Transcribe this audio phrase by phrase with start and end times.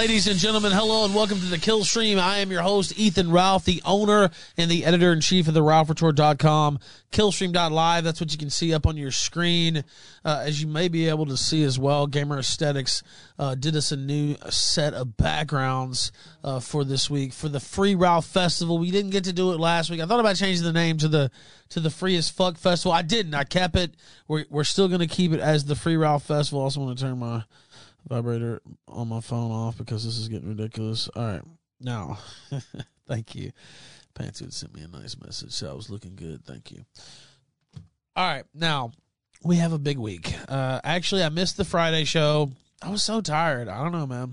[0.00, 2.18] Ladies and gentlemen, hello and welcome to the Kill Stream.
[2.18, 5.60] I am your host, Ethan Ralph, the owner and the editor in chief of the
[5.60, 6.78] RalphRetort.com.
[7.12, 9.84] Killstream.live, that's what you can see up on your screen.
[10.24, 13.02] Uh, as you may be able to see as well, Gamer Aesthetics
[13.38, 16.12] uh, did us a new set of backgrounds
[16.42, 18.78] uh, for this week for the Free Ralph Festival.
[18.78, 20.00] We didn't get to do it last week.
[20.00, 21.30] I thought about changing the name to the
[21.68, 22.92] to the Free as Fuck Festival.
[22.92, 23.34] I didn't.
[23.34, 23.94] I kept it.
[24.26, 26.62] We're, we're still going to keep it as the Free Ralph Festival.
[26.62, 27.44] I also want to turn my
[28.08, 31.08] vibrator on my phone off because this is getting ridiculous.
[31.14, 31.42] All right.
[31.80, 32.18] Now,
[33.08, 33.52] thank you.
[34.18, 35.52] Would sent me a nice message.
[35.52, 36.44] So I was looking good.
[36.44, 36.84] Thank you.
[38.14, 38.44] All right.
[38.54, 38.92] Now,
[39.42, 40.34] we have a big week.
[40.46, 42.50] Uh, actually, I missed the Friday show.
[42.82, 43.68] I was so tired.
[43.68, 44.32] I don't know, man.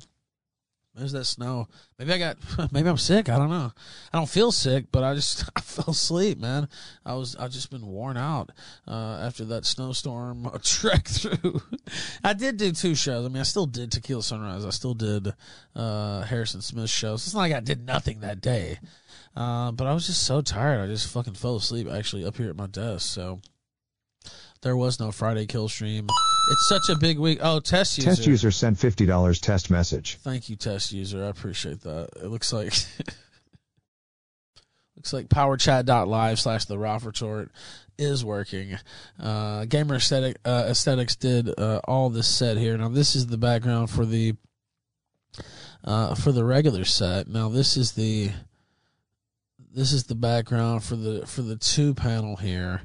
[0.98, 1.68] There's that snow.
[2.00, 2.38] Maybe I got.
[2.72, 3.30] Maybe I'm sick.
[3.30, 3.72] I don't know.
[4.12, 6.68] I don't feel sick, but I just I fell asleep, man.
[7.06, 7.36] I was.
[7.36, 8.52] I just been worn out
[8.88, 11.62] uh, after that snowstorm trek through.
[12.24, 13.26] I did do two shows.
[13.26, 14.66] I mean, I still did Tequila Sunrise.
[14.66, 15.34] I still did
[15.76, 17.26] uh, Harrison Smith shows.
[17.26, 18.80] It's not like I did nothing that day,
[19.36, 20.82] uh, but I was just so tired.
[20.82, 23.08] I just fucking fell asleep actually up here at my desk.
[23.08, 23.40] So
[24.62, 26.08] there was no Friday kill stream.
[26.50, 27.40] It's such a big week.
[27.42, 28.10] Oh, test user.
[28.10, 30.18] Test user sent fifty dollars test message.
[30.22, 31.26] Thank you, test user.
[31.26, 32.10] I appreciate that.
[32.16, 32.74] It looks like
[34.96, 37.52] looks like powerchat.live slash the Ralph Retort
[37.98, 38.78] is working.
[39.20, 42.78] Uh, Gamer Aesthetic uh, Aesthetics did uh, all this set here.
[42.78, 44.36] Now this is the background for the
[45.84, 47.28] uh, for the regular set.
[47.28, 48.32] Now this is the
[49.74, 52.82] this is the background for the for the two panel here.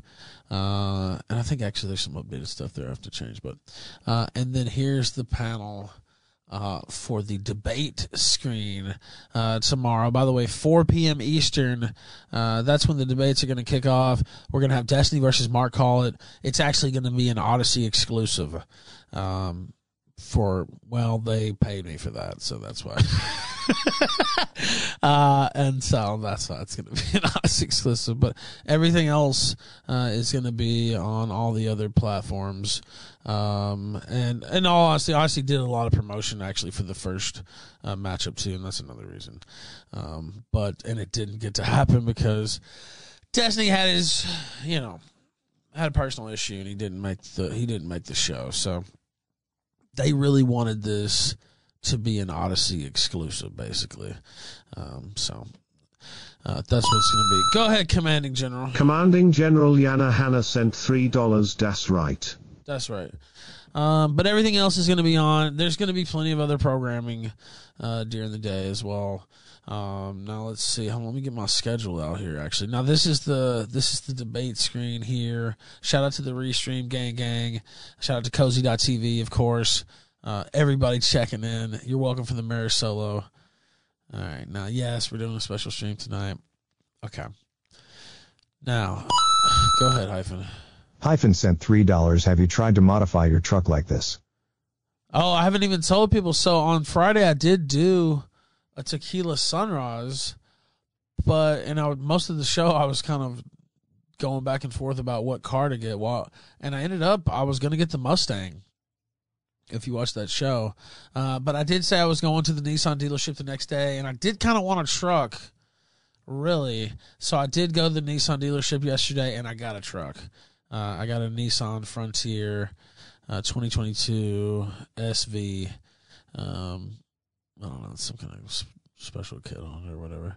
[0.52, 3.56] Uh, and I think actually there's some updated stuff there I have to change, but
[4.06, 5.90] uh, and then here's the panel
[6.50, 8.94] uh, for the debate screen
[9.34, 10.10] uh, tomorrow.
[10.10, 11.22] By the way, 4 p.m.
[11.22, 11.94] Eastern.
[12.31, 14.22] Uh, that's when the debates are going to kick off.
[14.52, 16.16] We're going to have Destiny versus Mark Collett.
[16.43, 18.62] It's actually going to be an Odysee exclusive.
[19.14, 19.72] Um,
[20.22, 22.96] for well, they paid me for that, so that's why.
[25.02, 28.20] uh, and so that's why it's going to be an Odysee exclusive.
[28.20, 28.36] But
[28.66, 29.56] everything else
[29.88, 32.82] uh, is going to be on all the other platforms.
[33.24, 37.42] Um, and in all honesty, Odysee did a lot of promotion actually for the first
[37.84, 39.40] uh, matchup too, and that's another reason.
[39.92, 42.60] Um, but and it didn't get to happen because
[43.32, 44.26] Destiny had his,
[44.64, 45.00] you know,
[45.74, 48.50] had a personal issue and he didn't make the he didn't make the show.
[48.50, 48.84] So
[49.94, 51.37] they really wanted this
[51.83, 54.15] to be an Odysee exclusive, basically.
[54.77, 55.47] Um, so
[56.44, 57.43] uh, that's what it's going to be.
[57.55, 58.71] Go ahead, Commanding General.
[58.73, 61.55] Commanding General Yana Hanna sent three dollars.
[61.55, 62.35] That's right.
[62.65, 63.12] That's right.
[63.75, 65.56] Um, but everything else is going to be on.
[65.56, 67.33] There's going to be plenty of other programming
[67.81, 69.27] uh, during the day as well.
[69.69, 70.91] Um, now let's see.
[70.91, 72.38] On, let me get my schedule out here.
[72.38, 75.56] Actually, now this is the this is the debate screen here.
[75.82, 77.62] Shout out to the Restream gang gang.
[78.00, 79.85] Shout out to Cozy.tv, of course.
[80.25, 81.79] Uh, everybody checking in.
[81.85, 83.25] You're welcome for the Mirror Solo.
[84.12, 84.47] All right.
[84.49, 86.38] Now, yes, we're doing a special stream tonight.
[87.05, 87.25] Okay.
[88.65, 89.06] Now,
[89.81, 90.44] go ahead, Hyphen.
[91.00, 92.25] Hyphen sent three dollars.
[92.25, 94.19] Have you tried to modify your truck like this?
[95.15, 96.32] Oh, I haven't even told people.
[96.32, 98.25] So on Friday, I did do
[98.76, 100.36] a tequila sunrise,
[101.24, 103.42] but and I would, most of the show I was kind of
[104.19, 105.98] going back and forth about what car to get.
[105.98, 106.30] Well,
[106.60, 108.62] and I ended up I was going to get the Mustang.
[109.70, 110.74] If you watch that show,
[111.14, 113.96] uh, but I did say I was going to the Nissan dealership the next day,
[113.96, 115.40] and I did kind of want a truck,
[116.26, 116.92] really.
[117.19, 120.19] So I did go to the Nissan dealership yesterday, and I got a truck.
[120.70, 122.72] Uh, I got a Nissan Frontier,
[123.28, 124.66] uh, 2022
[124.98, 125.70] SV.
[126.34, 126.98] Um,
[127.62, 128.64] I don't know, some kind of
[128.97, 130.37] special kit on it or whatever.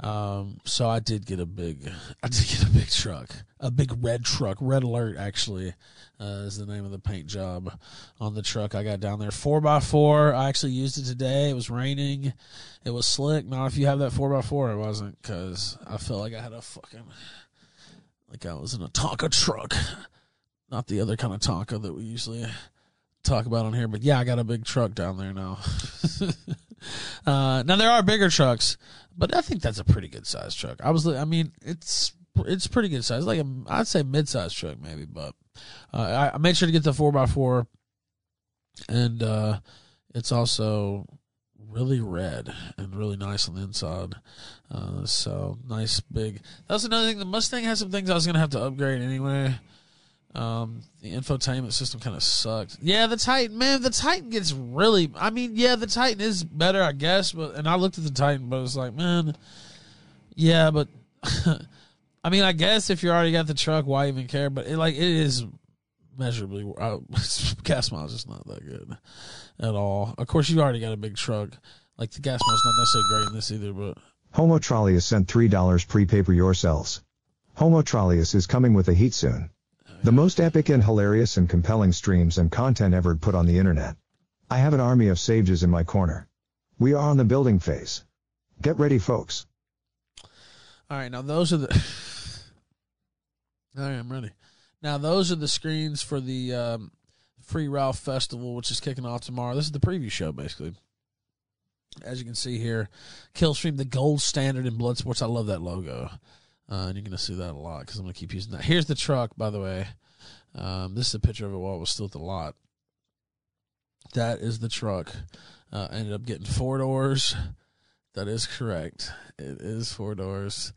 [0.00, 1.90] Um, so I did get a big,
[2.22, 3.30] I did get a big truck,
[3.60, 4.58] a big red truck.
[4.60, 5.74] Red Alert actually
[6.20, 7.76] uh, is the name of the paint job
[8.20, 9.30] on the truck I got down there.
[9.30, 10.32] Four by four.
[10.32, 11.50] I actually used it today.
[11.50, 12.32] It was raining.
[12.84, 13.46] It was slick.
[13.46, 16.40] Not if you have that four by four, it wasn't because I felt like I
[16.40, 17.04] had a fucking,
[18.30, 19.74] like I was in a Tonka truck,
[20.70, 22.46] not the other kind of Tonka that we usually
[23.24, 23.88] talk about on here.
[23.88, 25.58] But yeah, I got a big truck down there now.
[27.26, 28.76] uh, now there are bigger trucks,
[29.16, 30.80] but I think that's a pretty good size truck.
[30.84, 32.12] I was, I mean, it's
[32.46, 35.04] it's pretty good size, like a, I'd say mid sized truck maybe.
[35.04, 35.34] But
[35.92, 37.66] uh, I, I made sure to get the four x four,
[38.88, 39.60] and uh,
[40.14, 41.06] it's also
[41.68, 44.14] really red and really nice on the inside.
[44.70, 46.40] Uh, so nice big.
[46.68, 47.18] That's another thing.
[47.18, 49.54] The Mustang has some things I was gonna have to upgrade anyway.
[50.34, 52.78] Um, the infotainment system kind of sucked.
[52.82, 55.10] Yeah, the Titan, man, the Titan gets really.
[55.14, 57.32] I mean, yeah, the Titan is better, I guess.
[57.32, 59.36] But and I looked at the Titan, but it was like, man,
[60.34, 60.88] yeah, but
[62.24, 64.50] I mean, I guess if you already got the truck, why even care?
[64.50, 65.44] But it like it is
[66.18, 66.98] measurably uh,
[67.62, 68.96] gas miles is not that good
[69.60, 70.14] at all.
[70.18, 71.50] Of course, you already got a big truck.
[71.96, 74.02] Like the gas mile's not necessarily great in this either, but
[74.32, 77.02] Homo Trolleus sent $3 pre-paper yourselves.
[77.54, 79.50] Homo Trolleus is coming with a heat soon.
[80.04, 83.96] The most epic and hilarious and compelling streams and content ever put on the internet.
[84.50, 86.28] I have an army of sages in my corner.
[86.78, 88.04] We are on the building phase.
[88.60, 89.46] Get ready, folks.
[90.90, 91.84] All right, now those are the.
[93.78, 94.32] I'm ready.
[94.82, 96.92] Now those are the screens for the um,
[97.40, 99.54] Free Ralph Festival, which is kicking off tomorrow.
[99.54, 100.74] This is the preview show, basically.
[102.02, 102.90] As you can see here,
[103.34, 105.22] Killstream, the gold standard in blood sports.
[105.22, 106.10] I love that logo,
[106.70, 108.52] uh, and you're going to see that a lot because I'm going to keep using
[108.52, 108.64] that.
[108.64, 109.86] Here's the truck, by the way.
[110.54, 112.54] Um, this is a picture of it while it was still at the lot.
[114.14, 115.12] That is the truck.
[115.72, 117.34] Uh, ended up getting four doors.
[118.14, 119.10] That is correct.
[119.38, 120.72] It is four doors.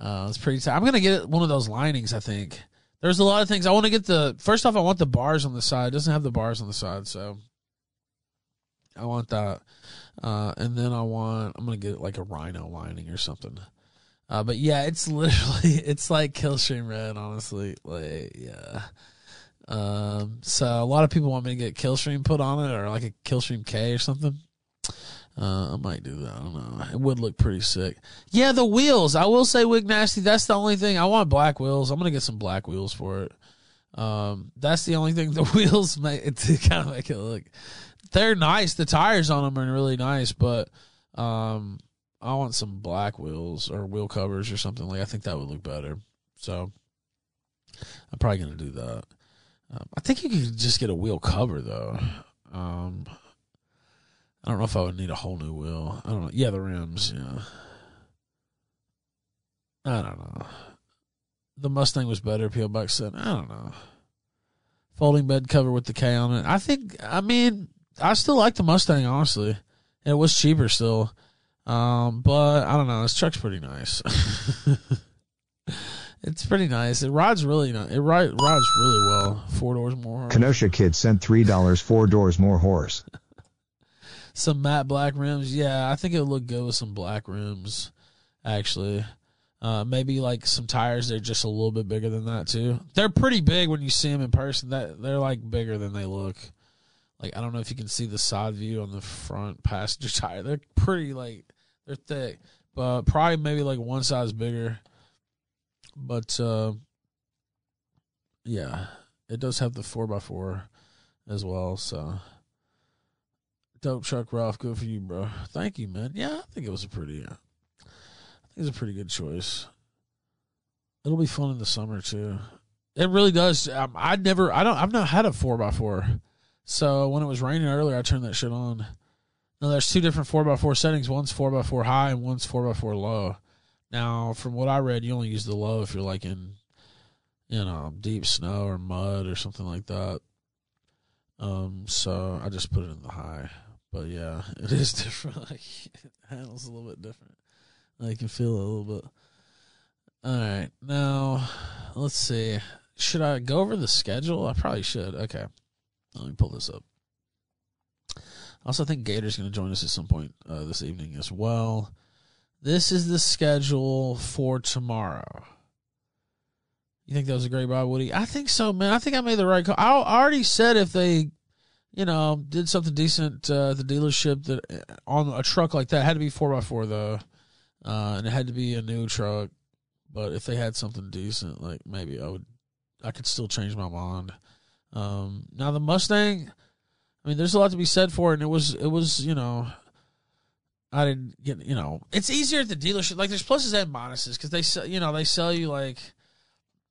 [0.00, 0.60] Uh, it's pretty.
[0.60, 2.14] T- I'm gonna get one of those linings.
[2.14, 2.60] I think
[3.00, 4.04] there's a lot of things I want to get.
[4.04, 5.88] The first off, I want the bars on the side.
[5.88, 7.38] It doesn't have the bars on the side, so
[8.94, 9.62] I want that.
[10.22, 11.56] Uh, and then I want.
[11.56, 13.58] I'm gonna get like a rhino lining or something.
[14.28, 17.16] Uh, but yeah, it's literally it's like Killstream Red.
[17.16, 18.82] Honestly, like yeah.
[19.68, 22.88] Um, so a lot of people want me to get Killstream put on it or
[22.88, 24.36] like a Killstream K or something.
[25.38, 26.32] Uh, I might do that.
[26.32, 26.84] I don't know.
[26.92, 27.98] It would look pretty sick.
[28.30, 29.14] Yeah, the wheels.
[29.14, 30.22] I will say Wig Nasty.
[30.22, 30.96] That's the only thing.
[30.96, 31.90] I want black wheels.
[31.90, 33.32] I'm gonna get some black wheels for it.
[33.94, 35.30] Um, that's the only thing.
[35.34, 37.42] The wheels make it to kind of make it look.
[38.12, 38.74] They're nice.
[38.74, 40.70] The tires on them are really nice, but
[41.16, 41.80] um,
[42.20, 45.00] I want some black wheels or wheel covers or something like.
[45.00, 45.98] I think that would look better.
[46.36, 46.72] So
[48.12, 49.04] I'm probably gonna do that.
[49.72, 51.98] Um, I think you could just get a wheel cover though.
[52.52, 53.06] Um,
[54.44, 56.00] I don't know if I would need a whole new wheel.
[56.04, 56.30] I don't know.
[56.32, 57.12] Yeah, the rims.
[57.14, 57.40] Yeah.
[59.84, 60.46] I don't know.
[61.58, 62.48] The Mustang was better.
[62.48, 63.72] Peel back said, I don't know.
[64.94, 66.46] Folding bed cover with the K on it.
[66.46, 66.96] I think.
[67.02, 67.68] I mean,
[68.00, 69.04] I still like the Mustang.
[69.04, 69.56] Honestly,
[70.04, 71.12] it was cheaper still.
[71.66, 73.02] Um, but I don't know.
[73.02, 74.02] This truck's pretty nice.
[76.22, 77.02] it's pretty nice.
[77.02, 77.90] It rides really nice.
[77.90, 79.44] It rides rides really well.
[79.50, 80.20] Four doors more.
[80.20, 80.32] horse.
[80.32, 83.04] Kenosha Kid sent $3 four doors more horse.
[84.36, 85.54] some matte black rims.
[85.54, 87.90] Yeah, I think it would look good with some black rims.
[88.44, 89.04] Actually,
[89.60, 91.08] uh, maybe like some tires.
[91.08, 92.78] They're just a little bit bigger than that too.
[92.94, 94.70] They're pretty big when you see them in person.
[94.70, 96.36] That they're like bigger than they look.
[97.20, 100.10] Like I don't know if you can see the side view on the front passenger
[100.10, 100.42] tire.
[100.42, 101.45] They're pretty like
[101.86, 102.38] they're thick,
[102.74, 104.78] but probably maybe like one size bigger.
[105.96, 106.72] But uh,
[108.44, 108.86] yeah,
[109.28, 110.64] it does have the four x four
[111.28, 111.76] as well.
[111.76, 112.18] So
[113.80, 114.58] dope truck, Ralph.
[114.58, 115.28] Good for you, bro.
[115.48, 116.12] Thank you, man.
[116.14, 117.24] Yeah, I think it was a pretty.
[117.24, 117.34] Uh,
[117.82, 119.66] I think it's a pretty good choice.
[121.04, 122.38] It'll be fun in the summer too.
[122.96, 123.68] It really does.
[123.68, 124.52] Um, I never.
[124.52, 124.76] I don't.
[124.76, 126.06] I've not had a four x four.
[126.64, 128.84] So when it was raining earlier, I turned that shit on.
[129.60, 131.08] Now there's two different four x four settings.
[131.08, 133.36] One's four x four high and one's four x four low.
[133.90, 136.54] Now, from what I read, you only use the low if you're like in,
[137.48, 140.20] you know, deep snow or mud or something like that.
[141.38, 143.50] Um, so I just put it in the high.
[143.92, 145.50] But yeah, it is different.
[145.50, 147.36] Like it handles a little bit different.
[148.00, 149.04] I can feel it a little bit.
[150.24, 151.48] All right, now
[151.94, 152.58] let's see.
[152.96, 154.46] Should I go over the schedule?
[154.46, 155.14] I probably should.
[155.14, 155.44] Okay,
[156.14, 156.82] let me pull this up.
[158.66, 161.30] I also think Gator's going to join us at some point uh, this evening as
[161.30, 161.92] well.
[162.60, 165.44] This is the schedule for tomorrow.
[167.06, 168.12] You think that was a great buy, Woody?
[168.12, 168.92] I think so, man.
[168.92, 169.76] I think I made the right call.
[169.78, 171.30] I already said if they,
[171.92, 175.90] you know, did something decent uh, at the dealership that uh, on a truck like
[175.90, 177.20] that had to be four x four though,
[177.84, 179.50] uh, and it had to be a new truck.
[180.12, 182.44] But if they had something decent, like maybe I would,
[183.04, 184.32] I could still change my mind.
[184.92, 186.50] Um, now the Mustang,
[187.26, 189.26] I mean, there's a lot to be said for it, and it was it was
[189.26, 189.66] you know
[190.92, 193.16] I didn't get you know it's easier at the dealership.
[193.16, 195.98] Like there's pluses and minuses because they sell you know they sell you like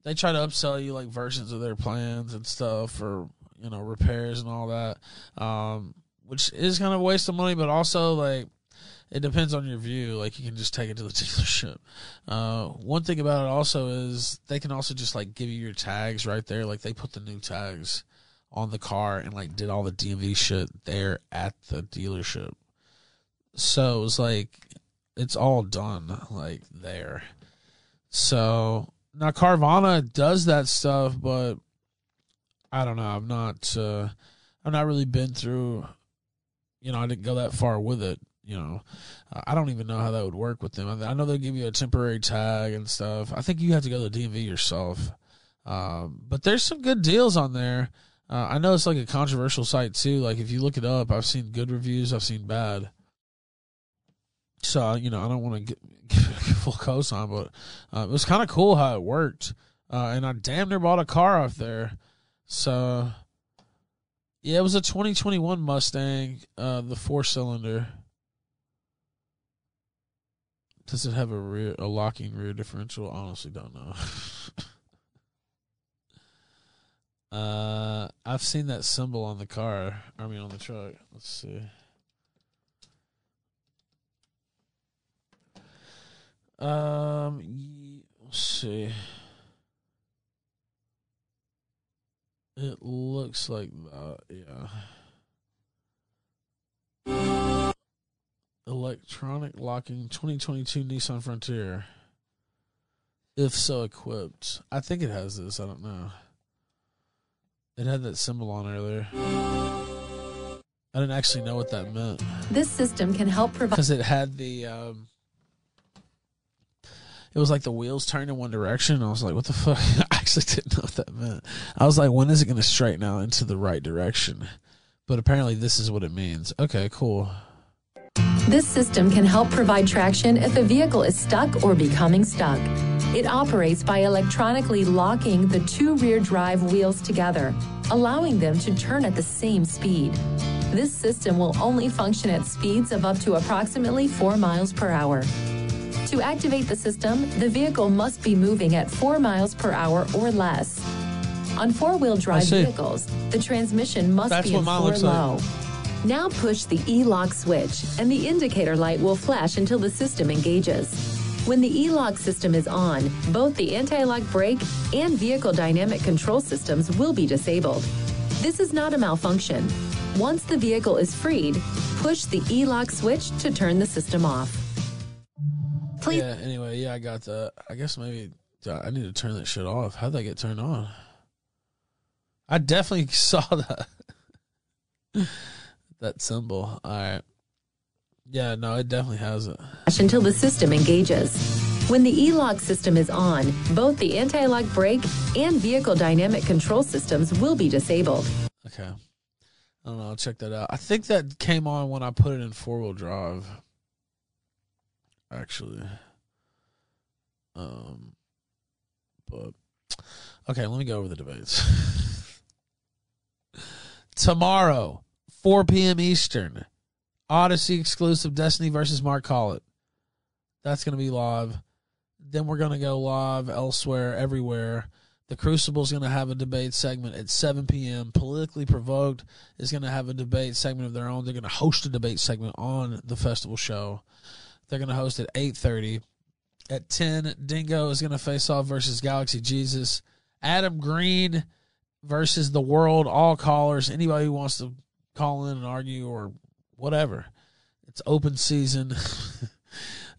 [0.03, 3.29] they try to upsell you like versions of their plans and stuff for
[3.61, 4.97] you know repairs and all that,
[5.41, 5.95] um,
[6.27, 7.55] which is kind of a waste of money.
[7.55, 8.47] But also like
[9.09, 10.17] it depends on your view.
[10.17, 11.77] Like you can just take it to the dealership.
[12.27, 15.73] Uh, one thing about it also is they can also just like give you your
[15.73, 16.65] tags right there.
[16.65, 18.03] Like they put the new tags
[18.55, 22.53] on the car and like did all the DMV shit there at the dealership.
[23.53, 24.49] So it was like
[25.15, 27.23] it's all done like there.
[28.09, 31.55] So now Carvana does that stuff, but
[32.71, 33.03] I don't know.
[33.03, 33.75] I'm not.
[33.77, 34.09] Uh,
[34.63, 35.85] I've not really been through.
[36.81, 38.19] You know, I didn't go that far with it.
[38.43, 38.81] You know,
[39.47, 41.01] I don't even know how that would work with them.
[41.01, 43.33] I know they give you a temporary tag and stuff.
[43.35, 45.11] I think you have to go to the DMV yourself.
[45.65, 47.89] Um, but there's some good deals on there.
[48.29, 50.19] Uh, I know it's like a controversial site too.
[50.19, 52.89] Like if you look it up, I've seen good reviews, I've seen bad.
[54.63, 55.75] So you know, I don't want to
[56.07, 56.17] give
[56.57, 59.53] full cosign, but uh, it was kind of cool how it worked.
[59.91, 61.97] Uh, and I damn near bought a car off there.
[62.47, 63.11] So
[64.41, 67.87] yeah, it was a 2021 Mustang, uh, the four cylinder.
[70.87, 73.09] Does it have a rear a locking rear differential?
[73.09, 73.93] Honestly, don't know.
[77.31, 80.03] uh, I've seen that symbol on the car.
[80.17, 80.93] I mean, on the truck.
[81.13, 81.61] Let's see.
[86.59, 88.91] Um, let's see.
[92.57, 94.67] It looks like that, yeah.
[98.65, 101.85] Electronic locking 2022 Nissan Frontier.
[103.35, 104.61] If so equipped.
[104.71, 106.11] I think it has this, I don't know.
[107.77, 109.05] It had that symbol on earlier.
[109.13, 112.23] I didn't actually know what that meant.
[112.49, 115.07] This system can help provide because it had the um
[117.33, 119.03] it was like the wheels turned in one direction.
[119.03, 119.77] I was like what the fuck?
[120.11, 121.43] I actually didn't know what that meant.
[121.77, 124.47] I was like when is it going to straighten out into the right direction?
[125.05, 126.53] But apparently this is what it means.
[126.57, 127.29] Okay cool.
[128.47, 132.61] This system can help provide traction if a vehicle is stuck or becoming stuck.
[133.15, 137.55] It operates by electronically locking the two rear drive wheels together,
[137.89, 140.13] allowing them to turn at the same speed.
[140.73, 145.21] This system will only function at speeds of up to approximately 4 miles per hour.
[146.07, 150.29] To activate the system, the vehicle must be moving at 4 miles per hour or
[150.29, 150.81] less.
[151.57, 155.13] On four-wheel drive vehicles, the transmission must That's be in four looks like.
[155.13, 155.39] low.
[156.03, 161.14] Now push the E-lock switch and the indicator light will flash until the system engages.
[161.45, 164.59] When the E-lock system is on, both the anti-lock brake
[164.93, 167.83] and vehicle dynamic control systems will be disabled.
[168.41, 169.67] This is not a malfunction.
[170.17, 171.55] Once the vehicle is freed,
[171.97, 174.51] push the E-lock switch to turn the system off.
[176.01, 178.31] Please yeah anyway yeah i got that i guess maybe
[178.67, 180.87] uh, i need to turn that shit off how'd that get turned on
[182.47, 183.87] i definitely saw that
[185.99, 187.21] that symbol all right
[188.29, 189.59] yeah no it definitely has it
[189.99, 191.61] until the system engages.
[191.87, 195.03] When the E-lock system is on, both the anti-lock brake
[195.37, 198.27] and vehicle dynamic control systems will be disabled.
[198.65, 198.89] Okay.
[198.89, 200.07] I don't know.
[200.07, 200.67] I'll check that out.
[200.71, 203.45] I think that came on when I put it in four wheel drive.
[205.31, 205.83] Actually.
[207.55, 208.13] Um
[209.29, 209.53] but
[210.49, 211.63] okay, let me go over the debates.
[214.15, 215.03] Tomorrow,
[215.43, 215.99] 4 p.m.
[215.99, 216.65] Eastern,
[217.29, 219.63] Odysee exclusive Destiny versus Mark Collett.
[220.63, 221.55] That's gonna be live.
[222.19, 224.89] Then we're gonna go live elsewhere, everywhere.
[225.27, 228.11] The Crucible's going to have a debate segment at 7 p.m.
[228.11, 229.25] Politically Provoked
[229.57, 231.25] is going to have a debate segment of their own.
[231.25, 234.03] They're going to host a debate segment on the festival show.
[234.69, 236.01] They're going to host at 8:30.
[236.69, 240.01] At 10, Dingo is going to face off versus Galaxy Jesus.
[240.41, 241.43] Adam Green
[242.03, 243.07] versus the world.
[243.07, 243.89] All callers.
[243.89, 244.73] Anybody who wants to
[245.15, 246.33] call in and argue or
[246.75, 247.25] whatever.
[247.87, 248.93] It's open season.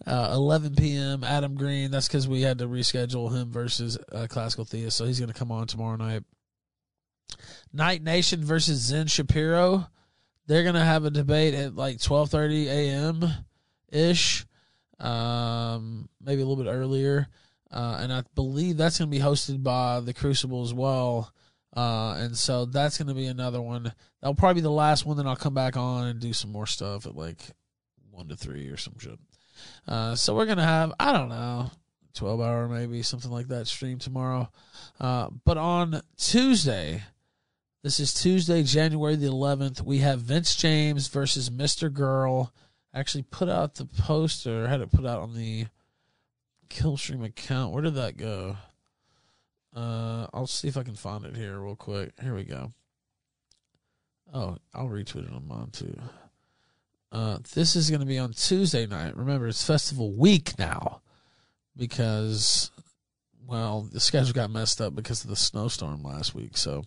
[0.06, 1.24] Uh, 11 p.m.
[1.24, 1.90] Adam Green.
[1.90, 5.38] That's because we had to reschedule him versus uh, Classical Theist, so he's going to
[5.38, 6.22] come on tomorrow night.
[7.72, 9.88] Night Nation versus Zen Shapiro.
[10.46, 13.28] They're going to have a debate at like 12:30 a.m.
[13.90, 14.46] ish,
[15.00, 17.26] um, maybe a little bit earlier,
[17.72, 21.32] uh, and I believe that's going to be hosted by the Crucible as well.
[21.76, 23.92] Uh, and so that's going to be another one.
[24.22, 25.16] That'll probably be the last one.
[25.18, 27.42] Then I'll come back on and do some more stuff at like
[28.10, 29.18] one to three or some shit.
[29.86, 31.70] Uh, so we're gonna have I don't know,
[32.14, 34.50] twelve hour maybe something like that stream tomorrow.
[34.98, 37.02] Uh, but on Tuesday,
[37.82, 39.82] this is Tuesday, January the eleventh.
[39.82, 42.52] We have Vince James versus Mister Girl.
[42.94, 44.66] Actually put out the poster.
[44.66, 45.66] Had it put out on the
[46.68, 47.72] Killstream account.
[47.72, 48.56] Where did that go?
[49.76, 52.12] Uh, I'll see if I can find it here real quick.
[52.22, 52.72] Here we go.
[54.32, 55.98] Oh, I'll retweet it on mine too.
[57.12, 59.16] Uh, this is going to be on Tuesday night.
[59.16, 61.02] Remember, it's festival week now
[61.76, 62.70] because,
[63.46, 66.56] well, the schedule got messed up because of the snowstorm last week.
[66.56, 66.84] So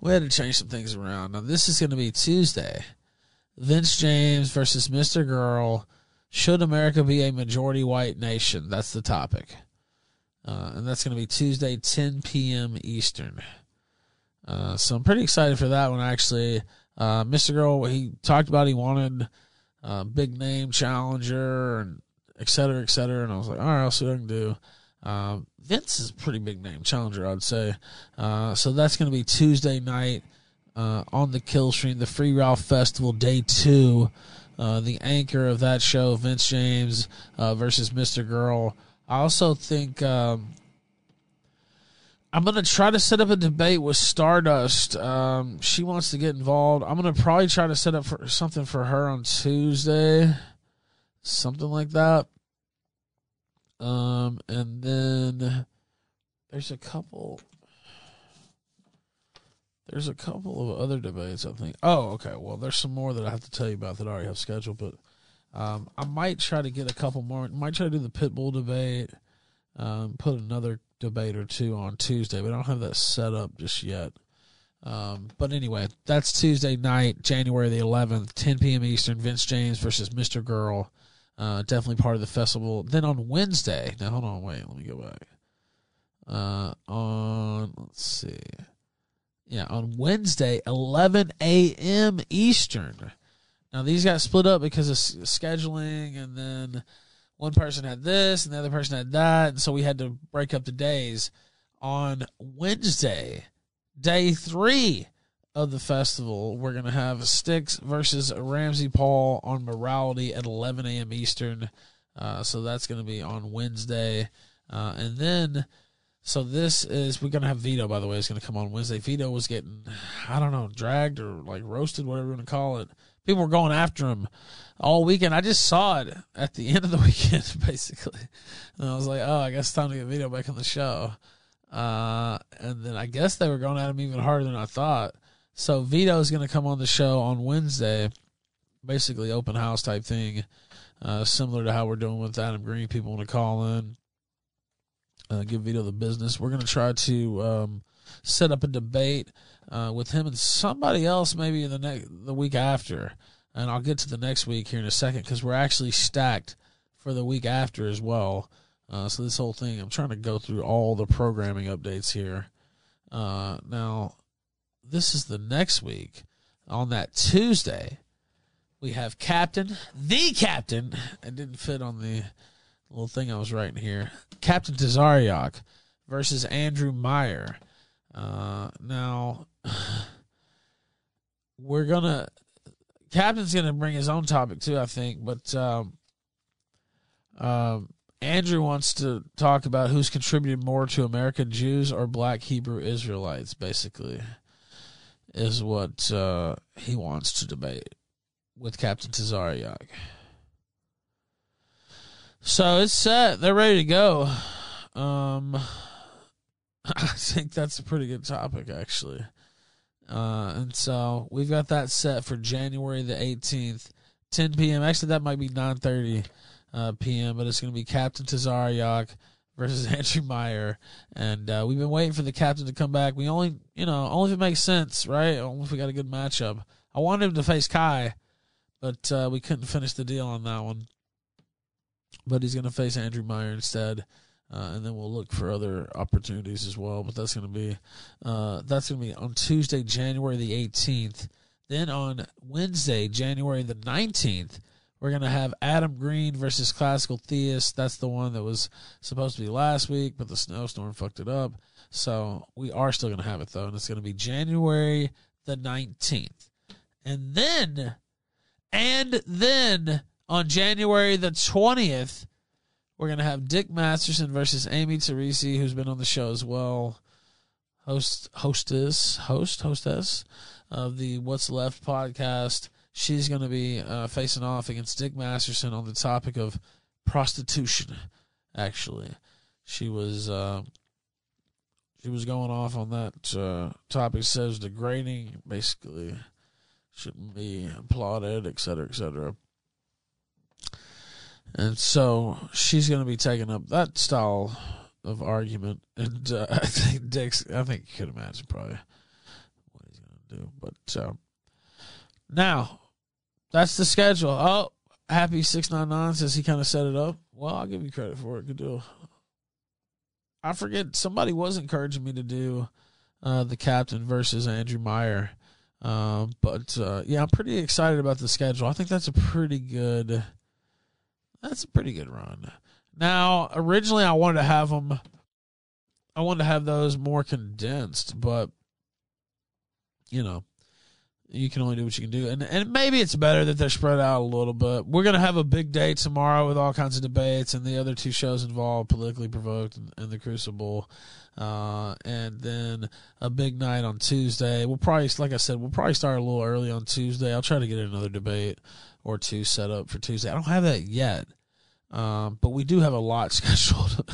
[0.00, 1.32] we had to change some things around.
[1.32, 2.84] Now, this is going to be Tuesday.
[3.56, 5.26] Vince James versus Mr.
[5.26, 5.88] Girl.
[6.28, 8.68] Should America be a majority white nation?
[8.68, 9.56] That's the topic.
[10.46, 12.76] Uh, and that's going to be Tuesday, 10 p.m.
[12.84, 13.40] Eastern.
[14.46, 16.62] Uh, so I'm pretty excited for that one, actually.
[16.98, 17.54] Uh, Mr.
[17.54, 19.28] Girl, he talked about he wanted
[19.82, 22.02] a big name challenger and
[22.38, 23.24] et cetera, et cetera.
[23.24, 24.56] And I was like, all right, I'll see what I can do.
[25.02, 27.74] Um, Vince is a pretty big name challenger, I'd say.
[28.18, 30.22] Uh, so that's going to be Tuesday night
[30.76, 34.10] uh, on the Kill Stream, the Free Ralph Festival, day two.
[34.58, 38.26] uh, the anchor of that show, Vince James uh, versus Mr.
[38.26, 38.76] Girl.
[39.06, 40.54] I also think um,
[42.32, 44.96] I'm going to try to set up a debate with Stardust.
[44.96, 46.84] Um, she wants to get involved.
[46.84, 50.34] I'm going to probably try to set up for something for her on Tuesday,
[51.22, 52.26] something like that.
[53.78, 55.66] Um, and then
[56.50, 57.40] there's a couple.
[59.90, 61.76] There's a couple of other debates, I think.
[61.82, 62.34] Oh, okay.
[62.36, 64.38] Well, there's some more that I have to tell you about that I already have
[64.38, 64.94] scheduled, but
[65.54, 67.48] um, I might try to get a couple more.
[67.48, 69.10] Might try to do the Pitbull debate.
[69.76, 73.56] Um, put another debate or two on Tuesday, but I don't have that set up
[73.56, 74.12] just yet.
[74.82, 78.84] Um, but anyway, that's Tuesday night, January the 11th, 10 p.m.
[78.84, 79.18] Eastern.
[79.18, 80.44] Vince James versus Mr.
[80.44, 80.92] Girl.
[81.38, 82.82] Uh, definitely part of the festival.
[82.82, 85.26] Then on Wednesday, now hold on, wait, let me go back.
[86.26, 88.38] Uh, on let's see,
[89.46, 92.20] yeah, on Wednesday, 11 a.m.
[92.30, 93.12] Eastern.
[93.74, 96.84] Now these got split up because of scheduling, and then
[97.38, 100.10] one person had this, and the other person had that, and so we had to
[100.30, 101.32] break up the days.
[101.82, 103.46] On Wednesday,
[104.00, 105.08] day three
[105.56, 111.12] of the festival, we're gonna have Styx versus RamZPaul on Morality at 11 a.m.
[111.12, 111.68] Eastern.
[112.16, 114.28] Uh, so that's gonna be on Wednesday,
[114.70, 115.66] uh, and then.
[116.26, 118.16] So this is we're gonna have Vito by the way.
[118.16, 118.98] It's gonna come on Wednesday.
[118.98, 119.84] Vito was getting,
[120.26, 122.88] I don't know, dragged or like roasted, whatever you want to call it.
[123.26, 124.28] People were going after him
[124.78, 125.34] all weekend.
[125.34, 128.20] I just saw it at the end of the weekend, basically,
[128.78, 130.64] and I was like, oh, I guess it's time to get Vito back on the
[130.64, 131.12] show.
[131.72, 135.14] Uh, and then I guess they were going at him even harder than I thought.
[135.54, 138.10] So Vito is gonna come on the show on Wednesday,
[138.84, 140.44] basically open house type thing,
[141.02, 142.88] uh, similar to how we're doing with Adam Green.
[142.88, 143.96] People want to call in
[145.30, 146.38] uh, give Vito the business.
[146.38, 147.82] We're going to try to um,
[148.22, 149.30] set up a debate
[149.74, 153.12] uh, with him and somebody else maybe in the next the week after,
[153.54, 156.54] and I'll get to the next week here in a second because we're actually stacked
[156.96, 158.48] for the week after as well.
[158.88, 162.46] Uh, so this whole thing, I'm trying to go through all the programming updates here.
[163.10, 164.14] Uh, now,
[164.88, 166.22] this is the next week.
[166.68, 167.98] On that Tuesday,
[168.80, 170.94] we have Captain, the Captain.
[171.22, 172.22] It didn't fit on the
[172.90, 174.12] little thing I was writing here.
[174.40, 175.62] Captain Tazaryach
[176.08, 177.56] versus Andrew Meyer.
[178.14, 179.46] Uh, now,
[181.58, 182.28] we're gonna.
[183.10, 185.94] Captain's gonna bring his own topic too, I think, but um,
[187.38, 192.80] um, Andrew wants to talk about who's contributed more to American Jews or Black Hebrew
[192.80, 193.54] Israelites.
[193.54, 194.20] Basically,
[195.34, 197.94] is what uh, he wants to debate
[198.56, 199.88] with Captain Tazaryach.
[202.40, 203.40] So it's set.
[203.40, 204.30] They're ready to go.
[204.94, 205.56] Um,
[206.84, 209.24] I think that's a pretty good topic, actually.
[210.08, 213.90] Uh, and so we've got that set for January the 18th,
[214.30, 214.82] 10 p.m.
[214.82, 216.26] Actually, that might be 9:30
[216.72, 219.14] uh, p.m., but it's going to be Captain Tazaryach
[219.56, 220.78] versus Andrew Meyer,
[221.14, 223.16] and uh, we've been waiting for the captain to come back.
[223.16, 225.38] We only, you know, only if it makes sense, right?
[225.38, 226.62] Only if we got a good matchup.
[226.94, 228.14] I wanted him to face Kai,
[228.80, 230.86] but uh, we couldn't finish the deal on that one
[232.26, 234.04] but he's going to face Andrew Meyer instead.
[234.54, 237.02] Uh, and then we'll look for other opportunities as well.
[237.02, 237.76] But that's going to be
[238.24, 241.28] uh, that's going to be on Tuesday, January the 18th.
[241.68, 244.60] Then on Wednesday, January the 19th,
[245.00, 247.74] we're going to have Adam Green versus Classical Theist.
[247.74, 248.68] That's the one that was
[249.00, 251.54] supposed to be last week, but the snowstorm fucked it up.
[251.90, 255.10] So we are still going to have it though, and it's going to be January
[255.46, 256.50] the 19th.
[257.04, 257.96] And then,
[258.72, 262.26] and then on January the 20th,
[262.98, 266.44] we're going to have Dick Masterson versus Amy Teresi, who's been on the show as
[266.44, 267.00] well.
[267.84, 270.24] Host, hostess, host, hostess
[270.70, 272.68] of the What's Left podcast.
[272.92, 276.58] She's going to be uh, facing off against Dick Masterson on the topic of
[277.04, 277.94] prostitution.
[278.56, 279.10] Actually,
[279.64, 280.62] she was uh,
[282.02, 284.22] she was going off on that uh, topic.
[284.22, 286.14] Says degrading, basically,
[286.94, 289.34] shouldn't be applauded, et cetera, et cetera.
[291.56, 294.56] And so she's going to be taking up that style
[295.04, 295.82] of argument.
[295.96, 298.78] And uh, I think Dick's, I think you could imagine probably
[299.72, 300.50] what he's going to do.
[300.60, 301.12] But uh,
[302.30, 302.80] now,
[303.52, 304.30] that's the schedule.
[304.30, 304.72] Oh,
[305.08, 307.18] Happy 699 says he kind of set it up.
[307.34, 308.46] Well, I'll give you credit for it.
[308.46, 308.82] Good deal.
[310.42, 312.68] I forget, somebody was encouraging me to do
[313.22, 315.30] uh, the captain versus Andrew Meyer.
[315.80, 318.66] Uh, but yeah, I'm pretty excited about the schedule.
[318.66, 320.24] I think that's a pretty good
[321.44, 322.50] that's a pretty good run.
[322.96, 324.98] Now, originally I wanted to have them
[326.16, 328.50] I wanted to have those more condensed, but
[330.10, 330.44] you know,
[331.28, 333.68] you can only do what you can do, and and maybe it's better that they're
[333.68, 334.86] spread out a little bit.
[334.86, 337.94] We're gonna have a big day tomorrow with all kinds of debates, and the other
[337.94, 340.88] two shows involved politically provoked and, and the Crucible,
[341.36, 342.88] uh, and then
[343.20, 344.64] a big night on Tuesday.
[344.66, 347.34] We'll probably, like I said, we'll probably start a little early on Tuesday.
[347.34, 348.60] I'll try to get another debate
[349.04, 350.30] or two set up for Tuesday.
[350.30, 351.26] I don't have that yet.
[351.90, 354.12] Um, but we do have a lot scheduled.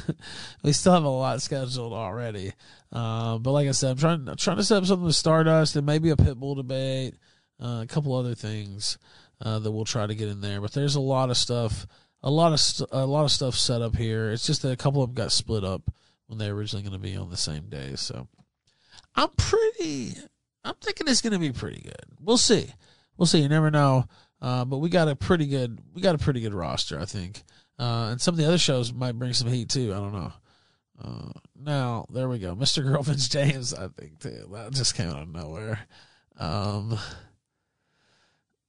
[0.62, 2.53] we still have a lot scheduled already.
[2.92, 5.76] Uh, but like I said, I'm trying I'm trying to set up something with Stardust
[5.76, 7.14] and maybe a Pitbull debate,
[7.62, 8.98] uh, a couple other things
[9.40, 10.61] uh, that we'll try to get in there.
[10.61, 11.87] But there's a lot of stuff,
[12.22, 14.31] a lot of st- a lot of stuff set up here.
[14.31, 15.90] It's just that a couple of them got split up
[16.26, 17.94] when they were originally going to be on the same day.
[17.96, 18.29] So
[19.14, 20.16] I'm pretty.
[20.64, 22.05] I'm thinking it's going to be pretty good.
[22.20, 22.74] We'll see.
[23.16, 23.40] We'll see.
[23.40, 24.05] You never know.
[24.42, 25.79] Uh, but we got a pretty good.
[25.94, 27.42] We got a pretty good roster, I think.
[27.79, 29.92] Uh, and some of the other shows might bring some heat too.
[29.92, 30.33] I don't know.
[31.03, 32.83] Uh, now there we go, Mr.
[32.83, 33.74] Girlfriend's James.
[33.74, 34.48] I think too.
[34.53, 35.81] That just came out of nowhere.
[36.38, 36.98] Um,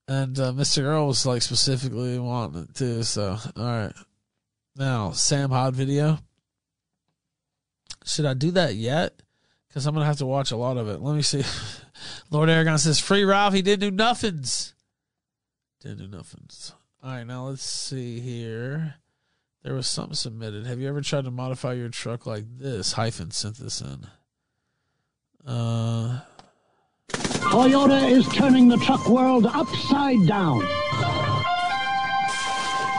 [0.07, 0.81] and uh, Mr.
[0.81, 3.03] Girl was like specifically wanting it too.
[3.03, 3.93] So all right.
[4.75, 6.19] Now Sam Hod video.
[8.03, 9.21] Should I do that yet?
[9.67, 11.01] Because I'm gonna have to watch a lot of it.
[11.01, 11.43] Let me see.
[12.31, 13.53] Lord Aragon says free Ralph.
[13.53, 14.73] He didn't do nothings.
[15.81, 16.73] Didn't do nothings.
[17.03, 18.95] All right, now let's see here.
[19.63, 20.67] There was something submitted.
[20.67, 22.93] Have you ever tried to modify your truck like this?
[22.93, 23.31] Hyphen
[23.81, 24.07] in.
[25.45, 26.21] Uh,
[27.09, 30.61] Toyota is turning the truck world upside down.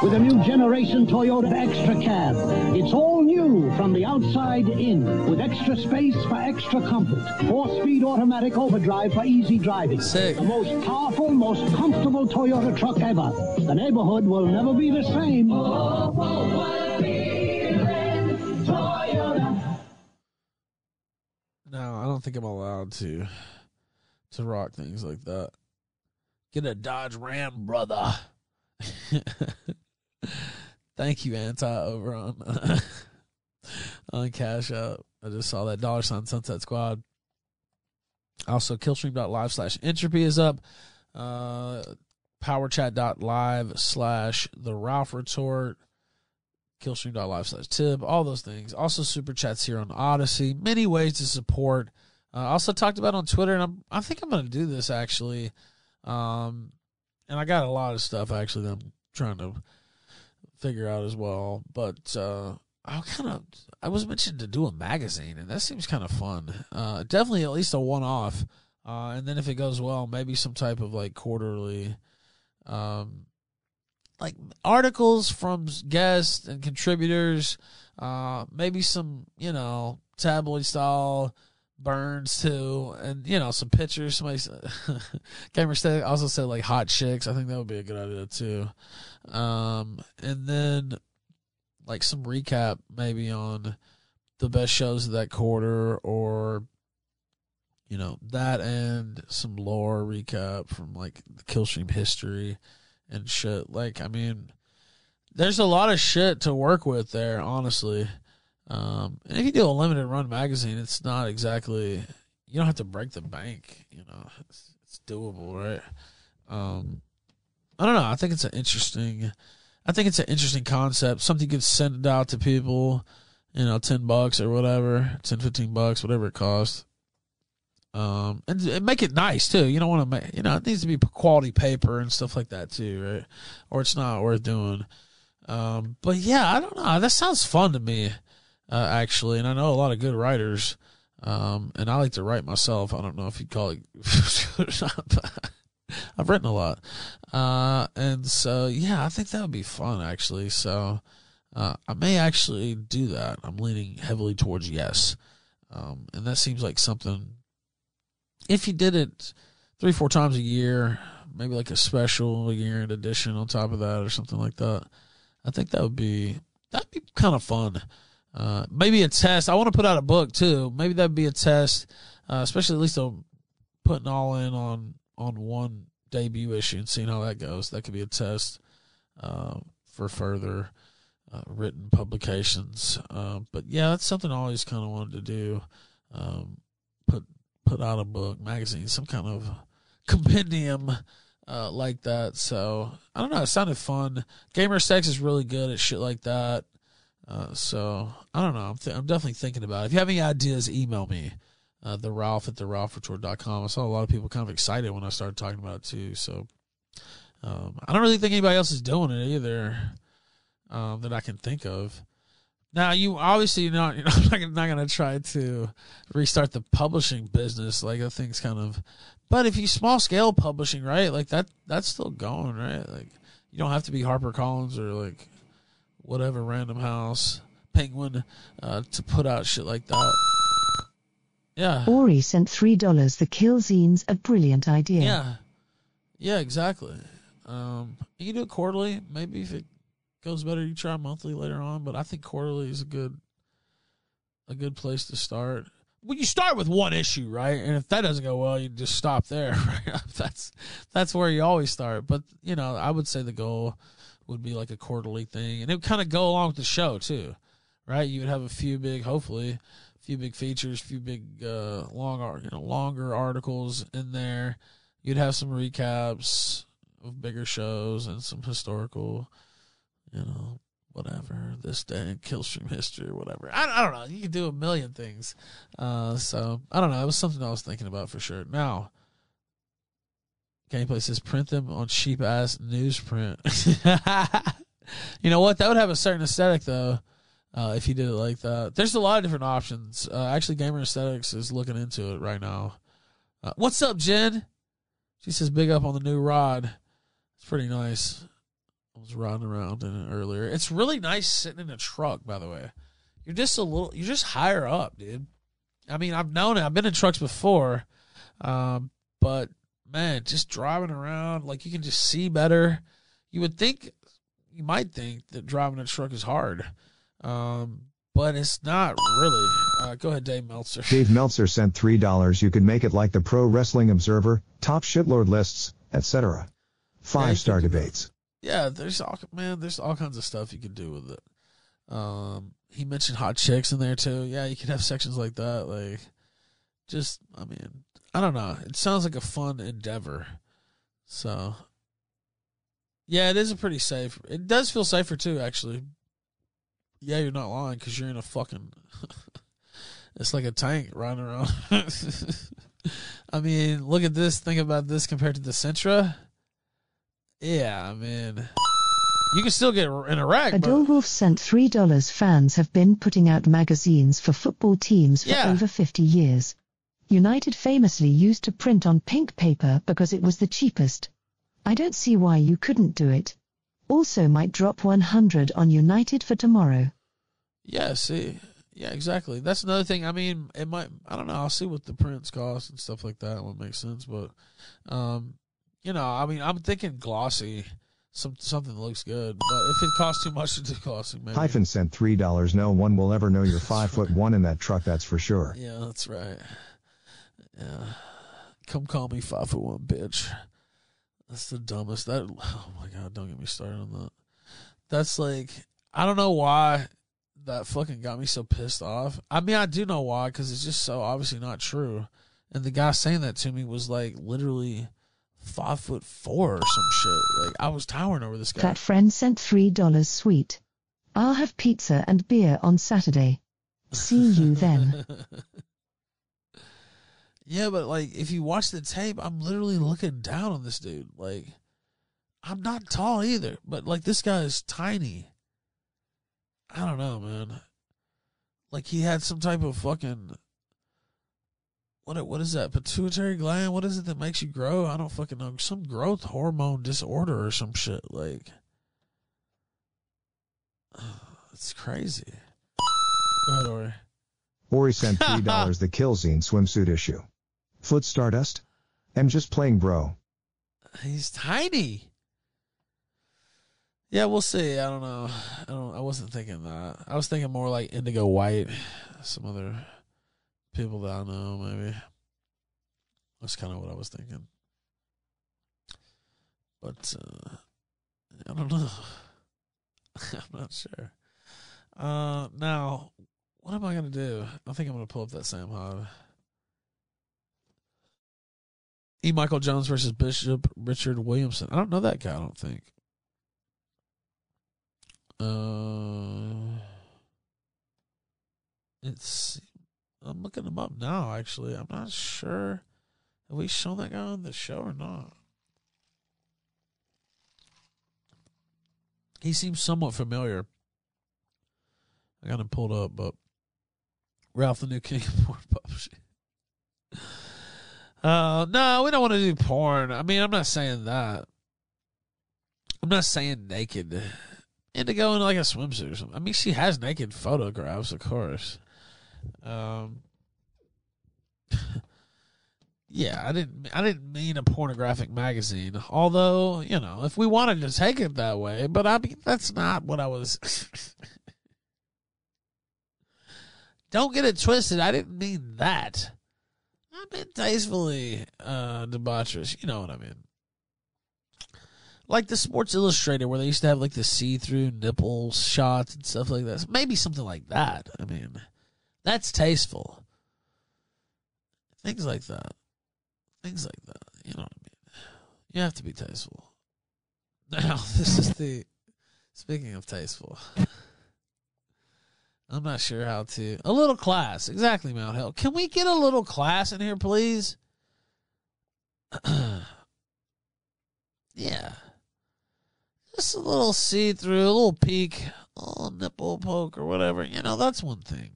[0.03, 2.35] With a new generation Toyota Extra Cab.
[2.75, 7.25] It's all new from the outside in, with extra space for extra comfort.
[7.47, 10.01] Four-speed automatic overdrive for easy driving.
[10.01, 10.35] Sick.
[10.35, 13.31] The most powerful, most comfortable Toyota truck ever.
[13.61, 15.47] The neighborhood will never be the same.
[15.47, 15.61] no,
[21.95, 23.29] I don't think I'm allowed to
[24.33, 25.51] to rock things like that.
[26.53, 28.15] Get a Dodge Ram, brother.
[30.97, 32.37] Thank you, Anti, over on
[34.13, 35.01] on Cash App.
[35.25, 37.03] I just saw that dollar sign Sunset Squad.
[38.49, 40.61] Also, killstream.live slash entropy is up.
[41.15, 41.83] Uh,
[42.43, 45.79] powerchat.live slash the Ralph Retort.
[46.83, 48.03] Killstream.live slash tip.
[48.03, 48.75] All those things.
[48.75, 50.55] Also, super chats here on Odysee.
[50.55, 51.91] Many ways to support.
[52.35, 54.91] Uh, also talked about on Twitter, and I'm, I think I'm going to do this
[54.91, 55.53] actually.
[56.05, 56.73] Um,
[57.29, 59.55] and I got a lot of stuff actually that I'm trying to
[60.63, 61.63] figure out as well.
[61.75, 63.43] But uh, I kind of
[63.83, 66.65] I was mentioned to do a magazine, and that seems kind of fun.
[66.71, 68.45] Uh, definitely at least a one off,
[68.87, 71.97] uh, and then if it goes well, maybe some type of like quarterly,
[72.65, 73.27] um,
[74.21, 77.59] like articles from guests and contributors.
[77.99, 81.35] Uh, maybe some you know tabloid style
[81.79, 84.17] burns too, and you know some pictures.
[84.17, 84.41] Somebody
[85.53, 87.27] gamer also said like hot chicks.
[87.27, 88.69] I think that would be a good idea too.
[89.29, 90.95] Um, and then
[91.87, 93.77] like some recap maybe on
[94.39, 96.65] the best shows of that quarter, or
[97.89, 102.59] you know that and some lore recap from like the Killstream history
[103.09, 103.71] and shit.
[103.71, 104.51] Like I mean,
[105.35, 108.09] there's a lot of shit to work with there, honestly.
[108.69, 112.03] Um, and if you do a limited run magazine, it's not exactly
[112.53, 113.87] you don't have to break the bank.
[113.91, 115.83] You know, it's, it's doable, right?
[116.49, 117.01] Um,
[117.79, 118.05] I don't know.
[118.05, 119.33] I think it's an interesting.
[119.85, 121.21] I think it's an interesting concept.
[121.21, 123.05] Something could send out to people.
[123.55, 126.87] You know, ten bucks or whatever, 10, 15 bucks, whatever it costs.
[127.95, 129.67] Um, and, and make it nice too.
[129.67, 132.35] You don't want to make, you know, it needs to be quality paper and stuff
[132.35, 133.25] like that too, right?
[133.69, 134.87] Or it's not worth doing.
[135.47, 137.01] Um, but yeah, I don't know.
[137.01, 138.11] That sounds fun to me
[138.71, 140.79] uh, actually, and I know a lot of good writers.
[141.23, 142.95] Um, and I like to write myself.
[142.95, 143.83] I don't know if you'd call it.
[146.17, 146.81] I've written a lot,
[147.33, 150.49] uh, and so yeah, I think that would be fun actually.
[150.49, 151.01] So
[151.55, 153.39] uh, I may actually do that.
[153.43, 155.17] I'm leaning heavily towards yes,
[155.71, 157.29] um, and that seems like something.
[158.49, 159.35] If you did it
[159.79, 160.99] three, four times a year,
[161.35, 164.85] maybe like a special year-end edition on top of that, or something like that,
[165.45, 166.39] I think that would be
[166.71, 167.83] that'd be kind of fun.
[168.35, 169.49] Uh, maybe a test.
[169.49, 170.73] I want to put out a book too.
[170.75, 171.91] Maybe that'd be a test,
[172.29, 173.25] uh, especially at least I'm
[173.85, 177.71] putting all in on on one debut issue and seeing how that goes.
[177.71, 178.61] That could be a test
[179.21, 180.71] uh, for further
[181.33, 182.99] uh, written publications.
[183.11, 185.63] Uh, but yeah, that's something I always kind of wanted to do.
[186.13, 186.59] Um,
[187.07, 187.25] put
[187.65, 189.49] put out a book, magazine, some kind of
[190.07, 190.93] compendium.
[191.49, 193.43] Uh, like that, so I don't know.
[193.43, 194.25] It sounded fun.
[194.55, 196.65] Gamer Sex is really good at shit like that.
[197.27, 198.61] Uh, so I don't know.
[198.61, 199.87] I'm, th- I'm definitely thinking about it.
[199.87, 201.33] If you have any ideas, email me.
[201.83, 203.65] Uh, the Ralph at the RalphRetort.com.
[203.65, 205.83] I saw a lot of people kind of excited when I started talking about it
[205.85, 206.15] too.
[206.15, 206.47] So
[207.43, 209.77] um, I don't really think anybody else is doing it either
[210.71, 212.01] um, that I can think of.
[212.75, 215.71] Now you obviously not you're not, not going to try to
[216.15, 218.83] restart the publishing business like that thing's kind of,
[219.29, 223.09] but if you small scale publishing right like that that's still going right like
[223.51, 225.29] you don't have to be Harper Collins or like
[226.01, 227.43] whatever Random House
[227.75, 228.25] Penguin
[228.63, 230.42] uh, to put out shit like that.
[231.57, 231.85] Yeah.
[231.87, 233.19] Ori sent $3.
[233.19, 235.03] The kill zine's a brilliant idea.
[235.03, 235.35] Yeah.
[236.19, 236.97] Yeah, exactly.
[237.47, 239.01] Um, you can do it quarterly.
[239.11, 239.65] Maybe if it
[240.25, 241.85] goes better, you try monthly later on.
[241.85, 243.21] But I think quarterly is a good,
[244.49, 245.67] a good place to start.
[246.05, 247.61] Well, you start with one issue, right?
[247.61, 249.55] And if that doesn't go well, you just stop there.
[249.87, 250.01] Right?
[250.17, 250.53] that's
[250.93, 252.07] that's where you always start.
[252.07, 253.77] But you know, I would say the goal
[254.27, 256.65] would be like a quarterly thing, and it would kind of go along with the
[256.65, 257.37] show too,
[257.87, 258.09] right?
[258.09, 259.59] You would have a few big, hopefully,
[260.03, 264.59] few big features, few big uh, long, you know, longer articles in there.
[265.03, 266.65] You'd have some recaps
[267.05, 269.29] of bigger shows and some historical,
[270.13, 270.61] you know,
[270.93, 273.51] whatever this day in Killstream history or whatever.
[273.53, 274.05] I, I don't know.
[274.15, 275.35] You can do a million things.
[275.79, 277.03] Uh, so I don't know.
[277.03, 278.45] It was something I was thinking about for sure.
[278.45, 278.91] Now,
[280.71, 283.39] gameplay says print them on cheap ass newsprint.
[285.23, 285.59] you know what?
[285.59, 286.99] That would have a certain aesthetic though.
[287.55, 290.09] Uh, if you did it like that, there's a lot of different options.
[290.11, 292.77] Uh, actually, Gamer Aesthetics is looking into it right now.
[293.45, 294.47] Uh, what's up, Jen?
[295.21, 296.71] She says big up on the new rod.
[297.37, 298.25] It's pretty nice.
[298.97, 300.45] I was riding around in it earlier.
[300.45, 302.71] It's really nice sitting in a truck, by the way.
[303.25, 305.27] You're just a little, you're just higher up, dude.
[305.89, 306.63] I mean, I've known it.
[306.63, 307.85] I've been in trucks before,
[308.41, 309.51] um, but
[309.91, 312.81] man, just driving around, like you can just see better.
[313.31, 313.91] You would think,
[314.53, 316.65] you might think that driving a truck is hard,
[317.23, 317.83] um,
[318.15, 319.47] but it's not really.
[319.81, 320.83] Uh, go ahead, Dave Meltzer.
[320.83, 322.43] Dave Meltzer sent $3.
[322.43, 326.47] You could make it like the Pro Wrestling Observer, top shitlord lists, etc.
[327.01, 328.11] Five star could debates.
[328.43, 331.95] Yeah, there's all man, there's all kinds of stuff you can do with it.
[331.95, 334.25] Um, he mentioned hot chicks in there too.
[334.25, 335.69] Yeah, you could have sections like that.
[335.69, 336.01] Like,
[336.89, 338.57] just I mean, I don't know.
[338.67, 340.27] It sounds like a fun endeavor.
[341.07, 341.55] So,
[343.07, 344.19] yeah, it is a pretty safe.
[344.29, 345.83] It does feel safer too, actually.
[347.05, 348.73] Yeah, you're not lying because you're in a fucking.
[350.17, 351.51] it's like a tank running around.
[353.33, 354.39] I mean, look at this.
[354.39, 356.15] Think about this compared to the Sentra.
[357.41, 358.49] Yeah, I mean,
[359.35, 360.53] you can still get in a wreck.
[360.53, 362.11] but- Adolwolf sent $3.
[362.13, 365.51] Fans have been putting out magazines for football teams for Yeah.
[365.51, 366.55] over 50 years.
[367.09, 371.09] United famously used to print on pink paper because it was the cheapest.
[371.67, 373.35] I don't see why you couldn't do it.
[373.93, 376.91] Also might drop 100 on United for tomorrow.
[377.63, 378.39] Yeah, see.
[378.73, 379.41] Yeah, exactly.
[379.41, 380.07] That's another thing.
[380.07, 383.05] I mean, it might I don't know, I'll see what the prints cost and stuff
[383.05, 384.31] like that what makes sense, but
[384.89, 385.35] um
[385.83, 387.67] you know, I mean, I'm thinking glossy,
[388.13, 391.35] some something looks good, but if it costs too much to do glossy, maybe.
[391.35, 392.55] Hyphen sent $3.
[392.55, 395.55] No one will ever know you're 5 foot 1 in that truck, that's for sure.
[395.55, 396.39] Yeah, that's right.
[397.59, 397.85] Yeah.
[398.69, 400.33] Come call me five foot one bitch.
[401.33, 402.05] That's the dumbest.
[402.07, 404.11] That oh my god, don't get me started on that.
[404.91, 405.49] That's like
[405.95, 406.89] I don't know why
[407.47, 409.19] that fucking got me so pissed off.
[409.31, 412.07] I mean, I do know why because it's just so obviously not true.
[412.53, 414.89] And the guy saying that to me was like literally
[415.39, 417.47] five foot four or some shit.
[417.47, 418.61] Like I was towering over this guy.
[418.61, 420.61] That friend sent $3 sweet.
[421.15, 423.41] I'll have pizza and beer on Saturday.
[423.91, 425.07] See you then.
[427.45, 431.11] Yeah, but like if you watch the tape, I'm literally looking down on this dude.
[431.17, 431.47] Like
[432.43, 435.33] I'm not tall either, but like this guy is tiny.
[436.71, 437.61] I don't know, man.
[438.71, 440.31] Like he had some type of fucking
[442.05, 442.73] what what is that?
[442.73, 443.73] Pituitary gland?
[443.73, 444.87] What is it that makes you grow?
[444.87, 445.55] I don't fucking know.
[445.59, 448.01] Some growth hormone disorder or some shit.
[448.11, 448.51] Like
[451.53, 452.33] it's crazy.
[453.47, 453.95] Go ahead, Ori.
[454.71, 457.21] Ori sent $3 the Killzine swimsuit issue.
[457.83, 458.63] Foot Stardust?
[459.15, 460.17] I'm just playing bro.
[461.03, 462.05] He's tiny.
[464.11, 464.79] Yeah, we'll see.
[464.79, 465.29] I don't know.
[465.61, 465.95] I don't.
[465.95, 466.97] I wasn't thinking that.
[467.07, 468.69] I was thinking more like Indigo White,
[469.23, 469.75] some other
[470.75, 471.59] people that I know.
[471.59, 471.97] Maybe
[473.41, 474.47] that's kind of what I was thinking.
[476.81, 477.57] But uh,
[478.49, 478.89] I don't know.
[480.35, 481.13] I'm not sure.
[481.97, 483.13] Uh, now,
[483.61, 484.45] what am I gonna do?
[484.67, 486.07] I think I'm gonna pull up that Sam Hyde.
[489.25, 489.31] E.
[489.33, 491.69] Michael Jones versus Bishop Richard Williamson.
[491.71, 492.35] I don't know that guy.
[492.35, 492.83] I don't think.
[495.39, 496.81] Uh,
[499.03, 499.61] it's.
[500.25, 501.35] I'm looking him up now.
[501.35, 502.83] Actually, I'm not sure.
[503.49, 505.35] Have we shown that guy on the show or not?
[509.41, 510.67] He seems somewhat familiar.
[512.45, 513.35] I got him pulled up, but
[514.55, 516.19] Ralph the New King of Publishing.
[518.23, 520.13] Uh, no, we don't want to do porn.
[520.13, 521.45] I mean, I'm not saying that.
[523.03, 524.23] I'm not saying naked.
[524.95, 526.37] And to go in like a swimsuit or something.
[526.37, 528.79] I mean, she has naked photographs, of course.
[529.65, 530.23] Um,
[533.09, 533.89] yeah, I didn't.
[533.93, 536.01] I didn't mean a pornographic magazine.
[536.09, 539.73] Although, you know, if we wanted to take it that way, but I mean, that's
[539.73, 540.61] not what I was.
[544.13, 545.01] Don't get it twisted.
[545.01, 546.31] I didn't mean that.
[547.55, 549.81] Tastefully uh, debaucherous.
[549.81, 550.35] You know what I mean?
[552.29, 556.25] Like the Sports Illustrated, where they used to have like the see-through nipple shots and
[556.25, 556.89] stuff like that.
[556.89, 558.09] Maybe something like that.
[558.19, 558.61] I mean,
[559.25, 560.25] that's tasteful.
[562.03, 562.73] Things like that.
[563.63, 564.23] Things like that.
[564.45, 565.23] You know what I mean?
[565.73, 566.69] You have to be tasteful.
[567.73, 568.85] Now, this is the.
[569.55, 570.59] Speaking of tasteful,
[572.73, 573.77] I'm not sure how to.
[573.85, 574.71] A little class.
[574.71, 575.53] Exactly, Mount Hill.
[575.53, 577.77] Can we get a little class in here, please?
[581.55, 581.93] yeah.
[583.37, 585.45] Just a little see through, a little peek,
[585.77, 587.45] a little nipple poke or whatever.
[587.45, 588.53] You know, that's one thing.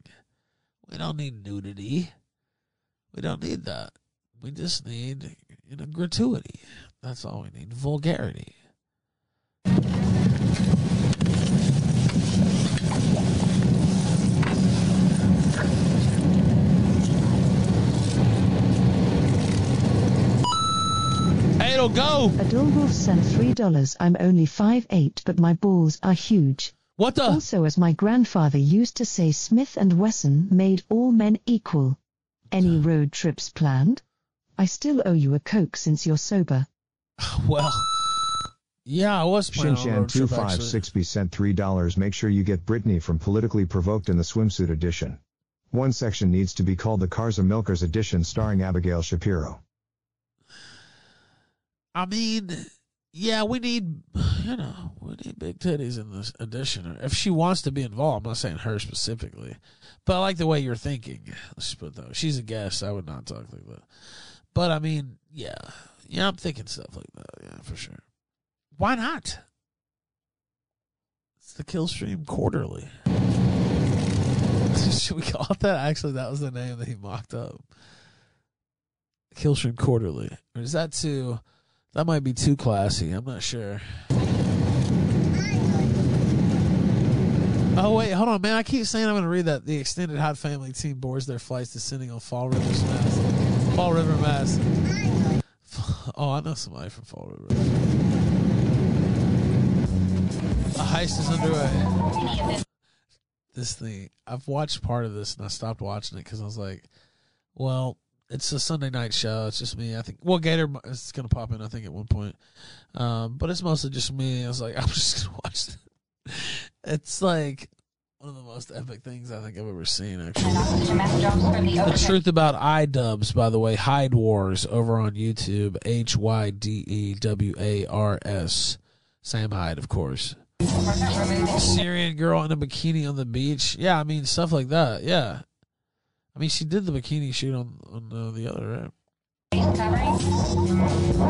[0.91, 2.11] We don't need nudity.
[3.15, 3.91] We don't need that.
[4.43, 5.37] We just need
[5.69, 6.61] you know gratuity.
[7.03, 7.75] That's all we need.
[7.75, 8.55] Vulgarity.
[21.87, 22.43] Hey, it'll go.
[22.43, 23.97] Adolwolf sent $3.
[24.01, 26.75] I'm only five eight, but my balls are huge.
[26.97, 27.23] What the?
[27.23, 31.97] Also as my grandfather used to say Smith and Wesson made all men equal.
[32.51, 34.03] Any road trips planned?
[34.59, 36.67] I still owe you a Coke since you're sober.
[37.47, 37.73] Well,
[38.85, 40.81] yeah, I was planning on road trip, actually.
[40.81, 41.97] Shinshan256B sent $3.
[41.97, 45.21] Make sure you get Britney from Politically Provoked in the swimsuit edition.
[45.71, 49.63] One section needs to be called the Cars and Milkers edition starring Abigail Shapiro.
[51.97, 52.55] I mean,
[53.15, 54.03] yeah, we need,
[54.45, 56.99] you know, we need big titties in this edition.
[57.01, 59.57] If she wants to be involved, I'm not saying her specifically,
[60.05, 61.33] but I like the way you're thinking.
[61.57, 62.15] Let's put that.
[62.15, 62.83] She's a guest.
[62.83, 63.83] I would not talk like that.
[64.53, 65.55] But I mean, yeah,
[66.07, 67.31] yeah, I'm thinking stuff like that.
[67.43, 68.01] Yeah, for sure.
[68.77, 69.39] Why not?
[71.41, 72.91] It's the Killstream Quarterly.
[74.93, 75.89] Should we call it that?
[75.89, 77.59] Actually, that was the name that he mocked up.
[79.35, 80.29] Killstream Quarterly.
[80.55, 81.41] Or is that too?
[81.97, 83.11] That might be too classy.
[83.13, 83.81] I'm not sure.
[87.79, 88.55] Oh wait, hold on, man.
[88.55, 89.65] I keep saying I'm going to read that.
[89.65, 93.77] The extended hot family team boards their flights descending on Fall River, Mass.
[93.77, 94.61] Fall River Mass.
[96.19, 97.61] Oh, I know somebody from Fall River.
[100.75, 102.63] A heist is underway.
[103.55, 106.57] This thing, I've watched part of this and I stopped watching it because I was
[106.57, 106.85] like,
[107.55, 107.99] well,
[108.31, 109.47] it's a Sunday night show.
[109.47, 109.97] It's just me.
[109.97, 110.19] I think.
[110.23, 111.63] Well, Gator is going to pop in.
[111.63, 112.37] I think at one point,
[112.95, 114.45] um, but it's mostly just me.
[114.45, 115.69] I was like, I'm just going to watch.
[115.69, 115.77] It.
[116.85, 117.69] It's like
[118.19, 120.21] one of the most epic things I think I've ever seen.
[120.21, 125.77] Actually, the truth about iDubbbz, by the way, Hyde Wars over on YouTube.
[125.85, 128.79] H Y D E W A R S.
[129.23, 130.35] Sam Hyde, of course.
[131.59, 133.77] Syrian girl in a bikini on the beach.
[133.79, 135.03] Yeah, I mean stuff like that.
[135.03, 135.43] Yeah.
[136.37, 138.69] I mean, she did the bikini shoot on on uh, the other.
[138.69, 138.91] Right?
[139.53, 140.13] Covering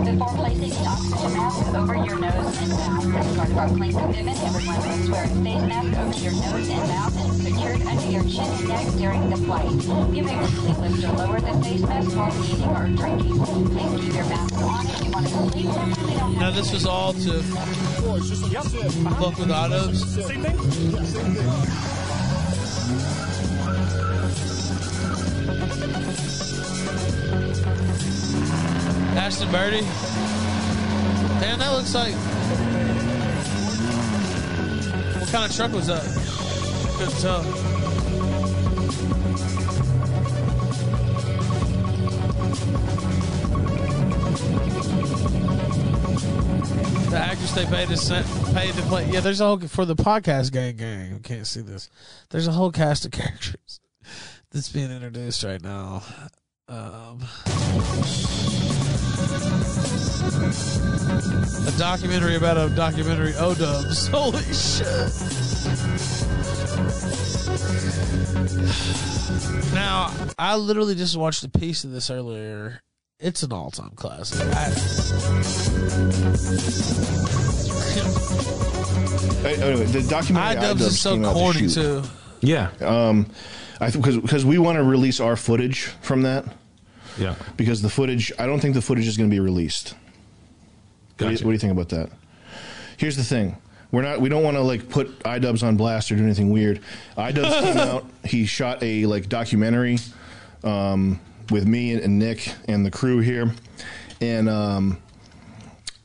[0.04, 3.14] before placing the oxygen mask over your nose and mouth.
[3.14, 6.68] As part of our clean commitment, everyone must wear a face mask over your nose
[6.68, 9.70] and mouth and secured under your chin and neck during the flight.
[10.12, 13.38] You may quickly lift or lower the face mask while eating or drinking.
[13.46, 15.70] Please keep your mask on if you want to sleep.
[16.40, 17.42] Now this was all to
[19.20, 20.02] fuck with autos.
[20.26, 20.58] Same thing?
[20.90, 22.05] Yeah, same thing.
[29.16, 29.80] Ashton Birdie.
[31.40, 32.14] Man, that looks like.
[35.20, 36.02] What kind of truck was that?
[36.98, 37.42] Couldn't tell.
[47.10, 49.10] The actors they paid to paid to play.
[49.10, 51.10] Yeah, there's a whole for the podcast gang gang.
[51.10, 51.88] Who can't see this?
[52.30, 53.80] There's a whole cast of characters
[54.50, 56.02] that's being introduced right now.
[56.68, 57.20] Um,
[60.34, 64.06] a documentary about a documentary O dubs.
[64.12, 64.86] Holy shit.
[69.74, 72.80] Now, I literally just watched a piece of this earlier.
[73.18, 74.46] It's an all-time classic.
[74.52, 74.70] I,
[79.46, 82.02] Anyway, the documentary iDubbbz is so came to corny too.
[82.40, 82.70] Yeah.
[82.80, 83.26] Um,
[83.80, 86.44] I because because we want to release our footage from that
[87.18, 87.36] Yeah.
[87.56, 88.32] because the footage.
[88.38, 89.94] I don't think the footage is going to be released.
[91.18, 92.10] What, do you, what do you think about that?
[92.96, 93.56] Here's the thing.
[93.90, 94.20] We're not.
[94.20, 96.80] We don't want to like put iDubbbz on blast or do anything weird.
[97.16, 98.04] iDubbbz came out.
[98.24, 99.98] He shot a like documentary
[100.64, 103.52] um, with me and, and Nick and the crew here,
[104.20, 104.98] and um,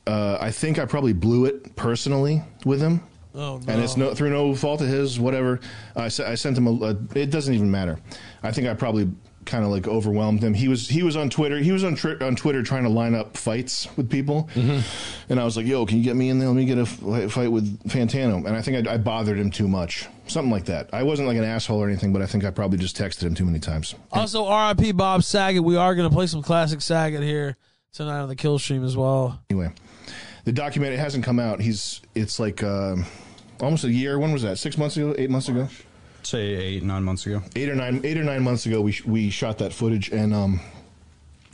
[0.06, 3.02] uh, I think I probably blew it personally with him.
[3.34, 3.72] Oh no!
[3.72, 5.60] And it's no through no fault of his, whatever.
[5.96, 6.96] I, I sent him a, a.
[7.14, 7.98] It doesn't even matter.
[8.42, 9.10] I think I probably
[9.44, 10.54] kind of like overwhelmed him.
[10.54, 11.58] He was he was on Twitter.
[11.58, 15.44] He was on tri- on Twitter trying to line up fights with people, and I
[15.44, 16.48] was like, "Yo, can you get me in there?
[16.48, 19.50] Let me get a f- fight with Fantano." And I think I, I bothered him
[19.50, 20.90] too much, something like that.
[20.92, 23.34] I wasn't like an asshole or anything, but I think I probably just texted him
[23.34, 23.94] too many times.
[24.12, 24.92] Also, R.I.P.
[24.92, 25.62] Bob Saget.
[25.64, 27.56] We are going to play some classic Saget here
[27.92, 29.40] tonight on the Kill Stream as well.
[29.50, 29.72] Anyway,
[30.44, 31.60] the documentary hasn't come out.
[31.60, 33.06] He's it's like um,
[33.60, 34.18] almost a year.
[34.18, 34.58] When was that?
[34.58, 35.14] Six months ago?
[35.18, 35.68] Eight months ago?
[36.22, 37.42] Say eight, nine months ago.
[37.56, 40.32] eight or nine eight or nine months ago we sh- we shot that footage and
[40.32, 40.60] um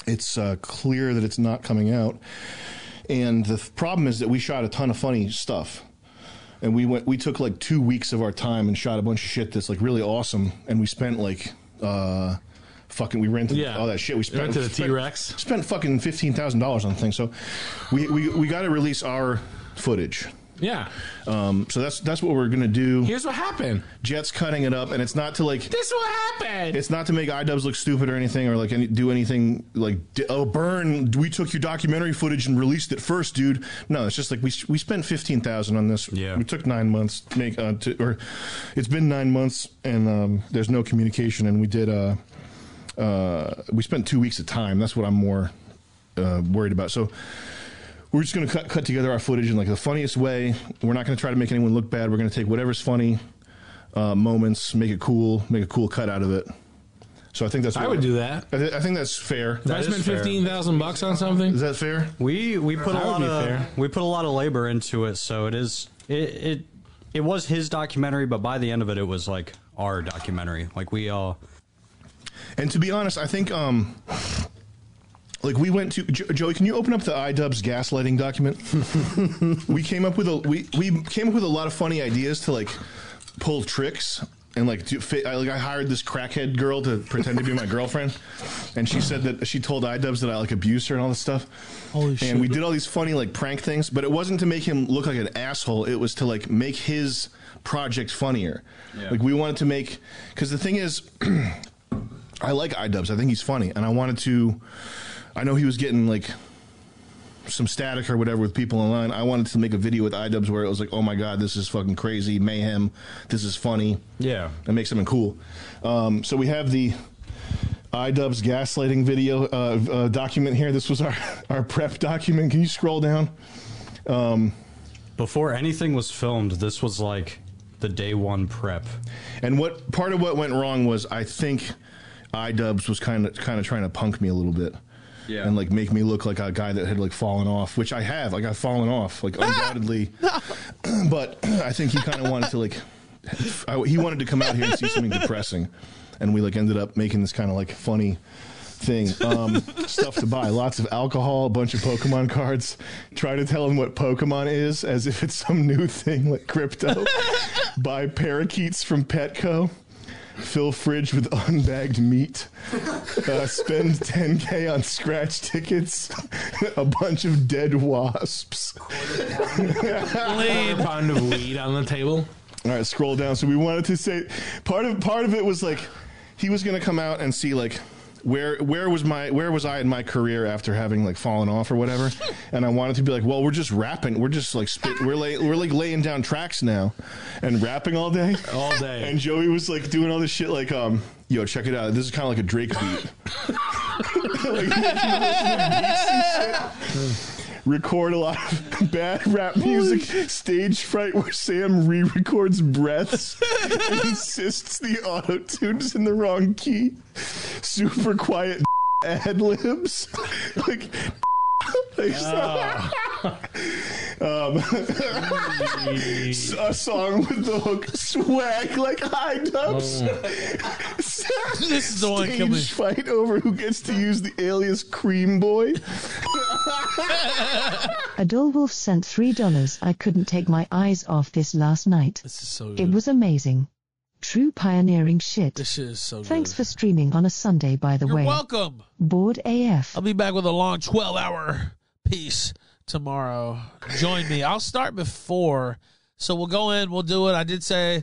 [0.06, 2.18] it's uh, clear that it's not coming out
[3.10, 5.82] and the th- problem is that we shot a ton of funny stuff
[6.62, 9.24] and we went we took like two weeks of our time and shot a bunch
[9.24, 11.52] of shit that's like really awesome and we spent like
[11.82, 12.36] uh
[12.88, 13.78] fucking we rented Yeah.
[13.78, 15.34] all that shit we spent Rented a spent- T-Rex.
[15.36, 17.30] spent fucking $15000 on the thing so
[17.92, 19.40] we we, we got to release our
[19.76, 20.26] footage
[20.60, 20.88] Yeah.
[21.26, 23.04] um, so that's that's what we're gonna do.
[23.04, 23.82] Here's what happened.
[24.02, 26.76] Jet's cutting it up, and it's not to like This is what happened.
[26.76, 29.98] it's not to make iDubbbz look stupid or anything, or like any, do anything like
[30.28, 31.10] oh burn.
[31.12, 33.64] We took your documentary footage and released it first, dude.
[33.88, 36.10] No, it's just like we we spent fifteen thousand on this.
[36.12, 36.36] Yeah.
[36.36, 38.18] we took nine months to make uh, to, or
[38.76, 42.16] it's been nine months, and um, there's no communication, and we did uh
[43.00, 44.78] uh we spent two weeks of time.
[44.78, 45.50] That's what I'm more
[46.16, 46.90] uh, worried about.
[46.90, 47.10] So.
[48.12, 50.54] We're just going to cut, cut together our footage in like the funniest way.
[50.82, 52.10] We're not going to try to make anyone look bad.
[52.10, 53.18] We're going to take whatever's funny,
[53.94, 56.46] uh, moments, make it cool, make a cool cut out of it.
[57.34, 57.76] So I think that's.
[57.76, 58.46] I would do that.
[58.52, 59.60] I, th- I think that's fair.
[59.64, 60.16] If I is spent fair.
[60.16, 62.08] fifteen thousand bucks on something, Is that fair?
[62.18, 63.68] We we put a That would lot of fair.
[63.76, 66.60] we put a lot of labor into it, so it is it it
[67.14, 70.68] it was his documentary, but by the end of it, it was like our documentary.
[70.74, 71.38] Like we all
[72.56, 73.94] And to be honest, I think um,
[75.42, 76.54] like we went to jo- Joey.
[76.54, 78.58] Can you open up the iDubbbz gaslighting document?
[79.68, 82.40] we came up with a we we came up with a lot of funny ideas
[82.42, 82.68] to like
[83.40, 84.24] pull tricks.
[84.56, 87.52] And like, do, fit, I, like I hired this crackhead girl to pretend to be
[87.52, 88.16] my girlfriend,
[88.74, 91.20] and she said that she told iDubbbz that I like abused her and all this
[91.20, 91.46] stuff.
[91.92, 92.32] Holy shit.
[92.32, 94.86] And we did all these funny like prank things, but it wasn't to make him
[94.86, 95.84] look like an asshole.
[95.84, 97.28] It was to like make his
[97.62, 98.64] project funnier.
[98.98, 99.10] Yeah.
[99.10, 99.98] Like we wanted to make
[100.30, 101.02] because the thing is,
[102.40, 103.10] I like iDubbbz.
[103.10, 104.60] I think he's funny, and I wanted to.
[105.38, 106.28] I know he was getting like
[107.46, 109.12] some static or whatever with people online.
[109.12, 111.38] I wanted to make a video with iDubbbz where it was like, "Oh my god,
[111.38, 112.90] this is fucking crazy mayhem.
[113.28, 115.38] This is funny." yeah and make something cool.
[115.84, 116.92] Um, so we have the
[117.92, 120.72] iDubbbz gaslighting video uh, uh, document here.
[120.72, 121.16] This was our
[121.50, 122.50] our prep document.
[122.50, 123.30] Can you scroll down?
[125.16, 127.38] before anything was filmed, this was like
[127.78, 128.86] the day one prep.
[129.42, 131.70] And what part of what went wrong was I think
[132.34, 134.74] iDubbbz was kind of kind of trying to punk me a little bit.
[135.28, 135.46] Yeah.
[135.46, 138.00] And like make me look like a guy that had like fallen off, which I
[138.00, 138.32] have.
[138.32, 140.10] Like I've fallen off, like undoubtedly.
[141.10, 142.76] but I think he kind of wanted to like,
[143.68, 145.68] I, he wanted to come out here and see something depressing,
[146.18, 148.16] and we like ended up making this kind of like funny
[148.78, 149.08] thing.
[149.20, 152.78] Um, stuff to buy, lots of alcohol, a bunch of Pokemon cards.
[153.14, 157.04] Try to tell him what Pokemon is, as if it's some new thing like crypto.
[157.78, 159.70] buy parakeets from Petco.
[160.38, 162.48] Fill fridge with unbagged meat.
[162.72, 166.10] Uh, spend 10k on scratch tickets.
[166.76, 168.74] a bunch of dead wasps.
[169.18, 172.26] a pound of weed on the table.
[172.64, 173.36] All right, scroll down.
[173.36, 174.26] So we wanted to say
[174.64, 175.80] part of part of it was like
[176.36, 177.80] he was going to come out and see like
[178.22, 181.70] where where was my where was I in my career after having like fallen off
[181.70, 182.10] or whatever,
[182.52, 185.16] and I wanted to be like, well, we're just rapping, we're just like spit, we're
[185.16, 186.92] lay, we're like laying down tracks now,
[187.42, 189.04] and rapping all day, All day.
[189.08, 191.02] And Joey was like doing all this shit like um.
[191.30, 191.92] Yo, check it out.
[191.92, 193.04] This is kind of like a Drake beat.
[194.44, 195.86] Like, beats and
[197.36, 197.47] shit.
[197.68, 204.78] Record a lot of bad rap music, stage fright where Sam re-records breaths and insists
[204.78, 206.92] the auto tune's in the wrong key.
[207.60, 208.62] Super quiet
[209.04, 210.08] ad libs,
[210.66, 210.88] like.
[211.96, 213.24] Like,
[214.20, 220.02] Um, a song with the hook swag like high dubs.
[220.96, 221.30] this
[221.70, 222.60] is the one Stage coming.
[222.60, 225.74] fight over who gets to use the alias Cream Boy.
[228.18, 229.78] Adolwolf sent $3.
[229.82, 232.20] I couldn't take my eyes off this last night.
[232.24, 233.68] This is so It was amazing.
[234.20, 235.54] True pioneering shit.
[235.54, 236.26] This is so good.
[236.26, 236.56] Thanks good.
[236.56, 238.24] for streaming on a Sunday, by the You're way.
[238.24, 238.82] welcome.
[238.98, 239.96] Bored AF.
[239.96, 241.72] I'll be back with a long 12 hour
[242.04, 242.52] piece
[242.86, 243.60] tomorrow.
[243.98, 244.42] Join me.
[244.42, 245.78] I'll start before.
[246.16, 247.34] So we'll go in, we'll do it.
[247.34, 248.02] I did say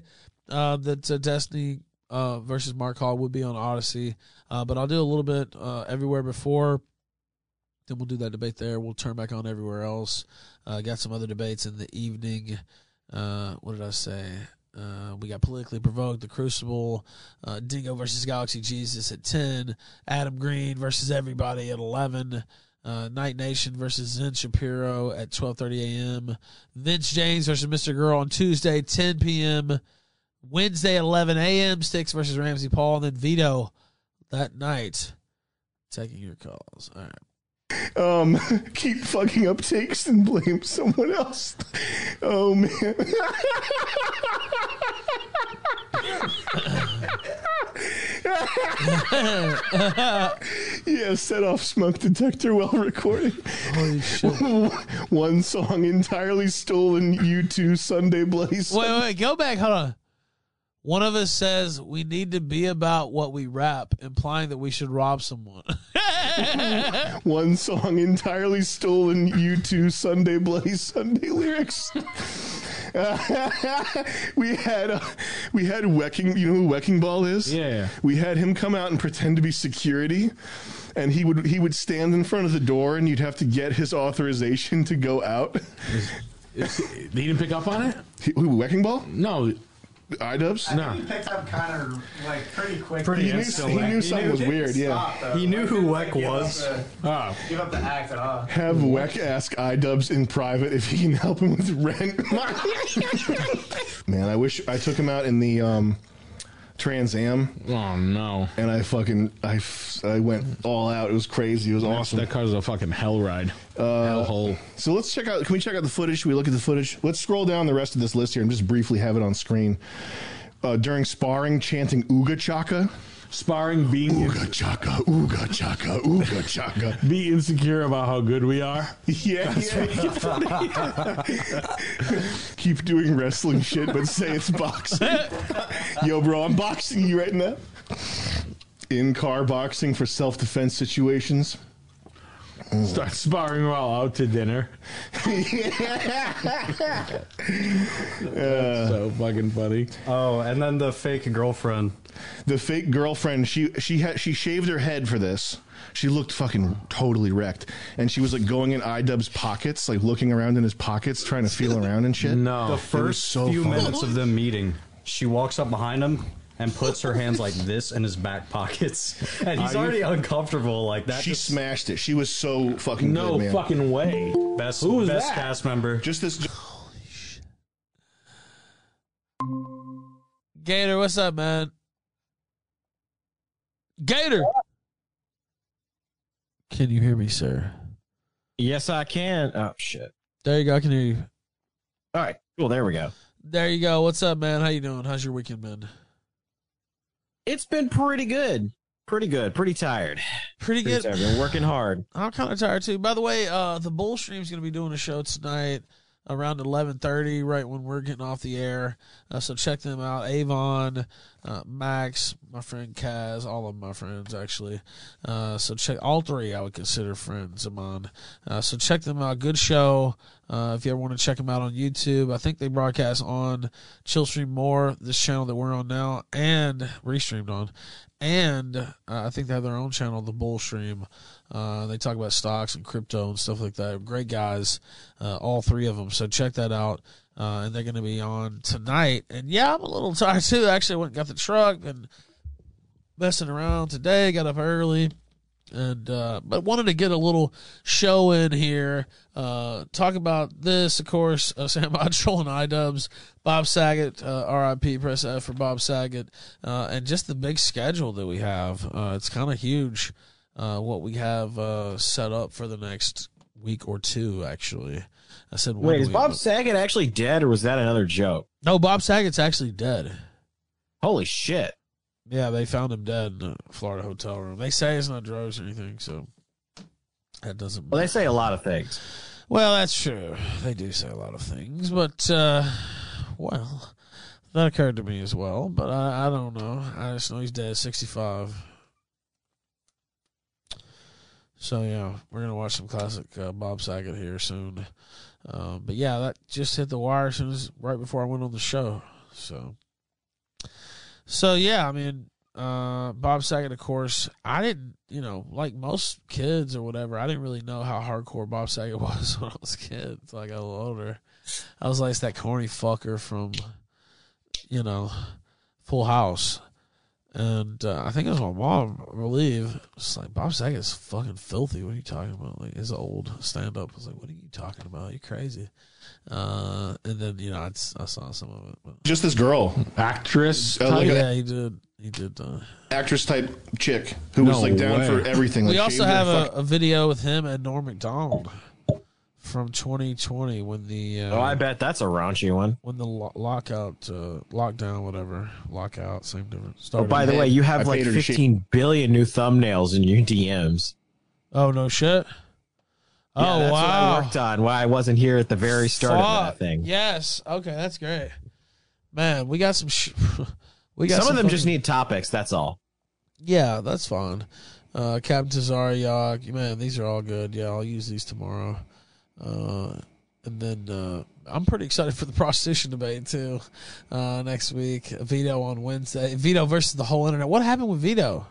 [0.49, 4.15] uh, that uh, Destiny uh, versus Mark Collett would be on Odysee,
[4.49, 6.81] uh, but I'll do a little bit uh, everywhere before.
[7.87, 8.79] Then we'll do that debate there.
[8.79, 10.25] We'll turn back on everywhere else.
[10.65, 12.57] Uh, got some other debates in the evening.
[13.11, 14.31] Uh, what did I say?
[14.77, 17.05] Uh, we got politically provoked, the Crucible,
[17.43, 19.75] uh, Dingo versus Galaxy Jesus at ten,
[20.07, 22.43] Adam Green versus everybody at eleven,
[22.83, 26.37] uh, Night Nation versus Zen Shapiro at twelve thirty a.m.,
[26.75, 27.95] Vince James versus Mr.
[27.95, 29.79] Girl on Tuesday ten p.m.,
[30.49, 31.81] Wednesday eleven a.m.
[31.81, 33.71] Sticks versus RamZPaul, and then Vito
[34.31, 35.13] that night
[35.91, 36.91] taking your calls.
[36.95, 37.11] All right.
[37.95, 38.37] Um,
[38.73, 41.55] keep fucking up takes and blame someone else.
[42.21, 42.69] Oh man.
[50.85, 53.33] yeah, set off smoke detector while recording.
[53.73, 54.33] Holy shit.
[55.09, 57.13] One song entirely stolen.
[57.25, 58.91] You two Sunday Bloody Sunday.
[58.91, 59.57] wait, wait, go back.
[59.57, 59.95] Hold on.
[60.85, 64.69] One of us says we need to be about what we rap, implying that we
[64.69, 65.63] should rob someone.
[67.23, 69.25] One song entirely stolen.
[69.39, 71.91] You two Sunday Bloody Sunday lyrics.
[74.35, 74.99] we had uh,
[75.53, 76.37] we had Wecking.
[76.37, 77.51] You know who Wecking Ball is?
[77.51, 77.87] Yeah.
[78.03, 80.29] We had him come out and pretend to be security,
[80.95, 83.45] and he would he would stand in front of the door, and you'd have to
[83.45, 85.57] get his authorization to go out.
[86.53, 87.97] Is- He didn't pick up on it?
[88.21, 89.03] He- Who Wecking Ball?
[89.07, 89.51] No.
[90.11, 90.75] iDubbbz?
[90.75, 90.89] No.
[90.91, 93.03] He picked up kind of like pretty quick.
[93.03, 93.81] Pretty He knew, instantly.
[93.81, 94.75] he knew something was weird.
[94.75, 95.35] Yeah.
[95.35, 96.67] He knew who Weck was.
[97.03, 97.35] Oh.
[97.49, 98.45] Give up the act at all.
[98.45, 102.19] Have Weck ask iDubbbz in private if he can help him with rent.
[104.07, 105.97] Man, I wish I took him out in the um,
[106.77, 107.49] Trans Am.
[107.69, 108.49] Oh, no.
[108.57, 111.09] And I fucking I, f- I went all out.
[111.09, 111.71] It was crazy.
[111.71, 112.19] It was awesome.
[112.19, 113.53] That car's a fucking hell ride.
[113.77, 113.81] Uh,
[114.25, 114.57] Hellhole.
[114.75, 115.43] So let's check out.
[115.45, 116.19] Can we check out the footage?
[116.19, 116.97] Should we look at the footage?
[117.01, 119.33] Let's scroll down the rest of this list here and just briefly have it on
[119.33, 119.77] screen.
[120.63, 122.89] Uh, during sparring, chanting "Uga Chaka."
[123.35, 126.97] Sparring, being Ooga Chaka, Ooga Chaka, Ooga Chaka.
[127.07, 128.87] be insecure about how good we are.
[129.07, 131.23] Yeah, yeah.
[132.55, 135.17] Keep doing wrestling shit, but say it's boxing.
[136.05, 137.57] Yo, bro, I'm boxing you right now.
[138.89, 141.57] In car boxing for self defense situations.
[142.83, 144.69] Start sparring while out to dinner.
[145.13, 145.29] so
[148.35, 149.87] uh, fucking funny.
[150.07, 151.91] Oh, and then the fake girlfriend.
[152.45, 155.57] The fake girlfriend, she she had she shaved her head for this.
[155.93, 160.31] She looked fucking totally wrecked, and she was like going in iDubbbz's pockets, like looking
[160.33, 162.35] around in his pockets, trying to feel around and shit.
[162.35, 162.69] No.
[162.69, 163.75] The first so few funny.
[163.75, 166.25] minutes of them meeting, she walks up behind him
[166.59, 170.01] and puts her hands like this in his back pockets, and he's Are you- already
[170.01, 171.23] uncomfortable like that.
[171.23, 171.97] She just smashed it.
[171.97, 173.53] She was so fucking No good, man.
[173.53, 174.33] fucking way.
[174.57, 175.35] best Who was best that?
[175.35, 175.97] cast member.
[175.97, 176.47] Just this.
[180.63, 181.71] Gator, what's up, man?
[184.03, 184.43] Gator.
[186.71, 187.71] Can you hear me, sir?
[188.57, 189.51] Yes, I can.
[189.53, 190.11] Oh shit!
[190.43, 190.75] There you go.
[190.75, 191.17] I can hear you.
[192.13, 192.69] All right, cool.
[192.69, 193.11] There we go.
[193.43, 194.01] There you go.
[194.01, 194.61] What's up, man?
[194.61, 195.03] How you doing?
[195.03, 195.87] How's your weekend been?
[197.45, 198.71] It's been pretty good.
[199.07, 199.53] Pretty good.
[199.53, 200.19] Pretty tired.
[200.59, 201.03] Pretty Pretty good.
[201.03, 201.17] tired.
[201.17, 202.05] Been working hard.
[202.15, 202.97] I'm kind of tired too.
[202.97, 205.83] By the way, uh, the Bull Stream's going to be doing a show tonight
[206.29, 208.97] around 11:30, right when we're getting off the air.
[209.29, 210.27] Uh, so check them out.
[210.27, 211.05] Avon,
[211.43, 214.81] uh, Max, my friend Kaz, all of my friends actually.
[215.23, 216.53] Uh, so check all three.
[216.53, 218.09] I would consider friends of mine.
[218.47, 219.39] Uh, so check them out.
[219.39, 220.15] Good show.
[220.49, 223.23] Uh, if you ever want to check them out on YouTube, I think they broadcast
[223.23, 223.71] on
[224.05, 227.71] Chillstream More, this channel that we're on now, and restreamed on.
[228.21, 231.05] And uh, I think they have their own channel, the Bull Stream.
[231.51, 234.03] Uh, they talk about stocks and crypto and stuff like that.
[234.03, 234.79] Great guys,
[235.21, 236.09] uh, all three of them.
[236.09, 237.01] So check that out.
[237.37, 239.25] Uh, and they're going to be on tonight.
[239.29, 240.65] And yeah, I'm a little tired too.
[240.65, 242.07] Actually, went and got the truck and
[243.17, 244.31] messing around today.
[244.31, 245.11] Got up early
[245.71, 249.07] and uh, but wanted to get a little show in here.
[249.35, 251.53] Uh, talk about this, of course.
[251.57, 253.09] Uh, Sam Oddtroll and iDubbbz,
[253.43, 254.99] Bob Saget, uh, R.I.P.
[254.99, 256.29] Press F for Bob Saget,
[256.63, 258.85] uh, and just the big schedule that we have.
[258.85, 260.13] Uh, it's kind of huge.
[260.55, 263.27] Uh, what we have uh, set up for the next
[263.61, 264.45] week or two.
[264.45, 265.03] Actually,
[265.51, 268.47] I said Wait, is Bob Saget actually dead, or was that another joke?
[268.63, 270.17] No, Bob Saget's actually dead.
[271.03, 271.73] Holy shit!
[272.29, 274.57] Yeah, they found him dead in a Florida hotel room.
[274.57, 276.27] They say it's not drugs or anything, so
[277.41, 277.89] that doesn't.
[277.89, 279.01] Well, they say a lot of things.
[279.49, 280.35] Well, that's true.
[280.63, 282.63] They do say a lot of things, but uh,
[283.37, 283.93] well,
[284.53, 285.67] that occurred to me as well.
[285.67, 286.81] But I, I don't know.
[286.97, 288.55] I just know he's dead, sixty-five.
[291.65, 294.85] So yeah, we're gonna watch some classic uh, Bob Saget here soon.
[295.49, 298.51] Um, but yeah, that just hit the wire soon as right before I went on
[298.51, 299.01] the show.
[299.33, 299.75] So,
[301.25, 306.19] so yeah, I mean, uh, Bob Saget, of course, I didn't, you know, like most
[306.29, 309.73] kids or whatever, I didn't really know how hardcore Bob Saget was when I was
[309.73, 310.19] a kid.
[310.37, 311.17] I got a little older.
[311.81, 313.53] I was like that corny fucker from,
[314.69, 315.09] you know,
[315.81, 316.61] Full House.
[317.35, 319.77] And uh, I think it was my mom, I believe.
[319.97, 321.83] It's like Bob Saget's fucking filthy.
[321.83, 322.61] What are you talking about?
[322.61, 323.93] Like his old stand up.
[323.93, 325.11] Was like, what are you talking about?
[325.11, 325.67] You're crazy.
[326.31, 328.79] Uh, and then you know I, I saw some of it.
[328.85, 329.03] But.
[329.03, 330.79] Just this girl, actress.
[330.79, 331.79] Oh, look at yeah, he did.
[332.01, 332.39] He did.
[332.39, 335.07] Uh, actress type chick who was like down way.
[335.07, 335.65] for everything.
[335.65, 338.49] Like, we also have a, fuck- a video with him and Norm Macdonald
[339.45, 342.77] from 2020 when the uh, Oh, I bet that's a raunchy one.
[342.81, 346.89] when the lo- lockout, uh, lockdown, whatever, lockout, same difference.
[346.93, 349.95] Oh, by the way, you I have like paid her to 15 billion new thumbnails
[349.95, 350.95] in your DMs.
[351.53, 352.25] oh no shit.
[353.37, 353.81] Yeah, oh that's wow.
[353.81, 354.61] what I worked on.
[354.63, 356.53] Why I wasn't here at the very start of Fuck.
[356.53, 356.85] that thing.
[356.85, 357.41] Yes.
[357.45, 358.29] Okay, that's great.
[359.13, 359.89] Man, we got some.
[359.89, 360.13] Sh-
[360.95, 362.29] we got Some of them just need topics.
[362.29, 362.79] That's all.
[363.39, 364.45] Yeah, that's fine.
[364.93, 367.53] Uh, Captain Tazaryach, Yog, man, these are all good.
[367.53, 368.77] Yeah, I'll use these tomorrow.
[369.39, 369.99] Uh,
[370.45, 373.59] and then uh, I'm pretty excited for the prostitution debate too.
[374.11, 376.35] Uh, next week, Vito on Wednesday.
[376.35, 377.47] Vito versus the whole internet.
[377.47, 378.45] What happened with Vito?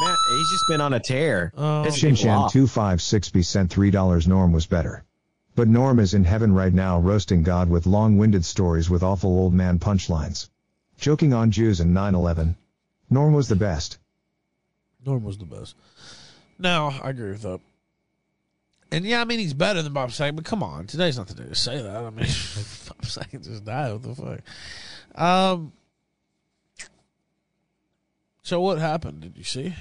[0.00, 1.52] Man, he's just been on a tear.
[1.56, 5.04] Oh, Pissed Shinshan 256B sent $3 Norm was better.
[5.56, 9.52] But Norm is in heaven right now roasting God with long-winded stories with awful old
[9.54, 10.48] man punchlines.
[10.98, 12.54] Joking on Jews and 9-11.
[13.10, 13.98] Norm was the best.
[15.04, 15.74] Norm was the best.
[16.60, 17.60] No, I agree with that.
[18.90, 21.34] And yeah, I mean he's better than Bob Saget, but come on, today's not the
[21.34, 21.96] day to say that.
[21.96, 22.26] I mean,
[22.88, 23.92] Bob Saget just died.
[23.92, 25.20] What the fuck?
[25.20, 25.72] Um.
[28.42, 29.20] So what happened?
[29.20, 29.74] Did you see?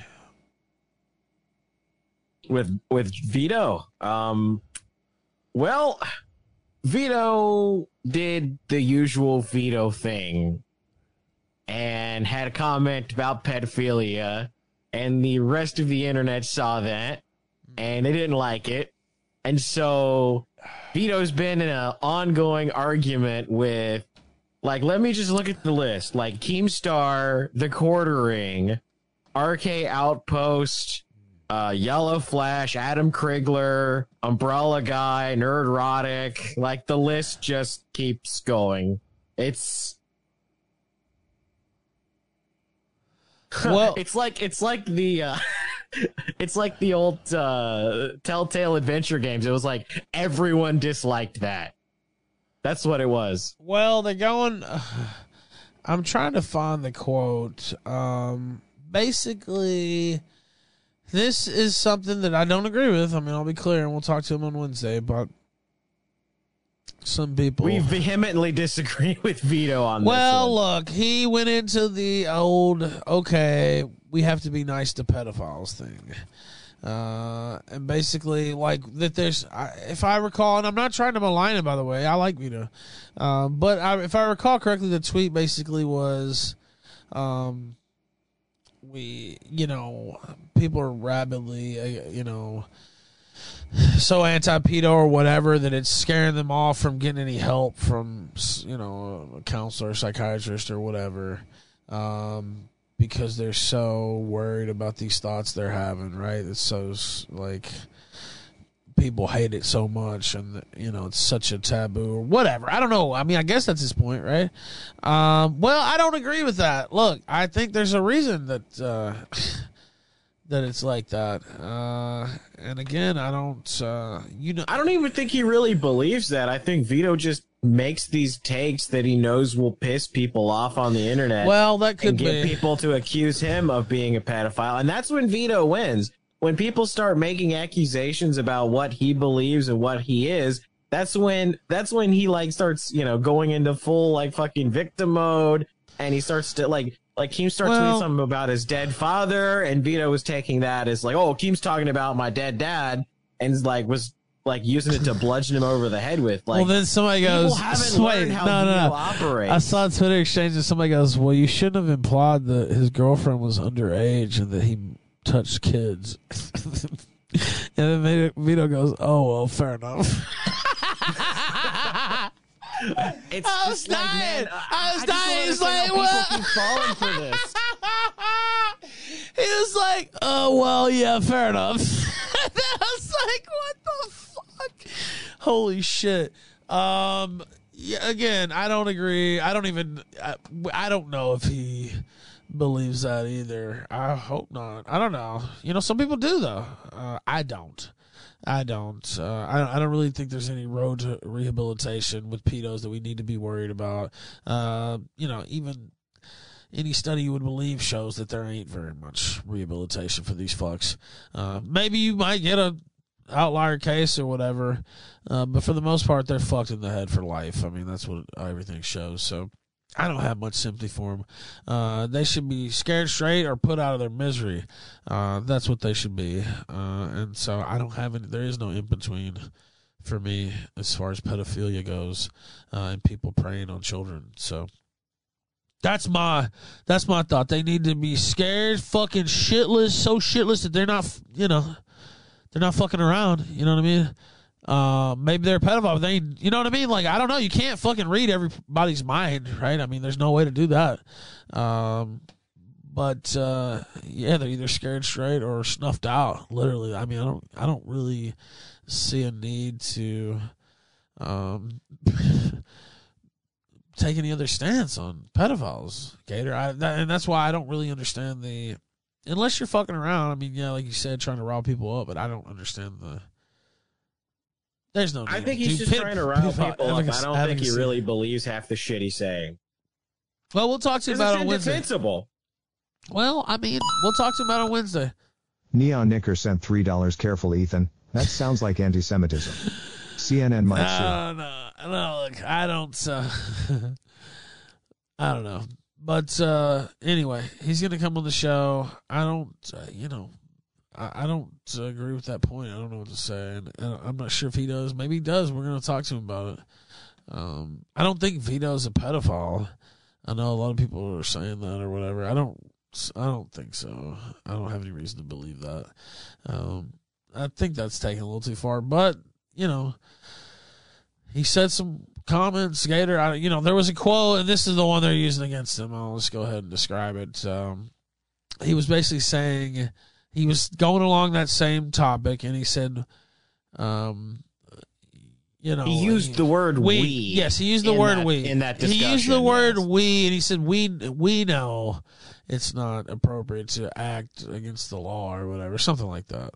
[2.50, 3.88] with with Vito.
[4.02, 4.62] Um,
[5.54, 6.00] well,
[6.84, 10.64] Vito did the usual Vito thing
[11.68, 14.50] and had a comment about pedophilia,
[14.94, 17.24] and the rest of the internet saw that
[17.78, 18.94] and they didn't like it,
[19.48, 20.46] and so
[20.94, 24.06] Vito's been in an ongoing argument with.
[24.62, 26.16] Like, let me just look at the list.
[26.16, 28.78] Like Keemstar, The Quartering,
[29.34, 31.04] RK Outpost,
[31.50, 36.58] uh, Yellow Flash, Adam Crigler, Umbrella Guy, Nerd Nerdrotic.
[36.58, 39.00] Like the list just keeps going.
[39.38, 39.98] It's
[43.64, 45.38] Well- it's like it's like the uh,
[46.40, 49.46] it's like the old uh, Telltale Adventure games.
[49.46, 51.76] It was like everyone disliked that.
[52.64, 53.56] That's what it was.
[53.60, 54.64] Well, they're going.
[55.86, 57.74] I'm trying to find the quote.
[57.86, 58.62] Um,
[58.92, 60.20] basically,
[61.12, 63.16] this is something that I don't agree with.
[63.16, 65.00] I mean, I'll be clear, and we'll talk to him on Wednesday.
[65.00, 65.30] But
[67.08, 70.08] some people, We vehemently disagree with Vito on this.
[70.08, 75.74] well, look, he went into the old okay, we have to be nice to pedophiles
[75.74, 76.00] thing.
[76.84, 79.16] Uh, and basically, like that.
[79.16, 82.06] There's, I, if I recall, and I'm not trying to malign him, by the way.
[82.06, 82.70] I like Vito,
[83.18, 86.56] um, but I, if I recall correctly, the tweet basically was,
[87.14, 87.76] um,
[88.84, 90.20] we, you know,
[90.58, 92.66] people are rapidly, uh, you know,
[93.98, 98.32] so anti-pedo or whatever that it's scaring them off from getting any help from
[98.66, 101.42] you know a counselor, psychiatrist, or whatever,
[101.90, 106.16] um, because they're so worried about these thoughts they're having.
[106.16, 106.46] Right?
[106.46, 106.94] It's so
[107.30, 107.70] like
[108.98, 112.72] people hate it so much, and you know it's such a taboo or whatever.
[112.72, 113.14] I don't know.
[113.14, 114.50] I mean, I guess that's his point, right?
[115.04, 116.92] Um, well, I don't agree with that.
[116.92, 118.82] Look, I think there's a reason that.
[118.82, 119.14] Uh,
[120.50, 121.42] that it's like that.
[121.60, 122.28] Uh,
[122.58, 126.50] and again, I don't, uh, you know, I don't even think he really believes that.
[126.50, 130.94] I think Vito just makes these takes that he knows will piss people off on
[130.94, 131.48] the internet.
[131.48, 132.50] well, that could and get be.
[132.50, 134.80] people to accuse him of being a pedophile.
[134.80, 136.12] And that's when Vito wins.
[136.40, 141.60] When people start making accusations about what he believes and what he is, that's when
[141.68, 145.68] that's when he like starts, you know, going into full like fucking victim mode
[146.00, 149.64] and he starts to like like Keem starts Well- tweeting something about his dead father
[149.64, 153.06] and Vito was taking that as like, oh, Keem's talking about my dead dad.
[153.40, 154.14] and like was
[154.46, 156.42] like using it to bludgeon him over the head with.
[156.48, 157.52] Like, well, then somebody goes,
[158.00, 159.52] "Wait, no, no, no." operates.
[159.52, 162.90] I saw a Twitter exchange and somebody goes, "Well, you shouldn't have implied that his
[162.90, 164.78] girlfriend was underage and that he
[165.26, 166.18] touched kids."
[167.78, 170.26] and then Vito goes, "Oh well, fair enough."
[173.32, 174.46] It's I was just like, dying.
[174.46, 175.48] man, I was just dying.
[175.48, 177.54] He's like, "What?" keep falling for this.
[179.36, 184.92] he was like, "Oh well, yeah, fair enough." I was like, "What the fuck?"
[185.40, 186.34] Holy shit.
[186.70, 187.44] Um.
[187.74, 188.08] Yeah.
[188.08, 189.40] Again, I don't agree.
[189.40, 190.04] I don't even.
[190.22, 190.36] I,
[190.74, 191.92] I don't know if he
[192.56, 193.86] believes that either.
[193.90, 194.86] I hope not.
[194.88, 195.42] I don't know.
[195.64, 196.66] You know, some people do though.
[196.92, 197.92] Uh, I don't.
[198.46, 199.18] I don't.
[199.20, 203.00] Uh, I, I don't really think there's any road to rehabilitation with pedos that we
[203.00, 204.14] need to be worried about.
[204.46, 205.92] Uh, you know, even
[206.74, 210.98] any study you would believe shows that there ain't very much rehabilitation for these fucks.
[211.34, 212.76] Uh, maybe you might get a
[213.30, 214.84] outlier case or whatever,
[215.30, 217.66] uh, but for the most part, they're fucked in the head for life.
[217.66, 219.24] I mean, that's what everything shows.
[219.24, 219.50] So.
[219.98, 221.26] I don't have much sympathy for them.
[221.68, 224.64] Uh, they should be scared straight or put out of their misery.
[225.08, 226.44] Uh, that's what they should be.
[226.70, 228.28] Uh, and so I don't have any.
[228.28, 229.40] There is no in between
[230.04, 232.30] for me as far as pedophilia goes
[232.72, 234.32] uh, and people preying on children.
[234.38, 234.68] So
[235.82, 236.50] that's my
[236.86, 237.50] that's my thought.
[237.50, 241.76] They need to be scared, fucking shitless, so shitless that they're not, you know,
[242.52, 243.46] they're not fucking around.
[243.48, 244.16] You know what I mean?
[244.68, 246.02] Uh, maybe they're a pedophile.
[246.02, 246.90] They, you know what I mean?
[246.90, 247.38] Like I don't know.
[247.38, 249.80] You can't fucking read everybody's mind, right?
[249.80, 251.00] I mean, there's no way to do that.
[251.54, 252.22] Um,
[252.98, 256.52] but uh, yeah, they're either scared straight or snuffed out.
[256.52, 258.34] Literally, I mean, I don't, I don't really
[258.88, 260.40] see a need to
[261.20, 261.80] um,
[263.98, 266.54] take any other stance on pedophiles, Gator.
[266.54, 268.78] I, that, and that's why I don't really understand the.
[269.26, 272.08] Unless you're fucking around, I mean, yeah, like you said, trying to rob people up,
[272.08, 273.22] but I don't understand the.
[274.98, 275.26] There's no.
[275.28, 276.80] I think he's Dude, just ped- trying to rile people up.
[276.80, 277.78] I advocacy- don't think he advocacy.
[277.78, 279.60] really believes half the shit he's saying.
[280.56, 281.72] Well, we'll talk to you about it's it on Wednesday.
[281.76, 282.30] indefensible.
[283.12, 285.12] Well, I mean, we'll talk to him about it on Wednesday.
[285.72, 287.92] Neon Knicker sent $3 careful, Ethan.
[288.14, 289.54] That sounds like anti Semitism.
[290.18, 291.04] CNN might sue.
[291.04, 292.24] No, no, no.
[292.24, 293.08] Look, I don't.
[293.08, 293.30] Uh,
[295.20, 295.62] I don't know,
[296.04, 298.90] but uh, anyway, he's gonna come on the show.
[299.10, 300.30] I don't, uh, you know,
[300.98, 302.72] I, don't agree with that point.
[302.72, 304.96] I don't know what to say, and, and I'm not sure if he does.
[304.96, 305.52] Maybe he does.
[305.52, 306.66] We're gonna talk to him about it.
[307.30, 309.68] Um, I don't think Vito's a pedophile.
[310.26, 312.26] I know a lot of people are saying that or whatever.
[312.26, 312.58] I don't.
[313.16, 314.18] I don't think so.
[314.46, 315.86] I don't have any reason to believe that.
[316.48, 316.94] Um,
[317.36, 319.18] I think that's taken a little too far, but
[319.54, 319.94] you know,
[321.34, 322.86] he said some comments.
[322.86, 325.44] Gator, I, you know, there was a quote, and this is the one they're using
[325.44, 325.94] against him.
[325.94, 327.46] I'll just go ahead and describe it.
[327.46, 327.92] Um,
[328.64, 329.90] he was basically saying
[330.34, 333.04] he was going along that same topic, and he said,
[333.78, 334.44] um,
[335.60, 338.60] you know, He used the word we Yes, he used the word that- we in
[338.60, 339.06] that discussion.
[339.06, 342.02] He used the discussion, word we, and he said we we know
[342.48, 346.52] it's not appropriate to act against the law or whatever, something like that.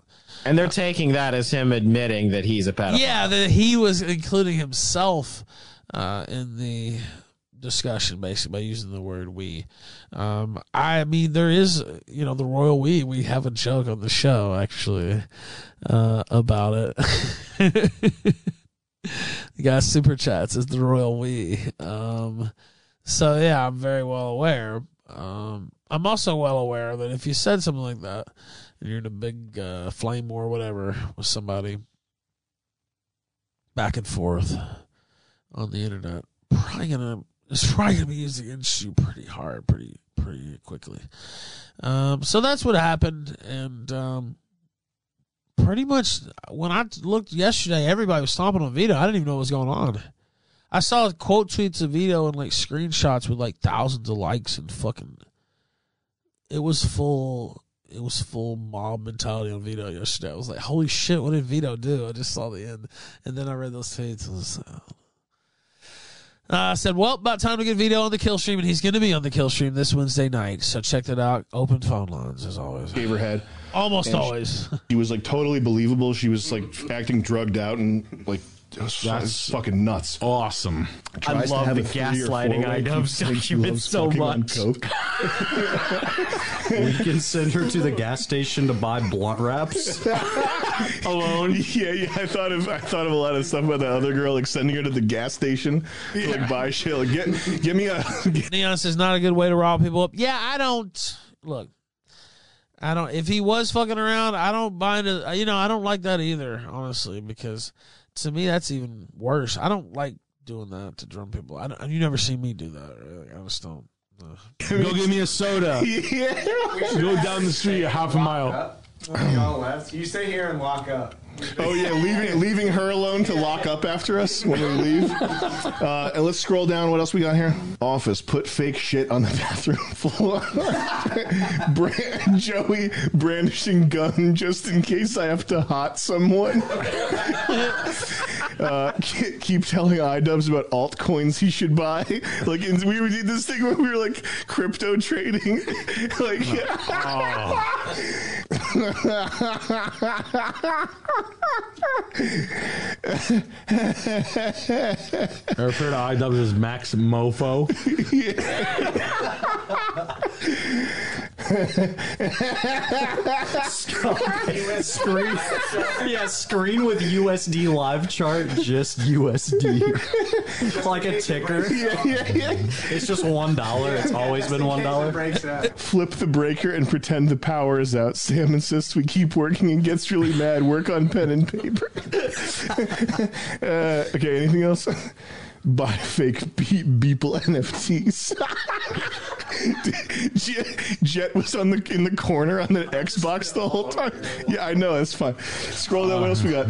[0.46, 3.00] And they're taking that as him admitting that he's a pedophile.
[3.00, 5.44] Yeah, that he was including himself
[5.94, 7.00] uh, in the
[7.62, 9.66] discussion, basically by using the word "we."
[10.12, 13.04] Um, I mean, there is, you know, the royal we.
[13.04, 15.24] We have a joke on the show actually
[15.86, 16.96] uh, about it.
[19.02, 21.60] the guy super chats is the royal we.
[21.80, 22.52] Um,
[23.04, 24.82] so yeah, I'm very well aware.
[25.08, 28.28] Um, I'm also well aware that if you said something like that,
[28.80, 31.78] and you're in a big uh, flame war, or whatever, with somebody,
[33.76, 34.56] back and forth
[35.54, 40.00] on the internet, probably gonna it's probably gonna be used against you pretty hard, pretty
[40.16, 41.02] pretty quickly.
[41.84, 44.36] Um, so that's what happened, and um,
[45.58, 48.96] pretty much when I looked yesterday, everybody was stomping on Vito.
[48.96, 50.02] I didn't even know what was going on.
[50.72, 54.72] I saw quote tweets of Vito and like screenshots with like thousands of likes and
[54.72, 55.18] fucking.
[56.50, 57.64] It was full.
[57.94, 60.32] It was full mob mentality on Vito yesterday.
[60.32, 61.22] I was like, "Holy shit!
[61.22, 62.88] What did Vito do?" I just saw the end,
[63.26, 64.62] and then I read those tweets.
[66.52, 68.82] I uh, said, "Well, about time to get Vito on the kill stream, and he's
[68.82, 70.62] going to be on the kill stream this Wednesday night.
[70.64, 71.46] So check that out.
[71.54, 72.92] Open phone lines as always.
[72.92, 73.42] Gave her head.
[73.74, 74.70] Almost And she- always.
[74.92, 76.14] She was like totally believable.
[76.14, 78.42] She was like acting drugged out and like
[78.72, 80.18] it was, it was fucking nuts.
[80.22, 80.88] Awesome.
[81.20, 84.06] Tries to love have the a three or gaslighting four-way, item keeps she loves so
[84.06, 84.56] fucking much.
[84.56, 84.86] coke.
[86.72, 90.06] We can send her to the gas station to buy blunt wraps.
[91.06, 91.56] alone.
[91.72, 92.12] Yeah, yeah.
[92.16, 94.48] I thought of I thought of a lot of stuff about that other girl, like
[94.48, 96.96] sending her to the gas station to like buy shit.
[96.96, 97.28] Like get
[97.62, 100.12] give me a get, Neon says not a good way to rile people up.
[100.14, 101.70] Yeah, I don't look.
[102.80, 103.12] I don't.
[103.12, 105.36] If he was fucking around, I don't mind it.
[105.36, 107.72] You know, I don't like that either, honestly, because
[108.16, 109.58] to me that's even worse.
[109.58, 111.58] I don't like doing that to drunk people.
[111.58, 112.98] I don't, you never see me do that.
[113.00, 113.32] Really.
[113.34, 113.88] I just don't.
[114.24, 114.36] uh.
[114.70, 115.82] Go get me a soda.
[115.86, 116.46] yeah.
[117.00, 118.78] Go down the street a half a mile.
[119.08, 121.16] When we all left, you stay here and lock up.
[121.58, 125.12] Oh yeah, leaving leaving her alone to lock up after us when we leave.
[125.12, 126.92] Uh, and let's scroll down.
[126.92, 127.56] What else we got here?
[127.82, 128.22] Office.
[128.22, 130.42] Put fake shit on the bathroom floor.
[131.74, 136.62] Brand, Joey brandishing gun just in case I have to hot someone.
[138.60, 142.06] Uh, keep telling iDubbbz about altcoins he should buy.
[142.46, 145.62] Like in, we did this thing where we were like crypto trading.
[146.20, 146.48] like.
[146.48, 146.72] Ever
[155.78, 157.68] heard of IW as Max Mofo?
[164.82, 165.38] screen,
[166.08, 169.82] yeah, screen with USD live chart, just USD,
[170.62, 171.68] It's like a ticker.
[171.68, 172.52] Yeah, yeah, yeah.
[172.90, 173.96] It's just one dollar.
[173.96, 175.12] It's always been one dollar.
[175.76, 178.18] Flip the breaker and pretend the power is out.
[178.18, 180.64] Sam insists we keep working and gets really mad.
[180.64, 181.92] Work on pen and paper.
[183.62, 184.88] uh, okay, anything else?
[185.64, 188.34] Buy fake Be- Beeple NFTs.
[190.36, 194.12] Jet, Jet was on the in the corner on the Xbox the whole time.
[194.48, 194.94] Yeah, I know.
[194.96, 195.38] That's fine.
[195.40, 196.22] Scroll down.
[196.22, 196.68] What else we got?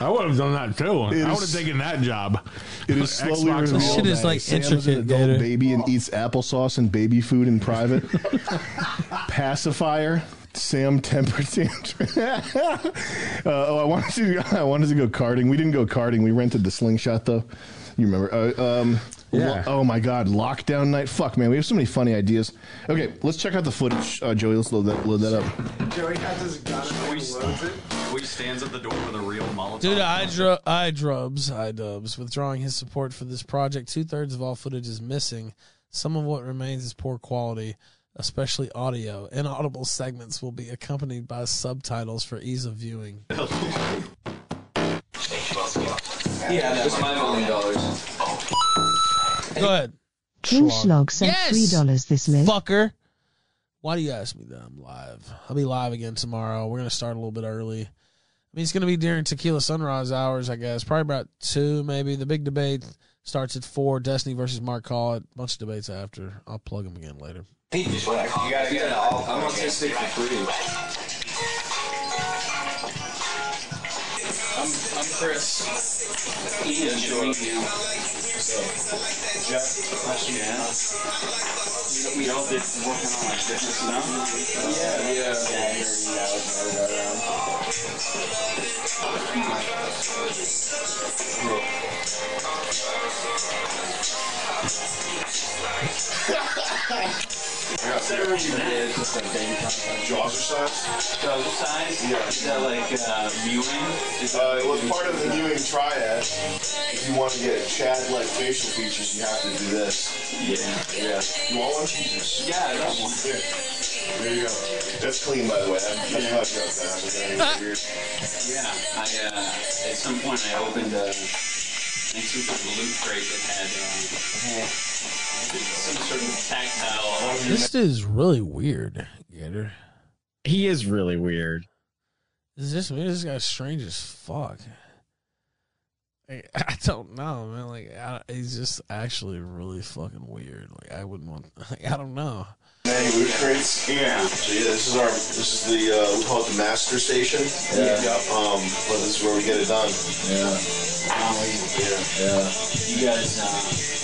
[0.00, 1.08] I would have done that too.
[1.08, 2.46] It I would have taken that job.
[2.86, 5.38] It is slowly Xbox revealed all shit is, like, Sam is an adult Gator.
[5.40, 8.04] baby and eats applesauce and baby food in private.
[9.28, 10.22] Pacifier.
[10.54, 12.08] Sam temper tantrum.
[12.16, 12.40] uh,
[13.46, 14.58] oh, I wanted to.
[14.58, 15.50] I wanted to go karting.
[15.50, 16.22] We didn't go karting.
[16.22, 17.44] We rented the slingshot though.
[17.98, 18.32] You remember?
[18.32, 19.00] Uh, um,
[19.32, 19.48] Yeah.
[19.66, 20.26] lo- oh my God!
[20.28, 21.08] Lockdown night.
[21.08, 22.52] Fuck man, we have so many funny ideas.
[22.88, 24.20] Okay, let's check out the footage.
[24.22, 25.04] Uh, Joey, let's load that.
[25.06, 25.90] Load that up.
[25.90, 27.72] Joey has his gun and he loads it.
[28.10, 29.80] Joey stands at the door with a real Molotov.
[29.80, 34.54] Due to iDru- iDrubs, iDubbbz withdrawing his support for this project, two thirds of all
[34.54, 35.52] footage is missing.
[35.90, 37.76] Some of what remains is poor quality,
[38.16, 39.26] especially audio.
[39.26, 43.24] Inaudible segments will be accompanied by subtitles for ease of viewing.
[46.50, 47.76] Yeah, that's my million dollars.
[49.54, 49.92] Go ahead.
[50.42, 51.50] King Schlog sent Yes!
[51.50, 52.46] three dollars this live.
[52.46, 52.92] Fucker.
[53.80, 54.60] Why do you ask me that?
[54.62, 55.28] I'm live.
[55.48, 56.66] I'll be live again tomorrow.
[56.66, 57.82] We're gonna start a little bit early.
[57.82, 57.86] I
[58.54, 60.84] mean, it's gonna be during Tequila Sunrise hours, I guess.
[60.84, 62.16] Probably about two, maybe.
[62.16, 62.84] The big debate
[63.24, 64.00] starts at four.
[64.00, 65.24] Destiny versus Mark Collett.
[65.24, 66.40] A bunch of debates after.
[66.46, 67.44] I'll plug them again later.
[67.74, 69.24] You gotta get it all.
[69.28, 70.87] I'm on stick for free.
[74.68, 75.64] I'm, I'm Chris.
[76.66, 77.32] Ian, sure.
[79.48, 79.64] Jeff,
[80.04, 80.60] question yeah.
[82.18, 84.04] We all did working on like fitness now.
[84.76, 85.32] Yeah, yeah.
[97.30, 97.37] yeah,
[97.68, 99.52] I got Sarah, you did just like baby
[100.08, 101.20] Jaws size?
[101.20, 102.00] Jaws size?
[102.08, 102.16] Yeah.
[102.28, 103.84] Is that like uh, mewing?
[104.24, 106.24] Uh, it was part of the mewing triad.
[106.24, 110.16] If you want to get Chad-like facial features, you have to do this.
[110.40, 110.64] Yeah.
[110.96, 111.20] Yeah.
[111.52, 111.86] You want one?
[111.86, 112.48] Jesus.
[112.48, 113.12] Yeah, I got one.
[113.20, 113.36] Here.
[113.36, 114.54] There you go.
[115.04, 115.78] That's clean, by the way.
[115.84, 116.40] I'm, I'm Yeah.
[116.40, 116.72] not joking.
[117.36, 117.76] I'm weird.
[118.48, 118.64] Yeah,
[118.96, 123.28] I uh, at some point I opened uh, I think some sort of loot crate
[123.28, 124.64] that had uh,
[125.56, 127.48] some sort of tactile.
[127.48, 129.72] This is really weird, Gator.
[130.44, 131.64] He is really weird.
[132.56, 134.58] Is this this guy's strange as fuck?
[136.30, 137.68] I, I don't know, man.
[137.68, 140.68] Like, I, he's just actually really fucking weird.
[140.70, 141.46] Like, I wouldn't want.
[141.70, 142.46] Like, I don't know.
[142.84, 143.88] Many loot crates.
[143.88, 144.20] Yeah.
[144.26, 147.40] So yeah, this is our this is the uh, we call it the master station.
[147.76, 148.00] Yeah.
[148.32, 149.88] Um, but this is where we get it done.
[150.30, 150.56] Yeah.
[151.08, 152.00] Yeah.
[152.16, 152.48] Yeah.
[152.88, 153.97] You guys, uh,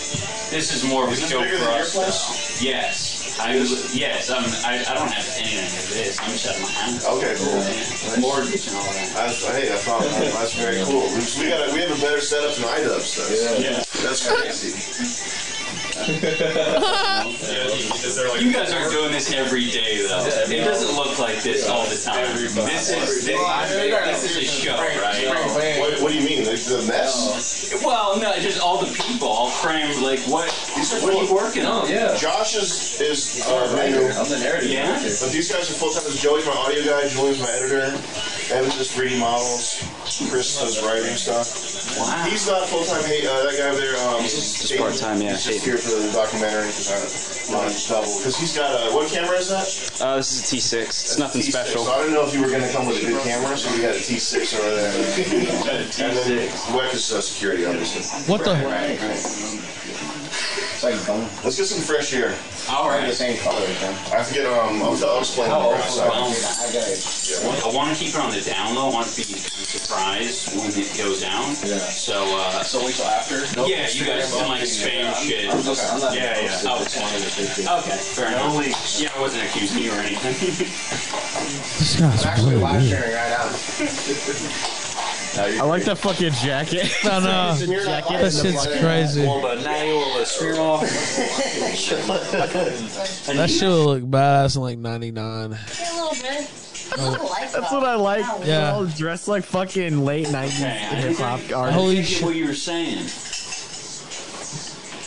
[0.50, 1.94] this is more of a this joke for us.
[1.94, 2.64] though.
[2.64, 3.38] Yes.
[3.40, 3.54] I
[3.92, 4.30] yes.
[4.30, 6.20] I'm, I I don't have anything of this.
[6.22, 7.04] I'm just at my house.
[7.06, 7.58] Okay, cool.
[7.58, 8.20] Yeah.
[8.20, 9.10] Mortgage and all that.
[9.14, 11.08] That's, hey, that's, all, that's very cool.
[11.10, 13.60] We, we got a, we have a better setup than iDubbbz does.
[13.60, 13.82] Yeah.
[14.06, 15.43] That's crazy.
[15.94, 16.02] You
[18.52, 20.26] guys aren't doing this every day, though.
[20.26, 22.34] It doesn't look like this all the time.
[22.34, 25.78] This is this, this is a show, right?
[25.78, 26.42] What, what do you mean?
[26.44, 27.72] The, a mess?
[27.84, 30.02] Well, no, it's just all the people all crammed.
[30.02, 30.50] Like, what?
[31.02, 31.88] What are you working on?
[31.88, 32.16] Yeah.
[32.16, 34.10] Josh is is our writer.
[34.18, 34.70] I'm the narrative.
[34.70, 34.94] Yeah.
[34.98, 36.02] But these guys are full time.
[36.16, 37.06] Joey's my audio guy.
[37.08, 37.94] Julian's my editor.
[38.52, 39.80] Evan just 3D models.
[40.28, 41.48] Chris does writing stuff.
[41.96, 42.26] Wow.
[42.28, 43.02] He's not full time.
[43.04, 43.96] Hey, uh, that guy over there.
[44.08, 46.96] Um, He's just part-time, yeah, He's just here for the documentary because I
[47.52, 48.08] want to double.
[48.16, 49.68] Because he's got a what camera is that?
[50.00, 50.88] Uh, this is a T6.
[50.88, 51.52] It's nothing T6.
[51.52, 51.84] special.
[51.84, 53.70] So I didn't know if you were going to come with a good camera, so
[53.76, 56.08] we got a T6 over there.
[56.08, 58.02] and then Weck is uh, security, obviously.
[58.32, 58.56] What the?
[60.84, 62.36] Let's get some fresh air.
[62.68, 63.06] All right.
[63.06, 63.94] The same color again.
[64.12, 64.82] I have to get um.
[64.82, 66.12] I'll, I'll explain Oh, on the outside.
[67.64, 68.90] I want to keep it on the down low.
[68.90, 71.56] I want to be kind of surprised when it goes down.
[71.64, 71.78] Yeah.
[71.88, 72.62] So, uh.
[72.64, 73.48] So wait till after.
[73.56, 75.44] No yeah, you guys can like spam shit.
[76.12, 76.60] yeah, yeah.
[76.68, 79.00] Oh, okay, fair enough.
[79.00, 80.36] Yeah, I wasn't accusing you or anything.
[81.80, 82.92] This guy's really weird.
[82.92, 84.80] right
[85.36, 86.90] I like that fucking jacket.
[87.04, 87.54] No, no.
[87.54, 89.24] That shit's crazy.
[89.24, 90.82] But now you will smear off.
[93.34, 95.24] That shit would look badass in like 99.
[95.24, 95.58] A
[95.94, 96.50] little bit.
[96.96, 97.74] That's oh.
[97.74, 98.20] what I like.
[98.20, 98.44] Yeah.
[98.44, 101.74] They're all dressed like fucking late 90s hip hop artists.
[101.74, 102.22] Holy shit.
[102.22, 102.98] what you were saying.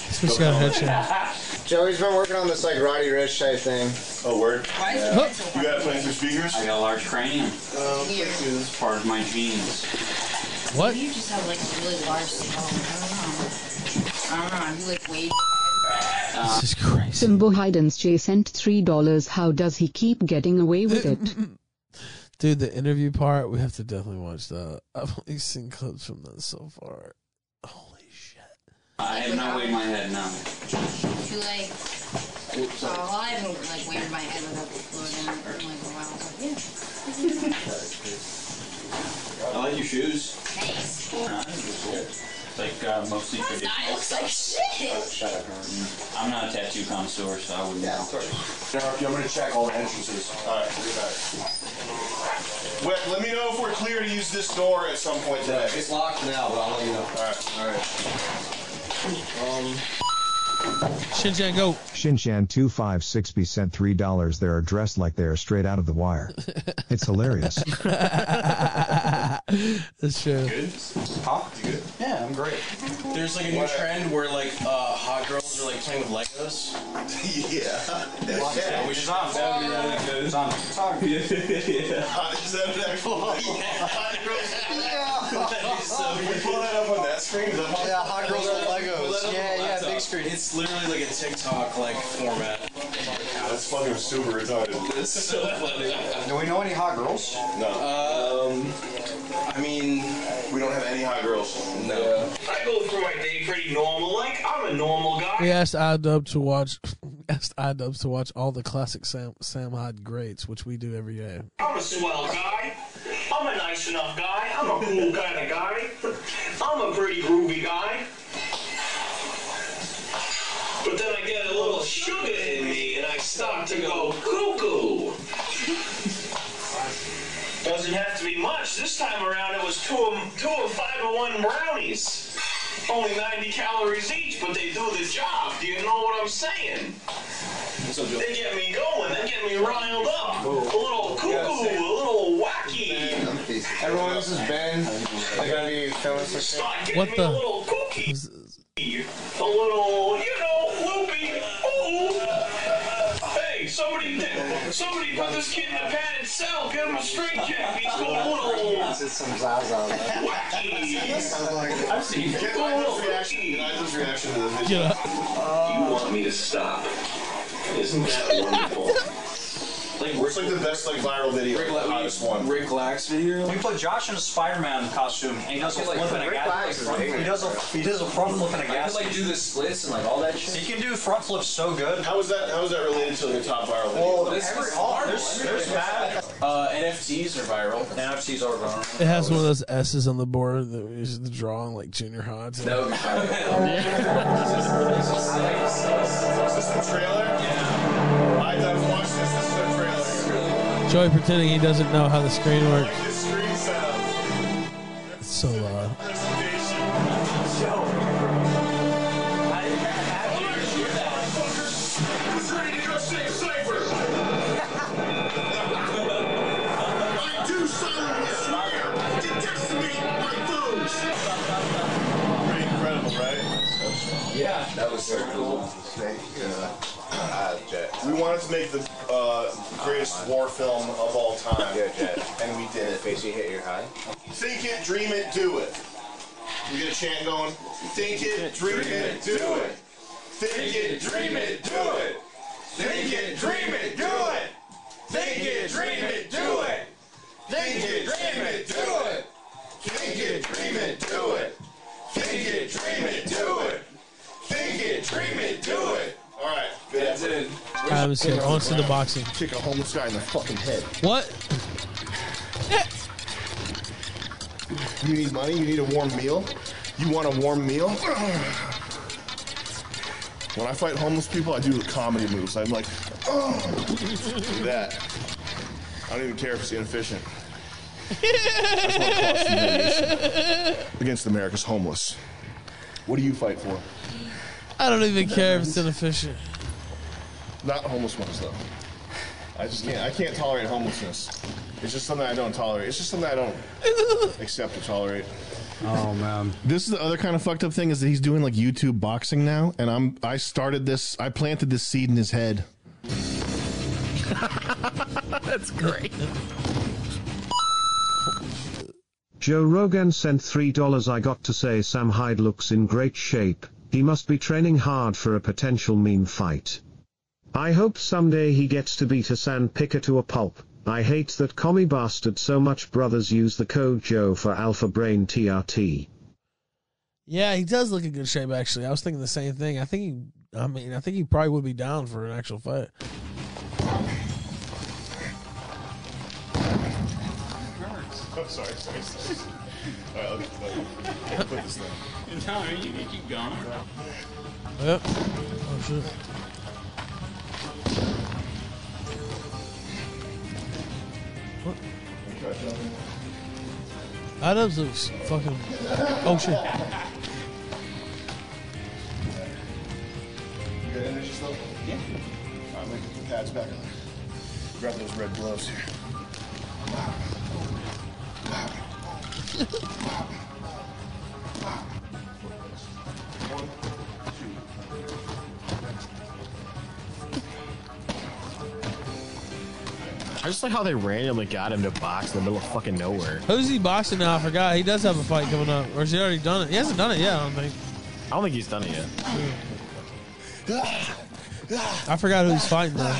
[0.07, 1.43] This bitch got a headshot.
[1.67, 3.91] Joey's been working on this like Roddy Ricch type thing.
[4.25, 4.65] Oh, word.
[4.77, 5.25] Why is Yeah.
[5.25, 6.55] it so You got playing through speakers?
[6.55, 7.45] I got a large cranium.
[7.45, 8.25] Um, Here.
[8.29, 9.83] It's part of my genes.
[10.75, 10.95] What?
[10.95, 12.63] You just have like a really large skull.
[14.31, 14.59] I don't know.
[14.59, 14.85] I don't know.
[14.85, 15.29] You like way.
[16.35, 17.27] This is crazy.
[17.27, 19.27] Simbo Hidens J sent $3.
[19.27, 21.19] How does he keep getting away with it?
[22.39, 24.79] Dude, the interview part, we have to definitely watch that.
[24.95, 27.13] I've only seen clips from that so far.
[27.65, 28.41] Holy shit.
[28.99, 31.16] I have not weighed my head now.
[31.27, 31.67] You like.
[32.55, 35.91] Oh, well, I haven't like waved my head without the floor down in like a
[35.91, 36.07] while.
[36.15, 36.55] But yeah.
[39.51, 40.35] I like your shoes.
[40.55, 41.11] Thanks.
[41.11, 43.91] It's like uh, mostly It traditional.
[43.91, 44.87] looks like shit.
[46.17, 48.07] I'm not a tattoo connoisseur, so I wouldn't know.
[48.07, 50.31] I'm going to check all the entrances.
[50.47, 51.11] All right, we'll be back.
[52.87, 55.67] Wait, let me know if we're clear to use this door at some point today.
[55.73, 57.03] It's locked now, but I'll let you know.
[57.03, 57.37] All right.
[57.59, 57.83] All right.
[59.43, 59.75] Um,
[60.57, 61.73] Shinchan, go.
[61.93, 64.39] Shinshan256B sent $3.
[64.39, 66.31] They are dressed like they are straight out of the wire.
[66.89, 67.55] It's hilarious.
[67.83, 69.41] That's
[70.23, 70.47] true.
[70.47, 70.69] Good?
[71.23, 71.43] Huh?
[71.63, 71.83] You good?
[71.99, 72.59] Yeah, I'm great.
[73.13, 76.73] There's like a new trend where like uh, hot girls are like playing with Legos.
[77.51, 77.81] yeah.
[78.55, 79.33] Yeah, which is on.
[79.33, 80.23] That would be really good.
[80.25, 81.01] It's on TikTok.
[81.07, 82.31] Yeah, yeah.
[82.33, 83.41] Is that an actual hot
[85.81, 87.49] So we pull that up on that screen?
[87.51, 87.85] Hot?
[87.87, 89.23] Yeah, hot girls with Legos.
[89.33, 89.66] Yeah, yeah, laptop.
[89.97, 90.27] Big screen.
[90.27, 92.59] It's literally like a TikTok like format.
[93.49, 94.95] That's fucking super retarded.
[94.97, 95.95] It's so funny.
[96.27, 97.35] do we know any hot girls?
[97.57, 98.51] No.
[98.51, 98.73] Um,
[99.55, 100.03] I mean,
[100.53, 101.55] We don't have any hot girls.
[101.87, 102.29] no.
[102.47, 104.15] I go through my day pretty normal.
[104.15, 105.35] Like I'm a normal guy.
[105.41, 106.79] We asked iDub to watch
[107.29, 111.15] asked iDub to watch all the classic Sam Sam Hyde greats, which we do every
[111.15, 111.41] day.
[111.57, 112.75] I'm a swell guy.
[113.33, 114.47] I'm a nice enough guy.
[114.57, 115.87] I'm a cool kind of guy.
[116.61, 118.05] I'm a pretty groovy guy.
[123.37, 125.11] Start to go cuckoo.
[127.63, 128.77] Doesn't have to be much.
[128.77, 132.35] This time around it was two of, two of five of one brownies.
[132.91, 135.53] Only 90 calories each, but they do the job.
[135.61, 136.95] Do you know what I'm saying?
[138.17, 139.13] They get me going.
[139.13, 140.43] They get me riled up.
[140.43, 142.91] A little cuckoo, a little wacky.
[143.83, 144.79] Everyone, this is Ben.
[145.39, 146.41] I'm gonna be filming some shit.
[146.41, 148.17] Start getting What me the- a little kooky.
[148.79, 151.33] A little, you know, loopy.
[151.67, 152.36] Ooh.
[153.77, 156.71] Hey, somebody, did, somebody put this kid in a padded cell.
[156.71, 157.83] Give him a straight jacket.
[157.83, 159.75] He's going a little It's some Zaza.
[160.25, 161.87] wacky.
[161.87, 164.81] I've seen Get Nigel's reaction, get Nigel's reaction to the video.
[164.81, 166.85] You want me to stop?
[167.77, 169.16] Isn't that wonderful?
[169.99, 171.57] Like, it's like the best like viral video.
[171.59, 172.47] Rick, the hottest one.
[172.47, 173.47] Rick Lax video.
[173.49, 176.25] We put Josh in a Spider-Man costume, and he does a Like, flip and a
[176.25, 176.47] Rick gas.
[176.87, 176.99] Lax.
[176.99, 178.95] He does a he does a front flip and a gas.
[178.95, 180.55] could like do the splits and like all that shit.
[180.55, 182.03] He can do front flips so good.
[182.05, 182.49] How is that?
[182.49, 184.05] How is that related to the top viral video?
[184.05, 184.31] Well, though?
[184.31, 187.85] this Every, is all, there's there's bad Uh, NFTs are viral.
[187.95, 189.01] NFTs are viral.
[189.01, 191.73] It has one of those S's on the board that we used to draw in
[191.73, 192.49] like junior high.
[192.51, 192.61] too.
[192.63, 193.21] That would be fun.
[193.23, 193.29] Is
[196.55, 197.25] this the trailer?
[197.25, 198.43] Yeah.
[198.43, 198.81] I have
[200.89, 202.89] Joey pretending he doesn't know how the screen works.
[205.19, 205.91] It's so loud.
[224.33, 225.69] Yeah, that was so cool.
[228.05, 229.51] We wanted to make the uh,
[229.87, 231.77] greatest war film of all time,
[232.41, 233.23] and we did it.
[233.23, 233.83] you hit your high.
[234.31, 235.73] Think it, dream it, do it.
[236.71, 237.51] We get a chant going.
[237.95, 239.71] Think it, dream it, do it.
[240.39, 242.21] Think it, dream it, do it.
[242.75, 244.51] Think it, dream it, do it.
[245.07, 246.89] Think it, dream it, do it.
[247.47, 249.25] Think it, dream it, do it.
[249.81, 251.57] Think it, dream it, do it.
[252.11, 253.83] Think it, dream it, do it.
[254.43, 256.16] Think it, dream it, do it.
[256.39, 257.49] All right, that's it.
[257.73, 258.41] I haven't seen it.
[258.41, 259.23] To the boxing.
[259.25, 260.83] Kick a homeless guy in the fucking head.
[261.01, 261.25] What?
[265.05, 265.53] You need money?
[265.57, 266.43] You need a warm meal?
[266.97, 267.89] You want a warm meal?
[270.55, 272.55] When I fight homeless people, I do comedy moves.
[272.57, 272.85] I'm like,
[273.27, 273.53] oh,
[274.63, 274.97] that.
[276.07, 277.21] I don't even care if it's inefficient.
[278.21, 282.15] That's what costs against America's homeless.
[283.05, 283.79] What do you fight for?
[284.79, 286.37] I don't even care if it's inefficient.
[287.63, 288.53] Not homeless ones though.
[289.59, 289.97] I just can't.
[289.97, 291.29] I can't tolerate homelessness.
[291.81, 292.87] It's just something I don't tolerate.
[292.87, 293.55] It's just something I don't
[294.41, 295.25] accept or tolerate.
[295.83, 296.51] Oh man.
[296.63, 298.99] This is the other kind of fucked up thing is that he's doing like YouTube
[298.99, 301.17] boxing now, and I'm I started this.
[301.19, 302.63] I planted this seed in his head.
[305.43, 306.11] That's great.
[309.39, 314.03] Joe Rogan sent $3 I got to say Sam Hyde looks in great shape, he
[314.03, 316.81] must be training hard for a potential meme fight.
[317.53, 320.61] I hope someday he gets to beat a sandpicker to a pulp.
[320.85, 325.27] I hate that commie bastard so much brothers use the code Joe for Alpha Brain
[325.27, 326.07] TRT.
[327.25, 328.51] Yeah, he does look in good shape.
[328.51, 329.79] Actually, I was thinking the same thing.
[329.79, 330.57] I think he.
[330.57, 332.87] I mean, I think he probably would be down for an actual fight.
[338.39, 339.51] Oh, sorry, sorry, sorry.
[340.15, 341.91] All right, let me, let me put this down.
[342.47, 343.53] No, you can keep going.
[344.81, 345.01] Yep.
[345.05, 346.03] Oh shit.
[351.63, 351.75] What?
[354.41, 355.57] Oh, Adams looks fucking.
[356.25, 356.59] Oh shit.
[360.85, 361.55] You got energy still?
[361.87, 361.95] Yeah.
[361.95, 363.73] All right, let me put pads back on.
[364.79, 365.96] Grab those red gloves here.
[380.47, 382.95] I just like how they randomly got him to box in the middle of fucking
[382.95, 383.39] nowhere.
[383.47, 384.35] Who's he boxing now?
[384.35, 384.75] I forgot.
[384.75, 386.69] He does have a fight coming up, or has he already done it?
[386.69, 387.33] He hasn't done it yet.
[387.33, 387.73] I don't think.
[388.27, 389.07] I don't think he's done it yet.
[392.07, 393.19] I forgot who he's fighting now.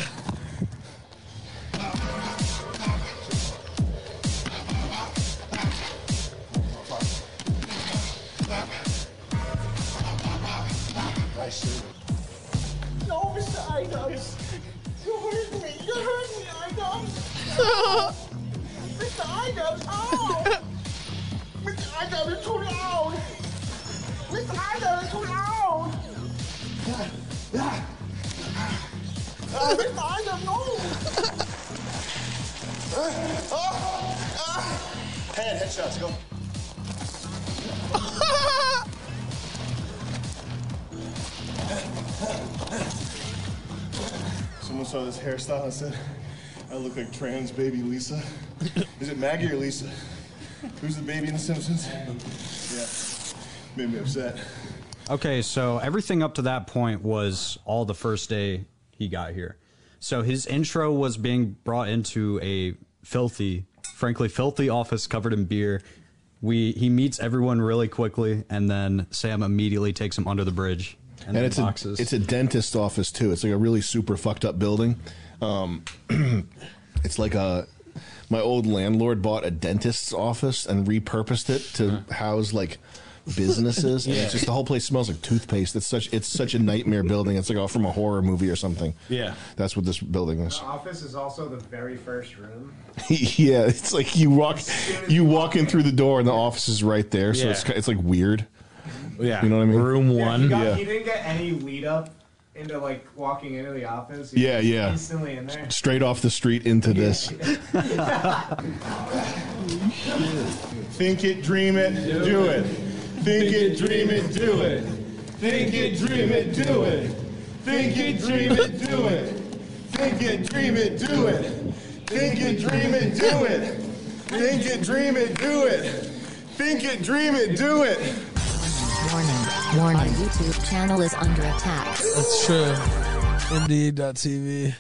[45.68, 46.00] This hairstyle and said,
[46.72, 48.22] I look like trans baby Lisa.
[49.00, 49.90] Is it Maggie or Lisa?
[50.82, 51.88] Who's the baby in The Simpsons?
[52.74, 53.84] Yeah.
[53.84, 54.38] Made me upset.
[55.10, 59.58] Okay, so everything up to that point was all the first day he got here.
[60.00, 62.74] So his intro was being brought into a
[63.04, 63.66] filthy,
[63.96, 65.82] frankly filthy office covered in beer.
[66.42, 70.98] We he meets everyone really quickly, and then Sam immediately takes him under the bridge
[71.22, 72.00] and, And then it's boxes.
[72.00, 73.32] a it's a dentist office too.
[73.32, 75.00] It's like a really super fucked up building.
[75.42, 75.84] Um,
[77.04, 77.68] it's like a
[78.30, 82.78] my old landlord bought a dentist's office and repurposed it to house like
[83.36, 84.06] businesses.
[84.06, 84.24] And Yeah.
[84.24, 85.76] it's just the whole place smells like toothpaste.
[85.76, 87.38] It's such it's such a nightmare building.
[87.38, 88.94] It's like off from a horror movie or something.
[89.10, 89.36] Yeah.
[89.56, 90.60] That's what this building is.
[90.60, 92.74] The office is also the very first room.
[93.10, 94.60] yeah, it's like you walk
[95.08, 97.34] you walk in through the door and the office is right there.
[97.34, 97.52] So Yeah.
[97.52, 98.46] it's it's like weird.
[99.20, 99.44] Yeah.
[99.44, 99.80] You know what I mean?
[99.80, 100.42] Room Yeah, one.
[100.44, 100.76] he, got, Yeah.
[100.76, 102.10] he didn't get any lead up
[102.58, 104.34] into like walking into the office.
[104.34, 104.92] Yeah, yeah.
[104.92, 105.70] Instantly in there.
[105.70, 107.30] Straight off the street into this.
[110.98, 111.94] Think it, dream it,
[112.24, 112.64] do it.
[112.64, 114.82] Think it, dream it, do it.
[115.38, 117.08] Think it, dream it, do it.
[117.64, 119.34] Think it, dream it, do it.
[119.94, 121.74] Think it, dream it, do it.
[122.08, 123.82] Think it, dream it, do it.
[124.28, 126.06] Think it, dream it, do it.
[126.56, 127.98] Think it, dream it, do it.
[129.76, 129.98] Warning.
[129.98, 130.00] Warning.
[130.00, 131.98] Our YouTube channel is under attack.
[131.98, 132.74] That's true.
[133.58, 134.74] Indeed.tv.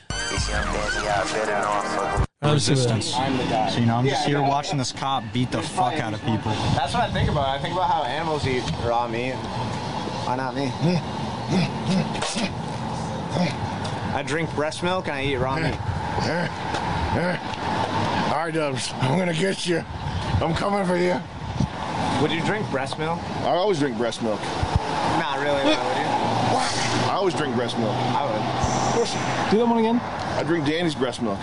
[2.41, 3.13] Let me resistance.
[3.15, 3.69] I'm the guy.
[3.69, 4.47] So you know, I'm just Yeah, here yeah.
[4.49, 6.51] watching this cop beat the fuck out of people.
[6.75, 7.47] That's what I think about.
[7.49, 9.33] I think about how animals eat raw meat.
[9.33, 10.71] Why not me?
[14.13, 15.75] I drink breast milk and I eat raw meat.
[18.31, 19.83] All right, Dubs, I'm gonna get you.
[20.41, 21.19] I'm coming for you.
[22.21, 23.19] Would you drink breast milk?
[23.41, 24.41] I always drink breast milk.
[24.41, 26.07] Not really, though, would you?
[27.07, 27.95] I always drink breast milk.
[27.95, 28.41] I would.
[28.89, 29.13] Of course.
[29.51, 29.99] Do that one again.
[30.37, 31.39] I drink Danny's breast milk.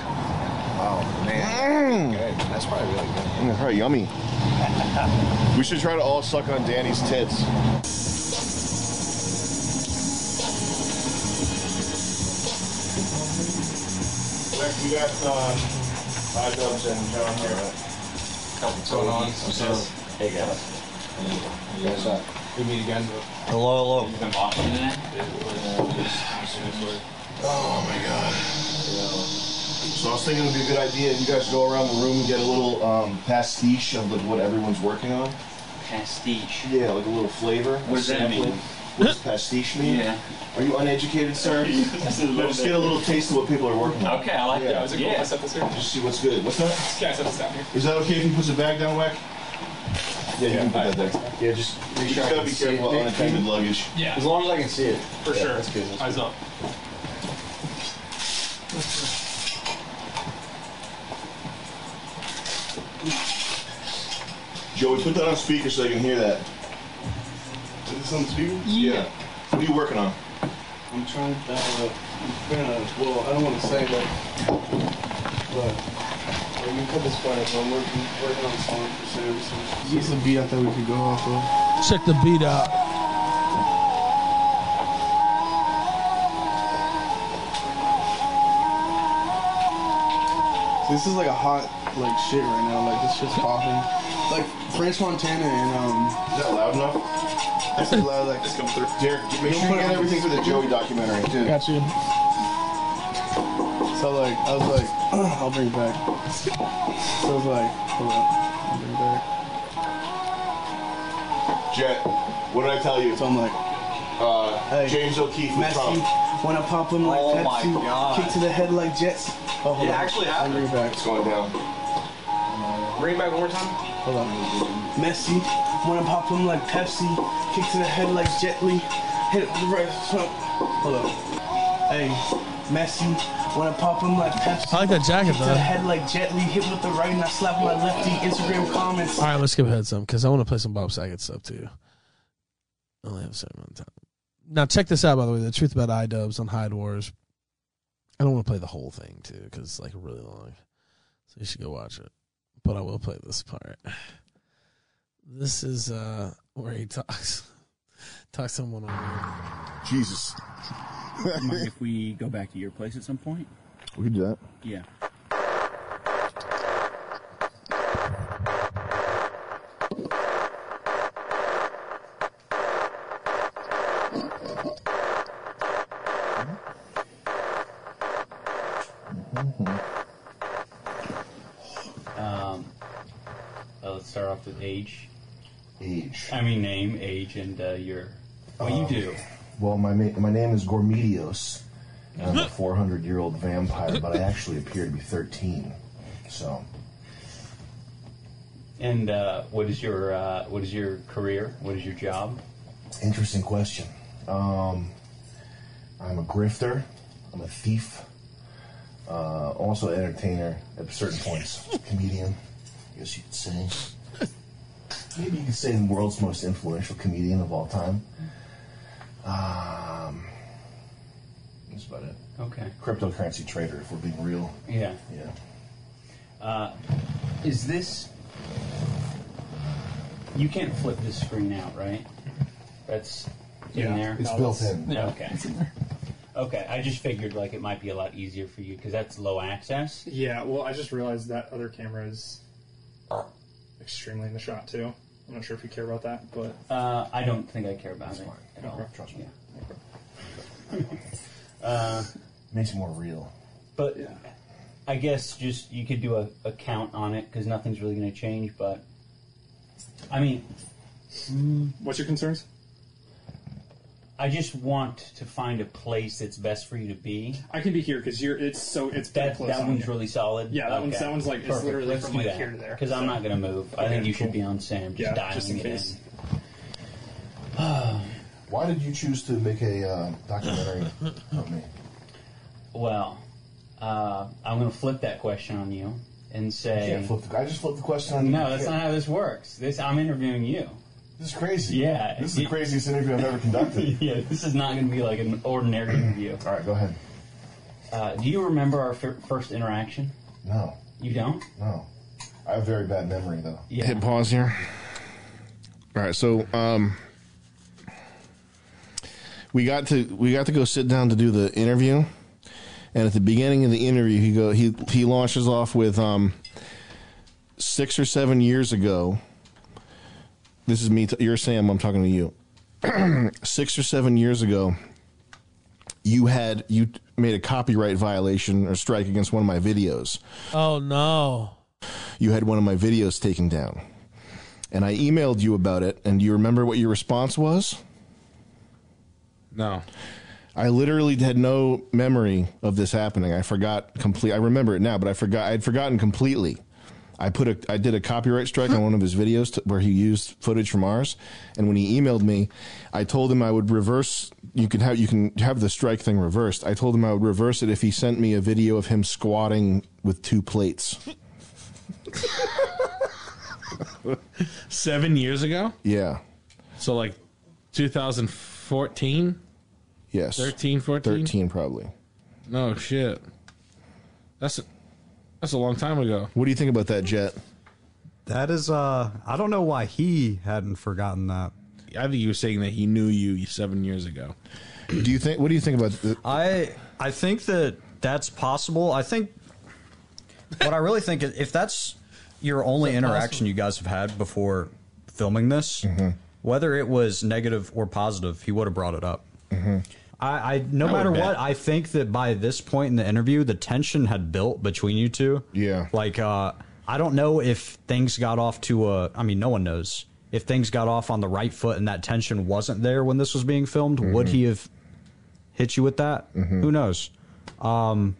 [0.87, 2.35] Oh man, good.
[2.51, 3.25] That's probably really good.
[3.25, 4.09] Mm, that's probably yummy.
[5.57, 7.45] we should try to all suck on Danny's tits.
[14.85, 15.55] We got uh,
[16.35, 17.57] five dubs and John here.
[18.61, 20.04] What's going on?
[20.19, 20.63] Hey guys.
[21.83, 22.23] What's up?
[22.57, 23.03] We meet again.
[23.47, 24.07] Hello, hello.
[24.07, 24.97] You've been watching it?
[27.43, 28.33] Oh my god.
[28.33, 31.89] So I was thinking it would be a good idea if you guys go around
[31.89, 35.33] the room and get a little um, pastiche of like what everyone's working on.
[35.89, 36.67] Pastiche.
[36.71, 37.79] Yeah, like a little flavor.
[37.79, 38.53] What does that mean?
[38.53, 39.99] What does pastiche mean?
[39.99, 40.19] Yeah.
[40.57, 41.65] Are you uneducated, sir?
[41.67, 44.21] Just a little Just get a little taste of what people are working on.
[44.21, 44.75] Okay, I like that.
[44.75, 44.85] that.
[44.85, 45.69] Is it cool if I set this here?
[45.75, 46.45] Just see what's good.
[46.45, 46.99] What's that?
[47.03, 47.67] Yeah, I set this down here.
[47.75, 49.17] Is that okay if he puts a bag down, Wack?
[50.41, 51.33] Yeah, you can put that there.
[51.41, 52.95] Yeah, just you sure just I gotta can be see careful it.
[53.01, 53.87] of unattended luggage.
[53.97, 54.15] Yeah.
[54.17, 54.99] As long as I can see it.
[55.25, 55.55] For Yeah, sure.
[55.55, 55.85] That's good.
[55.91, 56.25] That's Eyes good.
[56.25, 56.35] up.
[64.77, 66.41] Joey, put that on speaker so I can hear that.
[67.87, 68.59] Is this on speaker?
[68.67, 69.05] Yeah.
[69.51, 70.13] What are you working on?
[70.93, 71.89] I'm trying to, uh,
[72.21, 74.07] I'm gonna, well, I don't want to say that,
[75.55, 75.75] but,
[76.67, 79.41] well, you can cut this part, but I'm working, working on a song for Sam,
[79.41, 79.97] so.
[79.97, 81.89] It's a beat I thought we could go off of.
[81.89, 82.69] Check the beat out.
[90.87, 91.65] So this is like a hot,
[91.97, 93.77] like, shit right now, like, this shit's popping.
[94.33, 94.47] Like,
[94.77, 96.07] French Montana and, um.
[96.33, 96.97] Is that loud enough?
[97.77, 98.43] That's a loud, like.
[98.43, 98.87] Just come through.
[99.01, 101.45] Derek, make sure you get everything for the Joey documentary, too.
[101.47, 102.24] Got you.
[104.05, 104.89] So, like, I was like,
[105.41, 105.97] I'll bring it back.
[106.31, 108.29] So I was like, hold up,
[108.69, 109.25] I'll bring it back.
[111.75, 112.05] Jet,
[112.53, 113.17] what did I tell you?
[113.17, 113.51] So I'm like,
[114.21, 116.45] uh, James O'Keefe with Messi, Trump.
[116.45, 119.31] when I pop him like Oh Pepsi, kick to the head like Jets.
[119.65, 119.97] Oh, hold It on.
[120.05, 120.93] actually I'll bring it back.
[120.93, 121.51] It's going down.
[123.01, 123.73] Bring it back one more time.
[124.05, 124.29] Hold on.
[125.01, 125.41] Messi,
[125.89, 127.09] when I pop him like Pepsi,
[127.55, 128.77] kick to the head like Jet Li,
[129.33, 130.29] hit it with the right foot.
[130.85, 131.09] Hold up.
[131.89, 132.13] Hey,
[132.67, 133.15] Messi,
[133.57, 135.55] when I pop him like Pepsi, I like that jacket, though.
[135.55, 138.11] head like Jet Li, hit with the right and I slap my lefty.
[138.11, 139.19] Instagram comments.
[139.19, 141.43] All right, let's skip ahead some because I want to play some Bob Saget stuff
[141.43, 141.69] too.
[143.05, 143.95] I only have a certain amount of time.
[144.49, 145.39] Now check this out, by the way.
[145.41, 147.13] The truth about iDubbbz on Hyde Wars.
[148.19, 150.55] I don't want to play the whole thing too because it's like really long,
[151.27, 152.11] so you should go watch it.
[152.63, 153.79] But I will play this part.
[155.27, 157.43] This is uh where he talks
[158.33, 159.83] talks someone on.
[159.89, 160.35] Jesus.
[161.43, 163.47] Mind if we go back to your place at some point?
[163.97, 164.39] We can do that.
[164.63, 164.83] Yeah.
[182.17, 182.65] Um,
[183.83, 185.09] uh, let's start off with age.
[185.81, 186.29] Age.
[186.33, 188.09] I mean name, age, and uh, your
[188.59, 189.15] what you Um, do.
[189.61, 191.63] Well, my ma- my name is Gormedios.
[192.19, 195.73] and I'm a 400 year old vampire, but I actually appear to be 13.
[196.29, 196.65] So,
[198.81, 201.55] And uh, what is your uh, what is your career?
[201.61, 202.39] What is your job?
[203.03, 203.87] interesting question.
[204.29, 204.89] Um,
[206.01, 206.83] I'm a grifter.
[207.33, 208.01] I'm a thief.
[209.09, 211.69] Uh, also an entertainer at certain points.
[211.89, 212.35] Comedian,
[212.95, 213.69] I guess you could say.
[215.19, 218.03] Maybe you could say the world's most influential comedian of all time.
[219.25, 220.25] Um,
[221.71, 222.15] that's about it.
[222.41, 222.67] Okay.
[222.83, 224.53] Cryptocurrency trader, if we're being real.
[224.69, 224.95] Yeah.
[225.15, 225.31] Yeah.
[226.45, 226.77] Uh,
[227.45, 228.09] is this?
[230.37, 232.05] You can't flip this screen out, right?
[232.87, 233.29] That's
[233.75, 233.97] in Yeah.
[233.97, 234.17] there.
[234.19, 234.91] It's built in.
[234.91, 235.31] Yeah, Okay.
[236.37, 236.67] Okay.
[236.69, 239.41] I just figured like it might be a lot easier for you because that's low
[239.41, 240.05] access.
[240.07, 242.41] Yeah, well, I just realized that other camera is
[243.81, 244.93] extremely in the shot too.
[245.29, 247.93] I'm not sure if you care about that, but Uh, I don't think I care
[247.93, 248.29] about it
[248.59, 248.89] at all.
[248.95, 249.27] Trust me.
[251.63, 252.05] Uh,
[252.53, 253.33] Makes it more real.
[253.75, 253.97] but
[254.87, 258.11] I guess just you could do a, a count on it because nothing's really going
[258.13, 258.53] to change.
[258.59, 258.85] But
[260.11, 260.45] I mean,
[261.83, 262.45] what's your concerns?
[264.17, 267.35] I just want to find a place that's best for you to be.
[267.51, 268.39] I can be here because you're.
[268.39, 269.49] It's so it's pretty That close.
[269.49, 269.93] that on one's you.
[269.93, 270.53] really solid.
[270.53, 271.65] Yeah, that one's that one's like it's Perfect.
[271.65, 272.37] literally Let's from do like that.
[272.37, 272.75] here to there.
[272.75, 273.75] Because I'm not going to move.
[273.77, 274.33] I Okay, think you should cool.
[274.35, 274.95] be on Sam.
[274.95, 275.97] Just Yeah, dialing just in it case.
[278.51, 280.87] Why did you choose to make a uh, documentary
[281.33, 281.63] of me?
[282.73, 283.19] Well,
[283.81, 285.93] uh, I'm going to flip that question on you
[286.33, 286.87] and say.
[286.91, 288.33] can't flip the- I just flipped the question on you.
[288.33, 288.75] No, that's can't.
[288.77, 289.57] not how this works.
[289.57, 290.71] This I'm interviewing you.
[291.25, 291.77] This is crazy.
[291.79, 293.97] Yeah, This is the craziest interview I've ever conducted.
[294.03, 296.37] yeah, this is not going to be like an ordinary interview.
[296.45, 296.95] All right, go ahead.
[297.91, 300.11] Uh, do you remember our fir- first interaction?
[300.45, 301.43] No, You don't?
[301.59, 301.87] no.
[302.47, 303.59] I have very bad memory though.
[303.71, 303.87] Yeah.
[303.87, 304.55] Hit pause here.
[305.97, 306.95] All right, so um,
[309.55, 312.05] we got to we got to go sit down to do the interview,
[312.95, 316.35] and at the beginning of the interview, he go he he launches off with um,
[317.57, 319.19] six or seven years ago.
[320.67, 321.07] This is me.
[321.07, 321.69] T- you're Sam.
[321.71, 322.33] I'm talking to you.
[323.43, 324.75] six or seven years ago,
[326.03, 330.19] you had you made a copyright violation or strike against one of my videos
[330.53, 331.51] Oh no.
[332.19, 333.81] you had one of my videos taken down.
[334.73, 337.77] And I emailed you about it, and do you remember what your response was?
[339.55, 339.83] No.
[340.57, 343.33] I literally had no memory of this happening.
[343.33, 344.33] I forgot complete.
[344.33, 345.47] I remember it now, but I forgot.
[345.47, 346.57] I had forgotten completely.
[347.25, 347.57] I put a.
[347.71, 350.71] I did a copyright strike on one of his videos to, where he used footage
[350.71, 351.17] from ours,
[351.57, 352.51] and when he emailed me,
[352.93, 354.31] I told him I would reverse.
[354.53, 356.67] You can have you can have the strike thing reversed.
[356.67, 359.03] I told him I would reverse it if he sent me a video of him
[359.03, 360.99] squatting with two plates.
[364.69, 365.73] Seven years ago?
[365.83, 366.19] Yeah.
[366.77, 367.15] So like
[367.73, 369.41] 2014?
[370.11, 370.37] Yes.
[370.37, 371.25] 13, 14?
[371.25, 371.87] 13 probably.
[372.51, 373.23] No shit.
[374.41, 374.65] That's a,
[375.45, 376.31] that's a long time ago.
[376.33, 377.35] What do you think about that, Jet?
[378.25, 381.53] That is, uh, I don't know why he hadn't forgotten that.
[381.99, 384.35] I think he was saying that he knew you seven years ago.
[384.89, 385.39] Do you think?
[385.39, 385.93] What do you think about?
[385.93, 388.91] The, I I think that that's possible.
[388.91, 389.35] I think
[390.63, 391.97] what I really think is if that's
[392.41, 393.49] your only that interaction possible?
[393.49, 394.69] you guys have had before
[395.09, 395.87] filming this,
[396.41, 399.27] whether it was negative or positive, he would have brought it up.
[400.21, 401.25] I, I no I matter bet.
[401.25, 404.97] what, I think that by this point in the interview, the tension had built between
[404.97, 405.43] you two.
[405.53, 405.89] Yeah.
[405.93, 406.53] Like, uh,
[406.87, 409.11] I don't know if things got off to a.
[409.15, 412.03] I mean, no one knows if things got off on the right foot and that
[412.03, 414.01] tension wasn't there when this was being filmed.
[414.01, 414.31] Would Mhm.
[414.31, 414.69] he have
[415.53, 416.33] hit you with that?
[416.35, 416.61] Mhm.
[416.61, 417.11] Who knows?
[417.61, 418.17] Um,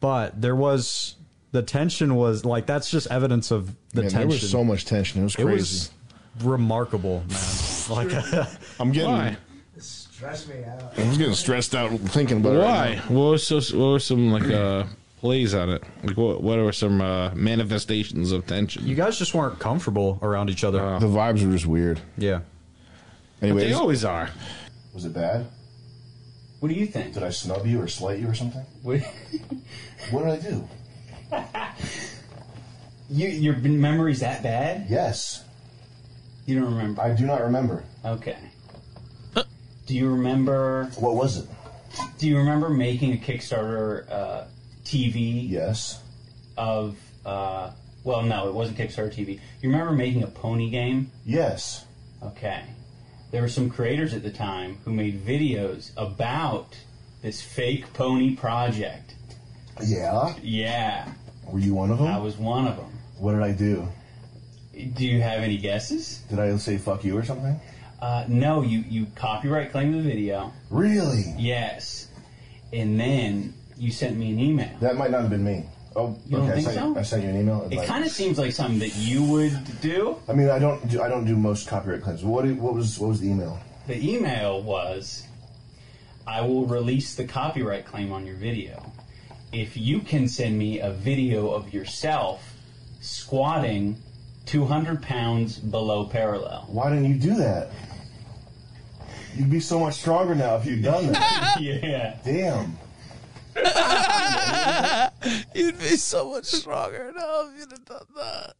[0.00, 1.16] but there was
[1.52, 4.18] the tension was like that's just evidence of the Man, tension.
[4.20, 5.20] there was so much tension.
[5.20, 5.52] It was crazy.
[5.52, 5.90] It was
[6.42, 7.38] remarkable, man.
[7.90, 8.48] like
[8.80, 9.10] I'm getting.
[9.12, 9.36] Why?
[10.14, 10.96] Stress me out.
[10.96, 12.60] I was getting stressed out thinking about Why?
[12.60, 12.98] it.
[13.00, 13.16] right now.
[13.16, 13.56] What was so?
[13.76, 14.84] What were some like uh
[15.18, 15.82] plays on it?
[16.04, 16.40] Like what?
[16.40, 18.86] What were some uh, manifestations of tension?
[18.86, 20.78] you guys just weren't comfortable around each other.
[21.00, 22.00] The vibes were just weird.
[22.16, 22.42] Yeah.
[23.42, 24.30] Anyways, they always are.
[24.92, 25.46] Was it bad?
[26.60, 27.14] What do you think?
[27.14, 28.64] Did I snub you or slight you or something?
[28.82, 29.00] What,
[30.12, 30.68] What did I do?
[33.10, 34.86] you, your memory's that bad?
[34.88, 35.42] Yes.
[36.46, 37.02] You don't remember?
[37.02, 37.82] I do not remember.
[38.04, 38.36] Okay.
[39.86, 40.90] Do you remember?
[40.96, 41.48] What was it?
[42.18, 44.44] Do you remember making a Kickstarter uh,
[44.84, 45.48] TV?
[45.48, 46.00] Yes.
[46.56, 46.96] Of
[47.26, 47.70] uh,
[48.04, 49.40] well, no, it wasn't Kickstarter TV.
[49.60, 51.10] You remember making a pony game?
[51.24, 51.84] Yes.
[52.22, 52.62] Okay.
[53.30, 56.76] There were some creators at the time who made videos about
[57.22, 59.14] this fake pony project.
[59.82, 60.34] Yeah.
[60.42, 61.12] Yeah,
[61.46, 62.06] Were you one of them?
[62.06, 62.92] I was one of them.
[63.18, 63.88] What did I do?
[64.94, 66.18] Do you have any guesses?
[66.28, 67.60] Did I say fuck you or something?
[68.04, 70.52] Uh, no, you, you copyright claim the video.
[70.68, 71.24] Really?
[71.38, 72.08] Yes.
[72.70, 74.76] And then you sent me an email.
[74.80, 75.64] That might not have been me.
[75.96, 76.56] Oh, You don't okay.
[76.56, 77.00] think I, sent, so?
[77.00, 77.66] I sent you an email.
[77.70, 80.18] It kind of seems like something that you would do.
[80.28, 82.22] I mean, I don't do I don't do most copyright claims.
[82.22, 83.58] What did- what was what was the email?
[83.86, 85.26] The email was
[86.26, 88.92] I will release the copyright claim on your video
[89.50, 92.52] if you can send me a video of yourself
[93.00, 93.96] squatting
[94.44, 96.66] 200 pounds below parallel.
[96.68, 97.70] Why didn't you do that?
[99.36, 101.56] You'd be so much stronger now if you'd done that.
[101.60, 102.16] yeah.
[102.24, 102.78] Damn.
[105.54, 108.54] You'd be so much stronger now if you'd have done that.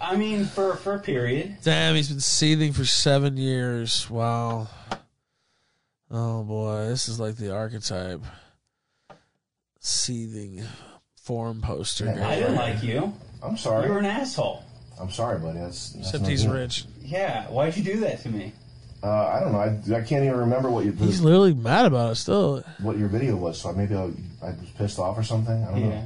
[0.00, 1.58] I mean, for, for a period.
[1.62, 4.08] Damn, he's been seething for seven years.
[4.10, 4.68] Wow.
[6.10, 8.22] Oh boy, this is like the archetype.
[9.80, 10.62] Seething
[11.20, 12.08] forum poster.
[12.08, 13.12] I didn't like you.
[13.42, 13.86] I'm sorry.
[13.86, 14.64] You were an asshole.
[15.00, 15.58] I'm sorry, buddy.
[15.60, 16.54] That's, that's Except he's good.
[16.54, 16.84] rich.
[17.00, 18.52] Yeah, why'd you do that to me?
[19.02, 19.60] Uh, I don't know.
[19.60, 22.62] I, I can't even remember what you He's literally mad about it still.
[22.80, 23.60] what your video was.
[23.60, 24.04] So maybe I,
[24.42, 25.62] I was pissed off or something.
[25.64, 25.88] I don't Yeah.
[25.88, 26.04] know.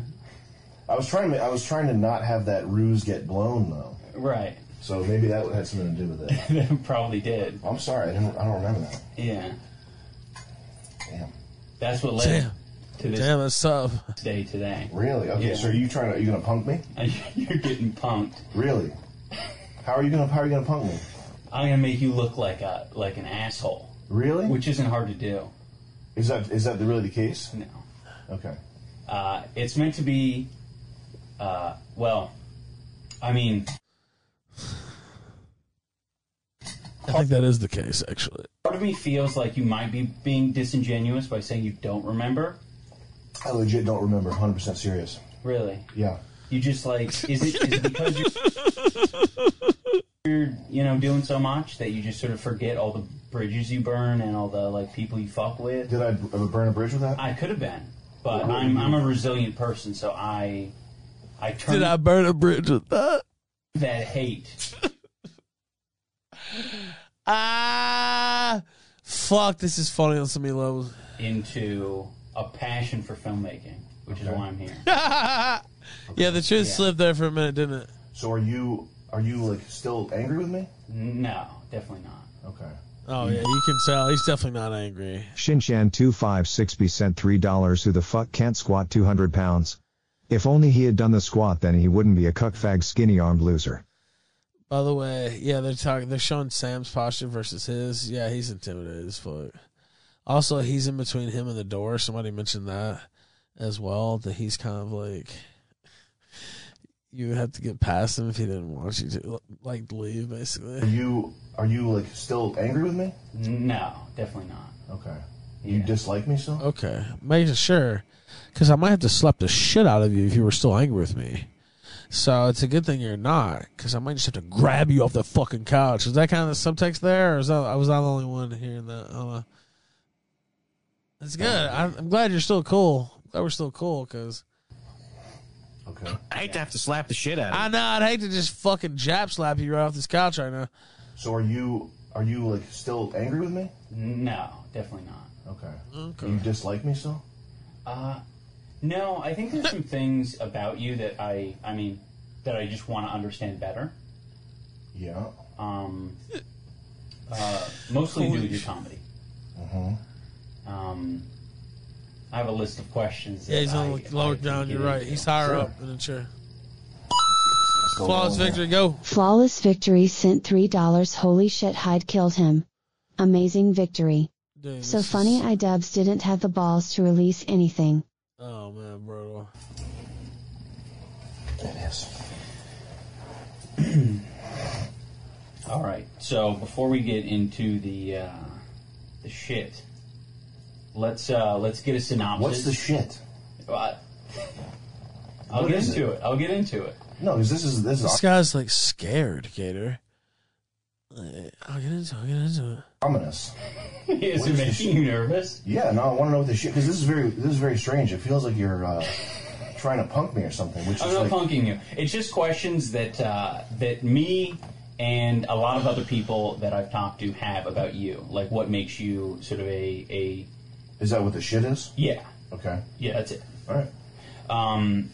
[0.88, 3.96] I was trying to I was trying to not have that ruse get blown though.
[4.14, 4.56] Right.
[4.82, 6.84] So maybe that had something to do with it.
[6.84, 7.60] probably did.
[7.64, 8.36] I'm sorry, I didn't.
[8.36, 9.00] I don't remember that.
[9.16, 9.52] Yeah.
[11.08, 11.32] Damn.
[11.78, 12.50] That's what led Damn.
[12.98, 13.92] to this Damn, that's tough.
[14.22, 14.90] day today.
[14.92, 15.30] Really?
[15.30, 15.48] Okay.
[15.48, 15.54] Yeah.
[15.54, 16.16] So are you trying to?
[16.18, 16.80] Are you gonna punk me?
[17.36, 18.38] You're getting punked.
[18.54, 18.92] Really?
[19.86, 20.26] How are you gonna?
[20.26, 20.98] How are you gonna punk me?
[21.52, 23.90] I'm gonna make you look like a like an asshole.
[24.08, 24.46] Really?
[24.46, 25.50] Which isn't hard to do.
[26.16, 27.52] Is that is that really the case?
[27.52, 27.66] No.
[28.30, 28.56] Okay.
[29.08, 30.48] Uh, it's meant to be.
[31.38, 32.32] Uh, well,
[33.20, 33.66] I mean,
[37.06, 38.44] I think that is the case, actually.
[38.64, 42.58] part of me feels like you might be being disingenuous by saying you don't remember.
[43.44, 44.30] I legit don't remember.
[44.30, 45.18] 100 percent serious.
[45.42, 45.84] Really?
[45.94, 46.18] Yeah.
[46.48, 51.78] You just like is it is it because you're, you're you know doing so much
[51.78, 54.94] that you just sort of forget all the bridges you burn and all the like
[54.94, 55.90] people you fuck with?
[55.90, 57.18] Did I b- burn a bridge with that?
[57.18, 57.82] I could have been,
[58.22, 60.70] but I'm I'm a resilient person, so I
[61.40, 63.22] I turn Did I burn a bridge with that?
[63.74, 64.74] that hate.
[67.24, 68.62] Ah,
[69.04, 69.56] fuck.
[69.58, 70.92] This is funny on so many levels.
[71.20, 74.76] into a passion for filmmaking, which is why I'm here.
[74.86, 75.60] yeah,
[76.16, 76.72] the truth Yeah.
[76.74, 77.90] slipped there for a minute, didn't it?
[78.12, 78.88] So are you?
[79.12, 80.66] Are you like still angry with me?
[80.88, 82.52] No, definitely not.
[82.52, 82.70] Okay.
[83.08, 85.24] Oh yeah, you can tell he's definitely not angry.
[85.36, 89.78] Shinshan256B sent $3 who the fuck can't squat 200 pounds.
[90.30, 93.42] If only he had done the squat then he wouldn't be a cuckfag skinny armed
[93.42, 93.84] loser.
[94.72, 96.08] By the way, yeah, they're talking.
[96.08, 98.10] They're showing Sam's posture versus his.
[98.10, 99.50] Yeah, he's intimidated as fuck.
[100.26, 101.98] Also, he's in between him and the door.
[101.98, 103.02] Somebody mentioned that
[103.58, 104.16] as well.
[104.16, 105.34] That he's kind of like
[107.12, 110.30] you would have to get past him if he didn't want you to like leave.
[110.30, 110.76] basically.
[110.76, 111.34] Are Basically, you?
[111.58, 113.12] Are you like still angry with me?
[113.34, 114.96] No, definitely not.
[114.96, 115.16] Okay.
[115.64, 116.60] You dislike me still?
[116.62, 118.02] okay, making sure
[118.52, 120.76] because I might have to slap the shit out of you if you were still
[120.76, 121.46] angry with me.
[122.08, 125.02] So it's a good thing you're not, because I might just have to grab you
[125.02, 126.06] off the fucking couch.
[126.06, 128.24] Is that kind of the subtext there, or is that I was I the only
[128.26, 129.06] one hearing that?
[129.10, 129.42] Uh,
[131.20, 131.46] that's good.
[131.70, 133.22] I, I'm glad you're still cool.
[133.30, 134.44] Glad we're still cool, because
[135.88, 136.16] Okay.
[136.30, 137.60] I hate to have to slap the shit out of you.
[137.60, 140.52] I know I'd hate to just fucking jab slap you right off this couch right
[140.52, 140.68] now.
[141.16, 141.90] So are you?
[142.14, 143.70] Are you like still angry with me?
[143.90, 145.56] No, definitely not.
[145.56, 145.72] Okay.
[145.96, 146.28] Okay.
[146.28, 147.22] You dislike me still?
[147.86, 148.20] Uh,
[148.80, 152.00] no, I think there's some things about you that I, I mean,
[152.44, 153.92] that I just want to understand better.
[154.94, 155.26] Yeah.
[155.58, 156.16] Um,
[157.30, 158.98] uh, mostly due to your comedy.
[159.58, 160.72] Mm-hmm.
[160.72, 161.22] Um,
[162.32, 163.48] I have a list of questions.
[163.48, 164.70] Yeah, he's on the lower I down.
[164.70, 165.02] You're right.
[165.02, 165.56] He's higher Sure.
[165.58, 166.26] up in the chair.
[167.98, 168.68] Flawless victory.
[168.68, 168.92] Go.
[169.02, 172.64] Flawless Victory sent $3 Holy shit Hyde killed him.
[173.18, 174.30] Amazing victory.
[174.58, 178.02] Dude, so funny is- iDubbbz didn't have the balls to release anything.
[178.40, 179.46] Oh man, bro.
[181.58, 182.06] It is.
[185.68, 186.06] All right.
[186.18, 188.30] So before we get into the uh,
[189.22, 189.82] the shit,
[190.94, 192.42] let's uh, let's get a synopsis.
[192.42, 193.18] What's the shit?
[193.68, 193.94] Uh,
[195.50, 196.14] I'll What get is into it?
[196.14, 196.20] it?
[196.22, 196.94] I'll get into it.
[197.20, 199.98] No, because this is this is This guy's like scared, Gator.
[201.68, 202.14] I'll get into it.
[202.14, 202.78] I'll get into it.
[203.02, 203.52] ominous.
[204.08, 205.60] Is What it is making you nervous?
[205.66, 207.58] Yeah, no, I want to know what the shit because this is very this is
[207.58, 208.12] very strange.
[208.12, 209.04] It feels like you're uh,
[209.76, 211.78] trying to punk me or something, which I'm is not like punking you.
[211.96, 214.58] It's just questions that uh, that me
[214.98, 218.24] and a lot of other people that I've talked to have about you.
[218.30, 220.46] Like, what makes you sort of a a
[221.02, 221.92] is that what the shit is?
[221.96, 222.22] yeah
[222.52, 222.80] Okay.
[222.98, 223.42] yeah that's it.
[223.68, 223.88] All right.
[224.50, 225.10] Um,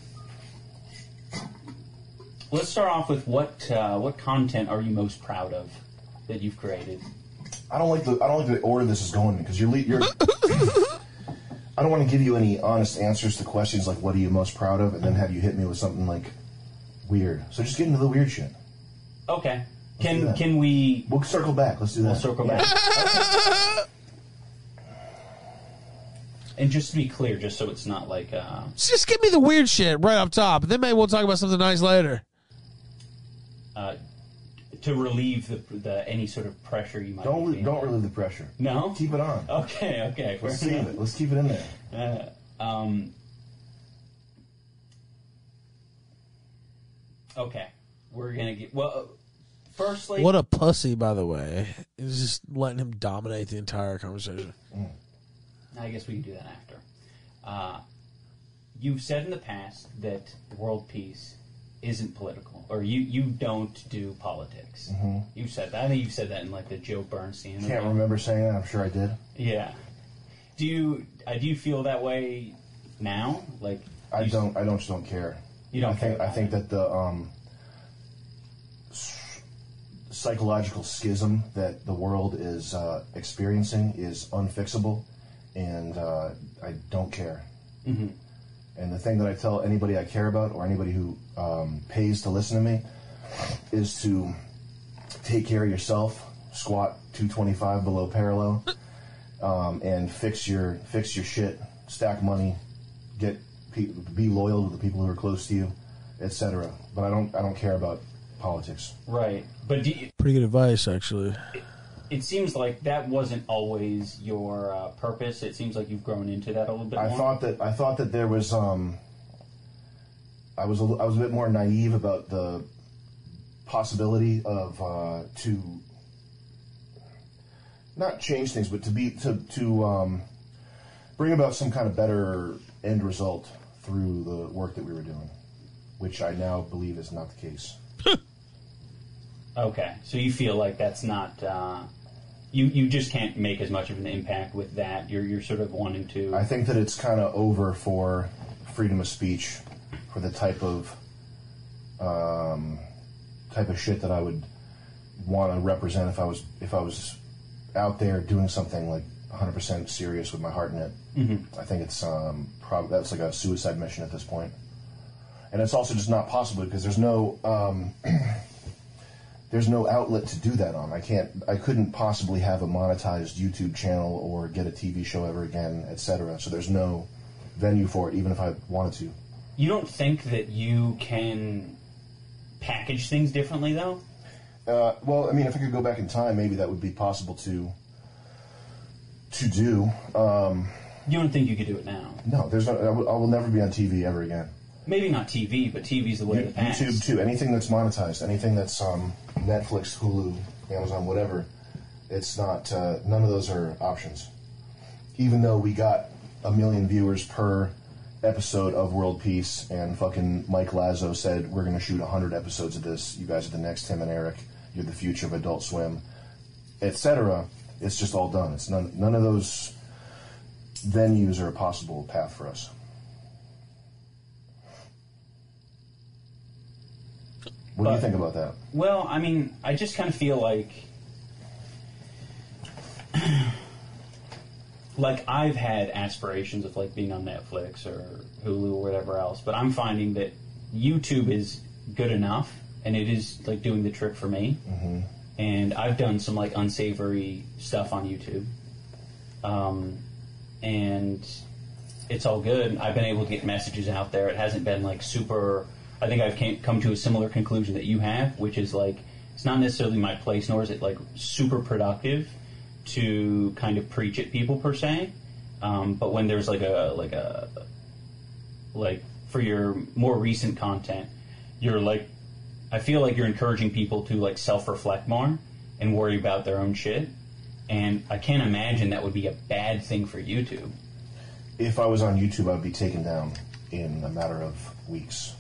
[2.50, 5.70] let's start off with what uh, what content are you most proud of
[6.26, 7.00] that you've created?
[7.70, 9.78] I don't like the I don't like the order this is going because you're le-
[9.78, 10.02] you're.
[11.78, 14.30] I don't want to give you any honest answers to questions like what are you
[14.30, 16.24] most proud of, and then have you hit me with something like
[17.08, 17.44] weird.
[17.52, 18.50] So just get into the weird shit.
[19.28, 19.62] Okay.
[20.00, 21.06] do Can can we?
[21.08, 21.80] We'll circle back.
[21.80, 22.08] Let's do that.
[22.08, 22.64] We'll circle back.
[26.58, 29.38] and just to be clear, just so it's not like uh, Just give me the
[29.40, 30.64] weird shit right up top.
[30.64, 32.22] Then maybe we'll talk about something nice later.
[33.76, 33.94] uh,
[34.82, 37.22] to relieve the, the any sort of pressure you might.
[37.24, 37.64] be Don't feeling.
[37.64, 38.48] don't relieve the pressure.
[38.58, 38.94] No.
[38.96, 39.44] Keep it on.
[39.48, 40.02] Okay.
[40.12, 40.38] Okay.
[40.42, 40.94] Let's fair save enough.
[40.94, 40.98] it.
[41.00, 42.32] Let's keep it in there.
[42.60, 43.12] Uh, um,
[47.36, 47.68] okay,
[48.12, 48.92] we're gonna get well.
[48.94, 49.02] uh,
[49.76, 51.68] Firstly, What a pussy, by the way.
[51.98, 54.52] Is just letting him dominate the entire conversation.
[55.80, 56.74] I guess we can do that after.
[57.44, 57.80] Uh,
[58.80, 61.34] you've said in the past that world peace
[61.82, 64.90] isn't political, or you, you don't do politics.
[64.92, 65.22] Mhm.
[65.34, 65.84] You said that.
[65.84, 67.64] I think you've said that in like the Joe Bernstein.
[67.64, 68.54] I can't remember saying that.
[68.56, 69.10] I'm sure I did.
[69.36, 69.72] Yeah.
[70.56, 72.52] Do you uh, do you feel that way
[72.98, 73.44] now?
[73.60, 73.80] Like
[74.12, 74.56] I don't.
[74.56, 74.78] I don't.
[74.78, 75.36] Just don't care.
[75.70, 76.18] You don't I think.
[76.18, 77.30] care I think that the um.
[80.10, 85.04] psychological schism that the world is uh, experiencing is unfixable,
[85.58, 86.30] and uh,
[86.62, 87.42] I don't care.
[87.86, 88.10] Mhm.
[88.78, 92.22] And the thing that I tell anybody I care about or anybody who um, pays
[92.22, 92.80] to listen to me
[93.72, 94.32] is to
[95.24, 98.64] take care of yourself, squat 225 below parallel,
[99.42, 101.58] um, and fix your fix your shit,
[101.88, 102.54] stack money,
[103.18, 103.36] get
[103.72, 105.72] pe- be loyal to the people who are close to you,
[106.20, 106.70] etc.
[106.94, 108.00] But I don't I don't care about
[108.38, 108.94] politics.
[109.08, 109.44] Right.
[109.66, 111.34] But do you, Pretty good advice, actually.
[112.10, 115.42] It seems like that wasn't always your uh, purpose.
[115.42, 117.18] It seems like you've grown into that a little bit I more.
[117.18, 118.98] thought that I thought that there was um
[120.56, 122.64] I was a, I was a bit more naive about the
[123.66, 125.62] possibility of uh, to
[127.96, 130.22] not change things, but to be to to um,
[131.16, 133.48] bring about some kind of better end result
[133.82, 135.30] through the work that we were doing,
[135.98, 137.74] which I now believe is not the case.
[139.56, 141.82] Okay, so you feel like that's not uh,
[142.52, 142.66] you.
[142.66, 145.10] You just can't make as much of an impact with that.
[145.10, 146.34] You're you're sort of wanting to.
[146.34, 148.28] I think that it's kind of over for
[148.74, 149.58] freedom of speech,
[150.12, 150.94] for the type of
[152.00, 152.78] um,
[153.52, 154.42] type of shit that I would
[155.26, 157.16] want to represent if I was if I was
[157.76, 159.02] out there doing something like
[159.32, 160.92] 100% serious with my heart in it.
[161.16, 161.58] Mhm.
[161.58, 164.52] I think it's um, probably that's like a suicide mission at this point.
[164.52, 164.62] point,
[165.52, 167.94] and it's also just not possible because there's no um,
[169.50, 170.92] there's no outlet to do that on.
[170.92, 175.24] I can't I couldn't possibly have a monetized YouTube channel or get a TV show
[175.24, 176.38] ever again, etc.
[176.38, 177.08] So there's no
[177.56, 179.10] venue for it, even if I wanted to.
[179.56, 181.76] You don't think that you can
[182.60, 184.00] package things differently, though?
[184.66, 186.90] Uh, well, I mean, if I could go back in time, maybe that would be
[186.90, 187.70] possible to
[189.32, 189.90] to do.
[190.14, 190.68] Um,
[191.08, 192.14] You don't think you could do it now?
[192.26, 192.76] no, there's no.
[192.76, 194.48] I will, I will never be on TV ever again.
[194.88, 196.80] Maybe not TV, but TV's the way of the past.
[196.80, 197.20] YouTube too.
[197.20, 200.34] Anything that's monetized, anything that's um, Netflix, Hulu,
[200.70, 201.44] Amazon, whatever.
[202.08, 202.72] It's not.
[202.72, 204.30] Uh, none of those are options.
[205.18, 206.06] Even though we got
[206.42, 207.70] a million viewers per
[208.22, 212.74] episode of World Peace, and fucking Mike Lazzo said we're going to shoot hundred episodes
[212.74, 213.14] of this.
[213.18, 214.36] You guys are the next Tim and Eric.
[214.74, 216.00] You're the future of Adult Swim,
[216.80, 217.44] etc.
[217.82, 218.54] It's just all done.
[218.54, 218.90] It's none.
[218.98, 219.74] None of those
[220.76, 222.70] venues are a possible path for us.
[227.78, 228.54] What do you think about that?
[228.72, 230.68] Well, I mean, I just kind of feel like,
[234.98, 239.54] like I've had aspirations of like being on Netflix or Hulu or whatever else, but
[239.54, 240.32] I'm finding that
[240.74, 241.60] YouTube is
[241.94, 242.52] good enough,
[242.84, 244.56] and it is like doing the trick for me.
[244.68, 245.00] Mm-hmm.
[245.38, 248.44] And I've done some like unsavory stuff on YouTube,
[249.44, 249.98] um,
[250.64, 251.24] and
[252.10, 252.76] it's all good.
[252.78, 254.28] I've been able to get messages out there.
[254.30, 255.68] It hasn't been like super.
[256.00, 258.96] I think I've come to a similar conclusion that you have, which is like
[259.34, 262.28] it's not necessarily my place, nor is it like super productive
[262.86, 265.12] to kind of preach at people per se.
[265.60, 267.48] Um, but when there's like a like a
[268.74, 271.08] like for your more recent content,
[271.60, 272.08] you're like
[272.70, 275.38] I feel like you're encouraging people to like self reflect more
[275.80, 277.08] and worry about their own shit.
[277.70, 280.70] And I can't imagine that would be a bad thing for YouTube.
[281.58, 283.32] If I was on YouTube, I would be taken down
[283.70, 285.34] in a matter of weeks.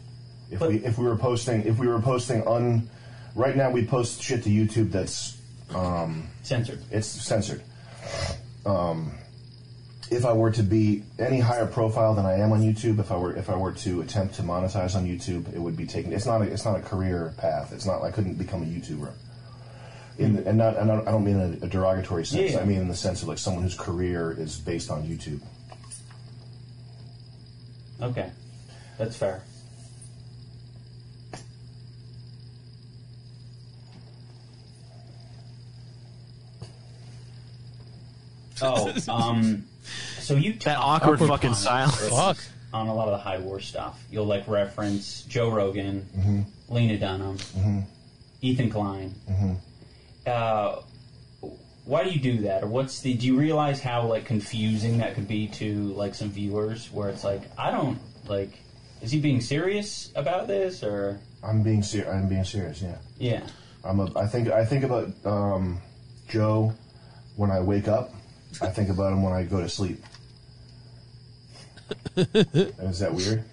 [0.50, 2.88] If we if we were posting if we were posting un
[3.34, 5.36] right now we post shit to YouTube that's
[5.74, 6.80] um, censored.
[6.90, 7.62] It's censored.
[8.64, 9.12] Um,
[10.10, 13.16] if I were to be any higher profile than I am on YouTube, if I
[13.18, 16.12] were if I were to attempt to monetize on YouTube, it would be taken.
[16.14, 17.72] It's not a, it's not a career path.
[17.74, 19.12] It's not I couldn't become a YouTuber.
[20.16, 22.52] In, and not and I don't- I don't mean in a derogatory sense.
[22.52, 22.60] Yeah.
[22.60, 25.40] I mean in the sense of like someone whose career is based on YouTube.
[28.00, 28.30] Okay,
[28.96, 29.42] that's fair.
[38.62, 39.64] Oh, um,
[40.18, 42.08] so you That awkward fucking on- silence.
[42.08, 42.38] Fuck.
[42.72, 43.98] on a lot of the Hyde War stuff.
[44.10, 46.74] You'll like reference Joe Rogan, Mm-hmm.
[46.74, 47.84] Lena Dunham, Mhm.
[48.42, 49.14] Ethan Klein.
[49.30, 49.56] Mhm.
[50.26, 50.80] Uh,
[51.84, 53.14] why do you do that, or what's the?
[53.14, 57.24] Do you realize how like confusing that could be to like some viewers, where it's
[57.24, 57.98] like, I don't
[58.28, 58.50] like,
[59.00, 62.82] is he being serious about this, or I'm being ser- I'm being serious.
[62.82, 62.96] Yeah.
[63.18, 63.40] yeah?
[63.84, 65.80] I'm a, I think I think about um,
[66.28, 66.74] Joe
[67.36, 68.12] when I wake up.
[68.60, 70.02] I think about him when I go to sleep.
[72.16, 73.44] Is that weird?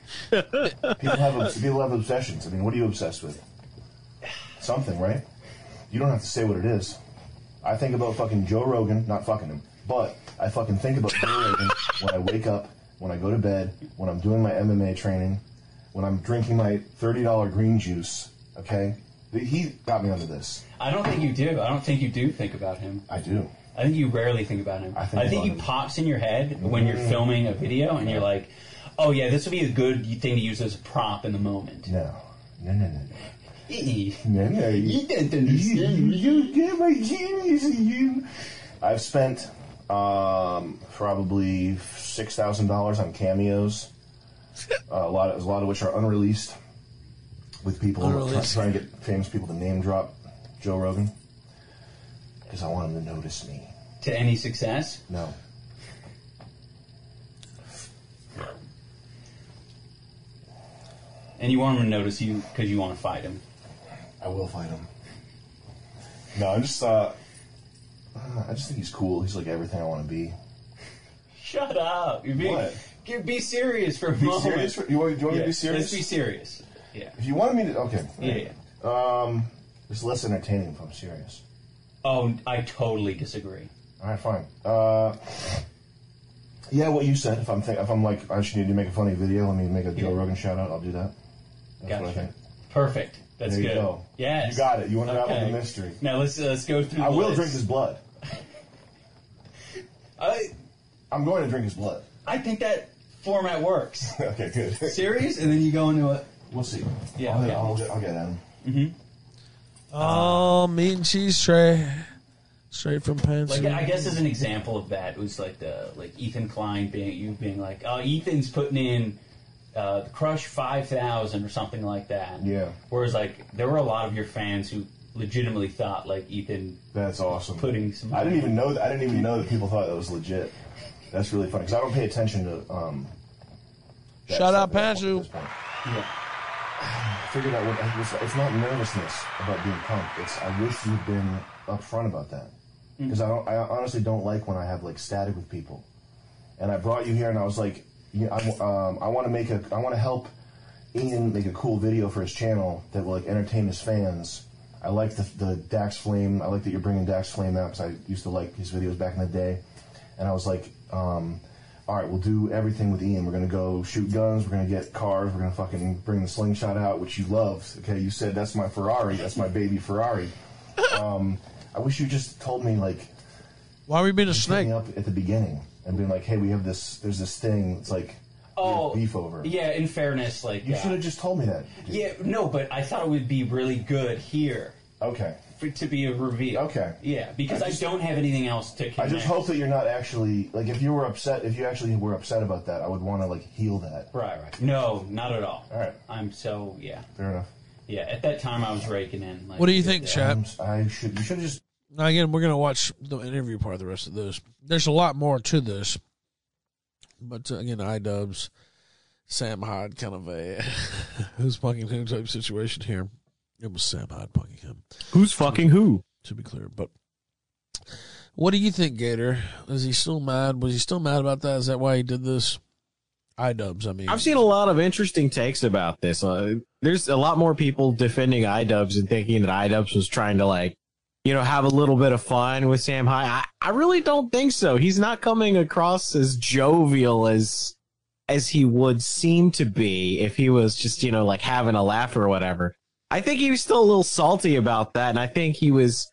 [1.00, 2.48] People have people have obsessions.
[2.48, 3.42] I mean, what are you obsessed with?
[4.60, 5.22] Something, right?
[5.92, 6.98] You don't have to say what it is.
[7.64, 11.28] I think about fucking Joe Rogan, not fucking him, but I fucking think about Joe
[11.28, 11.70] Rogan
[12.02, 12.70] when I wake up,
[13.00, 15.40] when I go to bed, when I'm doing my MMA training,
[15.94, 18.30] when I'm drinking my thirty dollar green juice.
[18.58, 18.96] Okay,
[19.34, 20.64] He got me onto this.
[20.80, 21.62] I don't think you do.
[21.62, 23.02] I don't think you do think about him.
[23.10, 23.50] I do.
[23.78, 24.94] I think you rarely think about him.
[24.98, 25.58] I think think, he him.
[25.58, 28.50] pops in your head when you're filming a video and you're like,
[28.98, 31.40] "Oh yeah, this would be a good thing to use as a prop in the
[31.40, 32.16] moment." No,
[32.64, 33.02] no, no, no.
[33.68, 34.16] E.
[34.26, 34.70] No, no.
[34.70, 36.16] You don't understand.
[36.16, 37.64] You get my genius.
[37.64, 38.26] You.
[38.82, 39.50] I've spent
[39.90, 43.92] um, probably six thousand dollars on cameos.
[44.90, 46.56] Uh, a lot, of, a lot of which are unreleased,
[47.66, 48.54] with people try, Unreleased.
[48.54, 50.14] trying to get famous people to name drop
[50.62, 51.12] Joe Rogan
[52.56, 53.68] because I want him to notice me.
[54.04, 55.02] To any success?
[55.10, 55.34] No.
[61.38, 63.42] And you want him to notice you because you want to fight him.
[64.24, 64.80] I will fight him.
[66.40, 66.82] No, I'm just.
[66.82, 67.12] Uh,
[68.48, 69.22] I just think he's cool.
[69.22, 70.32] He's like everything I want to be.
[71.42, 72.26] Shut up!
[72.26, 72.74] You're being, What?
[73.04, 74.44] Get- Be serious for a Be moment.
[74.44, 74.76] serious?
[74.76, 75.82] For, you want, you want me to Yeah, be serious?
[75.82, 76.64] Let's be serious.
[76.94, 77.10] Yeah.
[77.20, 78.08] If you wanted me to, okay.
[78.20, 79.44] Yeah, Um,
[79.90, 81.42] it's less entertaining if I'm serious.
[82.06, 83.68] Oh, I totally disagree.
[84.04, 84.46] All right, fine.
[84.64, 85.16] Uh,
[86.72, 87.40] yeah, what you said.
[87.40, 89.48] If I'm think, if I'm like, I should need to make a funny video.
[89.48, 90.70] Let me make a Joe Rogan shout out.
[90.70, 91.12] I'll do that.
[91.82, 92.20] That's what I Gotcha.
[92.20, 92.32] think.
[92.70, 93.20] Perfect.
[93.40, 93.76] That's There you good.
[93.76, 94.06] go.
[94.18, 94.52] Yes.
[94.52, 94.90] You got it.
[94.92, 95.46] You unraveled Okay.
[95.48, 95.92] the mystery.
[96.02, 97.04] Now let's uh, let's go through.
[97.04, 97.36] I the will list.
[97.38, 97.98] drink his blood.
[100.20, 100.50] I
[101.12, 102.04] I'm going to drink his blood.
[102.28, 102.90] I think that
[103.24, 104.12] format works.
[104.20, 104.76] okay, good.
[104.92, 106.26] Serious, and then you go into it.
[106.52, 106.84] We'll see.
[107.18, 107.36] Yeah.
[107.36, 107.54] I'll, okay.
[107.56, 108.38] I'll, get- I'll get at him.
[108.92, 109.05] hmm
[109.98, 111.88] Oh, meat and cheese tray,
[112.70, 113.64] straight from Pantsuit.
[113.64, 116.90] Like I guess as an example of that, it was like the like Ethan Klein
[116.90, 119.18] being you being like, oh, Ethan's putting in
[119.74, 122.44] uh, the Crush Five Thousand or something like that.
[122.44, 122.70] Yeah.
[122.90, 126.78] Whereas like there were a lot of your fans who legitimately thought like Ethan.
[126.94, 127.58] That's awesome.
[127.58, 128.14] Putting some.
[128.14, 128.82] I didn't even know that.
[128.84, 130.52] I didn't even know that people thought that was legit.
[131.14, 132.74] That's really funny because I don't pay attention to.
[132.74, 133.08] Um,
[134.28, 135.20] that Shout out stuff at Pantsuit.
[135.20, 135.46] this point.
[135.86, 136.06] Yeah.
[137.24, 140.24] I figured out what it was, it's not nervousness about being punked.
[140.24, 142.52] It's I wish you'd been upfront about that
[142.98, 143.48] because I don't.
[143.48, 145.84] I honestly don't like when I have like static with people.
[146.60, 147.84] And I brought you here, and I was like,
[148.14, 149.62] yeah, I, um, I want to make a.
[149.72, 150.28] I want to help
[150.96, 154.46] Ian make a cool video for his channel that will like entertain his fans.
[154.82, 156.42] I like the, the Dax Flame.
[156.42, 158.98] I like that you're bringing Dax Flame out because I used to like his videos
[158.98, 159.60] back in the day.
[160.18, 161.42] And I was like, um,
[161.88, 163.26] all right, we'll do everything with Ian.
[163.26, 164.46] We're gonna go shoot guns.
[164.46, 165.32] We're gonna get cars.
[165.32, 167.80] We're gonna fucking bring the slingshot out, which you loved.
[167.80, 169.16] Okay, you said that's my Ferrari.
[169.16, 170.30] That's my baby Ferrari.
[171.00, 171.38] Um,
[171.74, 173.08] I wish you just told me like.
[173.86, 174.70] Why were you being a snake?
[174.70, 176.98] up at the beginning and being like, hey, we have this.
[176.98, 177.78] There's this thing.
[177.78, 178.16] It's like
[178.58, 179.42] Oh, beef over.
[179.46, 181.66] Yeah, in fairness, like You uh, should have just told me that.
[181.86, 184.74] Yeah, no, but I thought it would be really good here.
[185.02, 185.36] Okay.
[185.58, 186.62] For, to be a reveal.
[186.62, 186.94] Okay.
[187.02, 189.00] Yeah, because I I, don't have anything else to Connect.
[189.00, 191.96] I just hope that you're not actually like if you were upset if you actually
[191.96, 194.10] were upset about that I would want to like heal that.
[194.14, 194.62] Right, right.
[194.62, 195.66] No, not at all.
[195.72, 195.94] All right.
[196.10, 197.02] I'm so yeah.
[197.16, 197.48] Fair enough.
[197.88, 199.48] Yeah, at that time I was raking in.
[199.48, 200.10] Like, What do you think, yeah.
[200.10, 200.46] Chap?
[200.60, 201.18] I should.
[201.18, 201.62] You should just.
[201.90, 204.42] Now again, we're gonna watch the interview part of the rest of this.
[204.62, 205.98] There's a lot more to this,
[207.22, 208.50] but uh, again, iDubbbz,
[209.28, 210.62] Sam Hyde, kind of a
[211.38, 213.08] who's fucking who type situation here.
[213.62, 214.84] It was Sam Hyde punking him.
[215.12, 216.04] Who's fucking who?
[216.26, 216.90] To be clear, but
[218.34, 219.40] what do you think, Gator?
[219.68, 220.62] Is he still mad?
[220.62, 221.58] Was he still mad about that?
[221.58, 222.60] Is that why he did this?
[223.40, 226.24] iDubbbz, I mean, I've seen a lot of interesting takes about this.
[226.24, 230.46] Uh, there's a lot more people defending iDubbbz and thinking that iDubbbz was trying to
[230.46, 230.76] like,
[231.26, 233.28] you know, have a little bit of fun with Sam Hyde.
[233.28, 234.78] I, I really don't think so.
[234.78, 237.76] He's not coming across as jovial as
[238.28, 241.84] as he would seem to be if he was just, you know, like having a
[241.84, 242.76] laugh or whatever.
[243.12, 246.12] I think he was still a little salty about that, and I think he was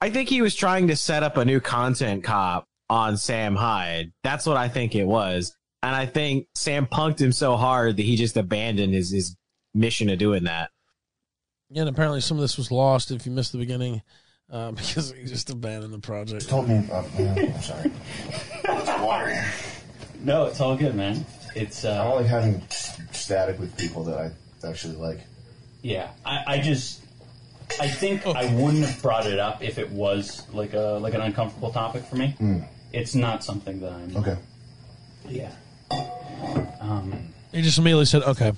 [0.00, 4.12] I think he was trying to set up a new content cop on Sam Hyde.
[4.22, 5.56] That's what I think it was.
[5.82, 9.36] And I think Sam punked him so hard that he just abandoned his, his
[9.72, 10.70] mission of doing that.
[11.70, 14.02] Yeah, and apparently some of this was lost if you missed the beginning
[14.50, 16.48] uh, because he just abandoned the project.
[16.48, 16.86] Told me.
[16.92, 17.90] Uh, I'm sorry.
[18.64, 19.44] It's water.
[20.20, 21.24] No, it's all good, man.
[21.54, 25.20] It's I uh, don't like having static with people that I actually like.
[25.84, 26.08] Yeah.
[26.24, 27.02] I, I just
[27.80, 31.20] I think I wouldn't have brought it up if it was like a like an
[31.20, 32.34] uncomfortable topic for me.
[32.40, 32.66] Mm.
[32.92, 34.36] It's not something that I'm Okay.
[35.28, 35.52] Yeah.
[36.80, 37.12] Um,
[37.52, 38.52] He just immediately said, "Okay."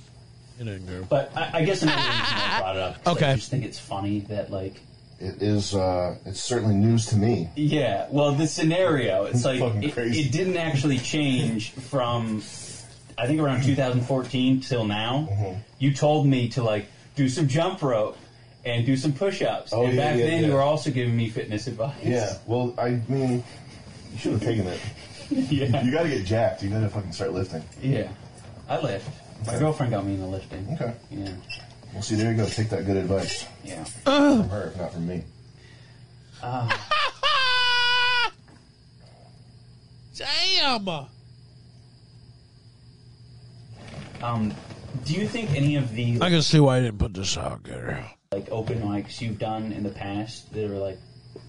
[0.58, 1.04] It didn't go.
[1.10, 2.96] but I, I guess another reason I brought it up.
[3.02, 3.30] is Okay.
[3.32, 4.80] I just think it's funny that like
[5.20, 5.74] It is.
[5.74, 7.50] Uh, it's certainly news to me.
[7.56, 10.20] Yeah, well, the scenario, it's like Fucking it, crazy.
[10.22, 12.42] it didn't actually change from
[13.18, 15.28] I think around 2014 till now.
[15.30, 15.60] Mm-hmm.
[15.78, 16.86] You told me to like
[17.16, 18.16] do some jump rope
[18.64, 20.46] and do some push-ups, Oh, and yeah, back yeah, then yeah.
[20.48, 21.94] you were also giving me fitness advice.
[22.02, 22.36] Yeah.
[22.46, 23.42] Well, I mean,
[24.12, 24.80] you should have taken it.
[25.30, 25.82] yeah.
[25.82, 26.62] You got to get jacked.
[26.62, 27.62] You got to fucking start lifting.
[27.82, 28.08] Yeah,
[28.68, 29.08] I lift.
[29.46, 30.68] My girlfriend got me into lifting.
[30.74, 30.94] Okay.
[31.10, 31.32] Yeah.
[31.92, 32.46] Well, see, there you go.
[32.46, 33.46] Take that good advice.
[33.64, 33.84] Yeah.
[33.84, 35.24] From her, if not from me.
[36.42, 36.70] Uh,
[40.16, 40.88] Damn.
[44.22, 44.54] um,
[45.06, 47.62] do you think any of the I can see why I didn't put this out
[47.64, 48.04] there.
[48.32, 50.98] like open mics you've done in the past that are like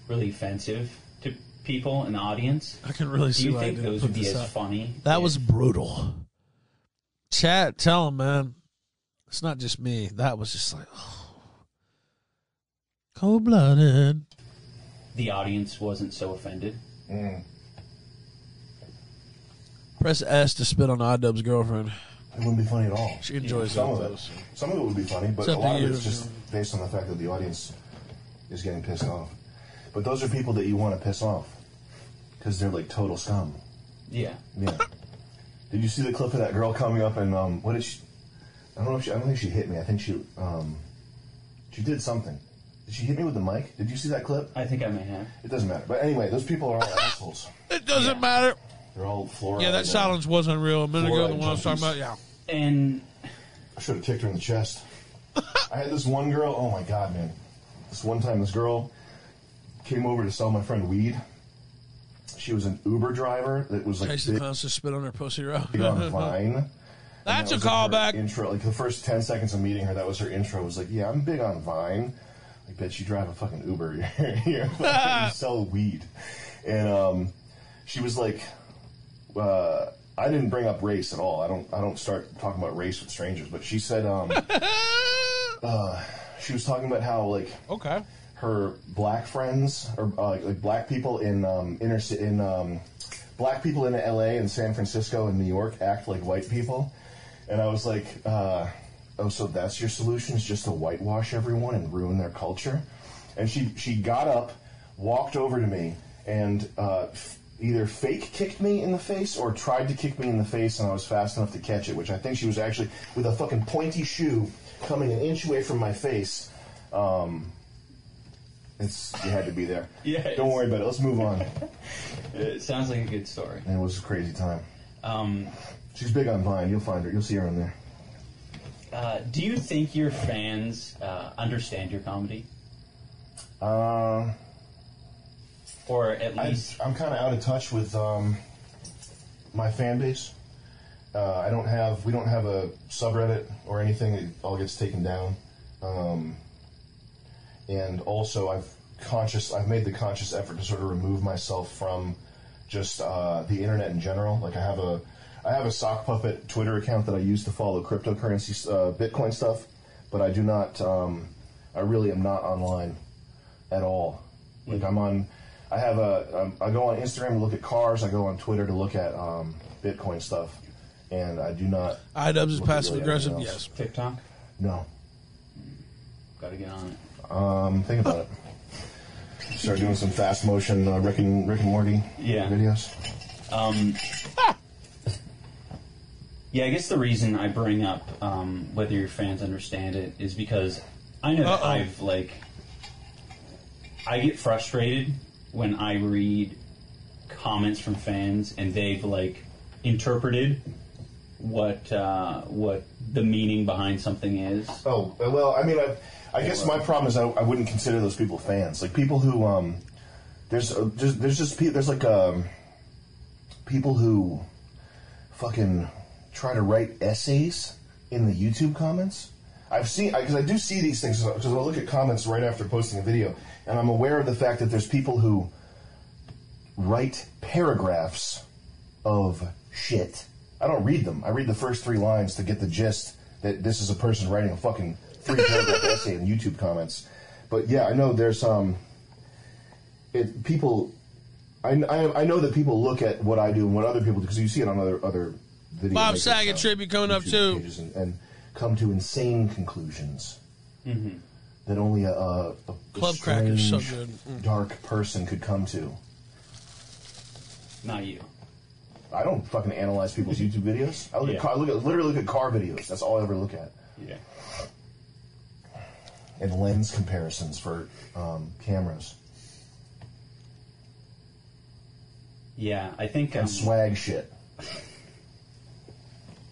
[0.08, 0.90] really offensive
[1.22, 2.78] to people in the audience?
[2.86, 4.34] I can really Do see you why I think didn't those put would be this
[4.34, 4.48] as out.
[4.48, 4.94] funny?
[5.04, 6.14] That was brutal.
[7.32, 8.54] Chat, tell him, man.
[9.26, 10.08] It's not just me.
[10.14, 10.86] That was just like
[13.16, 14.24] cold blooded.
[15.16, 16.78] The audience wasn't so offended.
[17.10, 17.42] Mm.
[20.00, 21.90] Press S to spit on iDubbbz girlfriend.
[22.38, 23.18] It wouldn't be funny at all.
[23.20, 24.30] She enjoys some those.
[24.30, 24.44] of it.
[24.54, 26.80] Some of it would be funny, but It's a lot of it's just based on
[26.80, 27.72] the fact that the audience
[28.48, 29.28] is getting pissed off.
[29.92, 31.48] But those are people that you want to piss off
[32.38, 33.54] because they're like total scum.
[34.08, 34.34] Yeah.
[34.56, 34.76] Yeah.
[35.72, 38.00] did you see the clip of that girl coming up and um, what did she?
[38.76, 39.10] I don't know if she.
[39.10, 39.78] I don't think she hit me.
[39.78, 40.76] I think she um,
[41.72, 42.38] she did something.
[42.86, 43.76] Did she hit me with the mic?
[43.76, 44.48] Did you see that clip?
[44.54, 45.26] I think I may have.
[45.42, 45.84] It doesn't matter.
[45.88, 47.48] But anyway, those people are all assholes.
[47.68, 48.54] It doesn't matter.
[48.94, 49.62] They're all fluoride.
[49.62, 50.84] Yeah, that silence wasn't real.
[50.84, 52.14] A minute ago, the Fluoride one I was talking about, yeah.
[52.48, 53.02] And
[53.76, 54.84] I should have kicked her in the chest.
[55.70, 56.54] I had this one girl.
[56.56, 57.30] Oh my god, man!
[57.90, 58.90] This one time, this girl
[59.84, 61.20] came over to sell my friend weed.
[62.36, 65.12] She was an Uber driver that was like Jason big Clowns to spit on her
[65.12, 65.56] pussy row.
[65.56, 66.70] on Vine.
[67.24, 68.14] That's that a was, like, callback.
[68.14, 70.62] Intro, like the first ten seconds of meeting her, that was her intro.
[70.62, 72.14] It was like, "Yeah, I'm big on Vine."
[72.66, 74.08] Like, bitch, you drive a fucking Uber.
[74.46, 74.64] You're
[75.24, 76.04] you sell weed,
[76.66, 77.32] and um,
[77.84, 78.40] she was like,
[79.36, 79.86] uh,
[80.18, 81.40] I didn't bring up race at all.
[81.40, 81.72] I don't.
[81.72, 83.48] I don't start talking about race with strangers.
[83.48, 84.32] But she said, um,
[85.62, 86.04] uh,
[86.40, 88.02] she was talking about how like okay
[88.40, 92.80] her black friends or uh, like, like black people in um, inner in um,
[93.36, 94.38] black people in L.A.
[94.38, 96.92] and San Francisco and New York act like white people,
[97.48, 98.68] and I was like, uh,
[99.18, 102.80] oh, so that's your solution is just to whitewash everyone and ruin their culture,
[103.36, 104.52] and she she got up,
[104.96, 105.96] walked over to me,
[106.26, 107.06] and uh,
[107.60, 110.78] either fake kicked me in the face or tried to kick me in the face,
[110.80, 113.26] and I was fast enough to catch it, which I think she was actually with
[113.26, 114.50] a fucking pointy shoe
[114.82, 116.50] coming an inch away from my face.
[116.92, 117.50] Um,
[118.78, 119.88] it's you had to be there.
[120.04, 120.84] Yeah, Don't worry about it.
[120.84, 121.44] Let's move on.
[122.34, 123.62] It sounds like a good story.
[123.66, 124.60] It was a crazy time.
[125.02, 125.46] Um,
[125.96, 126.68] She's big on Vine.
[126.70, 127.10] You'll find her.
[127.10, 127.74] You'll see her on there.
[128.92, 132.46] uh, do you think your fans uh, understand your comedy,
[133.60, 134.32] Um,
[135.88, 138.36] or at I, least I'm kind of out of touch with um,
[139.54, 140.32] my fan base.
[141.14, 142.04] Uh, I don't have.
[142.04, 144.14] We don't have a subreddit or anything.
[144.14, 145.36] It all gets taken down.
[145.82, 146.36] Um,
[147.68, 148.70] and also, I've
[149.00, 149.52] conscious.
[149.52, 152.14] I've made the conscious effort to sort of remove myself from
[152.68, 154.38] just uh, the internet in general.
[154.38, 155.00] Like I have a.
[155.44, 159.32] I have a sock puppet Twitter account that I use to follow cryptocurrency, uh, Bitcoin
[159.32, 159.66] stuff,
[160.10, 160.80] but I do not.
[160.80, 161.28] Um,
[161.74, 162.96] I really am not online
[163.70, 164.22] at all.
[164.66, 165.26] Like I'm on.
[165.70, 166.42] I have a.
[166.42, 168.02] Um, I go on Instagram to look at cars.
[168.02, 169.54] I go on Twitter to look at um,
[169.84, 170.56] Bitcoin stuff,
[171.10, 171.98] and I do not.
[172.16, 173.38] iDubbbz is look at passive really aggressive.
[173.40, 173.68] Yes.
[173.76, 174.14] TikTok?
[174.60, 174.86] No.
[176.40, 177.30] Got to get on it.
[177.30, 178.28] Um, think about it.
[179.56, 182.48] Start doing some fast motion uh, Rick and Rick and Morty Yeah.
[182.48, 182.92] videos.
[183.52, 183.94] Um,
[186.52, 190.34] yeah, I guess the reason I bring up um, whether your fans understand it is
[190.34, 190.80] because
[191.22, 191.64] I know Uh-oh.
[191.68, 192.30] I've like
[194.06, 195.12] I get frustrated
[195.52, 196.56] when I read
[197.28, 199.44] comments from fans and they've like
[199.84, 200.60] interpreted
[201.38, 204.68] what uh, what the meaning behind something is.
[204.84, 205.96] Oh well, I mean, I,
[206.34, 208.82] I guess my problem is I, I wouldn't consider those people fans.
[208.82, 209.76] Like people who um,
[210.50, 212.44] there's uh, there's, there's just pe- there's like um,
[213.66, 214.40] people who
[215.34, 215.88] fucking
[216.32, 217.76] try to write essays
[218.10, 219.30] in the YouTube comments.
[219.70, 222.64] I've seen because I, do see these things because I look at comments right after
[222.64, 223.36] posting a video,
[223.68, 225.50] and I'm aware of the fact that there's people who
[226.76, 228.44] write paragraphs
[229.04, 230.24] of shit.
[230.60, 231.22] I don't read them.
[231.24, 234.30] I read the first three lines to get the gist that this is a person
[234.30, 237.06] writing a fucking three paragraph essay in YouTube comments.
[237.50, 238.76] But yeah, I know there's um,
[240.12, 240.92] it people.
[241.64, 244.14] I, I, I know that people look at what I do and what other people
[244.14, 245.34] do because you see it on other other
[245.74, 245.94] video.
[245.94, 247.56] Bob Saget tribute coming up too.
[247.56, 248.18] pages and, and
[248.54, 250.38] come to insane conclusions
[250.88, 251.18] Mm-hmm.
[251.68, 254.34] That only a, a, a Club Cracker's so strange, good.
[254.38, 254.42] Mm.
[254.42, 255.92] dark person could come to.
[257.84, 258.20] Not you.
[259.14, 261.08] I don't fucking analyze people's YouTube videos.
[261.14, 261.36] I look Yeah.
[261.36, 262.88] at car, look at literally look at car videos.
[262.88, 263.70] That's all I ever look at.
[264.04, 264.16] Yeah.
[266.40, 269.14] And lens comparisons for um, cameras
[272.58, 274.32] Yeah, I think um, and swag shit.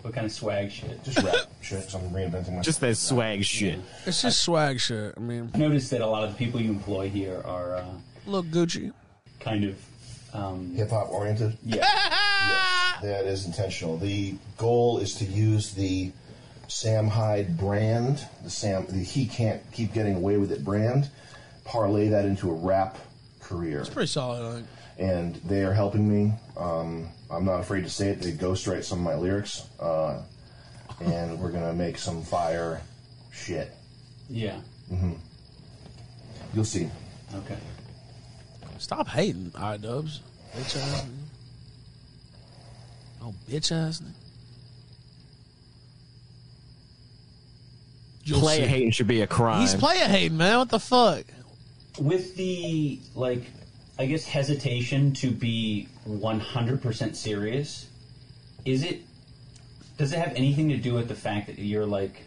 [0.06, 1.02] What kind of swag shit?
[1.02, 1.90] Just rap shit.
[1.90, 2.64] So I'm reinventing myself.
[2.64, 3.80] Just that swag shit.
[4.06, 5.14] It's just swag shit.
[5.16, 7.86] I mean, I noticed that a lot of the people you employ here are uh,
[8.24, 8.92] look Gucci.
[9.40, 9.84] kind of
[10.32, 11.58] um, hip hop oriented.
[11.64, 11.78] Yeah.
[11.82, 13.96] yes, that is intentional.
[13.96, 16.12] The goal is to use the
[16.68, 21.10] Sam Hyde brand, the Sam, the he can't keep getting away with it brand,
[21.64, 22.96] parlay that into a rap
[23.40, 23.80] career.
[23.80, 24.48] It's pretty solid.
[24.48, 24.66] I think.
[24.98, 26.32] And they are helping me.
[26.56, 28.20] Um, I'm not afraid to say it.
[28.20, 30.22] They ghostwrite some of my lyrics, uh,
[31.00, 32.80] and we're gonna make some fire
[33.32, 33.72] shit.
[34.28, 34.58] yeah.
[34.92, 35.12] Mm-hmm.
[36.54, 36.88] You'll see.
[37.34, 37.58] Okay.
[38.78, 40.20] Stop hating, iDubbbz.
[40.54, 41.04] Bitch ass.
[41.04, 41.08] nigga.
[43.22, 44.00] Oh, bitch ass.
[44.00, 44.12] nigga.
[48.24, 48.68] You'll Player see.
[48.68, 49.60] hating should be a crime.
[49.60, 50.58] He's player hating, man.
[50.58, 51.24] What the fuck?
[51.98, 53.42] With the like,
[53.98, 57.86] I guess hesitation to be 100% serious,
[58.64, 59.00] is it?
[59.96, 62.22] Does it have anything to do with the fact that you're like,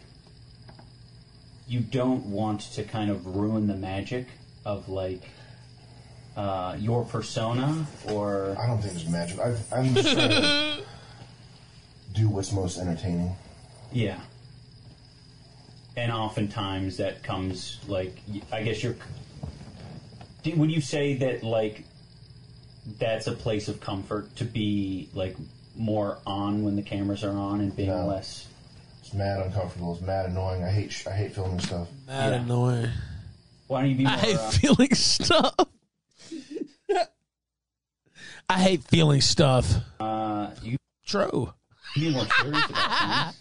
[1.68, 4.26] you don't want to kind of ruin the magic
[4.64, 5.22] of like
[6.36, 9.38] uh, your persona, or I don't think it's magic.
[9.38, 10.82] I, I'm just trying to
[12.14, 13.36] do what's most entertaining.
[13.92, 14.18] Yeah.
[15.96, 18.96] And oftentimes that comes like y- I guess you're.
[20.42, 21.84] Do- Would you say that like
[22.98, 25.36] that's a place of comfort to be like
[25.76, 28.06] more on when the cameras are on and being No.
[28.06, 28.46] less?
[29.02, 29.92] It's mad uncomfortable.
[29.94, 30.62] It's mad annoying.
[30.64, 31.88] I hate sh- I hate filming stuff.
[32.06, 32.90] Mad annoying.
[33.66, 34.12] Why don't you be more?
[34.12, 35.54] I hate uh, feeling stuff.
[38.48, 39.72] I hate feeling stuff.
[40.00, 40.76] Uh, you
[41.06, 41.52] True.
[41.96, 43.36] you be more serious about things.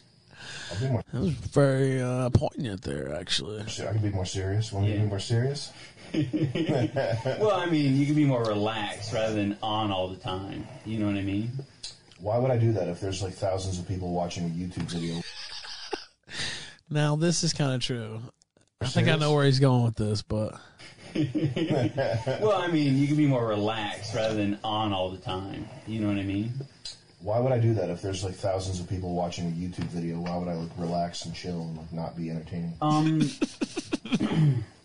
[0.71, 1.03] I'll be more.
[1.11, 3.61] That was very uh, poignant there, actually.
[3.61, 4.71] I can be more serious.
[4.71, 5.71] Want me to be more serious?
[7.39, 10.67] well, I mean, you can be more relaxed rather than on all the time.
[10.85, 11.51] You know what I mean?
[12.19, 15.21] Why would I do that if there's like thousands of people watching a YouTube video?
[16.91, 18.19] Now this is kind of true.
[18.81, 20.59] I think I know where he's going with this, but
[22.41, 25.67] well, I mean, you can be more relaxed rather than on all the time.
[25.85, 26.51] You know what I mean?
[27.21, 30.19] Why would I do that if there's like thousands of people watching a YouTube video?
[30.19, 32.73] Why would I like relax and chill and like not be entertaining?
[32.81, 33.29] Um.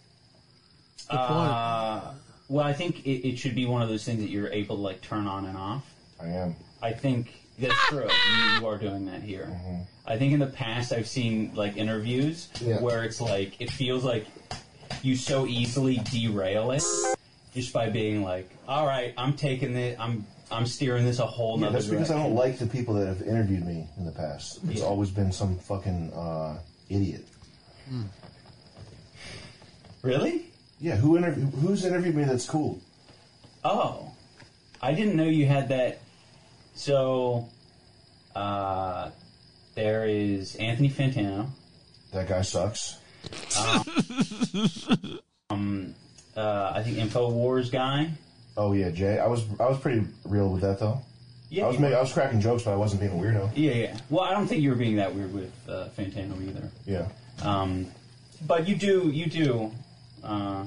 [1.10, 2.12] uh,
[2.48, 4.82] well, I think it, it should be one of those things that you're able to
[4.82, 5.84] like turn on and off.
[6.20, 6.56] I am.
[6.82, 8.08] I think that's true.
[8.36, 9.48] You, you are doing that here.
[10.06, 12.80] I think in the past I've seen like interviews Yeah.
[12.80, 14.26] where it's like it feels like
[15.02, 16.82] you so easily derail it
[17.54, 19.96] just by being like, "All right, I'm taking this.
[19.98, 22.66] I'm I'm steering this a whole Yeah, nother that's because I direction." don't like the
[22.66, 24.58] people that have interviewed me in the past.
[24.68, 24.86] It's Yeah.
[24.86, 26.58] always been some fucking uh,
[26.90, 27.26] idiot.
[30.02, 30.50] Really?
[30.84, 31.46] Yeah, who interview?
[31.46, 32.24] Who's interviewed me?
[32.24, 32.78] That's cool.
[33.64, 34.12] Oh,
[34.82, 36.00] I didn't know you had that.
[36.74, 37.48] So,
[38.36, 39.08] uh,
[39.74, 41.48] there is Anthony Fantano.
[42.12, 42.98] That guy sucks.
[43.58, 43.84] Um,
[45.50, 45.94] um,
[46.36, 48.10] uh, I think Infowars guy.
[48.58, 49.18] Oh yeah, Jay.
[49.18, 51.00] I was I was pretty real with that though.
[51.48, 51.96] Yeah, I was you ma- were.
[51.96, 53.50] I was cracking jokes, but I wasn't being a weirdo.
[53.56, 53.98] Yeah, yeah.
[54.10, 56.70] Well, I don't think you were being that weird with uh, Fantano either.
[56.84, 57.08] Yeah.
[57.40, 57.86] Um,
[58.46, 59.72] but you do, you do.
[60.24, 60.64] Uh,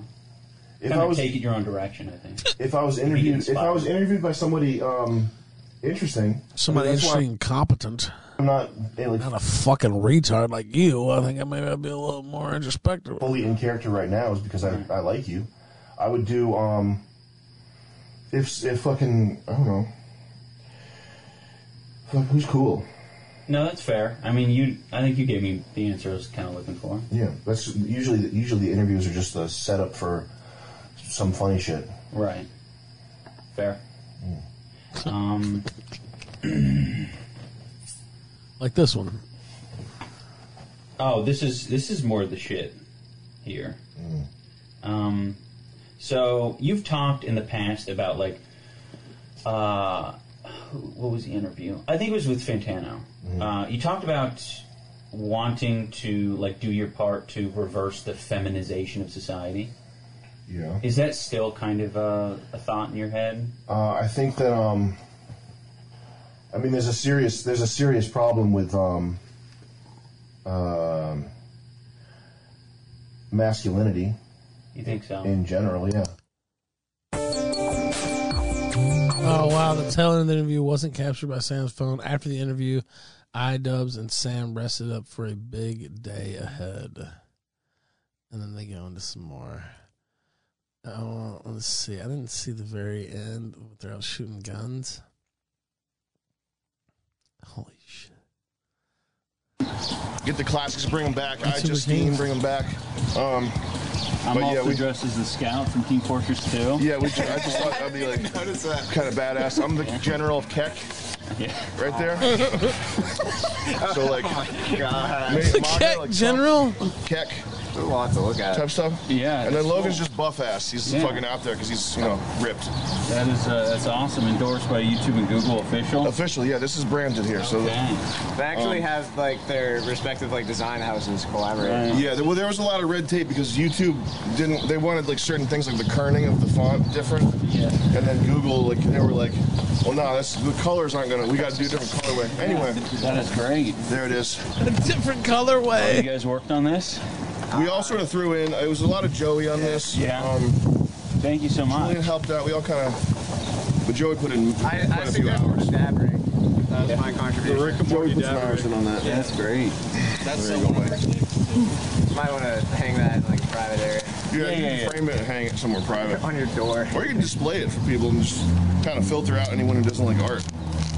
[0.80, 2.42] If kind I of was- take it your own direction, I think.
[2.60, 5.30] If I was interviewed, if I was interviewed by somebody um,
[5.82, 8.12] interesting, somebody I mean, interesting and competent.
[8.40, 11.10] I'm not like Not a fucking retard like you.
[11.10, 13.18] I think I maybe I'd be a little more introspective.
[13.18, 15.48] fully in character right now is because I, I like you.
[16.00, 17.02] I would do um
[18.32, 19.88] if if fucking I don't know.
[22.12, 22.86] Fuck, who's cool?
[23.50, 24.18] No, that's fair.
[24.24, 24.78] I mean, you.
[24.92, 27.00] I think you gave me the answer I was kind of looking for.
[27.12, 30.28] Yeah, that's usually usually the interviews are just a setup for
[30.98, 31.90] some funny shit.
[32.12, 32.46] Right.
[33.56, 33.80] Fair.
[35.06, 35.64] Um.
[38.60, 39.20] Like this one.
[41.00, 42.74] Oh, this is this is more the shit
[43.44, 43.78] here.
[44.82, 45.36] Um,
[46.00, 48.40] so you've talked in the past about like,
[49.46, 50.14] uh,
[50.96, 51.80] what was the interview?
[51.88, 53.02] I think it was with Fantano.
[53.40, 54.44] Uh, you talked about
[55.12, 59.70] wanting to like do your part to reverse the feminization of society.
[60.50, 60.80] Yeah.
[60.82, 63.50] Is that still kind of a, a thought in your head?
[63.68, 64.96] Uh, I think that um,
[66.54, 69.20] I mean, there's a serious there's a serious problem with um,
[70.46, 71.26] um,
[73.32, 74.14] masculinity.
[74.74, 75.24] You think so?
[75.24, 76.06] In general, yeah.
[79.30, 79.76] Oh wow!
[79.76, 82.00] The tail end of the interview wasn't captured by Sam's phone.
[82.02, 82.82] After the interview,
[83.38, 86.98] iDubbbz and Sam rested up for a big day ahead,
[88.32, 89.64] and then they go into some more.
[90.86, 92.00] Oh, let's see.
[92.00, 93.56] I didn't see the very end.
[93.80, 95.02] They're out shooting guns.
[97.46, 98.12] Holy shit!
[100.26, 101.40] get the classics, bring them back.
[101.40, 102.18] I That's super Justine, cute.
[102.18, 102.66] bring them back.
[103.16, 103.52] Um,
[104.26, 106.80] I'm but yeah, we dressed as the scout from Team Fortress 2.
[106.82, 107.06] yeah, we.
[107.08, 109.64] I just thought that'd be like kind of badass.
[109.64, 110.74] I'm the general of Kek.
[111.38, 111.54] Yeah.
[111.80, 112.18] Right there.
[113.94, 115.34] so like, oh God.
[115.34, 116.74] ma- The MAGA, Kek like, general?
[117.06, 117.28] Kek.
[117.78, 118.58] There's a lot to look at.
[118.58, 118.94] Type stuff.
[119.08, 119.44] Yeah.
[119.44, 120.06] And then Logan's cool.
[120.06, 120.72] just buff ass.
[120.72, 121.02] He's Yeah.
[121.04, 122.66] fucking out there because he's you know ripped.
[123.10, 124.28] That is uh, that's awesome.
[124.28, 126.08] Endorsed by YouTube and Google official.
[126.08, 126.58] Official, yeah.
[126.58, 127.62] This is branded here, so.
[127.62, 127.70] They
[128.44, 131.94] actually Um, have like their respective like design houses collaborate.
[131.96, 133.96] Yeah, well, there was a lot of red tape because YouTube
[134.38, 134.68] didn't.
[134.68, 137.32] They wanted like certain things like the kerning of the font different.
[137.46, 137.70] Yeah.
[137.96, 139.34] And then Google, like they were like,
[139.86, 141.28] well, no, that's the colors aren't gonna.
[141.28, 142.40] We got to do a different colorway.
[142.40, 142.72] Anyway,
[143.02, 143.76] That is great.
[143.90, 144.40] there it is.
[144.62, 145.94] A different colorway.
[145.94, 147.00] Oh, You guys worked on this?
[147.58, 148.54] We all sort of threw in.
[148.54, 149.96] It was a lot of Joey on this.
[149.98, 150.22] Yeah.
[150.24, 150.52] Um,
[151.22, 151.88] Thank you so much.
[151.88, 152.46] Julian helped out.
[152.46, 153.84] We all kind of.
[153.88, 155.66] But Joey put in I, quite I a few figured out hours.
[155.66, 156.12] the dab ring.
[156.70, 157.86] That was my contribution.
[157.88, 159.04] Joey put some hours in on that.
[159.04, 159.70] Yeah, that's great.
[160.24, 160.92] That's There you go, Mike.
[162.16, 164.02] Might want to hang that in like a private area.
[164.32, 164.90] Yeah, Yeah, you yeah, can yeah.
[164.90, 166.22] frame it and hang it somewhere private.
[166.24, 166.88] On your door.
[166.94, 168.40] Or you can display it for people and just
[168.84, 170.44] kind of filter out anyone who doesn't like art.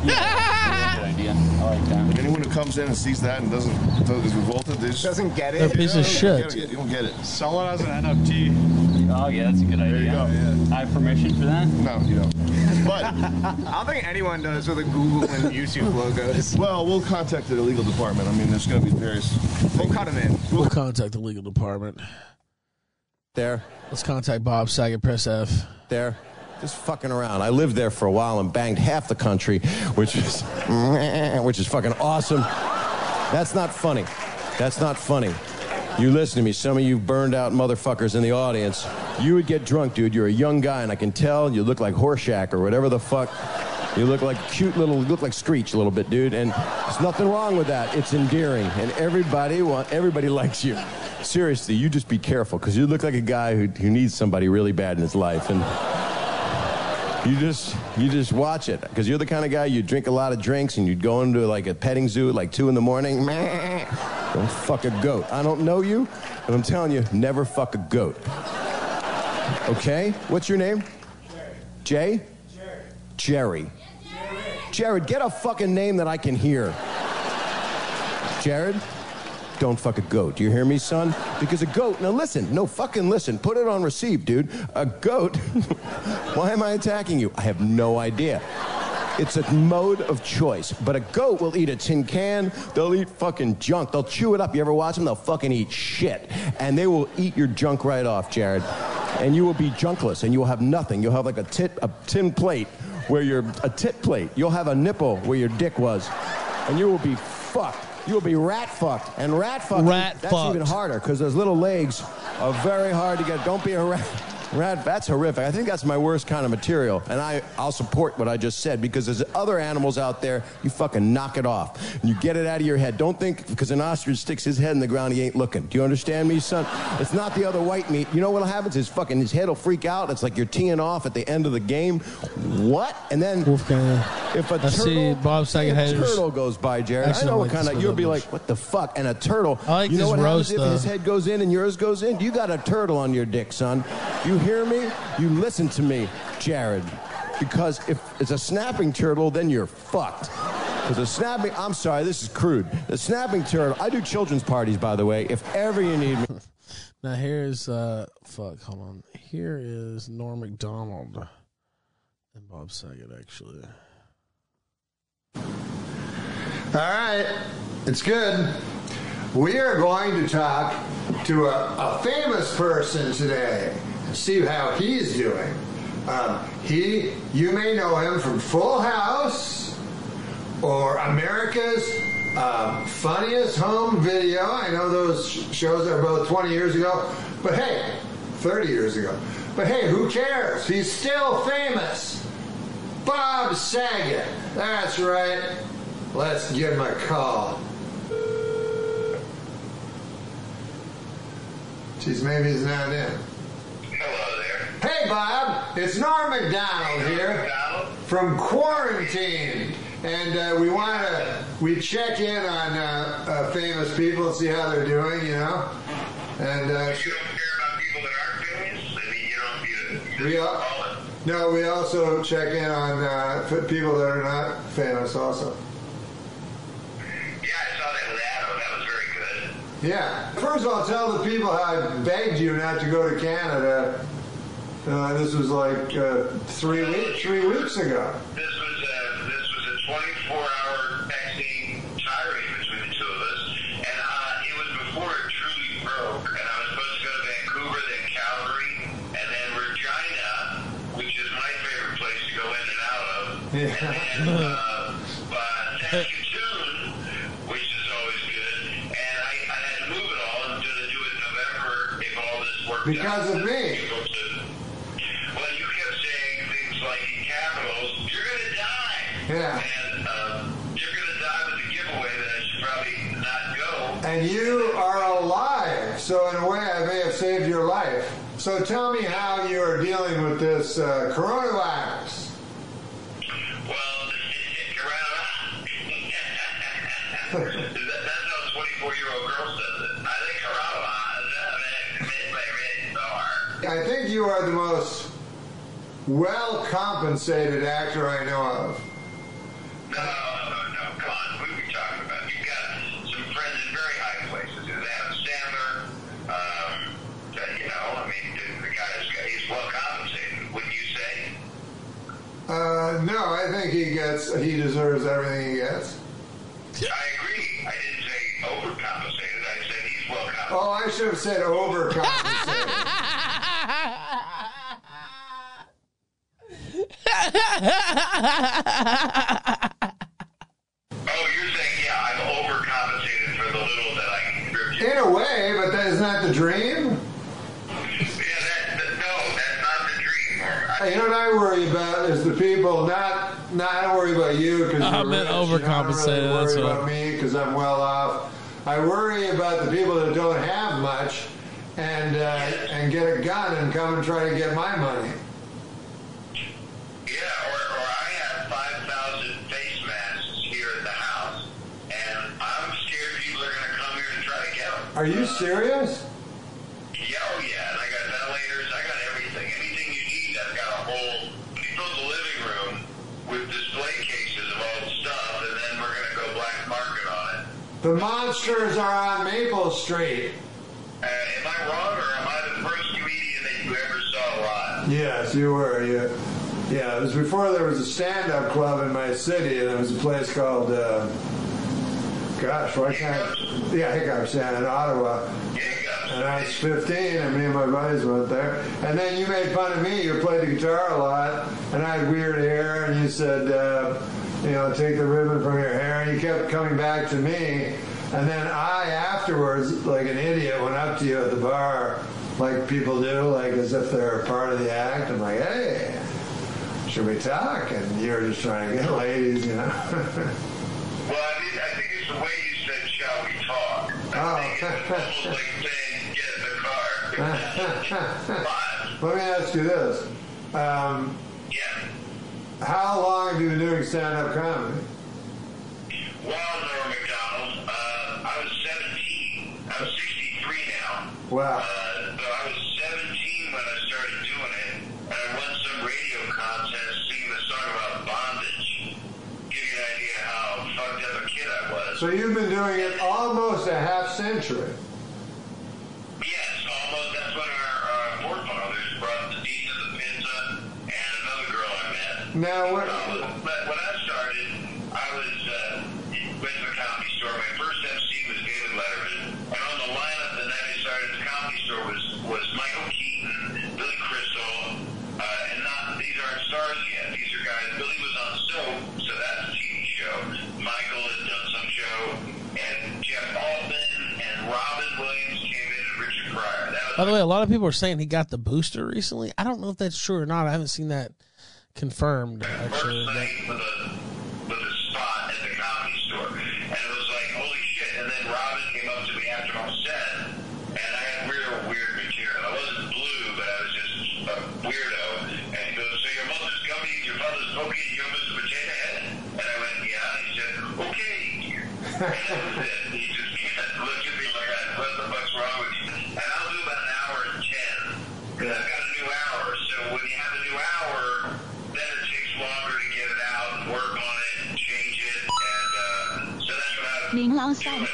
[0.04, 1.32] Yeah, good idea.
[1.32, 2.08] I like that.
[2.08, 3.76] Like anyone who comes in and sees that and doesn't,
[4.06, 5.76] doesn't is revolted, they just Doesn't get They're a it.
[5.76, 6.54] piece of you don't shit.
[6.54, 6.70] get it.
[6.72, 7.14] You don't get it.
[7.26, 9.10] Someone has an NFT.
[9.12, 9.92] Oh yeah, that's a good idea.
[9.92, 10.28] There you go.
[10.28, 10.76] Yeah.
[10.76, 11.68] I have permission for that.
[11.68, 12.86] No, you don't.
[12.86, 13.04] But
[13.68, 16.56] I don't think anyone does with a Google and YouTube logos.
[16.60, 18.28] well, we'll contact the legal department.
[18.30, 19.38] I mean, there's going to be various.
[19.78, 20.38] We'll cut them in.
[20.52, 22.00] We'll contact the legal department.
[23.36, 25.66] There, Let's contact Bob Saget, press F.
[25.88, 26.18] there.
[26.62, 27.42] Just fucking around.
[27.42, 29.60] I lived there for a while and banged half the country,
[29.96, 30.42] which is
[31.42, 32.42] which is fucking awesome.
[33.32, 34.04] That's not funny.
[34.58, 35.34] That's not funny.
[35.98, 36.52] You listen to me.
[36.52, 38.86] Some of you burned out motherfuckers in the audience.
[39.22, 40.14] You would get drunk, dude.
[40.14, 43.00] You're a young guy, and I can tell you look like Horshack or whatever the
[43.00, 43.30] fuck.
[43.98, 46.34] You look like cute little, you look like Screech a little bit, dude.
[46.34, 47.96] And there's nothing wrong with that.
[47.96, 50.78] It's endearing, and everybody want, everybody likes you.
[51.22, 54.48] Seriously, you just be careful because you look like a guy who, who needs somebody
[54.48, 55.62] really bad in his life, and
[57.30, 60.12] you just you just watch it because you're the kind of guy you drink a
[60.12, 62.76] lot of drinks and you'd go into like a petting zoo at like two in
[62.76, 63.24] the morning.
[63.26, 65.26] Don't fuck a goat.
[65.32, 66.08] I don't know you,
[66.48, 68.18] but I'm telling you, never fuck a goat.
[69.70, 70.12] Okay?
[70.28, 70.84] What's your name?
[71.32, 71.56] Jerry.
[71.84, 72.22] Jay.
[72.56, 72.84] Jerry.
[73.18, 73.72] Jerry.
[74.10, 74.44] Jerry.
[74.72, 76.74] Jared, get a fucking name that I can hear.
[78.42, 78.80] Jared,
[79.60, 80.38] don't fuck a goat.
[80.38, 81.14] Do you hear me, son?
[81.40, 83.38] Because a goat, now listen, no fucking listen.
[83.38, 84.50] Put it on receive, dude.
[84.76, 85.36] A goat,
[86.36, 87.32] why am I attacking you?
[87.36, 88.42] I have no idea.
[89.20, 90.72] It's a mode of choice.
[90.72, 92.54] But a goat will eat a tin can.
[92.74, 93.92] They'll eat fucking junk.
[93.92, 94.56] They'll chew it up.
[94.56, 95.04] You ever watch them?
[95.04, 96.32] They'll fucking eat shit.
[96.58, 98.64] And they will eat your junk right off, Jared.
[99.20, 101.04] And you will be junkless and you will have nothing.
[101.04, 102.68] You'll have like a tit, a tin plate
[103.10, 104.30] where you're a tit plate.
[104.36, 106.10] You'll have a nipple where your dick was.
[106.70, 107.89] And you will be fucked.
[108.08, 109.18] You will be rat fucked.
[109.18, 109.88] And rat fucked.
[109.88, 112.02] Rat that's even harder because those little legs
[112.40, 113.44] are very hard to get.
[113.46, 114.29] Don't be a rat.
[114.54, 115.44] That's horrific.
[115.44, 118.60] I think that's my worst kind of material, and I, I'll support what I just
[118.60, 120.44] said because there's other animals out there.
[120.64, 122.98] You fucking knock it off, and you get it out of your head.
[122.98, 125.68] Don't think because an ostrich sticks his head in the ground, he ain't looking.
[125.68, 126.66] Do you understand me, son?
[127.00, 128.08] It's not the other white meat.
[128.14, 128.74] You know what happens?
[128.74, 130.10] His fucking his head will freak out.
[130.10, 132.00] It's like you're teeing off at the end of the game.
[132.00, 132.96] What?
[133.12, 134.04] And then Wolfgang.
[134.36, 137.10] if a I turtle, see Bob Saget a turtle goes by, Jared.
[137.10, 137.82] I know what like kind of.
[137.82, 138.98] You'll be like, what the fuck?
[138.98, 139.60] And a turtle.
[139.68, 141.78] I like you know this what roast, happens if his head goes in and yours
[141.78, 142.20] goes in?
[142.20, 143.84] You got a turtle on your dick, son.
[144.26, 144.90] You hear me?
[145.18, 146.08] You listen to me,
[146.40, 146.84] Jared.
[147.40, 150.30] Because if it's a snapping turtle, then you're fucked.
[150.82, 152.68] Because a snapping, I'm sorry, this is crude.
[152.88, 155.26] The snapping turtle, I do children's parties, by the way.
[155.30, 156.26] If ever you need me.
[157.02, 159.04] Now here's uh fuck, hold on.
[159.18, 161.26] Here is Norm Macdonald
[162.36, 163.64] and Bob Saget actually.
[165.36, 165.44] All
[166.74, 167.26] right,
[167.86, 168.54] it's good.
[169.34, 170.76] We are going to talk
[171.26, 175.54] to a, a famous person today and see how he's doing.
[176.08, 179.78] Um, he, you may know him from Full House
[180.62, 181.88] or America's
[182.38, 184.42] um, Funniest Home Video.
[184.42, 187.14] I know those shows are both 20 years ago,
[187.44, 187.98] but hey,
[188.38, 189.18] 30 years ago.
[189.56, 190.68] But hey, who cares?
[190.68, 192.26] He's still famous.
[193.06, 194.26] Bob Saget.
[194.56, 195.58] That's right.
[196.14, 197.60] Let's give him a call.
[202.00, 203.12] Geez, maybe he's not in.
[204.00, 204.90] Hello there.
[204.90, 205.78] Hey, Bob.
[205.78, 207.50] It's Norm Macdonald here
[208.06, 209.74] from Quarantine.
[210.04, 214.48] And uh, we want to, we check in on uh, uh, famous people and see
[214.48, 215.70] how they're doing, you know?
[216.40, 218.98] And, uh, you don't care about people that aren't famous?
[218.98, 219.36] I mean, you
[220.18, 220.66] don't, we al-
[221.26, 225.54] no, we also check in on uh, people that are not famous also.
[226.98, 228.60] Yeah, I saw that with Adam.
[228.60, 229.52] That was very good.
[229.82, 230.32] Yeah.
[230.32, 234.06] First of all, tell the people how I begged you not to go to Canada.
[234.88, 238.14] Uh, this was like uh, three weeks three weeks ago.
[238.36, 239.78] This was a this was a
[240.28, 245.32] 24 hour texting tirade between the two of us, and uh, it was before it
[245.32, 246.28] truly broke.
[246.28, 248.76] And I was supposed to go to Vancouver, then Calgary,
[249.16, 250.36] and then Regina,
[250.96, 253.28] which is my favorite place to go in and out of.
[253.54, 255.40] And then uh, uh,
[255.80, 256.19] Saskatoon,
[262.90, 263.44] Because of me.
[263.46, 263.52] Well,
[265.54, 269.04] you kept saying things like in capitals, you're going to die.
[269.30, 269.62] Yeah.
[269.94, 274.08] And um, you're going to die with a giveaway that I should probably not go.
[274.08, 278.12] And you are alive, so in a way, I may have saved your life.
[278.38, 282.19] So tell me how you are dealing with this uh, coronavirus.
[294.20, 295.10] You are the most
[296.06, 298.82] well compensated actor I know of.
[299.92, 301.40] No, no, no, come on.
[301.40, 302.28] What are we talking about?
[302.28, 304.68] You've got some friends in very high places.
[304.68, 305.86] There's Adam Sandler.
[306.28, 306.96] Um,
[307.34, 311.32] that, you know, I mean, the, the guy's he's well compensated, wouldn't you say?
[312.50, 315.98] Uh, no, I think he gets he deserves everything he gets.
[316.76, 317.66] I agree.
[317.66, 319.44] I didn't say overcompensated.
[319.48, 320.52] I said he's well compensated.
[320.52, 322.96] Oh, I should have said overcompensated.
[334.82, 336.86] In a way, but that is not the dream.
[336.88, 336.96] Yeah
[337.68, 340.92] that but no, that's not the dream.
[340.92, 342.88] You know what I worry about is the people.
[342.88, 345.30] Not, not I don't worry about you because I you're meant rich.
[345.30, 348.34] You know, I don't overcompensated, really worry that's about what- me because I'm well off.
[348.66, 351.28] I worry about the people that don't have much
[351.80, 355.14] and uh, and get a gun and come and try to get my money.
[357.08, 357.16] Yeah,
[357.48, 361.48] or, or I have 5,000 face masks here at the house,
[361.88, 364.98] and I'm scared people are going to come here to try to get them.
[364.98, 366.04] Are you serious?
[366.94, 369.48] Yeah, oh yeah, and I got ventilators, I got everything.
[369.48, 372.74] Anything you need, I've got a whole, we built a living room
[373.32, 377.08] with display cases of all the stuff, and then we're going to go black market
[377.08, 377.48] on it.
[377.84, 380.34] The monsters are on Maple Street.
[381.02, 384.92] Uh, am I wrong, or am I the first comedian that you ever saw live?
[384.92, 385.86] Yes, you were.
[385.86, 386.10] You,
[386.70, 389.96] yeah, it was before there was a stand-up club in my city, and there was
[389.96, 391.08] a place called, uh,
[392.42, 393.36] gosh, why can't I?
[393.74, 395.28] Yeah, Hiccups, yeah, in Ottawa.
[396.12, 398.62] And I was 15, and me and my buddies went there.
[398.84, 400.02] And then you made fun of me.
[400.02, 404.02] You played the guitar a lot, and I had weird hair, and you said, uh,
[404.44, 407.76] you know, take the ribbon from your hair, and you kept coming back to me.
[408.12, 412.04] And then I, afterwards, like an idiot, went up to you at the bar,
[412.40, 415.12] like people do, like as if they're part of the act.
[415.12, 416.02] I'm like, hey,
[416.88, 417.72] should we talk?
[417.72, 419.68] And you're just trying to get ladies, you know.
[419.68, 424.16] Well, I, mean, I think it's the way you said, shall we talk?
[424.16, 426.60] I think it's like saying, get in the
[427.90, 428.56] car.
[429.02, 430.08] Let me ask you this.
[430.54, 431.16] Um,
[431.52, 431.88] yeah.
[432.62, 434.82] How long have you been doing stand-up comedy?
[436.26, 438.52] Well, Norm Macdonald, uh, I was
[438.84, 439.58] 17.
[439.68, 441.10] I'm 63 now.
[441.30, 441.62] Wow.
[441.62, 442.58] Uh, but I was
[442.98, 447.70] 17 when I started doing it, and I won some radio contest singing the song
[447.70, 448.98] about bondage.
[449.54, 452.00] Give you an idea how fucked up a kid I was.
[452.00, 454.74] So you've been doing it almost a half century.
[456.18, 457.14] Yes, almost.
[457.14, 462.42] That's when our forefathers brought the the Pinta and another girl I met.
[462.42, 462.88] Now, what?
[463.46, 463.89] But when I
[487.00, 489.32] By the way, a lot of people are saying he got the booster recently.
[489.38, 490.48] I don't know if that's true or not.
[490.48, 491.14] I haven't seen that
[491.74, 492.44] confirmed.
[492.44, 493.79] Actually, but- uh,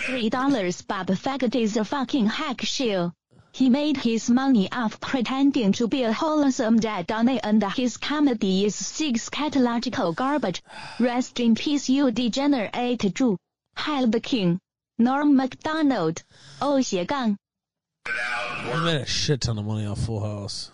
[0.06, 0.82] three dollars.
[0.84, 3.11] Bob Faggot is a fucking hack shill.
[3.52, 7.98] He made his money off pretending to be a wholesome dad on it and his
[7.98, 10.61] comedy is scatological garbage.
[10.99, 13.38] Rest in peace you degenerate Jew.
[13.77, 14.60] Hail the king.
[14.99, 16.23] Norm Macdonald.
[16.61, 17.38] Oh 斜杠。
[18.07, 20.69] I made a shit ton of money off Full House.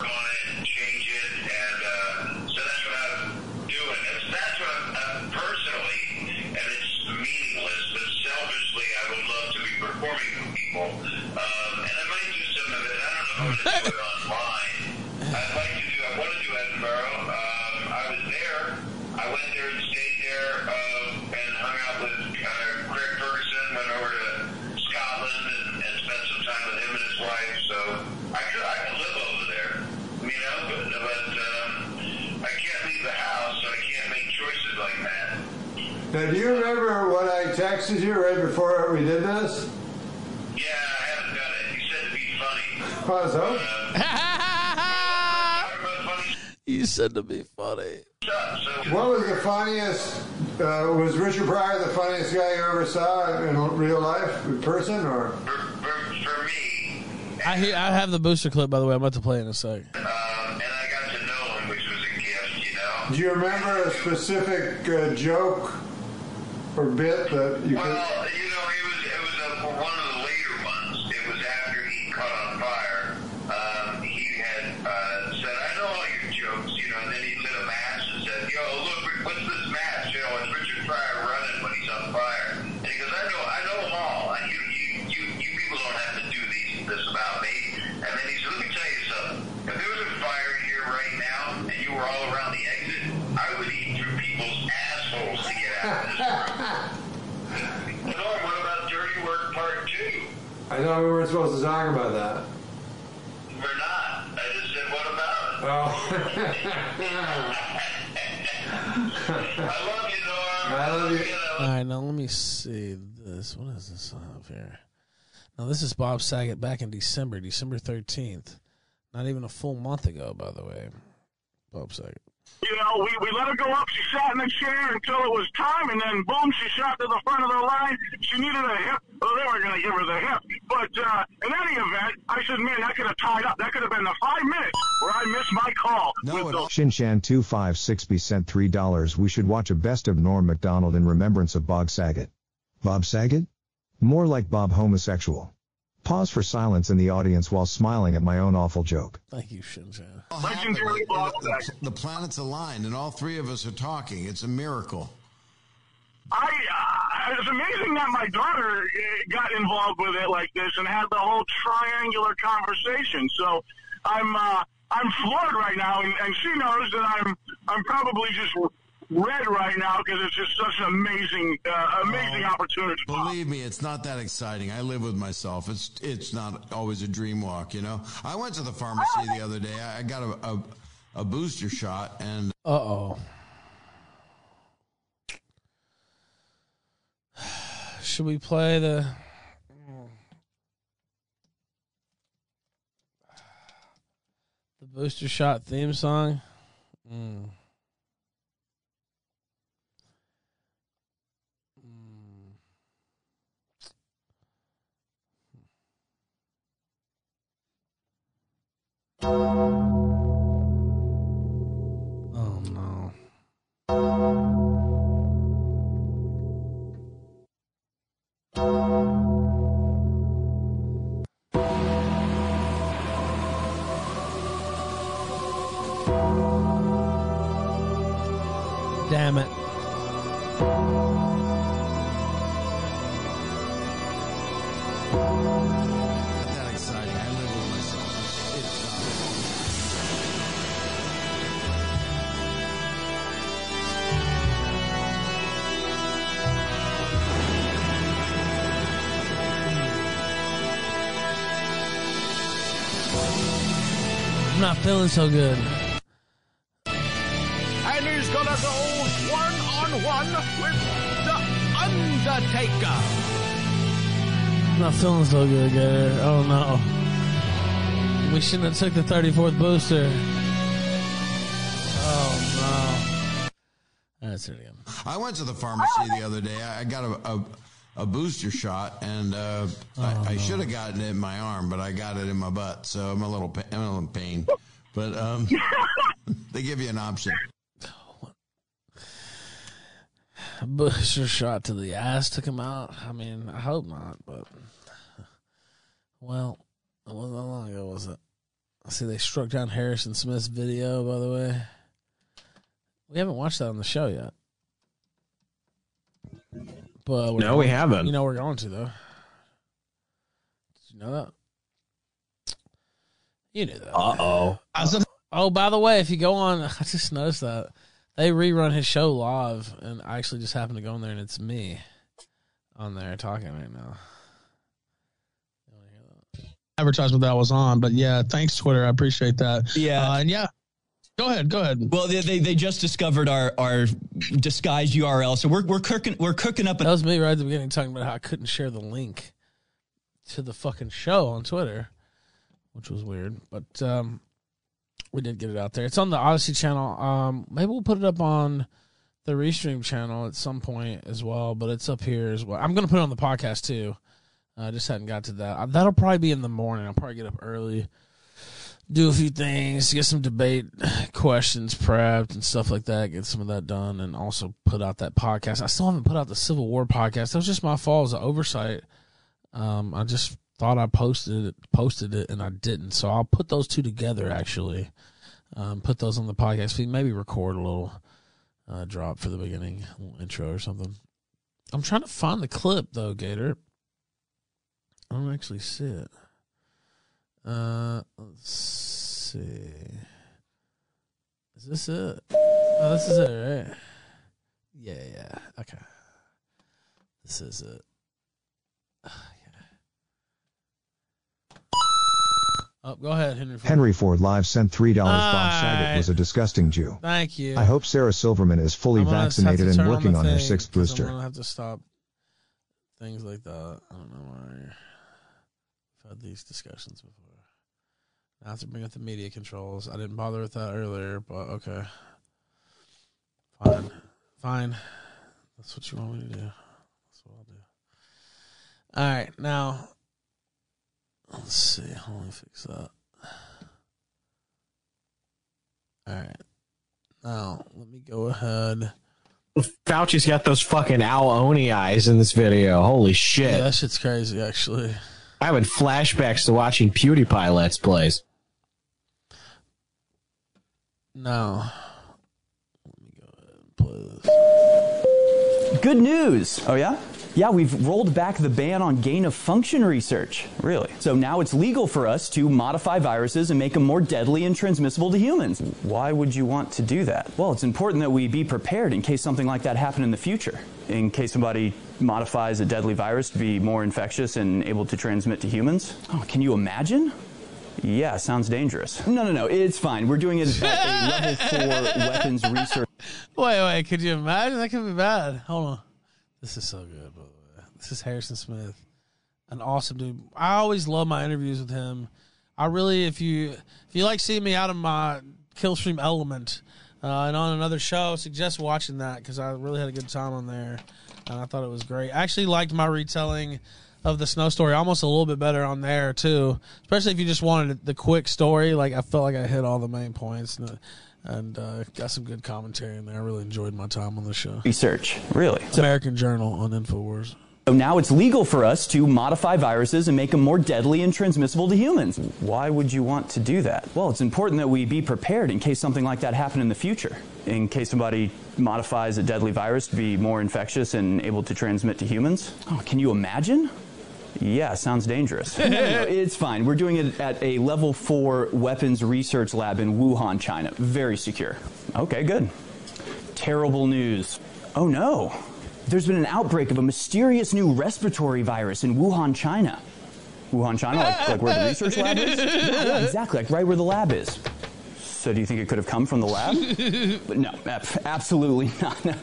[36.14, 39.74] Now, do you remember when I texted you right before we did this?
[40.58, 41.74] Yeah, I haven't done it.
[41.74, 42.36] You said to be
[43.12, 43.60] funny.
[43.96, 44.02] How's?
[46.68, 47.98] You said to be funny.
[48.92, 50.22] What was the funniest?
[50.60, 55.06] Uh, was Richard Pryor the funniest guy you ever saw in real life, in person,
[55.06, 55.34] or?
[57.46, 58.94] I hear, I have the booster clip by the way.
[58.94, 59.82] I'm about to play in a sec.
[63.12, 65.74] Do you remember a specific uh, joke
[66.78, 67.86] or bit that you could?
[67.86, 69.34] Well, you know, it was it was
[69.64, 70.11] a, one of
[100.82, 102.44] I know we weren't supposed to talk about that.
[103.54, 104.26] We're not.
[104.34, 105.70] I just said, what about it?
[105.70, 106.08] Oh.
[109.62, 110.82] I love you, Norm.
[110.82, 111.26] I love you.
[111.60, 113.56] All right, now let me see this.
[113.56, 114.80] What is this up here?
[115.60, 118.60] Now this is Bob Saget back in December, December thirteenth.
[119.14, 120.90] Not even a full month ago, by the way.
[121.72, 122.24] Bob Saget.
[122.64, 123.90] You know, we, we let her go up.
[123.90, 127.08] She sat in the chair until it was time, and then boom, she shot to
[127.08, 127.98] the front of the line.
[128.22, 129.02] She needed a hip.
[129.20, 130.40] Well, they weren't going to give her the hip.
[130.70, 133.58] But uh, in any event, I said, man, that could have tied up.
[133.58, 136.14] That could have been the five minutes where I missed my call.
[136.24, 139.18] with the Shinshan256B sent $3.
[139.18, 142.30] We should watch a best of Norm Macdonald in remembrance of Bob Saget.
[142.84, 143.46] Bob Saget?
[144.00, 145.54] More like Bob homosexual.
[146.04, 149.20] Pause for silence in the audience while smiling at my own awful joke.
[149.30, 150.24] Thank you, Shinshan.
[150.44, 151.84] legendary Bob The, Saget.
[151.84, 154.26] the planets aligned, and all three of us are talking.
[154.26, 155.14] It's a miracle.
[156.32, 160.88] I, uh, it's amazing that my daughter uh, got involved with it like this and
[160.88, 163.30] had the whole triangular conversation.
[163.36, 163.64] So
[164.06, 167.36] I'm, uh, I'm floored right now, and, and she knows that I'm,
[167.68, 168.54] I'm probably just
[169.12, 173.02] red right now because it's just such an amazing, uh, amazing opportunity.
[173.06, 174.72] Believe me, it's not that exciting.
[174.72, 175.70] I live with myself.
[175.70, 178.02] It's it's not always a dream walk, you know.
[178.24, 179.74] I went to the pharmacy the other day.
[179.80, 180.64] I I got a a,
[181.16, 183.20] a booster shot, and Uh oh.
[188.02, 189.06] Should we play the
[194.80, 196.42] the booster shot theme song?
[197.12, 197.50] Mm.
[254.74, 255.58] Not feeling so good.
[256.86, 258.72] And he's gonna go
[259.30, 260.28] one on one
[260.62, 260.80] with
[261.26, 261.36] the
[261.78, 262.98] Undertaker.
[264.72, 266.18] I'm not feeling so good, Gator.
[266.22, 266.80] Oh no.
[268.34, 270.10] We shouldn't have took the 34th booster.
[272.04, 273.50] Oh
[274.22, 274.30] no.
[274.30, 274.78] That's it again.
[275.06, 276.64] I went to the pharmacy the other day.
[276.64, 277.44] I I got a, a,
[277.98, 279.68] a booster shot, and uh,
[280.00, 282.50] I, I should have gotten it in my arm, but I got it in my
[282.50, 284.48] butt, so I'm a little pa- I'm a little pain.
[284.94, 285.48] But um,
[286.52, 287.34] they give you an option.
[290.64, 292.94] Booster shot to the ass took him out.
[293.08, 294.46] I mean, I hope not, but
[296.20, 296.60] well,
[297.08, 298.18] how long ago was it?
[298.86, 301.04] I see they struck down Harrison Smith's video.
[301.04, 301.62] By the way,
[303.10, 304.34] we haven't watched that on the show yet.
[307.06, 308.06] But we're No, we haven't.
[308.06, 308.86] You know we're going to though.
[308.86, 308.94] Did
[310.94, 311.32] you know that?
[313.54, 313.96] You knew that.
[313.96, 314.60] Uh oh.
[315.34, 317.70] Oh, by the way, if you go on, I just noticed that
[318.18, 321.20] they rerun his show live, and I actually just happened to go in there, and
[321.20, 321.80] it's me
[322.76, 323.98] on there talking right now.
[326.82, 327.80] advertisement that was on.
[327.80, 328.86] But yeah, thanks Twitter.
[328.86, 329.76] I appreciate that.
[329.76, 330.10] Yeah.
[330.10, 330.48] Uh, and yeah,
[331.18, 331.50] go ahead.
[331.50, 331.80] Go ahead.
[331.92, 333.86] Well, they, they, they just discovered our, our
[334.38, 336.80] disguised URL, so we're we're cooking we're cooking up.
[336.80, 339.32] That was me right at the beginning talking about how I couldn't share the link
[340.30, 341.90] to the fucking show on Twitter,
[342.74, 343.40] which was weird.
[343.50, 344.22] But um,
[345.12, 345.86] we did get it out there.
[345.86, 347.00] It's on the Odysee channel.
[347.00, 348.68] Um, maybe we'll put it up on
[349.26, 351.56] the Restream channel at some point as well.
[351.56, 352.60] But it's up here as well.
[352.62, 353.96] I'm gonna put it on the podcast too.
[354.58, 355.72] I just hadn't got to that.
[355.72, 356.86] That'll probably be in the morning.
[356.86, 357.88] I'll probably get up early,
[358.92, 360.66] do a few things, get some debate
[361.14, 363.12] questions prepped and stuff like that.
[363.12, 365.62] Get some of that done, and also put out that podcast.
[365.62, 367.32] I still haven't put out the Civil War podcast.
[367.32, 368.82] That was just my fault as an oversight.
[369.54, 372.92] Um, I just thought I posted it, posted it, and I didn't.
[372.92, 374.30] So I'll put those two together.
[374.30, 374.92] Actually,
[375.56, 376.88] um, put those on the podcast feed.
[376.88, 377.92] Maybe record a little
[378.70, 379.84] uh, drop for the beginning,
[380.20, 380.96] intro or something.
[381.74, 383.58] I'm trying to find the clip though, Gator.
[385.10, 386.12] I don't actually see it.
[387.44, 389.74] Uh, let's see.
[391.58, 392.20] Is this it?
[392.36, 393.78] Oh, this is it, right?
[394.80, 395.40] Yeah, yeah.
[395.60, 395.84] Okay.
[397.24, 397.82] This is it.
[402.84, 403.58] Oh, go ahead, Henry.
[403.60, 403.70] Ford.
[403.70, 404.96] Henry Ford Live sent $3.
[404.96, 406.98] Bob Saget was a disgusting Jew.
[407.02, 407.56] Thank you.
[407.56, 410.16] I hope Sarah Silverman is fully I'm gonna have to vaccinated and turn on working
[410.16, 411.04] on her sixth booster.
[411.04, 411.80] I'm gonna have to stop
[413.00, 413.80] things like that.
[413.92, 414.74] I don't know why.
[416.04, 417.32] I've had these discussions before.
[418.44, 419.88] I have to bring up the media controls.
[419.88, 421.84] I didn't bother with that earlier, but okay.
[423.64, 423.92] Fine.
[424.42, 424.76] Fine.
[425.58, 426.40] That's what you want me to do.
[426.40, 427.60] That's what I'll do.
[428.96, 429.88] All right, now
[431.34, 431.94] let's see.
[431.94, 432.90] How on, let me fix that.
[436.08, 436.36] All right.
[437.24, 438.94] Now let me go ahead.
[439.86, 442.82] Fauci's got those fucking Al Oni eyes in this video.
[442.82, 443.52] Holy shit.
[443.52, 444.96] Yeah, that shit's crazy, actually.
[445.42, 448.24] I having flashbacks to watching PewDiePie Let's Plays.
[451.14, 451.66] No.
[452.86, 453.98] Let me go ahead and play
[455.74, 455.82] this.
[455.82, 456.64] Good news.
[456.68, 456.98] Oh, yeah?
[457.34, 460.48] Yeah, we've rolled back the ban on gain of function research.
[460.62, 460.92] Really?
[461.00, 464.54] So now it's legal for us to modify viruses and make them more deadly and
[464.54, 465.62] transmissible to humans.
[465.84, 467.32] Why would you want to do that?
[467.38, 470.18] Well, it's important that we be prepared in case something like that happened in the
[470.18, 470.60] future.
[470.90, 475.40] In case somebody modifies a deadly virus to be more infectious and able to transmit
[475.42, 475.96] to humans.
[476.12, 477.14] Oh, can you imagine?
[477.82, 479.08] Yeah, sounds dangerous.
[479.08, 480.10] No, no, no, it's fine.
[480.10, 481.68] We're doing it at a level four
[482.10, 482.90] weapons research.
[483.38, 483.84] Wait, wait.
[483.88, 484.58] Could you imagine?
[484.60, 485.38] That could be bad.
[485.48, 485.80] Hold on.
[486.42, 487.66] This is so good, by the way.
[487.78, 488.74] This is Harrison Smith,
[489.50, 490.20] an awesome dude.
[490.36, 492.08] I always love my interviews with him.
[492.58, 495.20] I really, if you if you like seeing me out of my
[495.56, 496.64] Killstream element
[497.04, 500.34] uh, and on another show, suggest watching that because I really had a good time
[500.34, 500.80] on there,
[501.28, 502.10] and I thought it was great.
[502.10, 503.60] I actually liked my retelling
[504.04, 507.26] of the snow story almost a little bit better on there too, especially if you
[507.26, 508.74] just wanted the quick story.
[508.74, 510.80] Like I felt like I hit all the main points and,
[511.24, 513.16] and uh, got some good commentary in there.
[513.16, 514.62] I really enjoyed my time on the show.
[514.66, 515.64] Research, really.
[515.78, 517.36] American Journal on Infowars.
[517.68, 521.14] So now it's legal for us to modify viruses and make them more deadly and
[521.14, 522.18] transmissible to humans.
[522.40, 523.88] Why would you want to do that?
[523.94, 526.76] Well, it's important that we be prepared in case something like that happened in the
[526.76, 527.16] future.
[527.46, 532.00] In case somebody modifies a deadly virus to be more infectious and able to transmit
[532.00, 532.52] to humans.
[532.72, 533.70] Oh, can you imagine?
[534.40, 535.58] Yeah, sounds dangerous.
[535.72, 536.66] No, it's fine.
[536.66, 540.72] We're doing it at a level four weapons research lab in Wuhan, China.
[540.78, 541.58] Very secure.
[541.96, 542.50] Okay, good.
[543.36, 544.40] Terrible news.
[544.76, 545.34] Oh no.
[545.88, 549.82] There's been an outbreak of a mysterious new respiratory virus in Wuhan, China.
[550.54, 552.38] Wuhan, China, like, like where the research lab is?
[552.40, 554.38] Yeah, exactly, like right where the lab is.
[555.22, 556.56] So do you think it could have come from the lab?
[557.28, 557.52] But no,
[558.06, 559.06] absolutely not.
[559.06, 559.14] No.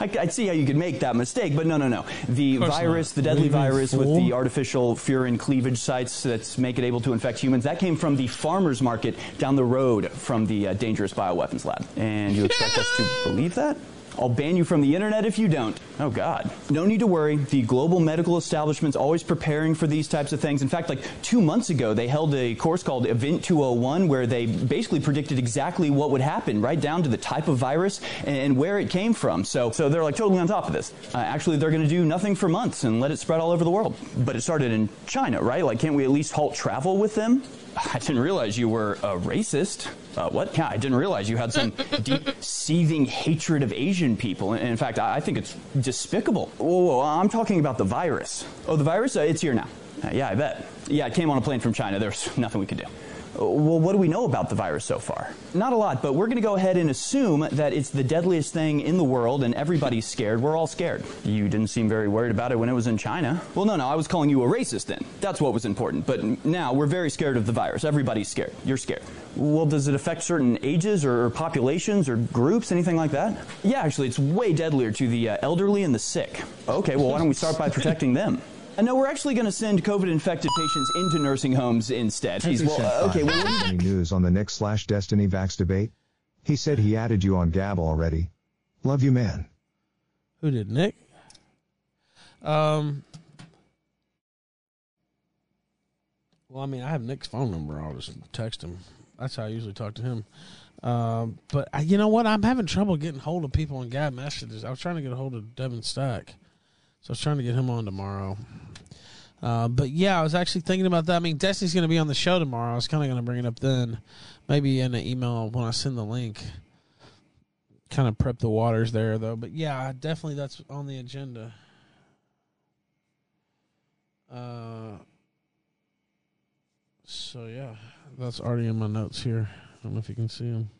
[0.00, 2.06] I'd see how you could make that mistake, but no, no, no.
[2.28, 3.16] The virus, not.
[3.16, 7.12] the deadly you virus with the artificial furin cleavage sites that make it able to
[7.12, 11.12] infect humans, that came from the farmer's market down the road from the uh, dangerous
[11.12, 11.86] bioweapons lab.
[11.96, 13.76] And you expect us to believe that?
[14.20, 15.80] I'll ban you from the internet if you don't.
[15.98, 16.50] Oh, God.
[16.68, 17.36] No need to worry.
[17.36, 20.60] The global medical establishment's always preparing for these types of things.
[20.60, 24.44] In fact, like two months ago, they held a course called Event 201 where they
[24.44, 28.78] basically predicted exactly what would happen, right down to the type of virus and where
[28.78, 29.42] it came from.
[29.42, 30.92] So, so they're like totally on top of this.
[31.14, 33.64] Uh, actually, they're going to do nothing for months and let it spread all over
[33.64, 33.96] the world.
[34.18, 35.64] But it started in China, right?
[35.64, 37.42] Like, can't we at least halt travel with them?
[37.76, 39.88] I didn't realize you were a racist.
[40.16, 40.56] Uh, what?
[40.56, 41.70] Yeah, I didn't realize you had some
[42.02, 44.54] deep, seething hatred of Asian people.
[44.54, 46.46] In fact, I I think it's despicable.
[46.58, 48.44] Whoa, whoa, I'm talking about the virus.
[48.66, 49.16] Oh, the virus?
[49.16, 49.68] Uh, it's here now.
[50.02, 50.66] Uh, yeah, I bet.
[50.88, 51.98] Yeah, it came on a plane from China.
[51.98, 52.84] There's nothing we could do.
[53.40, 55.32] Well, what do we know about the virus so far?
[55.54, 58.52] Not a lot, but we're going to go ahead and assume that it's the deadliest
[58.52, 60.42] thing in the world and everybody's scared.
[60.42, 61.02] We're all scared.
[61.24, 63.40] You didn't seem very worried about it when it was in China.
[63.54, 65.02] Well, no, no, I was calling you a racist then.
[65.22, 66.06] That's what was important.
[66.06, 67.82] But now we're very scared of the virus.
[67.82, 68.52] Everybody's scared.
[68.66, 69.02] You're scared.
[69.36, 73.38] Well, does it affect certain ages or populations or groups, anything like that?
[73.62, 76.42] Yeah, actually, it's way deadlier to the uh, elderly and the sick.
[76.68, 78.42] Okay, well, why don't we start by protecting them?
[78.80, 82.40] Uh, no, we're actually going to send COVID-infected patients into nursing homes instead.
[82.40, 85.92] Geez, well, uh, okay, well, Any news on the Nick slash Destiny Vax debate?
[86.44, 88.30] He said he added you on Gab already.
[88.82, 89.44] Love you, man.
[90.40, 90.94] Who did Nick?
[92.42, 93.04] Um.
[96.48, 97.78] Well, I mean, I have Nick's phone number.
[97.78, 98.78] I'll just text him.
[99.18, 100.24] That's how I usually talk to him.
[100.82, 102.26] Um, but I, you know what?
[102.26, 104.64] I'm having trouble getting hold of people on Gab messages.
[104.64, 106.36] I was trying to get a hold of Devon Stack,
[107.02, 108.38] so I was trying to get him on tomorrow.
[109.42, 111.16] Uh, but yeah, I was actually thinking about that.
[111.16, 112.72] I mean, Destiny's going to be on the show tomorrow.
[112.72, 114.00] I was kind of going to bring it up then,
[114.48, 116.42] maybe in an email when I send the link.
[117.90, 119.36] Kind of prep the waters there, though.
[119.36, 121.54] But yeah, definitely that's on the agenda.
[124.30, 124.98] Uh,
[127.04, 127.74] so yeah,
[128.16, 129.48] that's already in my notes here.
[129.52, 130.70] I don't know if you can see them.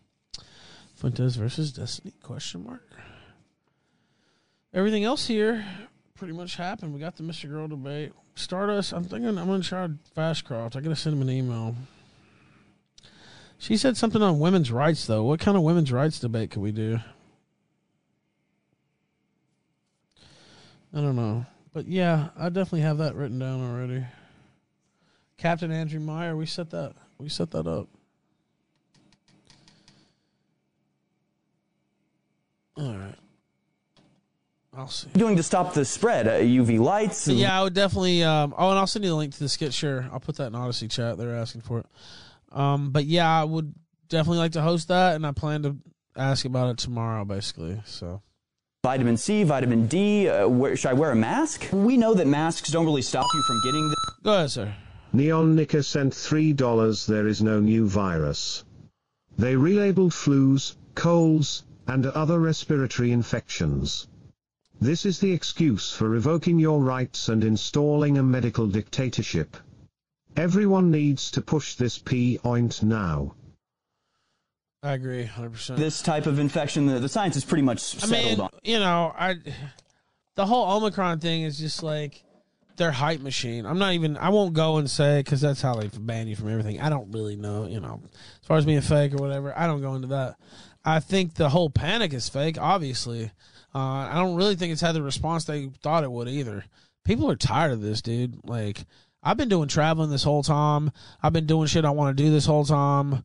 [0.95, 2.12] Fuentes versus Destiny?
[2.23, 2.87] Question mark.
[4.73, 5.65] Everything else here
[6.15, 6.93] pretty much happened.
[6.93, 7.49] We got the Mr.
[7.49, 8.12] Girl debate.
[8.41, 8.93] Stardust.
[8.93, 10.77] I'm thinking I'm gonna try Fastcroft.
[10.77, 11.77] I gotta send him an email.
[13.59, 15.25] She said something on women's rights though.
[15.25, 16.99] What kind of women's rights debate could we do?
[20.93, 21.47] I don't know.
[21.73, 24.05] But yeah, I definitely have that written down already.
[25.37, 27.89] Captain Andrew Meyer, we set that we set that up.
[32.77, 33.15] All right.
[34.81, 35.09] I'll see.
[35.12, 36.27] doing to stop the spread?
[36.27, 37.27] Uh, UV lights?
[37.28, 38.23] and- Yeah, I would definitely.
[38.24, 39.73] Um, oh, and I'll send you the link to the skit.
[39.74, 41.19] Sure, I'll put that in Odysee chat.
[41.19, 41.86] They're asking for it.
[42.52, 43.74] Um, but yeah, I would
[44.09, 45.77] definitely like to host that, and I plan to
[46.16, 47.81] ask about it tomorrow, basically.
[47.85, 48.23] So
[48.82, 50.28] Vitamin C, vitamin D.
[50.28, 51.69] Uh, where, should I wear a mask?
[51.73, 53.97] We know that masks don't really stop you from getting the.
[54.24, 54.74] Go ahead, sir.
[55.12, 58.65] Neon Nika sent $3 There is no new virus.
[59.36, 64.07] They relabeled flus, colds, and other respiratory infections.
[64.81, 69.57] This is the excuse for revoking your rights and installing a medical dictatorship.
[70.36, 73.35] Everyone needs to push this point now.
[74.82, 75.78] I agree, hundred percent.
[75.78, 78.51] This type of infection, the, the science is pretty much I settled mean, on.
[78.62, 79.36] you know, I
[80.36, 82.24] the whole Omicron thing is just like
[82.78, 83.66] their hype machine.
[83.66, 84.16] I'm not even.
[84.16, 86.81] I won't go and say because that's how they ban you from everything.
[86.81, 87.66] I don't really know.
[87.66, 88.01] You know,
[88.40, 90.36] as far as being fake or whatever, I don't go into that.
[90.82, 92.57] I think the whole panic is fake.
[92.59, 93.32] Obviously,
[93.74, 96.64] uh, I don't really think it's had the response they thought it would either.
[97.05, 98.36] People are tired of this, dude.
[98.44, 98.84] Like
[99.22, 100.90] I've been doing traveling this whole time.
[101.22, 103.24] I've been doing shit I want to do this whole time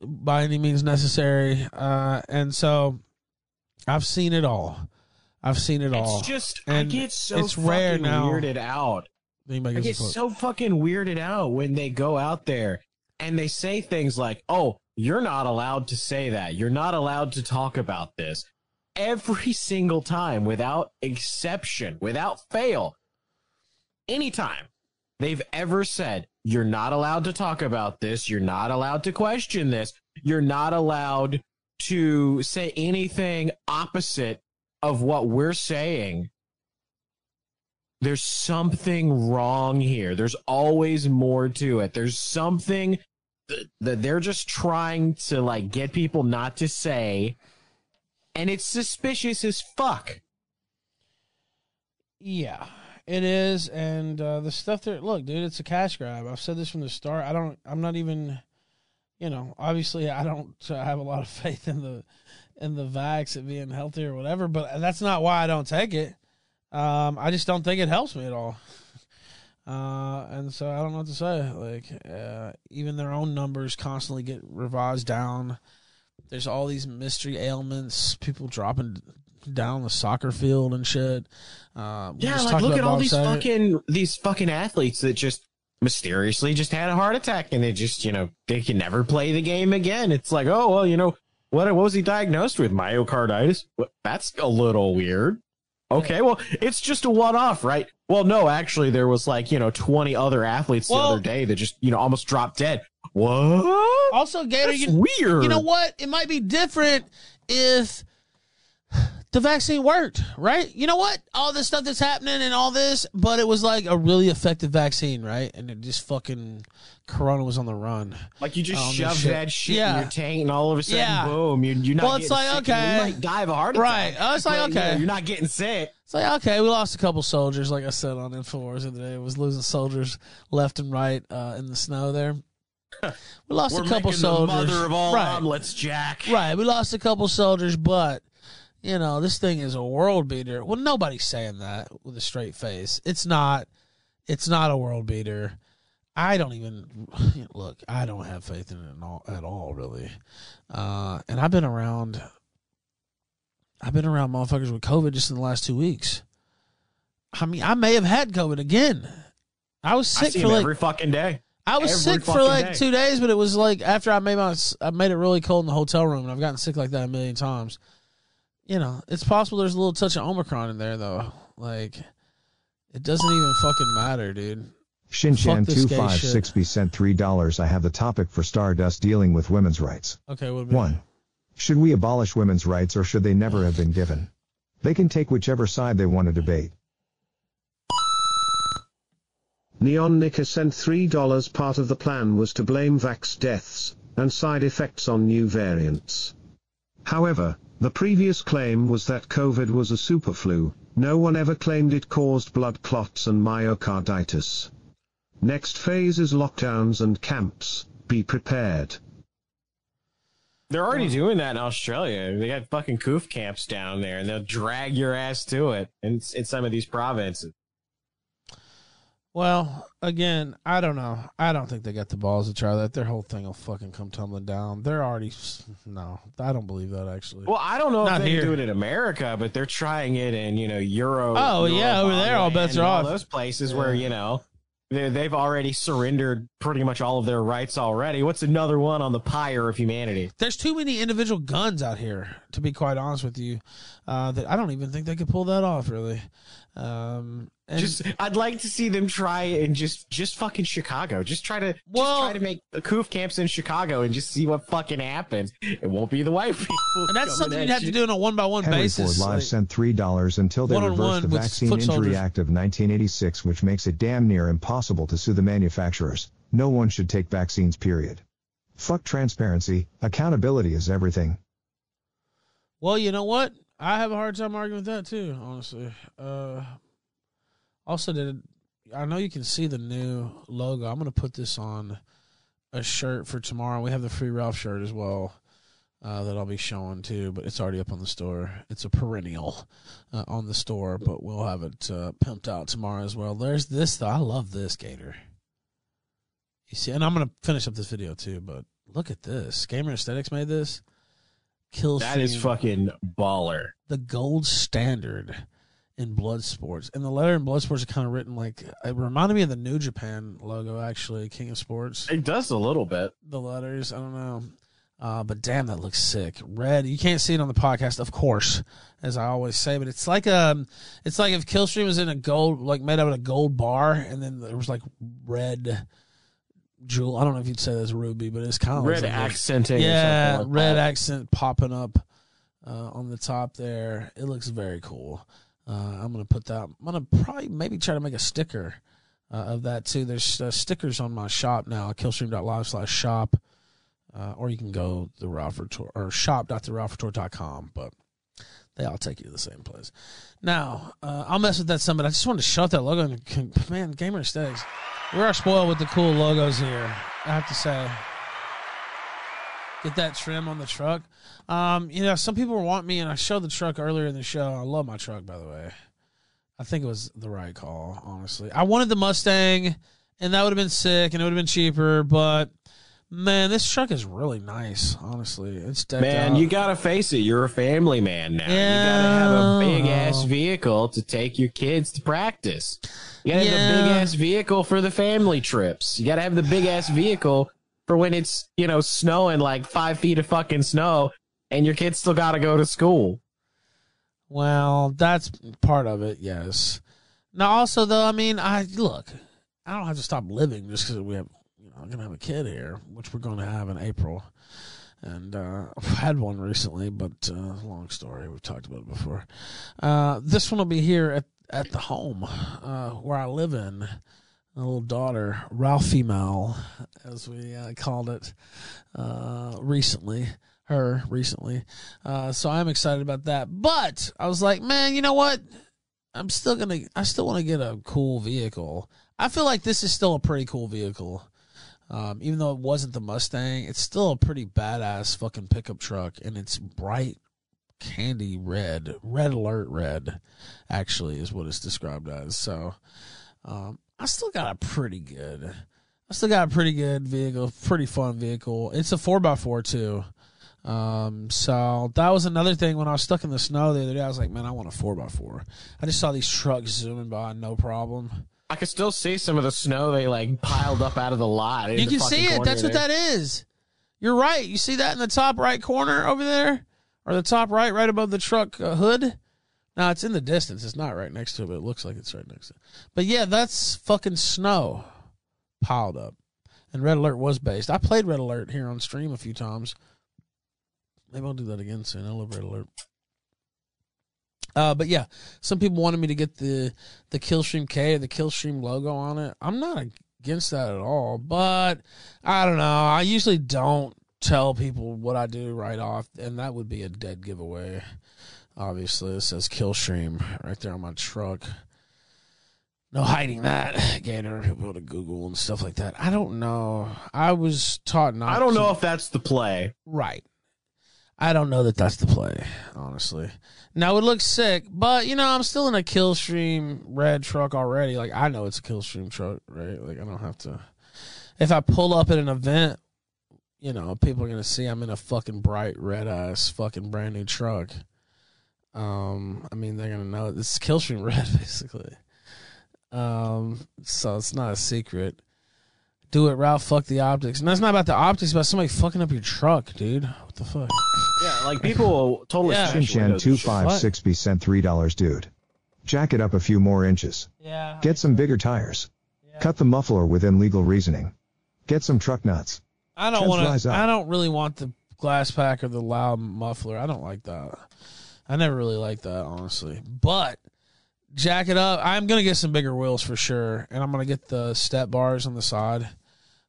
[0.00, 1.66] by any means necessary.
[1.72, 3.00] Uh, and so
[3.86, 4.88] I've seen it all.
[5.42, 6.18] I've seen it all.
[6.18, 8.30] It's just and I get so it's fucking rare now.
[8.30, 9.08] weirded out.
[9.48, 12.80] Anybody I get so fucking weirded out when they go out there
[13.20, 16.56] and they say things like, "Oh, you're not allowed to say that.
[16.56, 18.44] You're not allowed to talk about this."
[18.96, 22.96] Every single time, without exception, without fail,
[24.08, 24.66] anytime
[25.18, 28.28] they've ever said, "You're not allowed to talk about this.
[28.28, 29.92] You're not allowed to question this.
[30.22, 31.42] You're not allowed
[31.80, 34.40] to say anything opposite
[34.82, 36.30] of what we're saying."
[38.00, 40.14] there's something wrong here.
[40.14, 41.94] There's always more to it.
[41.94, 42.98] There's something
[43.80, 47.36] that they're just trying to like get people not to say,
[48.36, 50.20] and it's suspicious as fuck.
[52.20, 52.66] Yeah,
[53.06, 55.00] it is, and uh, the stuff there.
[55.00, 56.26] Look, dude, it's a cash grab.
[56.26, 57.24] I've said this from the start.
[57.24, 57.58] I don't.
[57.64, 58.38] I'm not even.
[59.18, 62.04] You know, obviously, I don't uh, have a lot of faith in the
[62.60, 64.48] in the vax at being healthy or whatever.
[64.48, 66.14] But that's not why I don't take it.
[66.72, 68.56] Um, I just don't think it helps me at all.
[69.68, 71.50] Uh, and so I don't know what to say.
[71.50, 75.58] Like, uh, even their own numbers constantly get revised down.
[76.28, 79.02] There's all these mystery ailments, people dropping
[79.52, 81.26] down the soccer field and shit.
[81.74, 85.46] Uh, Yeah, like look at all these fucking these fucking athletes that just
[85.82, 89.32] mysteriously just had a heart attack and they just you know they can never play
[89.32, 90.10] the game again.
[90.10, 91.16] It's like oh well you know
[91.50, 93.64] what what was he diagnosed with myocarditis?
[94.02, 95.40] That's a little weird.
[95.92, 97.86] Okay, well it's just a one off, right?
[98.08, 101.44] Well, no, actually there was like you know twenty other athletes the Well- other day
[101.44, 102.82] that just you know almost dropped dead.
[103.16, 104.12] What?
[104.12, 105.42] Also, Gator, That's you, weird.
[105.42, 105.94] You know what?
[105.98, 107.06] It might be different
[107.48, 108.04] if
[109.32, 110.70] the vaccine worked, right?
[110.74, 111.18] You know what?
[111.32, 114.70] All this stuff that's happening and all this, but it was like a really effective
[114.70, 115.50] vaccine, right?
[115.54, 116.66] And it just fucking
[117.06, 118.14] Corona was on the run.
[118.38, 119.94] Like you just on this shove that shit Yeah.
[119.94, 121.24] in your tank, and all of a sudden, Yeah.
[121.24, 121.64] boom!
[121.64, 122.04] You, you're not.
[122.04, 122.96] Well, it's getting like, sick, okay.
[122.96, 123.82] you might die of a heart attack.
[123.82, 124.16] Right.
[124.20, 124.98] Oh, it's like, but, you know, okay.
[124.98, 125.90] you're not getting sick.
[126.04, 128.98] It's like okay, we lost a couple soldiers, like I said on Infowars the other
[128.98, 129.14] day.
[129.14, 130.18] It was losing soldiers
[130.50, 132.36] left and right uh, in the snow there.
[133.02, 134.66] We lost We're a couple soldiers.
[134.66, 135.36] The mother of all right.
[135.36, 136.24] omelets, Jack.
[136.30, 138.22] Right, we lost a couple soldiers, but
[138.82, 140.64] you know this thing is a world beater.
[140.64, 143.00] Well, nobody's saying that with a straight face.
[143.04, 143.68] It's not.
[144.26, 145.58] It's not a world beater.
[146.16, 147.08] I don't even
[147.54, 147.82] look.
[147.88, 150.10] I don't have faith in it at all, at all really.
[150.70, 152.20] Uh, and I've been around.
[153.80, 156.22] I've been around motherfuckers with COVID just in the last two weeks.
[157.32, 159.06] I mean, I may have had COVID again.
[159.84, 161.42] I was I sick see for like every fucking day.
[161.66, 162.74] I was sick for like day.
[162.74, 165.64] two days, but it was like after I made my I made it really cold
[165.64, 167.78] in the hotel room, and I've gotten sick like that a million times.
[168.66, 171.32] You know, it's possible there's a little touch of Omicron in there though.
[171.56, 171.96] Like,
[172.92, 174.70] it doesn't even fucking matter, dude.
[175.10, 176.30] Shinshan Fuck this two gay five shit.
[176.30, 177.60] six B sent three dollars.
[177.60, 180.18] I have the topic for Stardust dealing with women's rights.
[180.28, 181.02] Okay, what about One.
[181.56, 184.28] Should we abolish women's rights or should they never have been given?
[184.82, 186.72] They can take whichever side they want to debate.
[189.78, 194.62] Neon Nicker sent $3 part of the plan was to blame vax deaths and side
[194.62, 196.34] effects on new variants.
[197.04, 202.08] However, the previous claim was that COVID was a superflu, no one ever claimed it
[202.08, 204.70] caused blood clots and myocarditis.
[205.42, 208.96] Next phase is lockdowns and camps, be prepared.
[210.70, 212.36] They're already doing that in Australia.
[212.36, 216.22] They got fucking coof camps down there, and they'll drag your ass to it in,
[216.34, 217.52] in some of these provinces.
[219.36, 221.18] Well, again, I don't know.
[221.38, 222.94] I don't think they got the balls to try that.
[222.94, 224.82] Their whole thing will fucking come tumbling down.
[224.82, 225.30] They're already
[225.84, 226.18] no.
[226.40, 227.44] I don't believe that actually.
[227.44, 228.46] Well, I don't know Not if they here.
[228.46, 231.34] do it in America, but they're trying it in you know Euro.
[231.36, 233.04] Oh, yeah, over there, all bets are all off.
[233.04, 234.40] Those places where you know
[234.88, 238.22] they they've already surrendered pretty much all of their rights already.
[238.22, 240.30] What's another one on the pyre of humanity?
[240.38, 243.60] There's too many individual guns out here, to be quite honest with you.
[244.08, 246.22] Uh, that I don't even think they could pull that off, really.
[246.74, 251.22] Um, and just I'd like to see them try and just just fucking Chicago.
[251.22, 251.82] Just try to just
[252.20, 255.52] try to make the coof camps in Chicago and just see what fucking happens.
[255.62, 256.76] It won't be the white people.
[257.08, 257.88] and that's something you'd have you.
[257.88, 259.16] to do on a one by one Henry basis.
[259.18, 262.16] Ford Live like- sent three dollars until they One-on-one reversed the Vaccine Injury soldiers.
[262.16, 266.30] Act of 1986, which makes it damn near impossible to sue the manufacturers.
[266.52, 267.76] No one should take vaccines.
[267.76, 268.20] Period.
[268.76, 269.88] Fuck transparency.
[270.02, 271.38] Accountability is everything.
[272.80, 273.52] Well, you know what?
[273.78, 275.92] I have a hard time arguing with that too, honestly.
[276.18, 276.62] Uh,
[277.86, 278.42] also, did
[278.94, 280.86] I know you can see the new logo?
[280.86, 281.98] I'm gonna put this on
[282.72, 283.80] a shirt for tomorrow.
[283.80, 285.32] We have the free Ralph shirt as well
[286.02, 288.50] uh, that I'll be showing too, but it's already up on the store.
[288.70, 289.66] It's a perennial
[290.12, 293.34] uh, on the store, but we'll have it uh, pimped out tomorrow as well.
[293.34, 294.06] There's this though.
[294.06, 295.16] I love this Gator.
[296.68, 298.40] You see, and I'm gonna finish up this video too.
[298.40, 299.66] But look at this.
[299.66, 300.82] Gamer Aesthetics made this.
[301.72, 303.70] Kill That is fucking baller.
[303.88, 305.34] the gold standard
[305.98, 306.90] in blood sports.
[306.94, 309.48] And the letter in blood sports are kind of written like it reminded me of
[309.48, 312.08] the New Japan logo actually, King of Sports.
[312.10, 313.12] It does a little bit.
[313.28, 314.42] The letters, I don't know.
[314.98, 316.36] Uh, but damn, that looks sick.
[316.42, 316.86] Red.
[316.86, 318.62] You can't see it on the podcast, of course,
[319.02, 319.76] as I always say.
[319.76, 320.66] But it's like um,
[321.04, 323.92] it's like if Killstream was in a gold, like made out of a gold bar,
[323.92, 324.80] and then there was like
[325.26, 325.86] red
[326.86, 327.16] jewel.
[327.18, 329.78] I don't know if you'd say that's ruby, but it's kind of Red like accenting
[329.78, 330.88] or Yeah, something like red that.
[330.88, 331.98] accent popping up
[332.66, 334.12] uh, on the top there.
[334.16, 335.26] It looks very cool.
[335.68, 336.62] Uh, I'm gonna put that.
[336.62, 338.74] I'm gonna probably maybe try to make a sticker
[339.32, 340.04] uh, of that too.
[340.04, 343.36] There's uh, stickers on my shop now, killstream.live slash shop,
[344.14, 345.60] uh, or you can go the Ralph
[345.94, 347.92] or shop.theralphtour.com, but
[348.76, 349.90] they all take you to the same place.
[350.42, 353.12] Now, uh, I'll mess with that some, but I just wanted to shut that logo.
[353.36, 354.64] And, man, Gamer Aesthetics,
[355.14, 356.94] we are spoiled with the cool logos here.
[357.24, 357.90] I have to say
[359.82, 361.02] get that trim on the truck.
[361.48, 364.22] Um, you know, some people want me, and I showed the truck earlier in the
[364.22, 364.52] show.
[364.52, 365.70] I love my truck, by the way.
[366.58, 368.50] I think it was the right call, honestly.
[368.50, 369.76] I wanted the Mustang,
[370.20, 372.50] and that would have been sick, and it would have been cheaper, but
[373.08, 374.96] Man, this truck is really nice.
[375.00, 376.38] Honestly, it's decked Man, out.
[376.38, 377.18] you gotta face it.
[377.18, 378.48] You're a family man now.
[378.48, 382.80] You gotta have a big ass vehicle to take your kids to practice.
[383.22, 386.00] You gotta have the big ass vehicle for the family trips.
[386.00, 387.48] You gotta have the big ass vehicle
[387.86, 391.12] for when it's you know snowing like five feet of fucking snow,
[391.50, 393.20] and your kids still gotta go to school.
[394.28, 396.80] Well, that's part of it, yes.
[397.32, 399.08] Now, also though, I mean, I look,
[399.64, 401.28] I don't have to stop living just because we have,
[401.62, 404.24] you know, I'm gonna have a kid here, which we're going to have in April,
[405.02, 408.28] and uh, I've had one recently, but uh, long story.
[408.28, 409.26] We've talked about it before.
[409.82, 413.82] Uh, this one will be here at at the home uh, where I live in.
[414.58, 416.56] A little daughter, Ralphie Mal,
[417.04, 418.32] as we uh, called it
[418.94, 420.28] uh, recently.
[420.66, 421.64] Her recently,
[422.04, 423.46] uh, so I'm excited about that.
[423.50, 425.40] But I was like, man, you know what?
[426.12, 426.80] I'm still gonna.
[426.96, 428.90] I still want to get a cool vehicle.
[429.18, 431.22] I feel like this is still a pretty cool vehicle,
[431.88, 433.64] um, even though it wasn't the Mustang.
[433.64, 437.18] It's still a pretty badass fucking pickup truck, and it's bright
[437.78, 440.20] candy red, red alert red,
[440.70, 442.36] actually is what it's described as.
[442.36, 442.74] So,
[443.44, 445.54] um, I still got a pretty good.
[446.08, 448.70] I still got a pretty good vehicle, pretty fun vehicle.
[448.72, 450.04] It's a four x four too.
[450.66, 453.94] Um, so that was another thing when I was stuck in the snow the other
[453.94, 454.00] day.
[454.00, 455.44] I was like, man, I want a four x four.
[455.80, 458.10] I just saw these trucks zooming by, no problem.
[458.50, 461.26] I could still see some of the snow they like piled up out of the
[461.26, 461.70] lot.
[461.70, 462.44] You can see it.
[462.44, 463.44] That's what that is.
[464.00, 464.44] You're right.
[464.44, 466.66] You see that in the top right corner over there,
[467.04, 469.18] or the top right, right above the truck uh, hood.
[469.76, 470.64] Now it's in the distance.
[470.64, 472.60] It's not right next to it, but it looks like it's right next to it.
[472.94, 474.84] But yeah, that's fucking snow
[475.62, 476.14] piled up.
[476.72, 477.70] And Red Alert was based.
[477.70, 479.74] I played Red Alert here on stream a few times.
[481.16, 482.04] Maybe I'll do that again soon.
[482.28, 482.66] Red Alert.
[484.54, 485.06] Uh, but yeah,
[485.40, 486.74] some people wanted me to get the
[487.08, 489.34] the Killstream K or the Killstream logo on it.
[489.40, 489.82] I'm not
[490.20, 491.80] against that at all, but
[492.22, 492.64] I don't know.
[492.84, 496.90] I usually don't tell people what I do right off, and that would be a
[496.90, 497.82] dead giveaway.
[498.54, 501.44] Obviously, it says Killstream right there on my truck.
[502.92, 504.00] No hiding that.
[504.02, 505.94] Gator, people to Google and stuff like that.
[505.98, 506.90] I don't know.
[507.14, 508.36] I was taught not.
[508.36, 509.72] I don't to- know if that's the play.
[509.86, 510.22] Right.
[511.18, 513.30] I don't know that that's the play, honestly.
[513.74, 517.96] Now it looks sick, but you know I'm still in a Killstream red truck already.
[517.96, 519.80] Like I know it's a Killstream truck, right?
[519.82, 520.60] Like I don't have to.
[521.38, 522.78] If I pull up at an event,
[523.60, 527.14] you know people are gonna see I'm in a fucking bright red ass fucking brand
[527.14, 527.70] new truck.
[528.74, 531.94] Um, I mean they're gonna know it's Killstream red basically.
[532.92, 535.20] Um, so it's not a secret.
[536.10, 536.62] Do it, Ralph.
[536.62, 537.40] Fuck the optics.
[537.40, 538.24] And that's not about the optics.
[538.24, 540.04] It's about somebody fucking up your truck, dude.
[540.04, 540.70] What the fuck?
[541.22, 542.54] Yeah, like people totally.
[542.54, 542.66] Yeah.
[542.66, 543.46] smash Shinshan windows two and shit.
[543.46, 545.26] five six B sent three dollars, dude.
[545.84, 547.28] Jack it up a few more inches.
[547.38, 547.78] Yeah.
[547.80, 548.90] Get some bigger tires.
[549.26, 549.38] Yeah.
[549.40, 551.14] Cut the muffler within legal reasoning.
[551.66, 552.60] Get some truck nuts.
[552.96, 553.70] I don't want to.
[553.70, 556.78] I don't really want the glass pack or the loud muffler.
[556.78, 557.58] I don't like that.
[558.28, 559.80] I never really liked that, honestly.
[559.86, 560.38] But
[561.14, 561.80] jack it up.
[561.82, 565.26] I'm gonna get some bigger wheels for sure, and I'm gonna get the step bars
[565.26, 565.88] on the side.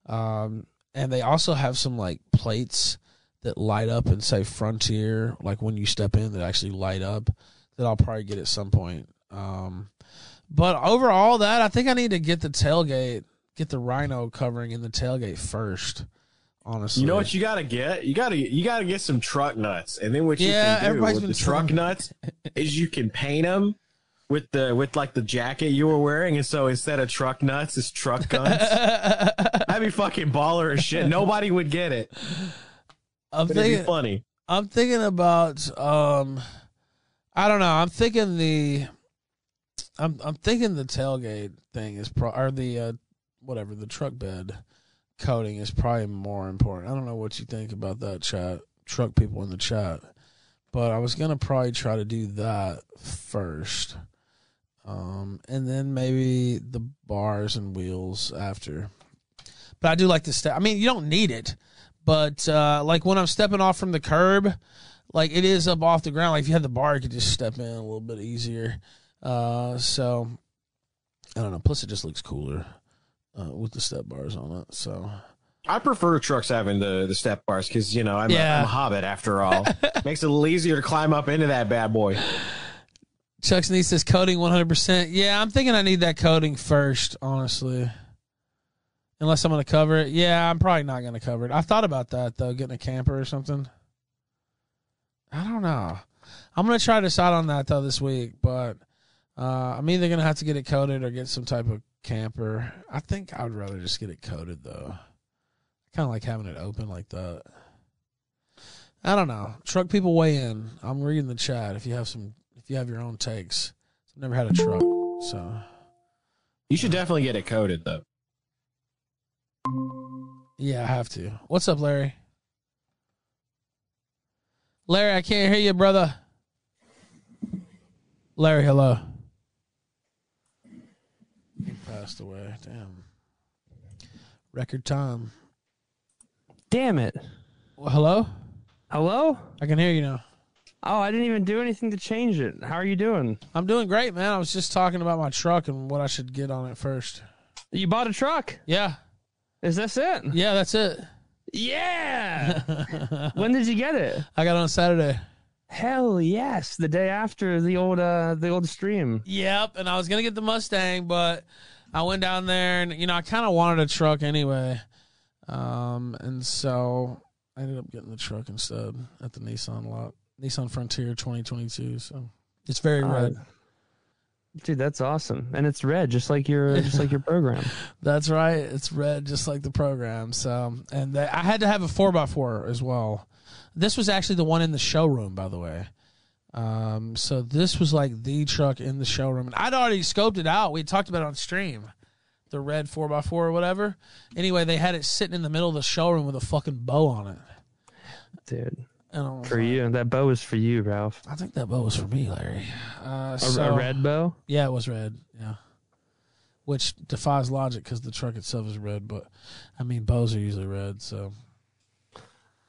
[0.07, 2.97] Um, and they also have some like plates
[3.43, 7.29] that light up and say Frontier, like when you step in, that actually light up.
[7.77, 9.07] That I'll probably get at some point.
[9.29, 9.89] Um,
[10.49, 13.23] but overall, that I think I need to get the tailgate,
[13.55, 16.05] get the Rhino covering in the tailgate first.
[16.65, 18.05] Honestly, You know what you gotta get?
[18.05, 21.01] You gotta you gotta get some truck nuts, and then what you Yeah, can do
[21.01, 22.11] with the truck nuts
[22.55, 23.75] is you can paint them
[24.29, 27.77] with the with like the jacket you were wearing, and so instead of truck nuts,
[27.77, 28.49] it's truck guns.
[28.59, 31.07] That'd be fucking baller as shit.
[31.07, 32.11] Nobody would get it.
[33.31, 34.23] I'm But it'd be thinking funny.
[34.47, 36.41] I'm thinking about um
[37.33, 37.71] I don't know.
[37.71, 38.87] I'm thinking the
[39.97, 42.93] I'm I'm thinking the tailgate thing is pro or the uh
[43.41, 44.57] whatever, the truck bed
[45.19, 46.91] coating is probably more important.
[46.91, 48.59] I don't know what you think about that chat.
[48.85, 50.01] Truck people in the chat.
[50.71, 53.95] But I was gonna probably try to do that first.
[54.87, 58.89] Um and then maybe the bars and wheels after.
[59.81, 61.55] But I do like to step I mean you don't need it.
[62.05, 64.49] But uh, like when I'm stepping off from the curb,
[65.13, 66.31] like it is up off the ground.
[66.31, 68.77] Like if you had the bar, you could just step in a little bit easier.
[69.21, 70.29] Uh, so
[71.35, 71.59] I don't know.
[71.59, 72.65] Plus, it just looks cooler
[73.37, 74.73] uh, with the step bars on it.
[74.73, 75.11] So
[75.67, 78.55] I prefer trucks having the the step bars because you know I'm, Yeah.
[78.55, 79.65] a, I'm a hobbit after all.
[80.05, 82.17] Makes it a little easier to climb up into that bad boy.
[83.41, 85.07] Chuck Sneeze says coating 100%.
[85.11, 87.89] Yeah, I'm thinking I need that coating first, honestly.
[89.19, 90.09] Unless I'm going to cover it.
[90.09, 91.51] Yeah, I'm probably not going to cover it.
[91.51, 93.67] I thought about that, though, getting a camper or something.
[95.31, 95.97] I don't know.
[96.55, 98.33] I'm going to try to decide on that, though, this week.
[98.41, 98.77] But
[99.37, 101.81] uh, I'm either going to have to get it coated or get some type of
[102.03, 102.71] camper.
[102.91, 104.93] I think I would rather just get it coated, though.
[104.93, 107.43] I kind of like having it open like that.
[109.03, 109.55] I don't know.
[109.63, 110.69] Truck people weigh in.
[110.83, 111.75] I'm reading the chat.
[111.75, 112.33] If you have some,
[112.67, 113.73] you have your own takes,
[114.15, 114.81] I've never had a truck,
[115.21, 115.61] so
[116.69, 118.03] You should definitely get it coated though.
[120.57, 121.31] yeah, I have to.
[121.47, 122.15] What's up, Larry?
[124.87, 126.15] Larry, I can't hear you, brother.
[128.35, 128.99] Larry, hello.
[131.65, 132.53] He passed away.
[132.63, 133.03] Damn.
[134.53, 135.31] Record time.
[136.69, 137.15] Damn it.
[137.75, 138.27] Well, hello?
[138.89, 139.37] Hello?
[139.61, 140.23] I can hear you now.
[140.83, 142.63] Oh, I didn't even do anything to change it.
[142.63, 143.39] How are you doing?
[143.53, 144.31] I'm doing great, man.
[144.31, 147.23] I was just talking about my truck and what I should get on it first.
[147.71, 148.57] You bought a truck?
[148.65, 148.95] Yeah.
[149.61, 150.23] Is this it?
[150.33, 150.99] Yeah, that's it.
[151.51, 153.31] Yeah.
[153.35, 154.23] when did you get it?
[154.35, 155.19] I got it on Saturday.
[155.69, 159.21] Hell yes, the day after the old uh the old stream.
[159.25, 161.43] Yep, and I was gonna get the Mustang, but
[161.93, 164.79] I went down there and you know I kind of wanted a truck anyway,
[165.49, 167.21] um, and so
[167.57, 171.99] I ended up getting the truck instead at the Nissan lot, Nissan Frontier 2022.
[171.99, 172.29] So
[172.67, 173.35] it's very Uh, red.
[174.63, 175.49] Dude, that's awesome.
[175.53, 177.63] And it's red just like your just like your program.
[178.01, 178.57] That's right.
[178.57, 180.33] It's red, just like the program.
[180.33, 183.27] So, and they, I had to have a four x four as well.
[183.75, 185.87] This was actually the one in the showroom, by the way.
[186.55, 190.47] Um, so this was like the truck in the showroom, and I'd already scoped it
[190.47, 190.71] out.
[190.71, 191.91] We talked about it on stream,
[192.49, 193.95] the red four x four or whatever.
[194.35, 197.07] Anyway, they had it sitting in the middle of the showroom with a fucking bow
[197.09, 197.37] on it.
[198.47, 198.85] Dude.
[199.11, 199.89] And I was For you.
[199.89, 201.21] That bow is for you, Ralph.
[201.29, 202.65] I think that bow was for me, Larry.
[203.03, 204.35] Uh, A- so- a red bow?
[204.47, 205.17] Yeah, it was red.
[205.39, 205.55] Yeah,
[206.65, 209.07] which defies logic because the truck itself is red.
[209.07, 209.25] But
[209.79, 211.01] I mean, bows are usually red.
[211.01, 211.31] So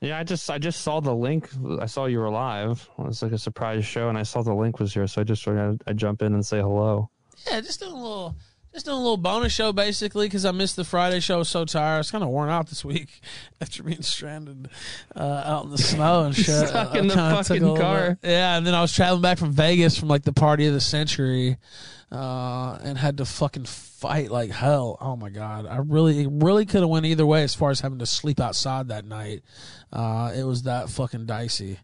[0.01, 1.49] Yeah, I just I just saw the link.
[1.81, 2.89] I saw you were live.
[2.99, 5.25] It was like a surprise show, and I saw the link was here, so I
[5.25, 7.11] just sort of I jump in and say hello.
[7.51, 8.37] yeah, just doing a little,
[8.73, 11.37] just doing a little bonus show basically because I missed the Friday show.
[11.37, 11.95] I was so tired.
[11.97, 13.21] I was kind of worn out this week
[13.61, 14.69] after being stranded
[15.17, 16.69] uh, out in the snow and shit.
[16.69, 18.19] Stuck in the kinda took a fucking car.
[18.23, 20.75] bit- Yeah, and then I was traveling back from Vegas from like the party of
[20.75, 21.57] the century,
[22.13, 24.97] uh, and had to fucking fight like hell.
[25.01, 27.99] Oh my god, I really, really could have went either way as far as having
[27.99, 29.43] to sleep outside that night.
[29.93, 31.79] Uh, it was that fucking dicey.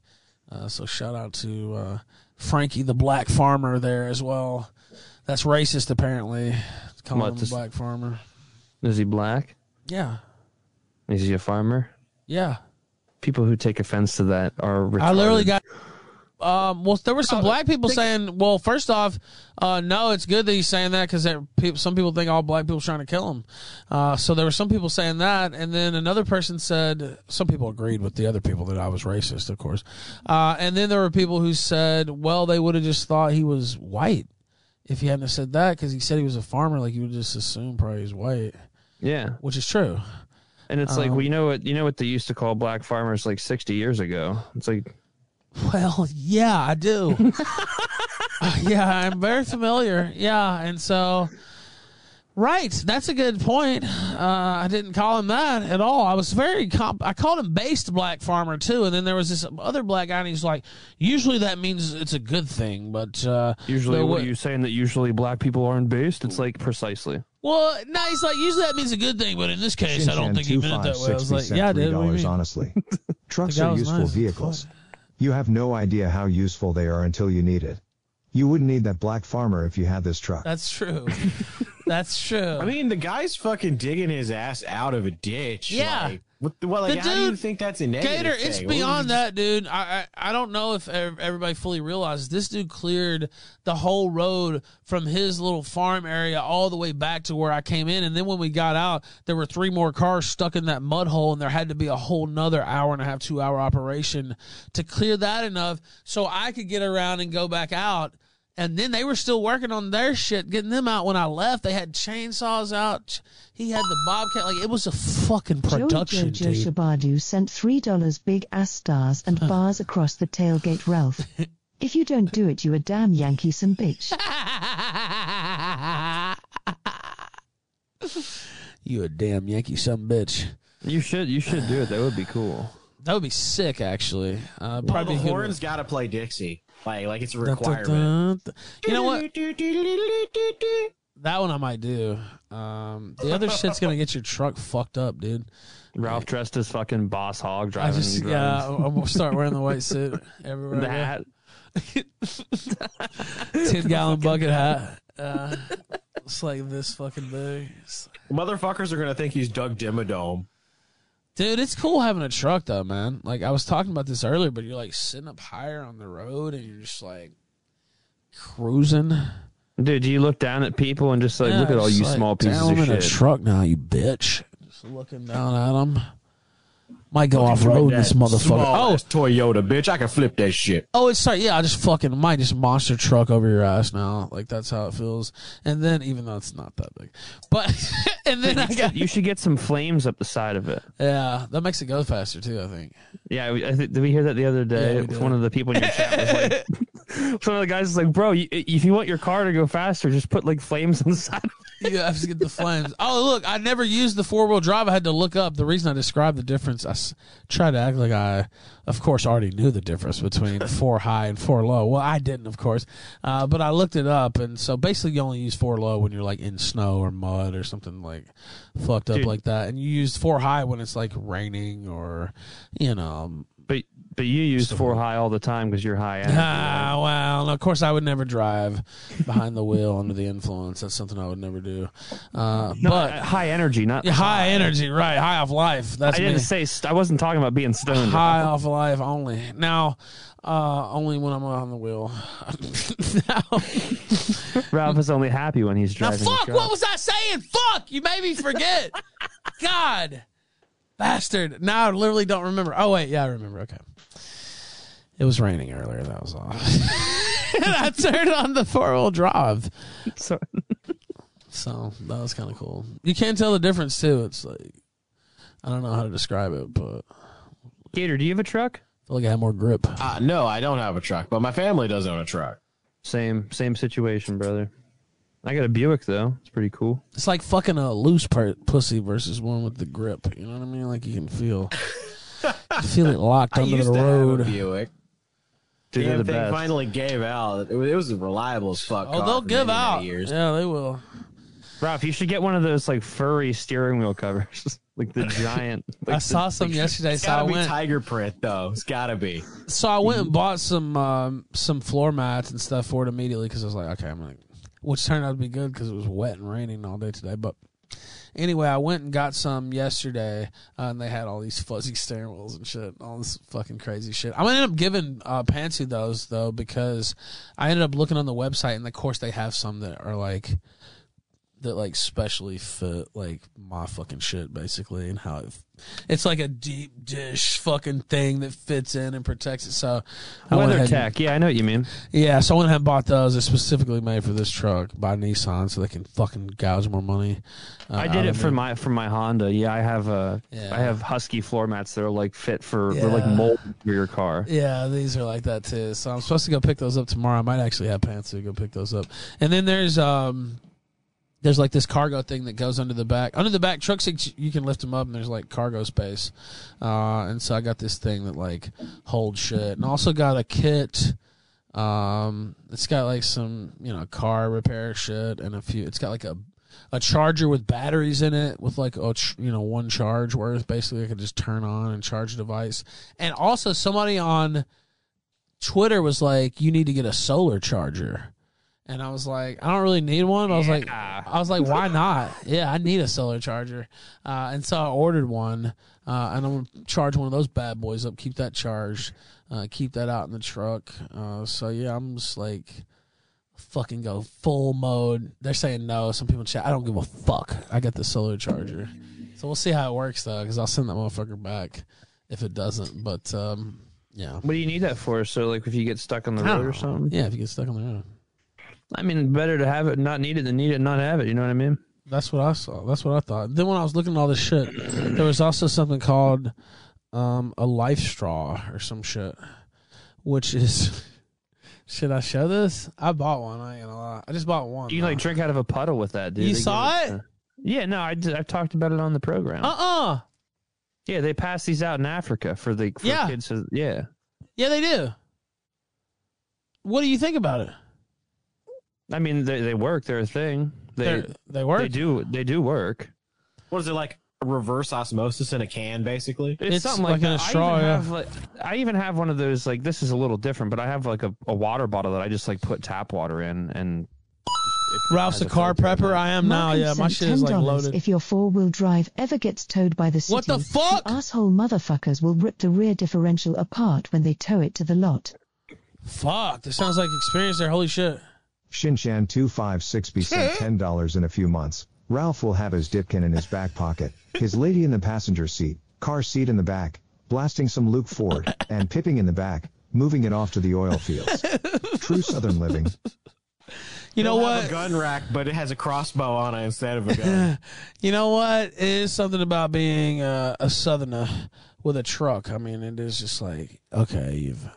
[0.51, 1.99] Uh, so shout out to uh,
[2.37, 4.71] Frankie the Black Farmer there as well.
[5.27, 6.55] That's racist apparently.
[7.05, 8.19] Calling What, him a this- black farmer.
[8.83, 9.57] Is he black?
[9.89, 10.19] Yeah,
[11.09, 11.91] Is he a farmer?
[12.27, 12.57] yeah.
[13.21, 14.81] People who take offense to that are.
[14.81, 15.01] Retarded.
[15.01, 15.63] I literally got.
[16.41, 19.19] Um, well, there were some black people saying, "Well, first off,
[19.63, 22.65] uh, no, it's good that he's saying that because people, some people think all black
[22.67, 23.45] people are trying to kill him."
[23.91, 27.71] Uh, so there were some people saying that, and then another person said some people
[27.71, 29.83] agreed with the other people that I was racist, of course.
[30.27, 33.45] Uh, and then there were people who said, "Well, they would have just thought he
[33.45, 34.27] was white
[34.87, 36.79] if he hadn't said that because he said he was a farmer.
[36.81, 38.55] Like you would just assume probably he's white,
[39.01, 39.99] Yeah, which is true."
[40.71, 42.55] and it's like Um, well, you know what you know what they used to call
[42.55, 44.39] black farmers like sixty years ago.
[44.57, 44.95] It's like
[45.73, 47.17] Well, yeah, I do.
[48.41, 50.11] Uh, yeah, I'm very familiar.
[50.15, 51.29] Yeah, and so,
[52.37, 53.85] right, that's a good point.
[53.85, 56.07] Uh, I didn't call him that at all.
[56.07, 59.29] I was very comp- I called him based black farmer too, and then there was
[59.29, 60.65] this other black guy, and he's like,
[60.99, 64.35] usually that means it's a good thing, but uh, usually, there what wa- are you
[64.35, 66.25] saying that usually black people aren't based?
[66.25, 67.23] It's like precisely.
[67.43, 70.15] Well, no, he's like usually that means a good thing, but in this case, I
[70.15, 71.11] don't think he meant it that way.
[71.11, 72.27] I was like, yeah, dude, what do you $3, mean?
[72.27, 72.73] honestly.
[73.29, 74.11] Trucks are useful nice.
[74.13, 74.67] vehicles.
[75.19, 77.79] You have no idea how useful they are until you need it.
[78.33, 80.43] You wouldn't need that black farmer if you had this truck.
[80.43, 81.07] That's true.
[81.87, 82.59] That's true.
[82.61, 85.71] I mean, the guy's fucking digging his ass out of a ditch.
[85.71, 86.07] Yeah.
[86.09, 88.67] Like, what, the- like, The how do you think that's a negative Gator, it's thing?
[88.67, 89.67] What beyond that, dude.
[89.67, 93.31] I, I I don't know if everybody fully realizes this dude cleared
[93.65, 97.63] the whole road from his little farm area all the way back to where I
[97.63, 100.67] came in, and then when we got out, there were three more cars stuck in
[100.67, 103.21] that mud hole, and there had to be a whole nother hour and a half,
[103.21, 104.37] two hour operation
[104.75, 108.15] to clear that enough so I could get around and go back out.
[108.57, 111.65] And then they were still working on their shit, getting them out when I left.
[111.65, 113.21] They had chainsaws out.
[113.53, 114.45] He had the bobcat.
[114.45, 116.75] Like it was a fucking production, Joey Jojo dude.
[116.75, 121.21] Shabadu sent $3 big ass stars and bars across the tailgate, Ralph.
[121.81, 124.13] If you don't do it, you a damn Yankee some bitch.
[128.85, 130.47] You a damn Yankee some bitch.
[130.83, 131.89] You should you should do it.
[131.89, 132.71] That would be cool.
[133.05, 134.37] That would be sick, actually.
[134.59, 136.63] Uh, Well, probably the good- horns got to play Dixie.
[136.87, 138.45] Like, like it's a Dun, dun, requirement.
[138.45, 138.55] dun, dun.
[138.87, 139.35] You know what?
[141.23, 142.19] That one I might do.
[142.51, 145.45] Um, the other shit's gonna get your truck fucked up, dude.
[145.97, 148.01] Ralph dressed as fucking Boss Hogg I driving.
[148.03, 148.31] just drugs.
[148.31, 150.81] yeah, I'm gonna start wearing the white suit everywhere.
[150.81, 151.25] The hat.
[153.53, 154.99] ten gallon bucket hat.
[155.19, 155.57] Uh,
[156.17, 157.69] it's like this fucking big.
[158.31, 160.47] Motherfuckers are gonna think he's Doug Dimmadome.
[161.37, 163.21] Dude, it's cool having a truck though, man.
[163.25, 166.07] Like I was talking about this earlier, but you're like sitting up higher on the
[166.07, 167.33] road and you're just like
[168.37, 169.13] cruising.
[169.83, 172.15] Dude, you look down at people and just like Yeah, look at all you like,
[172.17, 173.05] small pieces "Damn, of in shit?
[173.05, 174.45] a truck now, you bitch.
[174.65, 176.01] Just looking down at them.
[177.15, 178.41] Might go Looking off for road this motherfucker.
[178.41, 178.59] small
[178.91, 179.89] Oh, ass Toyota, bitch.
[179.89, 180.89] I can flip that shit.
[180.93, 181.39] Oh, it's sorry.
[181.45, 184.29] Yeah, I just fucking might just monster truck over your ass now.
[184.33, 185.31] Like that's how it feels.
[185.65, 187.11] And then even though it's not that big,
[187.51, 187.73] but
[188.27, 190.83] and then I got you should get some flames up the side of it.
[190.99, 192.61] yeah, that makes it go faster too.
[192.61, 192.93] I think.
[193.31, 194.95] Yeah, we- I th- did we hear that the other day?
[194.97, 195.21] Yeah, we did.
[195.21, 196.67] one of the people in your chat was like,
[197.47, 199.69] one of the guys was like, "Bro, you, if you want your car to go
[199.69, 201.43] faster, just put like flames on the inside."
[201.81, 202.95] You have to get the flames.
[202.99, 204.89] Oh, look, I never used the four wheel drive.
[204.89, 206.87] I had to look up the reason I described the difference.
[206.87, 206.95] I
[207.49, 208.49] tried to act like I,
[208.87, 211.87] of course, already knew the difference between four high and four low.
[211.87, 212.87] Well, I didn't, of course,
[213.23, 216.13] uh, but I looked it up, and so basically, you only use four low when
[216.13, 218.25] you're like in snow or mud or something like
[218.87, 219.27] fucked up Dude.
[219.27, 222.33] like that, and you use four high when it's like raining or,
[222.79, 223.45] you know.
[224.17, 226.37] But you use four high all the time because you're high energy.
[226.39, 228.83] Ah, well, of course, I would never drive
[229.27, 230.81] behind the wheel under the influence.
[230.81, 231.89] That's something I would never do.
[232.35, 235.19] Uh, No, but uh, high energy, not Yeah, high energy, right?
[235.19, 235.97] High off life.
[235.97, 236.39] That's I didn't me.
[236.41, 238.11] say st- I wasn't talking about being stoned.
[238.11, 239.41] high off life only.
[239.57, 239.97] Now,
[240.45, 242.13] uh, only when I'm on the wheel.
[243.29, 243.43] Now,
[244.73, 246.19] Ralph is only happy when he's now, driving.
[246.27, 246.49] his fuck!
[246.49, 247.41] What was I saying?
[247.43, 247.93] Fuck!
[247.93, 248.91] You made me forget.
[249.61, 250.25] God,
[250.99, 251.63] bastard!
[251.63, 252.75] Now I literally don't remember.
[252.77, 253.61] Oh wait, yeah, I remember.
[253.61, 253.77] Okay,
[255.19, 256.03] it was raining earlier.
[256.03, 256.51] That was all.
[256.53, 259.71] and I turned on the four wheel drive.
[260.17, 260.39] So,
[261.49, 262.85] so that was kind of cool.
[263.03, 264.25] You can't tell the difference too.
[264.25, 264.73] It's like
[265.63, 267.03] I don't know how to describe it, but
[267.93, 268.81] Gator, do you have a truck?
[268.83, 269.87] I feel like I have more grip.
[270.01, 272.59] Uh, no, I don't have a truck, but my family does own a truck.
[273.03, 274.71] Same same situation, brother.
[275.47, 276.37] I got a Buick though.
[276.41, 277.05] It's pretty cool.
[277.13, 280.27] It's like fucking a loose part pussy versus one with the grip.
[280.39, 280.89] You know what I mean?
[280.89, 281.69] Like you can feel,
[282.83, 284.39] feel it locked I under used the to road.
[284.41, 284.89] have a Buick.
[285.95, 286.53] Dude, they're Damn the thing best.
[286.53, 287.71] finally gave out.
[287.71, 289.09] It was, it was reliable as fuck.
[289.11, 289.97] Oh, they'll give many, out.
[289.97, 290.31] many years.
[290.31, 291.01] Yeah, they will.
[291.81, 295.85] Ralph, you should get one of those like furry steering wheel covers, like the giant.
[296.07, 297.69] Like I saw some yesterday, It's so I gotta be went.
[297.69, 298.71] tiger print though.
[298.73, 299.43] It's gotta be.
[299.67, 303.49] So I went and bought some um, some floor mats and stuff for it immediately
[303.49, 304.35] because I was like, okay, I'm gonna.
[304.83, 307.35] Which turned out to be good because it was wet and raining all day today.
[307.37, 307.55] But
[308.37, 312.33] anyway, I went and got some yesterday, uh, and they had all these fuzzy steering
[312.33, 314.33] wheels and shit, all this fucking crazy shit.
[314.37, 317.15] I ended up giving uh, Pantsu those though because
[317.59, 320.17] I ended up looking on the website, and of course they have some that are
[320.17, 320.51] like
[321.61, 325.59] that like specially fit like my fucking shit basically and how it,
[326.09, 330.03] it's like a deep dish fucking thing that fits in and protects it so
[330.51, 331.19] I WeatherTech.
[331.19, 331.87] Yeah, I know what you mean.
[332.13, 335.17] yeah so I went ahead and bought those they're specifically made for this truck by
[335.17, 337.41] Nissan so they can fucking gouge more money
[337.91, 338.57] uh, I did it for me.
[338.57, 339.53] my for my Honda.
[339.53, 340.71] Yeah, I have uh Yeah.
[340.75, 344.07] I have Husky floor mats that are like fit for they're like mold for your
[344.07, 344.47] car.
[344.49, 345.93] Yeah, these are like that too.
[345.93, 347.39] So I'm supposed to go pick those up tomorrow.
[347.41, 349.05] I might actually have pants to go pick those up.
[349.41, 350.57] And then there's um
[351.45, 353.37] there's like this cargo thing that goes under the back.
[353.37, 354.01] Under the back truck
[354.39, 356.33] you can lift them up and there's like cargo space.
[356.81, 358.71] Uh and so I got this thing that like
[359.05, 359.77] holds shit.
[359.77, 361.13] And also got a kit
[361.75, 366.09] um it's got like some, you know, car repair shit and a few it's got
[366.09, 366.35] like a
[366.91, 371.05] a charger with batteries in it with like a you know one charge worth basically
[371.05, 372.85] I could just turn on and charge a device.
[373.19, 374.65] And also somebody on
[375.61, 378.34] Twitter was like, "You need to get a solar charger,"
[378.87, 381.67] and I was like, "I don't really need one." I was like, "I was like,
[381.67, 382.31] why not?
[382.47, 383.89] Yeah, I need a solar charger,"
[384.25, 385.75] uh, and so I ordered one,
[386.07, 389.13] uh, and I'm gonna charge one of those bad boys up, keep that charged,
[389.51, 390.93] uh, keep that out in the truck.
[391.15, 392.85] Uh, so yeah, I'm just like,
[393.57, 395.33] fucking go full mode.
[395.41, 396.13] They're saying no.
[396.13, 396.67] Some people chat.
[396.67, 397.57] I don't give a fuck.
[397.71, 398.89] I got the solar charger,
[399.37, 401.85] so we'll see how it works though, because I'll send that motherfucker back
[402.29, 403.03] if it doesn't.
[403.03, 403.79] But um,
[404.13, 404.35] yeah.
[404.35, 405.25] What do you need that for?
[405.25, 407.11] So like if you get stuck on the road or something?
[407.11, 408.05] Yeah, if you get stuck on the road.
[408.95, 411.21] I mean, better to have it not need it than need it and not have
[411.21, 411.27] it.
[411.29, 411.79] You know what I mean?
[412.07, 412.85] That's what I saw.
[412.85, 413.55] That's what I thought.
[413.55, 414.69] Then when I was looking at all this shit,
[415.17, 416.53] there was also something called
[417.13, 419.35] um, a life straw or some shit,
[420.23, 421.03] which is.
[421.87, 422.89] Should I show this?
[422.99, 423.61] I bought one.
[423.61, 424.23] I ain't gonna lie.
[424.27, 424.89] I just bought one.
[424.89, 426.45] You can like drink out of a puddle with that, dude.
[426.47, 427.21] You They saw it?
[427.63, 429.63] yeah, no, I did, I've talked about it on the program.
[429.63, 430.21] Uh uh
[431.07, 433.29] Yeah, they pass these out in Africa for the for Yeah.
[433.29, 433.49] kids.
[433.49, 434.07] To, yeah,
[434.57, 435.09] Yeah, they do.
[436.85, 437.71] What do you think about it?
[439.13, 440.05] I mean they they work.
[440.05, 440.73] They're a thing.
[440.97, 441.81] They They're- they work?
[441.81, 442.25] They do.
[442.25, 443.11] They do work.
[443.71, 444.19] What is it like?
[444.45, 446.57] Reverse osmosis in a can, basically.
[446.61, 447.41] It's, something like, in a that.
[447.41, 447.97] straw, I even yeah.
[447.97, 448.27] have like
[448.63, 451.07] I even have one of those like this is a little different, but I have
[451.07, 454.07] like a, a water bottle that I just like put tap water in and
[455.11, 456.15] Ralph's a car prepper.
[456.15, 456.67] I am now.
[456.69, 457.95] Markham Yeah, my sent shit is like $10 loaded.
[457.95, 461.03] If your four-wheel drive ever gets towed by the city, What the fuck?
[461.07, 465.35] asshole motherfuckers will rip the rear differential apart when they tow it to the lot.
[466.05, 467.71] Fuck, this sounds like experience there.
[467.71, 468.19] Holy shit.
[468.75, 471.87] Shinshan256B sent $10 in a few months.
[472.09, 475.79] Ralph will have his dipkin in his back pocket, his lady in the passenger seat,
[476.01, 480.25] car seat in the back, blasting some Luke Ford, and pipping in the back, moving
[480.25, 481.45] it off to the oil fields.
[482.01, 482.87] True Southern living.
[484.15, 484.67] You know He'll have what?
[484.67, 487.59] A gun rack, but it has a crossbow on it instead of a gun.
[488.01, 488.67] you know what?
[488.67, 491.29] It is something about being uh, a southerner
[491.83, 492.51] with a truck.
[492.51, 494.69] I mean, it is just like okay, you've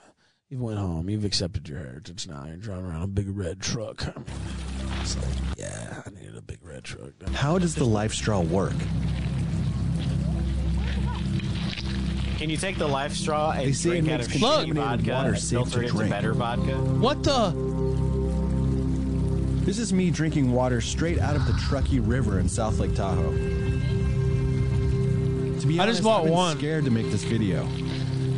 [0.49, 2.27] you've went home, you've accepted your heritage.
[2.27, 4.03] Now you're driving around a big red truck.
[5.01, 7.11] It's like, yeah, I needed a big red truck.
[7.33, 8.73] How does the life straw work?
[12.37, 14.75] Can you take the life straw and They say drink out makes of shitty contaminated
[14.77, 16.11] vodka water and filter to it into drink.
[16.11, 16.77] better vodka?
[16.77, 17.51] What the?
[19.65, 23.31] This is me drinking water straight out of the Truckee River in South Lake Tahoe.
[25.59, 26.57] To be I just bought I've been one.
[26.57, 27.67] scared to make this video.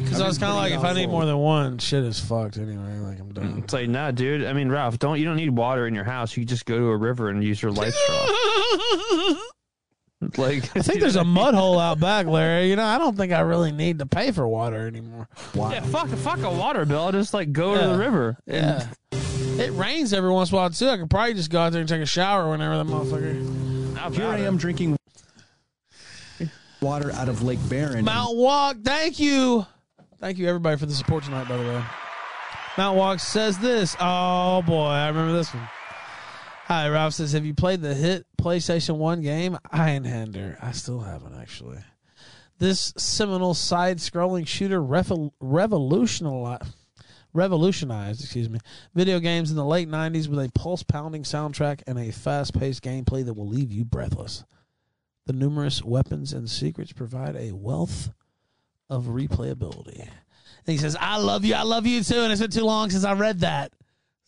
[0.09, 2.57] Because I've was kind of like, if I need more than one, shit is fucked
[2.57, 2.97] anyway.
[2.97, 3.59] Like I'm done.
[3.63, 4.43] It's like, nah, dude.
[4.43, 6.35] I mean, Ralph, don't you don't need water in your house.
[6.35, 9.35] You just go to a river and use your life straw.
[10.37, 12.71] like, I think there's a mud hole out back, Larry.
[12.71, 15.27] You know, I don't think I really need to pay for water anymore.
[15.53, 17.03] Yeah, fuck, fuck a water bill.
[17.03, 18.35] I'll just like go to the river.
[18.47, 18.87] Yeah.
[19.11, 20.89] It rains every once in a while too.
[20.89, 24.15] I could probably just go out there and take a shower whenever the motherfucker.
[24.15, 24.97] Here I am drinking
[26.81, 28.05] water out of Lake Barron.
[28.05, 29.67] Mount Walk, thank you.
[30.19, 31.81] Thank you everybody for the support tonight, by the way.
[32.77, 33.95] Mount Walk says this.
[34.01, 35.67] Oh boy, I remember this one.
[36.65, 40.61] Hi, Ralph says, Have you played the hit PlayStation 1 game Einhänder?
[40.61, 41.79] I still haven't actually.
[42.57, 46.73] This seminal side scrolling shooter revol- revolutionalized
[47.31, 48.59] revolutionized, excuse me,
[48.93, 52.83] video games in the late 90s with a pulse pounding soundtrack and a fast paced
[52.83, 54.43] gameplay that will leave you breathless.
[55.27, 58.09] The numerous weapons and secrets provide a wealth
[58.89, 59.99] of replayability.
[60.01, 60.09] And
[60.65, 63.03] he says, I love you, I love you too, and it's been too long since
[63.03, 63.71] I read that.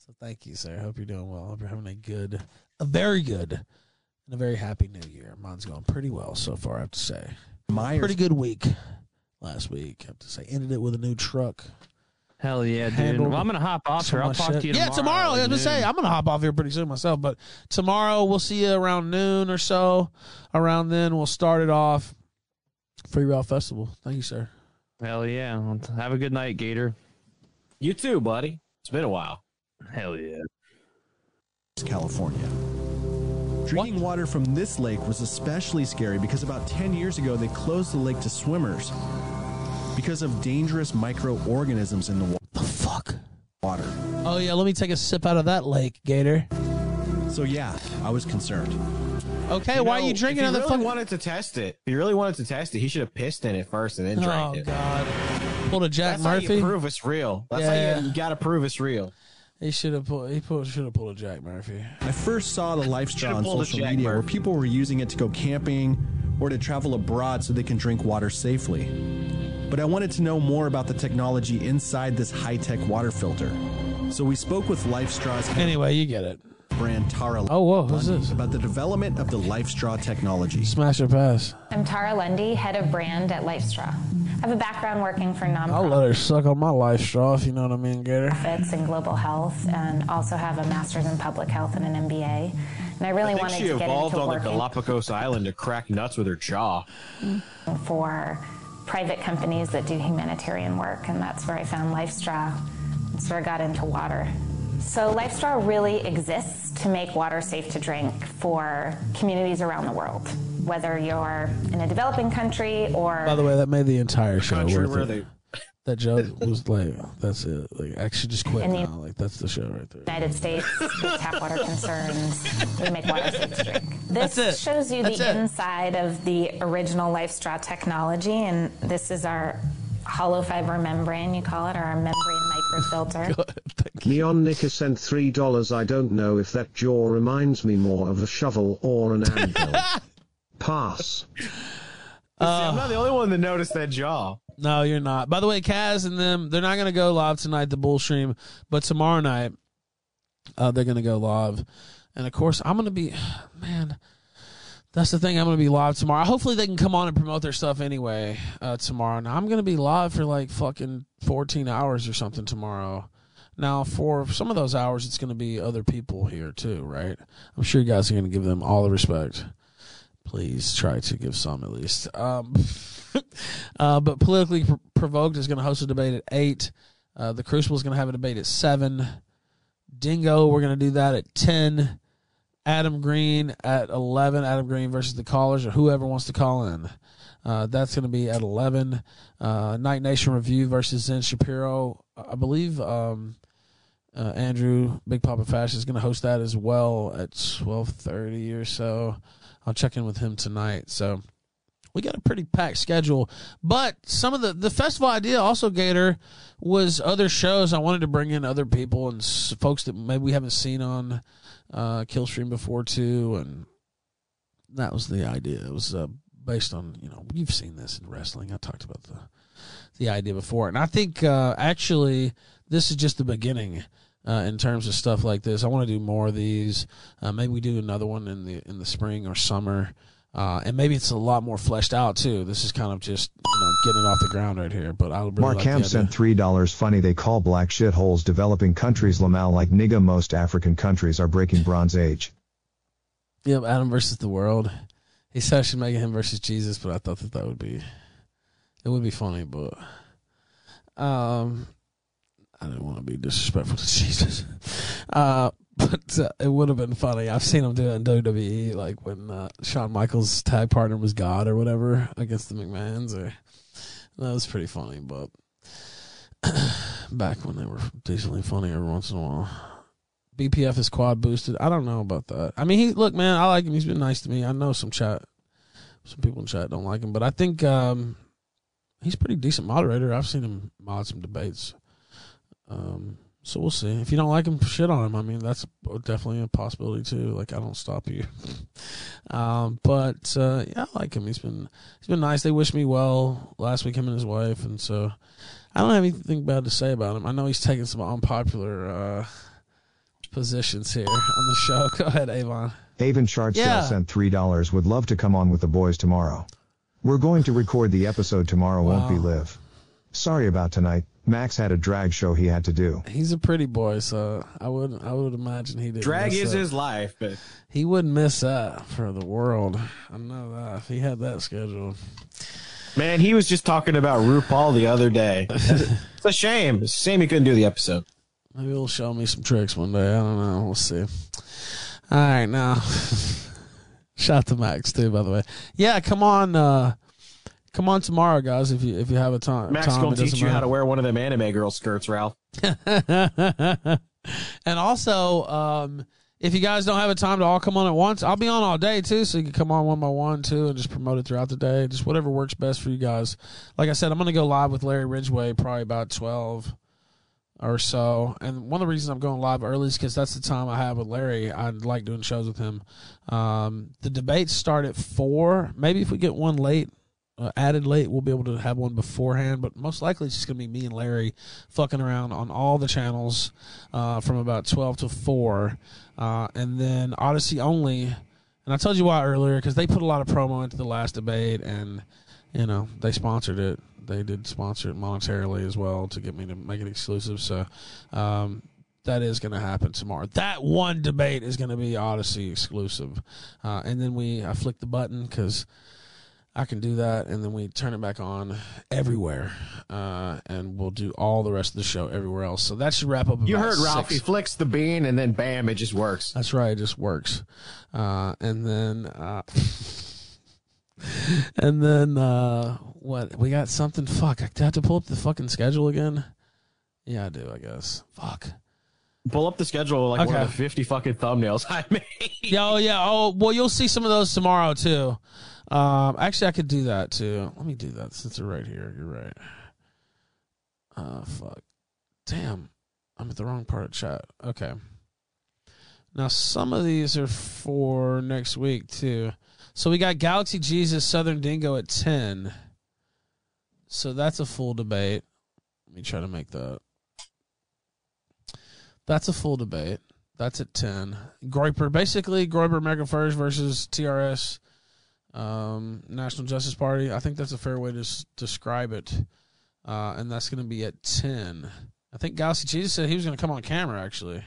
[0.06, 0.76] So thank you, sir.
[0.78, 1.44] I Hope you're doing well.
[1.44, 2.42] I Hope you're having a good,
[2.80, 5.36] a very good, and a very happy new year.
[5.40, 7.30] Mine's going pretty well so far, I have to say.
[7.70, 8.66] Myers- Pretty good week
[9.42, 10.46] last week, I have to say.
[10.50, 11.64] Ended it with a new truck.
[12.40, 13.20] Hell yeah, dude.
[13.20, 14.24] Well, I'm gonna hop off so here.
[14.24, 14.62] I'll talk shit.
[14.64, 14.96] to you Yeah, tomorrow.
[14.96, 15.30] tomorrow.
[15.30, 15.84] I was gonna say.
[15.84, 17.38] I'm gonna hop off here pretty soon myself, but
[17.70, 20.10] tomorrow we'll see you around noon or so.
[20.52, 22.16] Around then we'll start it off.
[23.08, 23.90] Free Ralph Festival.
[24.04, 24.50] Thank you, sir.
[25.02, 25.58] Hell yeah.
[25.58, 26.96] Well, Have a good night, Gator.
[27.80, 28.60] You too, buddy.
[28.84, 29.44] It's been a while.
[29.92, 30.38] Hell yeah.
[31.86, 32.48] California.
[33.68, 37.94] Drinking water from this lake was especially scary because about 10 years ago they closed
[37.94, 38.92] the lake to swimmers
[39.96, 42.38] because of dangerous microorganisms in the water.
[42.54, 43.16] The fuck?
[43.64, 43.86] Water.
[44.26, 46.48] Oh yeah, let me take a sip out of that lake, Gator.
[47.30, 48.74] So yeah, I was concerned.
[49.52, 50.86] Okay, why are you drinking if out he the really fucking?
[50.86, 53.46] wanted to test it, if he really wanted to test it, he should have pissed
[53.46, 54.60] in it first and then oh, drank it.
[54.60, 54.66] Oh it.
[54.66, 55.08] God!
[55.70, 56.56] Pulled a Jack That's how Murphy.
[56.56, 57.46] you prove it's real.
[57.50, 57.94] That's Yeah.
[57.96, 59.14] how you, you got to prove it's real.
[59.60, 60.32] He should have pulled.
[60.32, 61.86] He pulled, should have pulled a Jack Murphy.
[62.02, 65.10] I first saw the life straw on social Jack media where people were using it
[65.10, 65.98] to go camping
[66.40, 68.86] or to travel abroad so they can drink water safely.
[69.70, 73.52] But I wanted to know more about the technology inside this high-tech water filter.
[74.10, 76.40] So we spoke with LifeStraw's head Anyway, you get it.
[76.82, 78.32] Brand Tara Oh whoa, who's Lundy this?
[78.32, 80.66] about the development of the LifeStraw technology.
[80.66, 81.54] Smash or pass.
[81.70, 83.88] I'm Tara Lundy, head of brand at LifeStraw.
[83.88, 85.46] I have a background working for
[85.76, 88.32] I'll let her suck on my life straw if you know what I mean, Gator.
[88.74, 92.52] in global health and also have a master's in public health and an MBA.
[92.98, 95.46] And I really I think wanted she to get evolved into on the Galapagos Island
[95.46, 96.84] to crack nuts with her jaw.
[97.86, 98.44] for
[98.88, 102.52] private companies that do humanitarian work, and that's where I found LifeStraw.
[103.12, 104.28] That's where I got into water.
[104.82, 110.28] So LifeStraw really exists to make water safe to drink for communities around the world,
[110.66, 114.56] whether you're in a developing country or By the way, that made the entire show
[114.58, 115.06] Country worth where it.
[115.08, 115.26] they-
[115.86, 117.68] That joke was like, that's it.
[117.80, 118.86] Like, I should just quit now.
[119.00, 120.02] Like, that's the show right there.
[120.08, 120.66] United States
[121.20, 122.48] tap water concerns.
[122.80, 123.84] We make water safe to drink.
[124.08, 124.58] This That's it.
[124.58, 125.36] shows you That's the it.
[125.38, 129.60] inside of the original LifeStraw technology, and this is our
[130.04, 134.06] hollow fiber membrane, you call it, or our membrane microfilter.
[134.06, 135.76] Leon Nicker sent $3.
[135.76, 139.74] I don't know if that jaw reminds me more of a shovel or an anvil.
[140.60, 141.26] Pass.
[141.40, 141.48] See,
[142.40, 144.36] I'm not the only one that noticed that jaw.
[144.58, 145.30] No, you're not.
[145.30, 148.00] By the way, Kaz and them, they're not going to go live tonight, the bull
[148.00, 148.36] stream,
[148.70, 149.54] but tomorrow night,
[150.58, 151.64] uh, they're going to go live.
[152.16, 153.14] And of course, I'm going to be,
[153.62, 153.98] man,
[154.94, 155.40] that's the thing.
[155.40, 156.26] I'm going to be live tomorrow.
[156.26, 159.22] Hopefully, they can come on and promote their stuff anyway uh, tomorrow.
[159.22, 163.10] Now, I'm going to be live for like fucking 14 hours or something tomorrow.
[163.58, 167.18] Now, for some of those hours, it's going to be other people here too, right?
[167.56, 169.46] I'm sure you guys are going to give them all the respect.
[170.26, 172.08] Please try to give some at least.
[172.16, 172.54] Um,
[173.80, 176.72] uh, but politically Pro- provoked is going to host a debate at eight.
[177.16, 179.06] Uh, the Crucible is going to have a debate at seven.
[179.98, 182.00] Dingo, we're going to do that at ten.
[182.66, 184.44] Adam Green at eleven.
[184.44, 186.90] Adam Green versus the callers or whoever wants to call in.
[187.44, 189.02] Uh, that's going to be at eleven.
[189.40, 192.04] Uh, Night Nation review versus Zen Shapiro.
[192.16, 193.36] I believe um,
[194.16, 198.54] uh, Andrew Big Papa Fash is going to host that as well at twelve thirty
[198.54, 199.16] or so.
[199.66, 200.90] I'll check in with him tonight.
[200.90, 201.24] So
[201.94, 203.30] we got a pretty packed schedule.
[203.64, 206.18] But some of the the festival idea also Gator
[206.60, 207.74] was other shows.
[207.74, 209.24] I wanted to bring in other people and
[209.60, 211.22] folks that maybe we haven't seen on
[211.74, 213.66] uh, Killstream before too, and
[214.76, 215.60] that was the idea.
[215.66, 216.08] It was uh,
[216.44, 218.52] based on you know you've seen this in wrestling.
[218.52, 219.20] I talked about the
[219.98, 222.34] the idea before, and I think uh, actually
[222.68, 223.84] this is just the beginning.
[224.24, 226.86] Uh, in terms of stuff like this, I want to do more of these.
[227.24, 229.94] Uh, maybe we do another one in the in the spring or summer,
[230.34, 232.44] uh, and maybe it's a lot more fleshed out too.
[232.46, 234.94] This is kind of just you know getting it off the ground right here.
[234.94, 236.74] But I really Mark like Ham sent three dollars.
[236.74, 240.02] Funny they call black shitholes developing countries Lamal like nigga.
[240.02, 242.32] Most African countries are breaking Bronze Age.
[243.44, 244.72] Yep, Adam versus the world.
[245.32, 247.82] He said I should make him versus Jesus, but I thought that that would be
[248.86, 249.78] it would be funny, but
[250.98, 251.68] um,
[252.60, 254.46] I didn't want to be disrespectful to Jesus.
[255.12, 257.30] Uh, but uh, it would have been funny.
[257.30, 261.14] I've seen him do it in WWE, like when uh, Shawn Michaels' tag partner was
[261.14, 263.16] God or whatever against the McMahons.
[263.18, 263.34] Or
[264.18, 265.30] that was pretty funny, but
[267.12, 269.50] back when they were decently funny every once in a while.
[270.38, 271.56] BPF is quad boosted.
[271.60, 272.54] I don't know about that.
[272.58, 273.74] I mean, he look, man, I like him.
[273.74, 274.44] He's been nice to me.
[274.44, 275.24] I know some chat,
[276.04, 278.16] some people in chat don't like him, but I think um,
[279.04, 280.14] he's pretty decent moderator.
[280.14, 281.76] I've seen him mod some debates.
[282.70, 283.90] Um, so we'll see.
[284.02, 285.16] If you don't like him, shit on him.
[285.16, 285.66] I mean, that's
[286.04, 287.32] definitely a possibility too.
[287.32, 288.24] Like I don't stop you.
[289.32, 291.26] um, but uh, yeah, I like him.
[291.28, 291.68] He's been
[292.00, 292.44] he's been nice.
[292.44, 295.12] They wish me well last week, him and his wife, and so
[295.74, 297.26] I don't have anything bad to say about him.
[297.26, 299.26] I know he's taking some unpopular uh,
[300.32, 301.88] positions here on the show.
[301.98, 302.72] Go ahead, Avon.
[303.00, 303.82] Avon Chartsdale Yeah.
[303.82, 304.72] sent three dollars.
[304.72, 306.46] Would love to come on with the boys tomorrow.
[307.04, 308.84] We're going to record the episode tomorrow.
[308.84, 309.58] Won't be live.
[310.12, 311.06] Sorry about tonight.
[311.26, 313.04] Max had a drag show he had to do.
[313.08, 316.02] He's a pretty boy, so I would I would imagine he did.
[316.02, 317.38] Drag is his life, but
[317.70, 319.80] He wouldn't miss that for the world.
[320.12, 321.96] I know that if he had that scheduled.
[322.98, 325.48] man, he was just talking about RuPaul the other day.
[325.52, 326.82] it's a shame.
[326.84, 328.04] It's a shame he couldn't do the episode.
[328.56, 330.10] Maybe he'll show me some tricks one day.
[330.14, 330.64] I don't know.
[330.66, 331.06] We'll see.
[332.12, 332.82] All right, now
[334.16, 335.10] shout to Max too.
[335.12, 335.44] By the way,
[335.76, 336.96] yeah, come on, uh,
[337.74, 338.72] come on tomorrow, guys.
[338.72, 340.86] If you if you have a time, Max time, gonna teach you how to wear
[340.86, 342.36] one of them anime girl skirts, Ralph.
[342.64, 344.00] and
[344.68, 346.06] also, um,
[346.40, 348.48] if you guys don't have a time to all come on at once, I'll be
[348.48, 350.92] on all day too, so you can come on one by one too, and just
[350.92, 351.88] promote it throughout the day.
[351.88, 353.38] Just whatever works best for you guys.
[353.78, 356.74] Like I said, I'm gonna go live with Larry Ridgway probably about twelve
[357.62, 358.36] or so.
[358.42, 360.78] And one of the reasons I'm going live early is because that's the time I
[360.78, 361.52] have with Larry.
[361.52, 362.82] I like doing shows with him.
[363.30, 365.72] Um, the debates start at four.
[365.76, 366.90] Maybe if we get one late,
[367.42, 369.62] uh, added late, we'll be able to have one beforehand.
[369.62, 371.34] But most likely, it's just going to be me and Larry
[371.70, 373.52] fucking around on all the channels
[373.94, 375.78] uh, from about 12 to 4.
[376.18, 378.04] Uh, and then Odysee only.
[378.04, 380.86] And I told you why earlier because they put a lot of promo into the
[380.86, 382.04] last debate and,
[382.54, 383.80] you know, they sponsored it.
[384.06, 387.40] They did sponsor it monetarily as well to get me to make it exclusive.
[387.40, 387.66] So,
[388.12, 388.62] um,
[389.04, 390.28] that is going to happen tomorrow.
[390.34, 393.20] That one debate is going to be Odysee exclusive,
[393.64, 395.66] uh, and then we I flick the button because
[396.54, 398.58] I can do that, and then we turn it back on
[398.90, 399.54] everywhere,
[399.90, 402.62] uh, and we'll do all the rest of the show everywhere else.
[402.62, 403.40] So that should wrap up.
[403.46, 404.10] You heard Ralph.
[404.10, 406.34] He flicks the bean and then bam, it just works.
[406.34, 406.72] That's right.
[406.72, 407.44] It just works.
[407.94, 409.44] Uh, and then, uh,
[411.56, 413.38] and then, uh, what?
[413.38, 414.06] We got something.
[414.06, 414.42] Fuck.
[414.42, 416.26] I have to pull up the fucking schedule again.
[417.06, 417.50] Yeah, I do.
[417.54, 418.04] I guess.
[418.12, 418.48] Fuck.
[419.30, 422.04] Pull up the schedule like one of the fifty fucking thumbnails I made.
[422.42, 422.98] Yeah, oh yeah.
[423.00, 425.18] Oh well, you'll see some of those tomorrow too.
[425.72, 427.50] Um, actually, I could do that too.
[427.56, 428.94] Let me do that since they're right here.
[428.98, 429.38] You're right.
[430.98, 431.62] Uh, fuck.
[432.26, 432.70] Damn,
[433.18, 434.26] I'm at the wrong part of chat.
[434.44, 434.74] Okay.
[436.14, 439.32] Now some of these are for next week too.
[439.74, 442.54] So we got Galaxy Jesus Southern Dingo at ten.
[443.88, 445.24] So that's a full debate.
[445.88, 446.80] Let me try to make that.
[449.08, 450.00] That's a full debate.
[450.38, 451.16] That's at ten.
[451.46, 454.60] Groyper, basically Groyper American First versus TRS,
[455.34, 457.12] um, National Justice Party.
[457.12, 459.14] I think that's a fair way to s- describe it.
[459.86, 461.70] Uh, and that's going to be at ten.
[462.14, 464.02] I think Galaxy Jesus said he was going to come on camera.
[464.02, 464.44] Actually,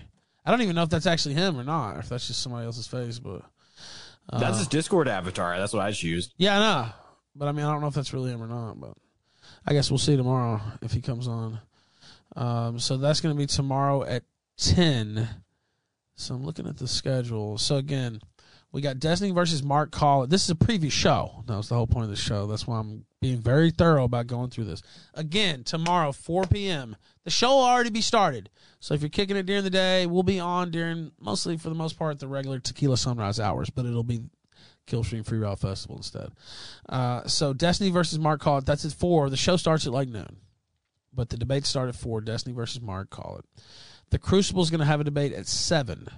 [0.47, 2.67] I don't even know if that's actually him or not, or if that's just somebody
[2.67, 3.19] else's face.
[3.19, 3.43] But
[4.31, 5.59] uh, That's his Discord avatar.
[5.59, 6.35] That's what I just used.
[6.37, 6.89] yeah, I know.
[7.35, 8.79] But I mean, I don't know if that's really him or not.
[8.81, 8.93] But
[9.67, 11.59] I guess we'll see tomorrow if he comes on.
[12.37, 14.23] Um, so that's going to be tomorrow at
[14.57, 15.29] ten.
[16.15, 17.59] So I'm looking at the schedule.
[17.59, 18.21] So again,
[18.75, 20.31] we got Destiny versus Mark Collett.
[20.31, 21.45] This is a preview show.
[21.47, 22.49] That was the whole point of the show.
[22.49, 24.83] That's why I'm being very thorough about going through this.
[25.15, 26.97] Again, tomorrow, 4 p.m.
[27.23, 28.51] The show will already be started.
[28.81, 31.77] So if you're kicking it during the day, we'll be on during mostly for the
[31.77, 34.23] most part the regular Tequila Sunrise hours, but it'll be
[34.89, 36.33] Killstream Free Ralph Festival instead.
[36.89, 38.67] Uh, so Destiny versus Mark Collett.
[38.67, 39.31] That's at four.
[39.31, 40.39] The show starts at like noon,
[41.13, 42.21] but the debate started at four.
[42.21, 43.45] Destiny versus Mark Collett.
[44.11, 46.09] The Crucible is going to have a debate at seven.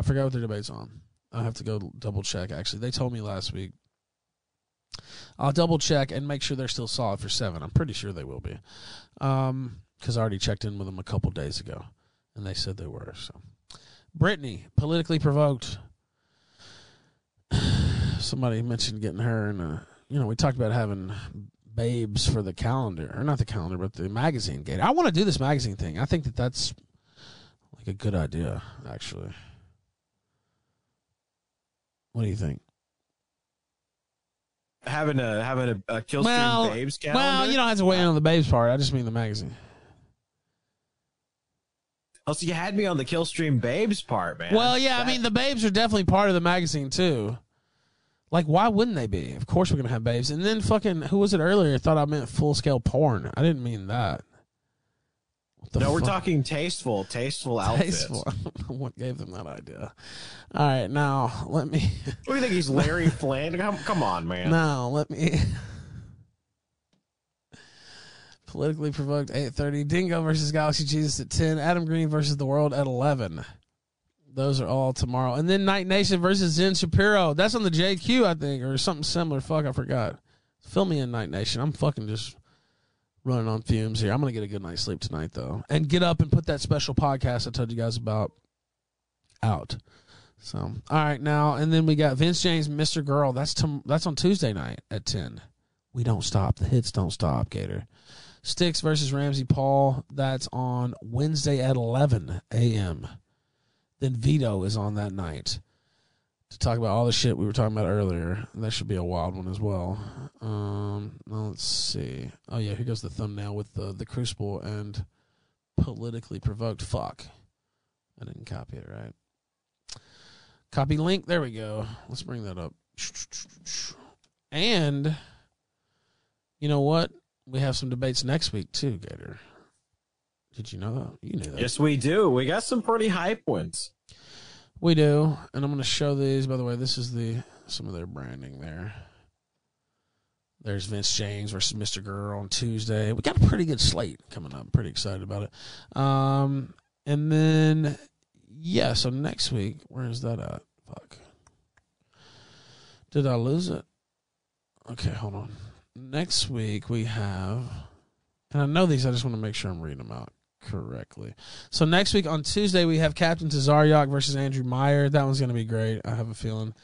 [0.00, 1.02] I forgot what their debate's on.
[1.32, 2.50] I have to go double check.
[2.50, 3.72] Actually, they told me last week.
[5.38, 7.62] I'll double check and make sure they're still solid for seven.
[7.62, 8.58] I'm pretty sure they will be,
[9.20, 11.84] um, because I already checked in with them a couple days ago,
[12.34, 13.14] and they said they were.
[13.16, 13.40] So,
[14.14, 15.78] Brittany, politically provoked.
[18.18, 21.12] Somebody mentioned getting her, and you know, we talked about having
[21.74, 24.80] babes for the calendar, or not the calendar, but the magazine gate.
[24.80, 25.98] I want to do this magazine thing.
[25.98, 26.74] I think that that's
[27.76, 29.32] like a good idea, actually.
[32.12, 32.60] What do you think?
[34.84, 37.18] Having a having a, a Killstream well, Babes calendar.
[37.18, 38.70] well, you don't have to wait on the babes part.
[38.70, 39.54] I just mean the magazine.
[42.26, 44.54] Oh, so you had me on the Killstream Babes part, man.
[44.54, 47.38] Well, yeah, I mean the babes are definitely part of the magazine too.
[48.30, 49.32] Like, why wouldn't they be?
[49.32, 50.30] Of course, we're gonna have babes.
[50.30, 51.78] And then fucking, who was it earlier?
[51.78, 53.30] Thought I meant full scale porn.
[53.34, 54.22] I didn't mean that.
[55.74, 57.98] No, we're talking tasteful, tasteful outfits.
[57.98, 58.24] Tasteful.
[58.26, 59.92] I don't know what gave them that idea.
[60.54, 61.90] All right, now let me.
[62.24, 62.52] What do you think?
[62.52, 63.56] He's Larry Flynt?
[63.58, 64.50] Come, come on, man.
[64.50, 65.40] Now let me.
[68.46, 69.84] Politically provoked eight thirty.
[69.84, 71.58] Dingo versus Galaxy Jesus at ten.
[71.58, 73.44] Adam Green versus the World at eleven.
[74.34, 77.34] Those are all tomorrow, and then Night Nation versus Zen Shapiro.
[77.34, 79.40] That's on the JQ, I think, or something similar.
[79.40, 80.20] Fuck, I forgot.
[80.60, 81.60] Fill me in, Night Nation.
[81.60, 82.36] I'm fucking just
[83.28, 84.12] running on fumes here.
[84.12, 86.60] I'm gonna get a good night's sleep tonight, though, and get up and put that
[86.60, 88.32] special podcast I told you guys about
[89.42, 89.76] out.
[90.38, 93.04] So, all right, now and then we got Vince James, Mr.
[93.04, 93.32] Girl.
[93.32, 95.40] That's tom- that's on Tuesday night at ten.
[95.92, 96.56] We don't stop.
[96.56, 97.86] The hits don't stop, Gator.
[98.42, 100.04] Sticks versus RamZPaul.
[100.12, 103.06] That's on Wednesday at eleven a.m.
[104.00, 105.58] Then Vito is on that night
[106.50, 108.46] to talk about all the shit we were talking about earlier.
[108.54, 109.98] That should be a wild one as well.
[110.40, 112.30] Um, let's see.
[112.48, 115.04] Oh yeah, here goes the thumbnail with the the Crucible and
[115.76, 116.82] politically provoked.
[116.82, 117.26] Fuck,
[118.20, 119.12] I didn't copy it right.
[120.70, 121.26] Copy link.
[121.26, 121.86] There we go.
[122.08, 122.74] Let's bring that up.
[124.50, 125.16] And
[126.60, 127.10] you know what?
[127.46, 129.38] We have some debates next week too, Gator.
[130.54, 131.18] Did you know that?
[131.22, 131.60] You knew that.
[131.60, 132.28] Yes, we do.
[132.28, 133.92] We got some pretty hype ones.
[134.80, 136.46] We do, and I'm going to show these.
[136.46, 138.94] By the way, this is the some of their branding there.
[140.62, 142.02] There's Vince James versus Mr.
[142.02, 143.12] Girl on Tuesday.
[143.12, 144.60] We got a pretty good slate coming up.
[144.60, 145.96] I'm pretty excited about it.
[145.96, 146.74] Um,
[147.06, 147.98] and then
[148.56, 150.62] yeah, so next week, where is that at?
[150.86, 151.18] Fuck.
[153.10, 153.84] Did I lose it?
[154.90, 155.52] Okay, hold on.
[155.96, 157.64] Next week we have,
[158.52, 159.06] and I know these.
[159.06, 160.32] I just want to make sure I'm reading them out
[160.68, 161.34] correctly.
[161.70, 165.08] So next week on Tuesday we have Captain Tazaryach versus Andrew Meyer.
[165.08, 166.00] That one's going to be great.
[166.04, 166.74] I have a feeling.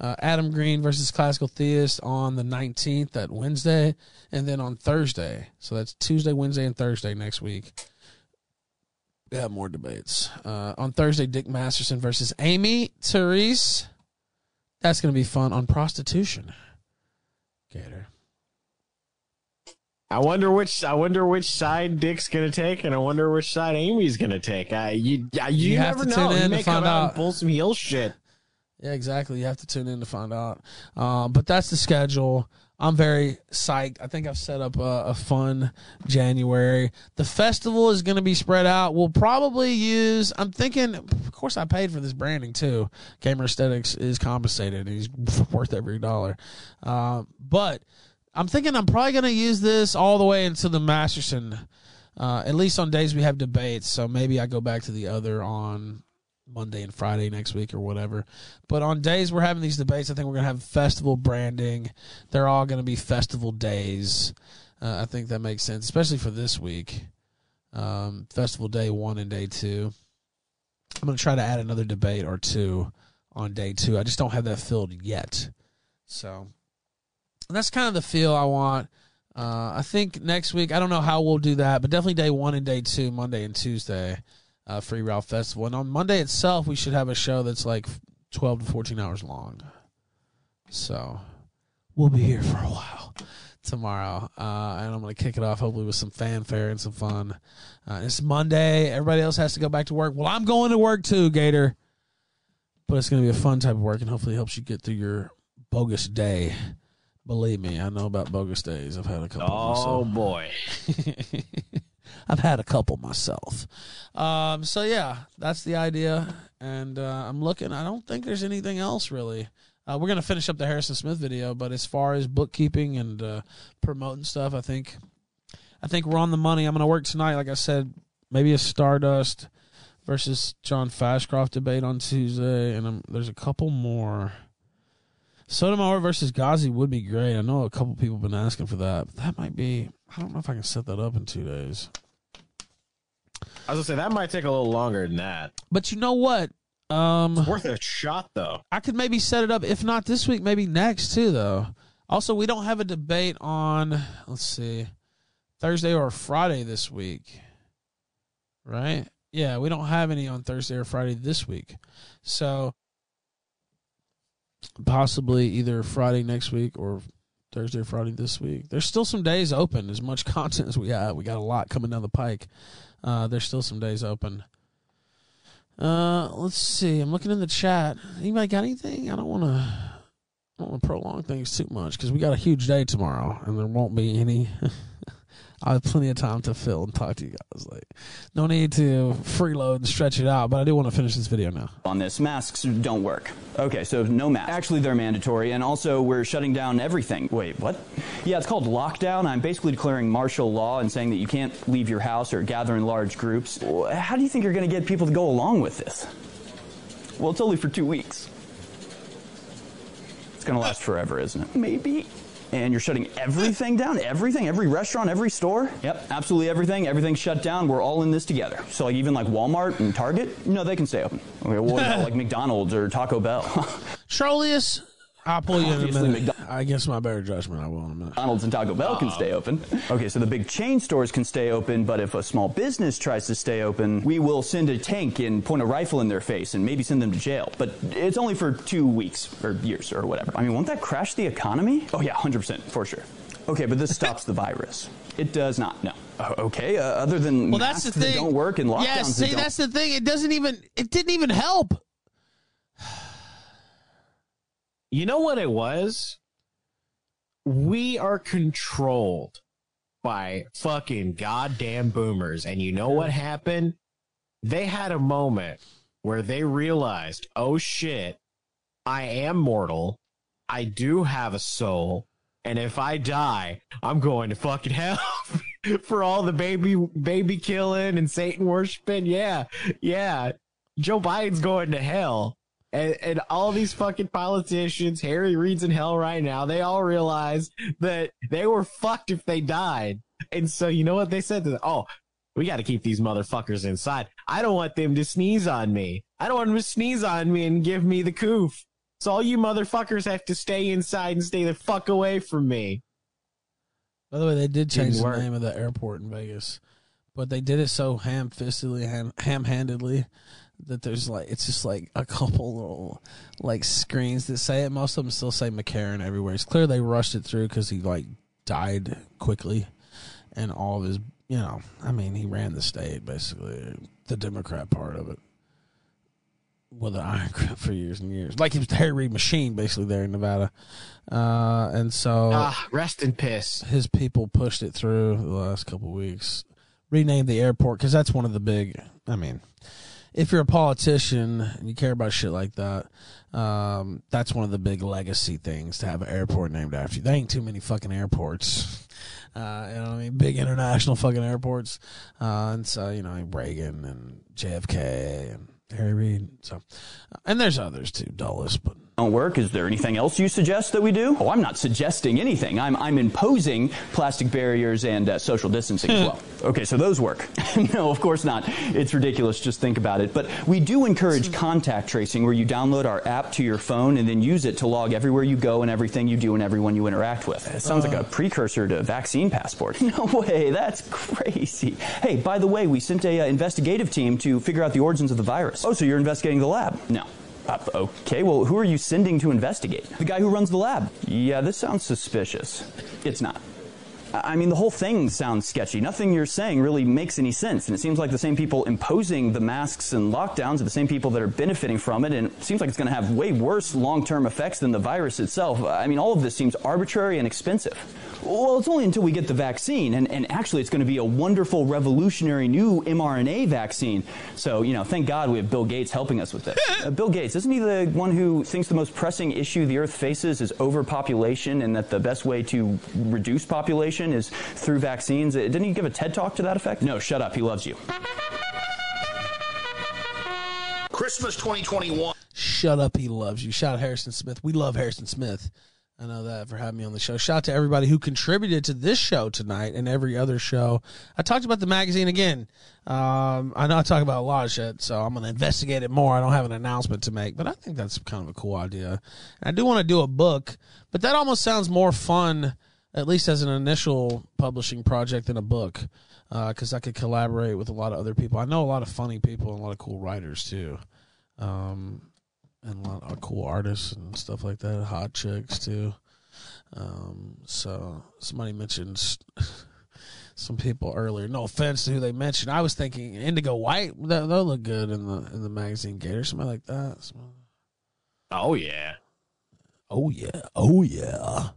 [0.00, 3.94] Uh, Adam Green versus Classical Theist on the 19th, that Wednesday,
[4.32, 5.48] and then on Thursday.
[5.58, 7.72] So that's Tuesday, Wednesday, and Thursday next week.
[9.30, 10.28] We have more debates.
[10.44, 13.86] Uh, on Thursday, Dick Masterson versus Amy Therese.
[14.80, 16.52] That's going to be fun on prostitution.
[17.70, 18.08] Gator.
[20.10, 23.76] I wonder which I wonder which side Dick's gonna take, and I wonder which side
[23.76, 24.72] Amy's gonna take.
[24.72, 26.30] I you you, You have never to know.
[26.32, 27.04] in may to come find out out.
[27.10, 28.14] and pull some heel shit.
[28.82, 29.38] Yeah, exactly.
[29.38, 30.62] You have to tune in to find out.
[30.96, 32.48] Uh, but that's the schedule.
[32.78, 33.98] I'm very psyched.
[34.00, 35.70] I think I've set up a, a fun
[36.06, 36.90] January.
[37.16, 38.94] The festival is going to be spread out.
[38.94, 40.32] We'll probably use.
[40.38, 40.94] I'm thinking.
[40.94, 42.88] Of course, I paid for this branding too.
[43.20, 44.88] Gamer Aesthetics is compensated.
[44.88, 45.10] He's
[45.52, 46.38] worth every dollar.
[46.82, 47.82] Uh, but
[48.34, 51.58] I'm thinking I'm probably going to use this all the way into the Masterson.
[52.16, 53.88] Uh, at least on days we have debates.
[53.88, 56.02] So maybe I go back to the other on
[56.46, 58.24] Monday and Friday next week or whatever.
[58.68, 61.90] But on days we're having these debates, I think we're going to have festival branding.
[62.30, 64.34] They're all going to be festival days.
[64.80, 67.04] Uh, I think that makes sense, especially for this week.
[67.72, 69.92] Um, festival day one and day two.
[71.00, 72.92] I'm going to try to add another debate or two
[73.32, 73.98] on day two.
[73.98, 75.50] I just don't have that filled yet.
[76.06, 76.48] So
[77.54, 78.88] that's kind of the feel I want.
[79.34, 80.72] Uh, I think next week.
[80.72, 83.44] I don't know how we'll do that, but definitely day one and day two, Monday
[83.44, 84.18] and Tuesday,
[84.66, 85.66] uh, Free Ralph Festival.
[85.66, 87.86] And on Monday itself, we should have a show that's like
[88.32, 89.60] twelve to fourteen hours long.
[90.68, 91.20] So
[91.94, 93.14] we'll be here for a while
[93.62, 96.92] tomorrow, uh, and I'm going to kick it off hopefully with some fanfare and some
[96.92, 97.38] fun.
[97.86, 98.90] Uh, it's Monday.
[98.90, 100.14] Everybody else has to go back to work.
[100.16, 101.76] Well, I'm going to work too, Gator.
[102.88, 104.82] But it's going to be a fun type of work, and hopefully helps you get
[104.82, 105.30] through your
[105.70, 106.52] bogus day.
[107.26, 108.96] Believe me, I know about bogus days.
[108.96, 109.48] I've had a couple.
[109.50, 110.50] Oh boy.
[112.28, 113.66] I've had a couple myself.
[114.14, 117.72] Um, so yeah, that's the idea, and uh, I'm looking.
[117.72, 119.48] I don't think there's anything else really.
[119.86, 123.22] Uh, we're gonna finish up the Harrison Smith video, but as far as bookkeeping and
[123.22, 123.42] uh,
[123.80, 124.96] promoting stuff, I think,
[125.82, 126.64] I think we're on the money.
[126.64, 127.92] I'm gonna work tonight, like I said,
[128.30, 129.48] maybe a Stardust
[130.06, 134.32] versus John Fashcroft debate on Tuesday, and um there's a couple more.
[135.50, 137.36] Sotomayor versus Ghazi would be great.
[137.36, 139.90] I know a couple people have been asking for that, but that might be.
[140.16, 141.90] I don't know if I can set that up in two days.
[143.66, 145.52] I was gonna say that might take a little longer than that.
[145.72, 146.50] But you know what?
[146.88, 148.62] Um, it's worth a shot though.
[148.70, 151.32] I could maybe set it up if not this week, maybe next too.
[151.32, 151.66] Though.
[152.08, 154.00] Also, we don't have a debate on.
[154.28, 154.86] Let's see,
[155.58, 157.40] Thursday or Friday this week,
[158.64, 159.04] right?
[159.32, 161.74] Yeah, we don't have any on Thursday or Friday this week,
[162.22, 162.72] so
[164.84, 167.00] possibly either Friday next week or
[167.52, 168.68] Thursday or Friday this week.
[168.68, 169.90] There's still some days open.
[169.90, 172.48] As much content as we have, we got a lot coming down the pike.
[173.02, 174.44] Uh, there's still some days open.
[175.78, 177.00] Uh, let's see.
[177.00, 177.96] I'm looking in the chat.
[178.18, 179.10] Anybody got anything?
[179.10, 179.48] I don't want to.
[179.48, 183.40] I don't want to prolong things too much because we got a huge day tomorrow,
[183.46, 184.48] and there won't be any.
[185.62, 187.66] I have plenty of time to fill and talk to you guys.
[187.66, 187.84] Like,
[188.34, 191.26] no need to freeload and stretch it out, but I do want to finish this
[191.26, 191.68] video now.
[191.84, 192.18] on this.
[192.18, 193.30] Masks don't work.
[193.58, 194.50] Okay, so no masks.
[194.50, 197.28] Actually, they're mandatory, and also we're shutting down everything.
[197.30, 197.78] Wait, what?
[198.24, 199.26] Yeah, it's called lockdown.
[199.26, 202.74] I'm basically declaring martial law and saying that you can't leave your house or gather
[202.76, 203.58] in large groups.
[203.92, 206.06] How do you think you're going to get people to go along with this?
[207.18, 208.30] Well, it's only for two weeks.
[210.36, 211.54] It's going to last forever, isn't it?
[211.54, 212.06] Maybe.
[212.52, 214.00] And you're shutting everything down?
[214.00, 214.48] Everything?
[214.48, 215.70] Every restaurant, every store?
[215.82, 216.88] Yep, absolutely everything.
[216.88, 217.68] Everything's shut down.
[217.68, 218.64] We're all in this together.
[218.70, 220.46] So, like, even like Walmart and Target?
[220.46, 221.20] No, they can stay open.
[221.42, 223.42] Okay, well, what about, like McDonald's or Taco Bell?
[224.08, 224.82] Charlius,
[225.26, 226.10] I'll pull you in a minute.
[226.22, 227.62] McDonald's- I guess my better judgment.
[227.62, 228.06] I will in a minute.
[228.10, 229.60] McDonald's and Taco Bell can stay open.
[229.90, 233.26] Okay, so the big chain stores can stay open, but if a small business tries
[233.26, 236.54] to stay open, we will send a tank and point a rifle in their face
[236.54, 237.52] and maybe send them to jail.
[237.58, 240.32] But it's only for two weeks or years or whatever.
[240.34, 241.86] I mean, won't that crash the economy?
[241.92, 243.02] Oh, yeah, 100%, for sure.
[243.48, 244.88] Okay, but this stops the virus.
[245.18, 245.92] It does not, no.
[246.18, 248.14] Uh, okay, uh, other than Well, that's the that thing.
[248.14, 249.92] don't work and lockdowns Yeah, see, that's the thing.
[249.92, 250.58] It doesn't even.
[250.76, 251.74] It didn't even help.
[254.90, 256.18] You know what it was?
[257.44, 259.40] We are controlled
[260.02, 262.46] by fucking goddamn boomers.
[262.46, 263.74] And you know what happened?
[264.42, 265.60] They had a moment
[266.02, 268.16] where they realized, oh shit,
[268.86, 269.96] I am mortal.
[270.48, 272.06] I do have a soul.
[272.44, 274.98] And if I die, I'm going to fucking hell
[275.82, 279.04] for all the baby baby killing and Satan worshiping.
[279.04, 279.44] Yeah,
[279.82, 280.32] yeah.
[280.78, 282.36] Joe Biden's going to hell.
[282.72, 286.46] And, and all these fucking politicians, Harry Reid's in hell right now.
[286.46, 287.50] They all realize
[287.80, 290.00] that they were fucked if they died.
[290.30, 291.60] And so, you know what they said to them?
[291.62, 291.86] Oh,
[292.36, 294.06] we got to keep these motherfuckers inside.
[294.28, 296.04] I don't want them to sneeze on me.
[296.20, 298.64] I don't want them to sneeze on me and give me the coof.
[299.00, 302.82] So all you motherfuckers have to stay inside and stay the fuck away from me.
[304.12, 305.18] By the way, they did change Didn't the work.
[305.18, 306.60] name of the airport in Vegas,
[307.16, 310.04] but they did it so ham-fistedly, ham- ham-handedly
[310.66, 313.02] that there's like it's just like a couple little
[313.40, 314.70] like screens that say it.
[314.70, 316.34] Most of them still say McCarran everywhere.
[316.34, 318.06] It's clear they rushed it through because he like
[318.44, 319.66] died quickly,
[320.34, 320.98] and all of his
[321.28, 323.74] you know, I mean, he ran the state basically,
[324.08, 325.18] the Democrat part of it.
[326.72, 329.54] With an iron grip for years and years, like he was the Harry Reid machine,
[329.54, 330.52] basically there in Nevada,
[331.10, 333.62] uh, and so Ah, rest in piss.
[333.62, 336.44] his people pushed it through the last couple of weeks.
[336.88, 338.80] Renamed the airport because that's one of the big.
[339.08, 339.40] I mean,
[340.14, 342.86] if you're a politician and you care about shit like that,
[343.32, 347.02] um, that's one of the big legacy things to have an airport named after you.
[347.02, 348.86] There ain't too many fucking airports.
[349.32, 350.18] Uh, you know what I mean?
[350.18, 351.78] Big international fucking airports.
[352.20, 356.28] Uh, and so, you know, Reagan and JFK and Harry Reid.
[356.42, 356.60] So,
[357.24, 359.38] and there's others too, Dulles, but don't work.
[359.38, 361.16] Is there anything else you suggest that we do?
[361.18, 362.60] Oh, I'm not suggesting anything.
[362.60, 366.18] I'm, I'm imposing plastic barriers and uh, social distancing as well.
[366.42, 367.28] Okay, so those work.
[367.74, 368.44] no, of course not.
[368.74, 369.40] It's ridiculous.
[369.40, 370.12] Just think about it.
[370.12, 374.08] But we do encourage contact tracing where you download our app to your phone and
[374.08, 376.86] then use it to log everywhere you go and everything you do and everyone you
[376.86, 377.52] interact with.
[377.54, 379.78] It sounds like a precursor to vaccine passport.
[379.90, 381.72] No way, that's crazy.
[381.72, 385.10] Hey, by the way, we sent a uh, investigative team to figure out the origins
[385.10, 385.64] of the virus.
[385.64, 386.78] Oh, so you're investigating the lab?
[386.88, 387.04] No.
[387.48, 389.84] Okay, well, who are you sending to investigate?
[389.98, 390.90] The guy who runs the lab.
[391.06, 392.70] Yeah, this sounds suspicious.
[393.04, 393.40] It's not.
[394.12, 395.80] I mean, the whole thing sounds sketchy.
[395.80, 397.68] Nothing you're saying really makes any sense.
[397.68, 400.88] And it seems like the same people imposing the masks and lockdowns are the same
[400.88, 402.12] people that are benefiting from it.
[402.12, 404.78] And it seems like it's going to have way worse long term effects than the
[404.78, 405.62] virus itself.
[405.62, 407.78] I mean, all of this seems arbitrary and expensive.
[408.22, 409.94] Well, it's only until we get the vaccine.
[409.94, 414.02] And, and actually, it's going to be a wonderful, revolutionary new mRNA vaccine.
[414.34, 416.58] So, you know, thank God we have Bill Gates helping us with this.
[416.84, 419.94] uh, Bill Gates, isn't he the one who thinks the most pressing issue the Earth
[419.94, 425.36] faces is overpopulation and that the best way to reduce population is through vaccines?
[425.36, 426.82] Uh, Didn't he give a TED talk to that effect?
[426.82, 427.34] No, shut up.
[427.34, 427.76] He loves you.
[430.92, 432.14] Christmas 2021.
[432.34, 433.52] Shut up, he loves you.
[433.52, 434.42] Shout out Harrison Smith.
[434.44, 435.50] We love Harrison Smith.
[436.02, 437.18] I know that for having me on the show.
[437.18, 440.80] Shout out to everybody who contributed to this show tonight and every other show.
[441.18, 442.48] I talked about the magazine again.
[442.86, 445.82] Um, I know I talk about a lot of shit, so I'm going to investigate
[445.82, 446.14] it more.
[446.16, 448.56] I don't have an announcement to make, but I think that's kind of a cool
[448.56, 449.02] idea.
[449.42, 450.56] And I do want to do a book,
[450.90, 452.56] but that almost sounds more fun,
[452.94, 455.80] at least as an initial publishing project in a book,
[456.28, 458.38] because I could collaborate with a lot of other people.
[458.38, 460.78] I know a lot of funny people and a lot of cool writers too.
[461.38, 462.02] Um,
[462.62, 465.94] and a lot of cool artists and stuff like that, hot chicks too.
[466.76, 468.98] Um, so somebody mentioned
[470.34, 471.26] some people earlier.
[471.28, 472.50] No offense to who they mentioned.
[472.50, 473.92] I was thinking Indigo White.
[474.08, 476.24] That they'll look good in the in the magazine Gator.
[476.24, 476.96] Somebody like that.
[477.00, 477.30] Somebody-
[478.32, 478.94] Oh yeah.
[479.90, 480.42] Oh yeah.
[480.54, 481.48] Oh yeah.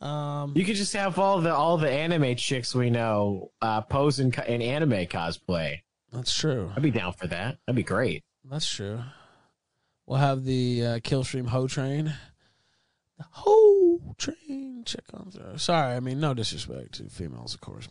[0.00, 4.18] Um, you could just have all the all the anime chicks we know uh, pose
[4.18, 5.80] in, in anime cosplay.
[6.12, 6.72] That's true.
[6.74, 7.58] I'd be down for that.
[7.66, 8.24] That'd be great.
[8.44, 9.00] That's true.
[10.06, 12.14] We'll have the uh, Killstream Ho Train.
[13.18, 15.58] The Ho Train check on through.
[15.58, 17.88] Sorry, I mean no disrespect to females, of course.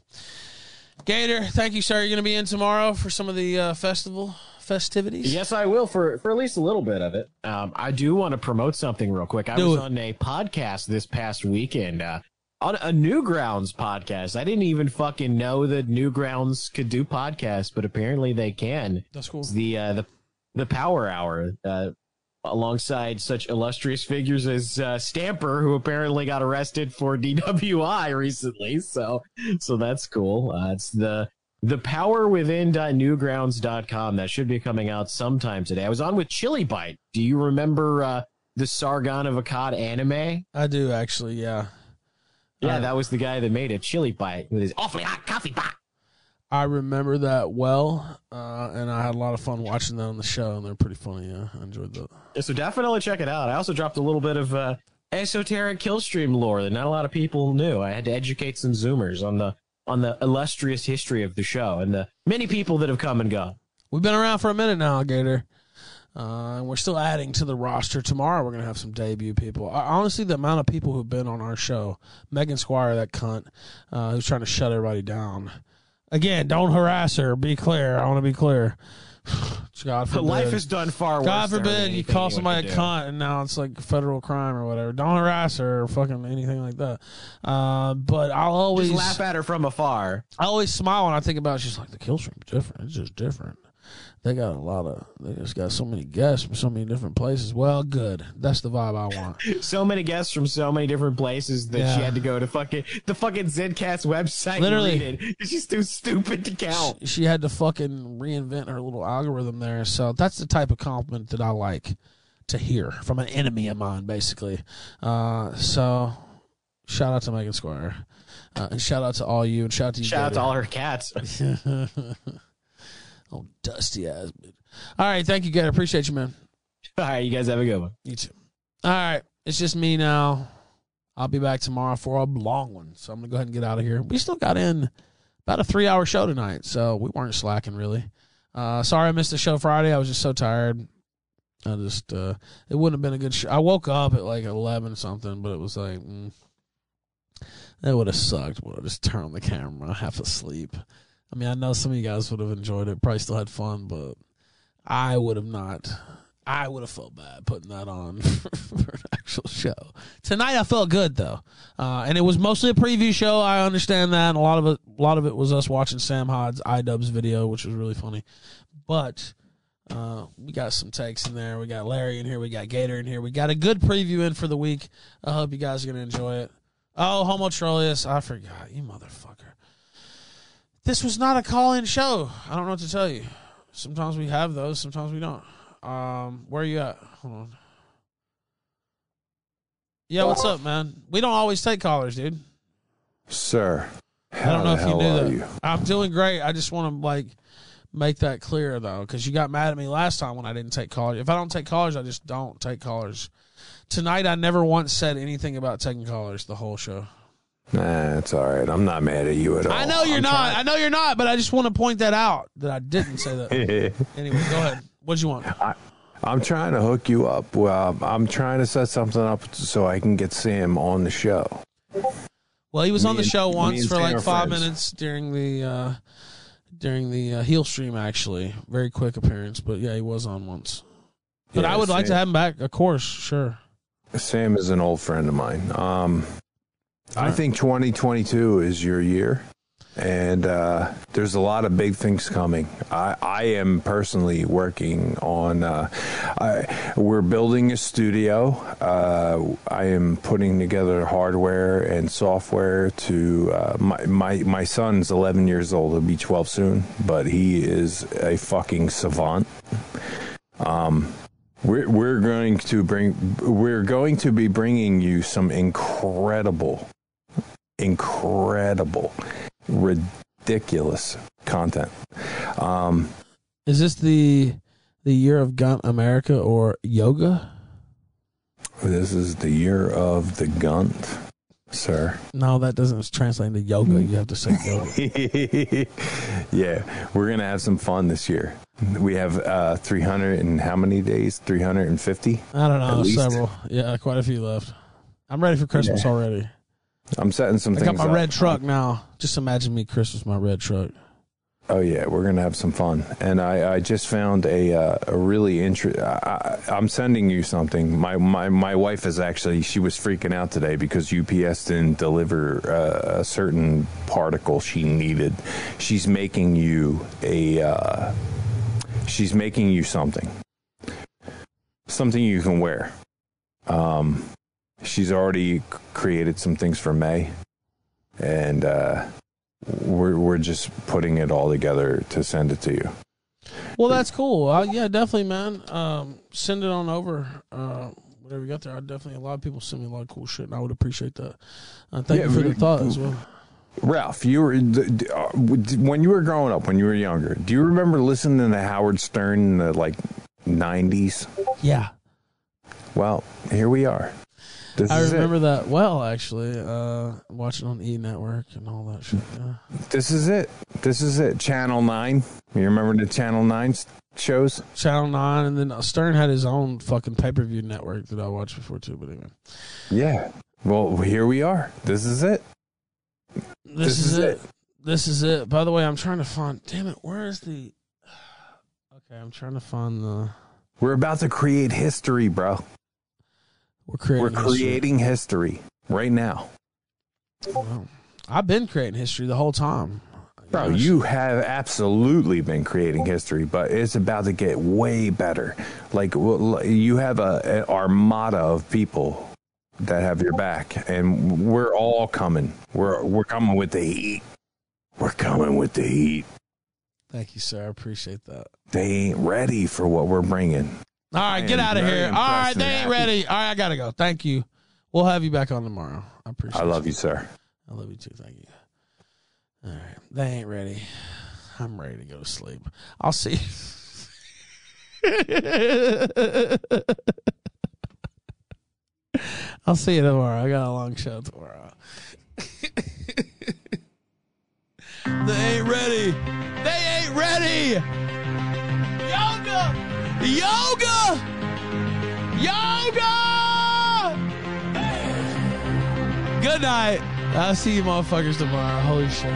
[1.05, 1.99] Gator, thank you, sir.
[2.01, 5.33] You're going to be in tomorrow for some of the uh, festival festivities.
[5.33, 7.29] Yes, I will for for at least a little bit of it.
[7.43, 9.49] Um, I do want to promote something real quick.
[9.49, 9.83] I Do was it.
[9.83, 12.01] on a podcast this past weekend.
[12.01, 12.19] Uh,
[12.61, 14.35] on a Newgrounds podcast.
[14.39, 19.05] I didn't even fucking know that Newgrounds could do podcasts, but apparently they can.
[19.13, 19.41] That's cool.
[19.41, 20.05] It's the uh, the
[20.55, 21.91] the Power Hour, uh,
[22.51, 28.79] alongside such illustrious figures as uh, Stamper, who apparently got arrested for DWI recently.
[28.79, 29.21] So
[29.59, 30.51] so that's cool.
[30.51, 31.29] Uh, it's the
[31.61, 35.85] the power within.newgrounds.com that should be coming out sometime today.
[35.85, 36.97] I was on with Chili Bite.
[37.13, 38.21] Do you remember uh,
[38.55, 40.45] the Sargon of Akkad anime?
[40.53, 41.67] I do actually, yeah.
[42.61, 43.81] Yeah, Uh, that was the guy that made it.
[43.81, 45.75] Chili Bite with his awfully hot coffee pot.
[46.51, 50.17] I remember that well, uh, and I had a lot of fun watching that on
[50.17, 51.29] the show, and they're pretty funny.
[51.29, 52.07] Yeah, I enjoyed that.
[52.35, 53.49] Yeah, so definitely check it out.
[53.49, 54.75] I also dropped a little bit of uh,
[55.11, 57.81] esoteric killstream lore that not a lot of people knew.
[57.81, 59.55] I had to educate some Zoomers on the
[59.85, 63.29] on the illustrious history of the show and the many people that have come and
[63.29, 63.55] gone.
[63.91, 65.45] We've been around for a minute now, Gator.
[66.15, 68.01] Uh, and we're still adding to the roster.
[68.01, 69.69] Tomorrow we're gonna have some debut people.
[69.69, 71.99] I, honestly, the amount of people who've been on our show,
[72.31, 73.45] Megan Squire, that cunt,
[73.91, 75.51] uh, who's trying to shut everybody down.
[76.11, 77.35] Again, don't harass her.
[77.35, 77.97] Be clear.
[77.97, 78.77] I want to be clear.
[79.83, 80.23] God forbid.
[80.23, 81.25] Life is done far worse.
[81.25, 84.91] God forbid you call somebody a cunt and now it's like federal crime or whatever.
[84.91, 86.99] Don't harass her or fucking anything like that.
[87.43, 90.25] Uh, but I'll always Just laugh at her from afar.
[90.38, 91.61] I always smile when I think about it.
[91.61, 92.85] She's like, the kill stream's different.
[92.85, 93.57] It's just different.
[94.22, 97.15] They got a lot of, they just got so many guests from so many different
[97.15, 97.53] places.
[97.53, 98.25] Well, good.
[98.35, 99.38] That's the vibe I want.
[99.64, 101.95] So many guests from so many different places that Yeah.
[101.95, 104.59] she had to go to fucking the fucking Zcast website.
[104.59, 104.91] Literally.
[105.06, 105.48] and read it.
[105.48, 107.07] She's too stupid to count.
[107.07, 109.85] She had to fucking reinvent her little algorithm there.
[109.85, 111.95] So that's the type of compliment that I like
[112.48, 114.59] to hear from an enemy of mine, basically.
[115.01, 116.11] Uh, so
[116.88, 118.06] shout out to Megan Squire.
[118.56, 120.07] Uh, and shout out to all you, and shout out to you.
[120.07, 121.14] Shout out to all her cats.
[123.32, 124.32] oh, dusty ass.
[124.32, 124.53] bitch.
[124.98, 125.69] All right, thank you, Gator.
[125.69, 126.33] Appreciate you, man.
[126.98, 127.91] All right, you guys have a good one.
[128.03, 128.33] You too.
[128.83, 130.48] All right, it's just me now.
[131.17, 133.64] I'll be back tomorrow for a long one, so I'm gonna go ahead and get
[133.64, 134.01] out of here.
[134.01, 134.90] We still got in
[135.45, 138.06] about a three-hour show tonight, so we weren't slacking really.
[138.56, 139.93] Uh, sorry I missed the show Friday.
[139.93, 140.88] I was just so tired.
[141.66, 142.35] I just uh,
[142.69, 143.49] it wouldn't have been a good show.
[143.49, 146.32] I woke up at like eleven something, but it was like mm,
[147.82, 148.64] that would have sucked.
[148.64, 150.75] Would have just turned on the camera, half asleep.
[151.32, 153.49] I mean, I know some of you guys would have enjoyed it, probably still had
[153.49, 154.14] fun, but
[154.85, 155.91] I would have not.
[156.48, 159.75] I would have felt bad putting that on for an actual show.
[160.24, 161.41] Tonight I felt good though,
[161.77, 163.40] uh, and it was mostly a preview show.
[163.40, 165.99] I understand that, and a lot of it, a lot of it was us watching
[165.99, 168.24] Sam Hyde's iDubbbz video, which was really funny.
[168.88, 169.35] But
[169.91, 171.59] uh, we got some takes in there.
[171.59, 172.40] We got Larry in here.
[172.40, 173.22] We got Gator in here.
[173.22, 174.90] We got a good preview in for the week.
[175.24, 176.51] I hope you guys are gonna enjoy it.
[176.95, 179.48] Oh, Homo Trollius, I forgot you motherfucker.
[180.83, 182.32] This was not a call-in show.
[182.49, 183.24] I don't know what to tell you.
[183.72, 184.80] Sometimes we have those.
[184.80, 185.43] Sometimes we don't.
[185.83, 186.98] Um, where are you at?
[186.98, 187.58] Hold on.
[190.08, 191.03] Yeah, what's up, man?
[191.11, 192.40] We don't always take callers, dude.
[193.27, 193.88] Sir,
[194.33, 195.32] I don't know if you knew that.
[195.32, 195.45] you?
[195.61, 196.41] I'm doing great.
[196.41, 197.27] I just want to like
[197.93, 200.74] make that clear though, because you got mad at me last time when I didn't
[200.74, 201.19] take callers.
[201.19, 203.30] If I don't take callers, I just don't take callers.
[203.90, 207.06] Tonight, I never once said anything about taking callers the whole show.
[207.72, 208.67] Nah, it's all right.
[208.67, 209.73] I'm not mad at you at all.
[209.73, 210.57] I know you're I'm not.
[210.57, 213.17] I know you're not, but I just want to point that out that I didn't
[213.19, 213.51] say that.
[214.17, 214.80] anyway, go ahead.
[215.03, 215.45] What'd you want?
[215.61, 215.75] I,
[216.23, 217.56] I'm trying to hook you up.
[217.56, 221.45] Well, I'm trying to set something up so I can get Sam on the show.
[222.72, 224.61] Well, he was Me on the and- show once for Sam like five friends.
[224.61, 225.93] minutes during the uh
[226.77, 227.95] during the uh, heel stream.
[227.95, 230.83] Actually, very quick appearance, but yeah, he was on once.
[231.53, 233.01] But Yeah, I would like to have him back, of course.
[233.03, 233.57] Sure.
[234.15, 235.72] Sam is an old friend of mine.
[235.75, 236.25] Um,
[237.15, 239.43] I think 2022 is your year,
[239.95, 242.67] and uh, there's a lot of big things coming.
[242.91, 245.63] I, I am personally working on.
[245.63, 245.89] Uh,
[246.39, 248.51] I, we're building a studio.
[248.79, 253.51] Uh, I am putting together hardware and software to.
[253.53, 255.93] Uh, my, my my son's 11 years old.
[255.93, 259.47] He'll be 12 soon, but he is a fucking savant.
[260.59, 261.11] Um,
[261.63, 266.88] we're we're going to bring we're going to be bringing you some incredible,
[267.80, 269.14] incredible,
[269.67, 271.90] ridiculous content.
[272.58, 273.09] Um,
[273.66, 274.53] Is this the
[275.03, 277.51] the year of Gun America or yoga?
[278.83, 281.17] this is the year of the gunt,
[281.72, 282.17] sir.
[282.33, 284.01] No, that doesn't translate into yoga.
[284.01, 285.85] You have to say yoga.
[286.51, 288.56] yeah, we're gonna have some fun this year.
[288.98, 291.40] We have uh, 300 and how many days?
[291.40, 292.41] 350.
[292.53, 293.49] I don't know, several.
[293.69, 294.74] Yeah, quite a few left.
[295.30, 296.11] I'm ready for Christmas Yeah.
[296.11, 296.48] already.
[297.17, 298.11] I'm setting some I got my up.
[298.11, 299.05] red truck now.
[299.17, 300.91] Just imagine me Christmas my red truck.
[301.71, 305.15] Oh yeah, we're gonna have some fun, and I, I just found a uh, a
[305.15, 305.99] really interest.
[305.99, 307.95] I'm sending you something.
[307.95, 312.61] My, my my wife is actually she was freaking out today because UPS didn't deliver
[312.67, 315.35] uh, a certain particle she needed.
[315.77, 318.13] She's making you a uh,
[319.05, 320.27] she's making you something,
[321.88, 322.91] something you can wear.
[323.67, 324.25] Um,
[324.83, 325.61] she's already
[325.93, 327.32] created some things for May,
[328.19, 328.66] and.
[328.66, 329.06] Uh,
[329.82, 332.90] we're we're just putting it all together to send it to you.
[333.77, 334.48] Well, that's cool.
[334.48, 335.61] Uh, yeah, definitely, man.
[335.67, 337.27] Um, send it on over.
[337.51, 337.90] Uh,
[338.22, 339.16] whatever you got there, I definitely.
[339.16, 341.14] A lot of people send me a lot of cool shit, and I would appreciate
[341.16, 341.35] that.
[341.91, 343.16] Uh, thank Yeah, you for the thought as well.
[343.83, 347.35] Ralph, you were d- d- uh, when you were growing up, when you were younger.
[347.35, 349.95] Do you remember listening to Howard Stern in the like
[350.48, 351.27] '90s?
[351.61, 351.90] Yeah,
[352.95, 354.14] Well, here we are.
[354.80, 355.40] This I remember it.
[355.40, 356.03] that well.
[356.03, 359.19] Actually, uh, watching on E Network and all that shit.
[359.38, 359.53] Yeah.
[359.90, 360.49] This is it.
[360.82, 361.38] This is it.
[361.40, 362.24] Channel Nine.
[362.56, 363.75] You remember the Channel Nine
[364.16, 364.64] shows?
[364.75, 368.27] Channel Nine, and then Stern had his own fucking pay per view network that I
[368.27, 368.95] watched before too.
[368.95, 369.27] But anyway,
[369.91, 370.32] Yeah.
[370.64, 371.72] Well, here we are.
[371.83, 372.41] This is it.
[373.66, 374.41] this, is, it.
[374.83, 375.48] This is it.
[375.49, 376.61] By the way, I'm trying to find.
[376.66, 377.74] Damn it, where is the?
[379.11, 380.30] Okay, I'm trying to find the.
[380.80, 382.64] We're about to create history, bro.
[383.89, 384.23] We're creating.
[384.23, 384.59] We're history.
[384.59, 385.59] creating history
[385.89, 386.49] right now.
[387.47, 387.87] Well,
[388.27, 390.01] I've been creating history the whole time.
[390.51, 395.55] Bro, you have absolutely been creating history, but it's about to get way better.
[395.91, 399.27] Like you have a an armada of people
[399.79, 402.53] that have your back, and we're all coming.
[402.73, 404.21] We're we're coming with the heat.
[404.99, 406.25] We're coming with the heat.
[407.11, 407.63] Thank you, sir.
[407.63, 408.47] I appreciate that.
[408.71, 410.69] They ain't ready for what we're bringing.
[411.11, 412.05] All right, I get out of here.
[412.05, 413.25] All right, they ain't ready.
[413.25, 413.89] All right, I gotta go.
[413.89, 414.43] Thank you.
[414.91, 416.03] We'll have you back on tomorrow.
[416.25, 416.61] I appreciate.
[416.61, 416.63] It.
[416.63, 417.27] I love you, sir.
[417.69, 418.11] I love you too.
[418.15, 418.43] Thank you.
[419.65, 420.83] All right, they ain't ready.
[421.57, 422.61] I'm ready to go to sleep.
[423.01, 423.39] I'll see.
[429.65, 430.43] I'll see you tomorrow.
[430.43, 431.71] I got a long show tomorrow.
[432.38, 432.45] they
[435.05, 436.11] ain't ready.
[436.63, 437.73] They ain't ready.
[439.09, 439.88] Yoga.
[440.22, 441.19] Yoga.
[442.38, 443.15] Yoga.
[446.41, 447.01] Good night.
[447.35, 448.81] I'll see you motherfuckers tomorrow.
[448.81, 449.33] Holy shit.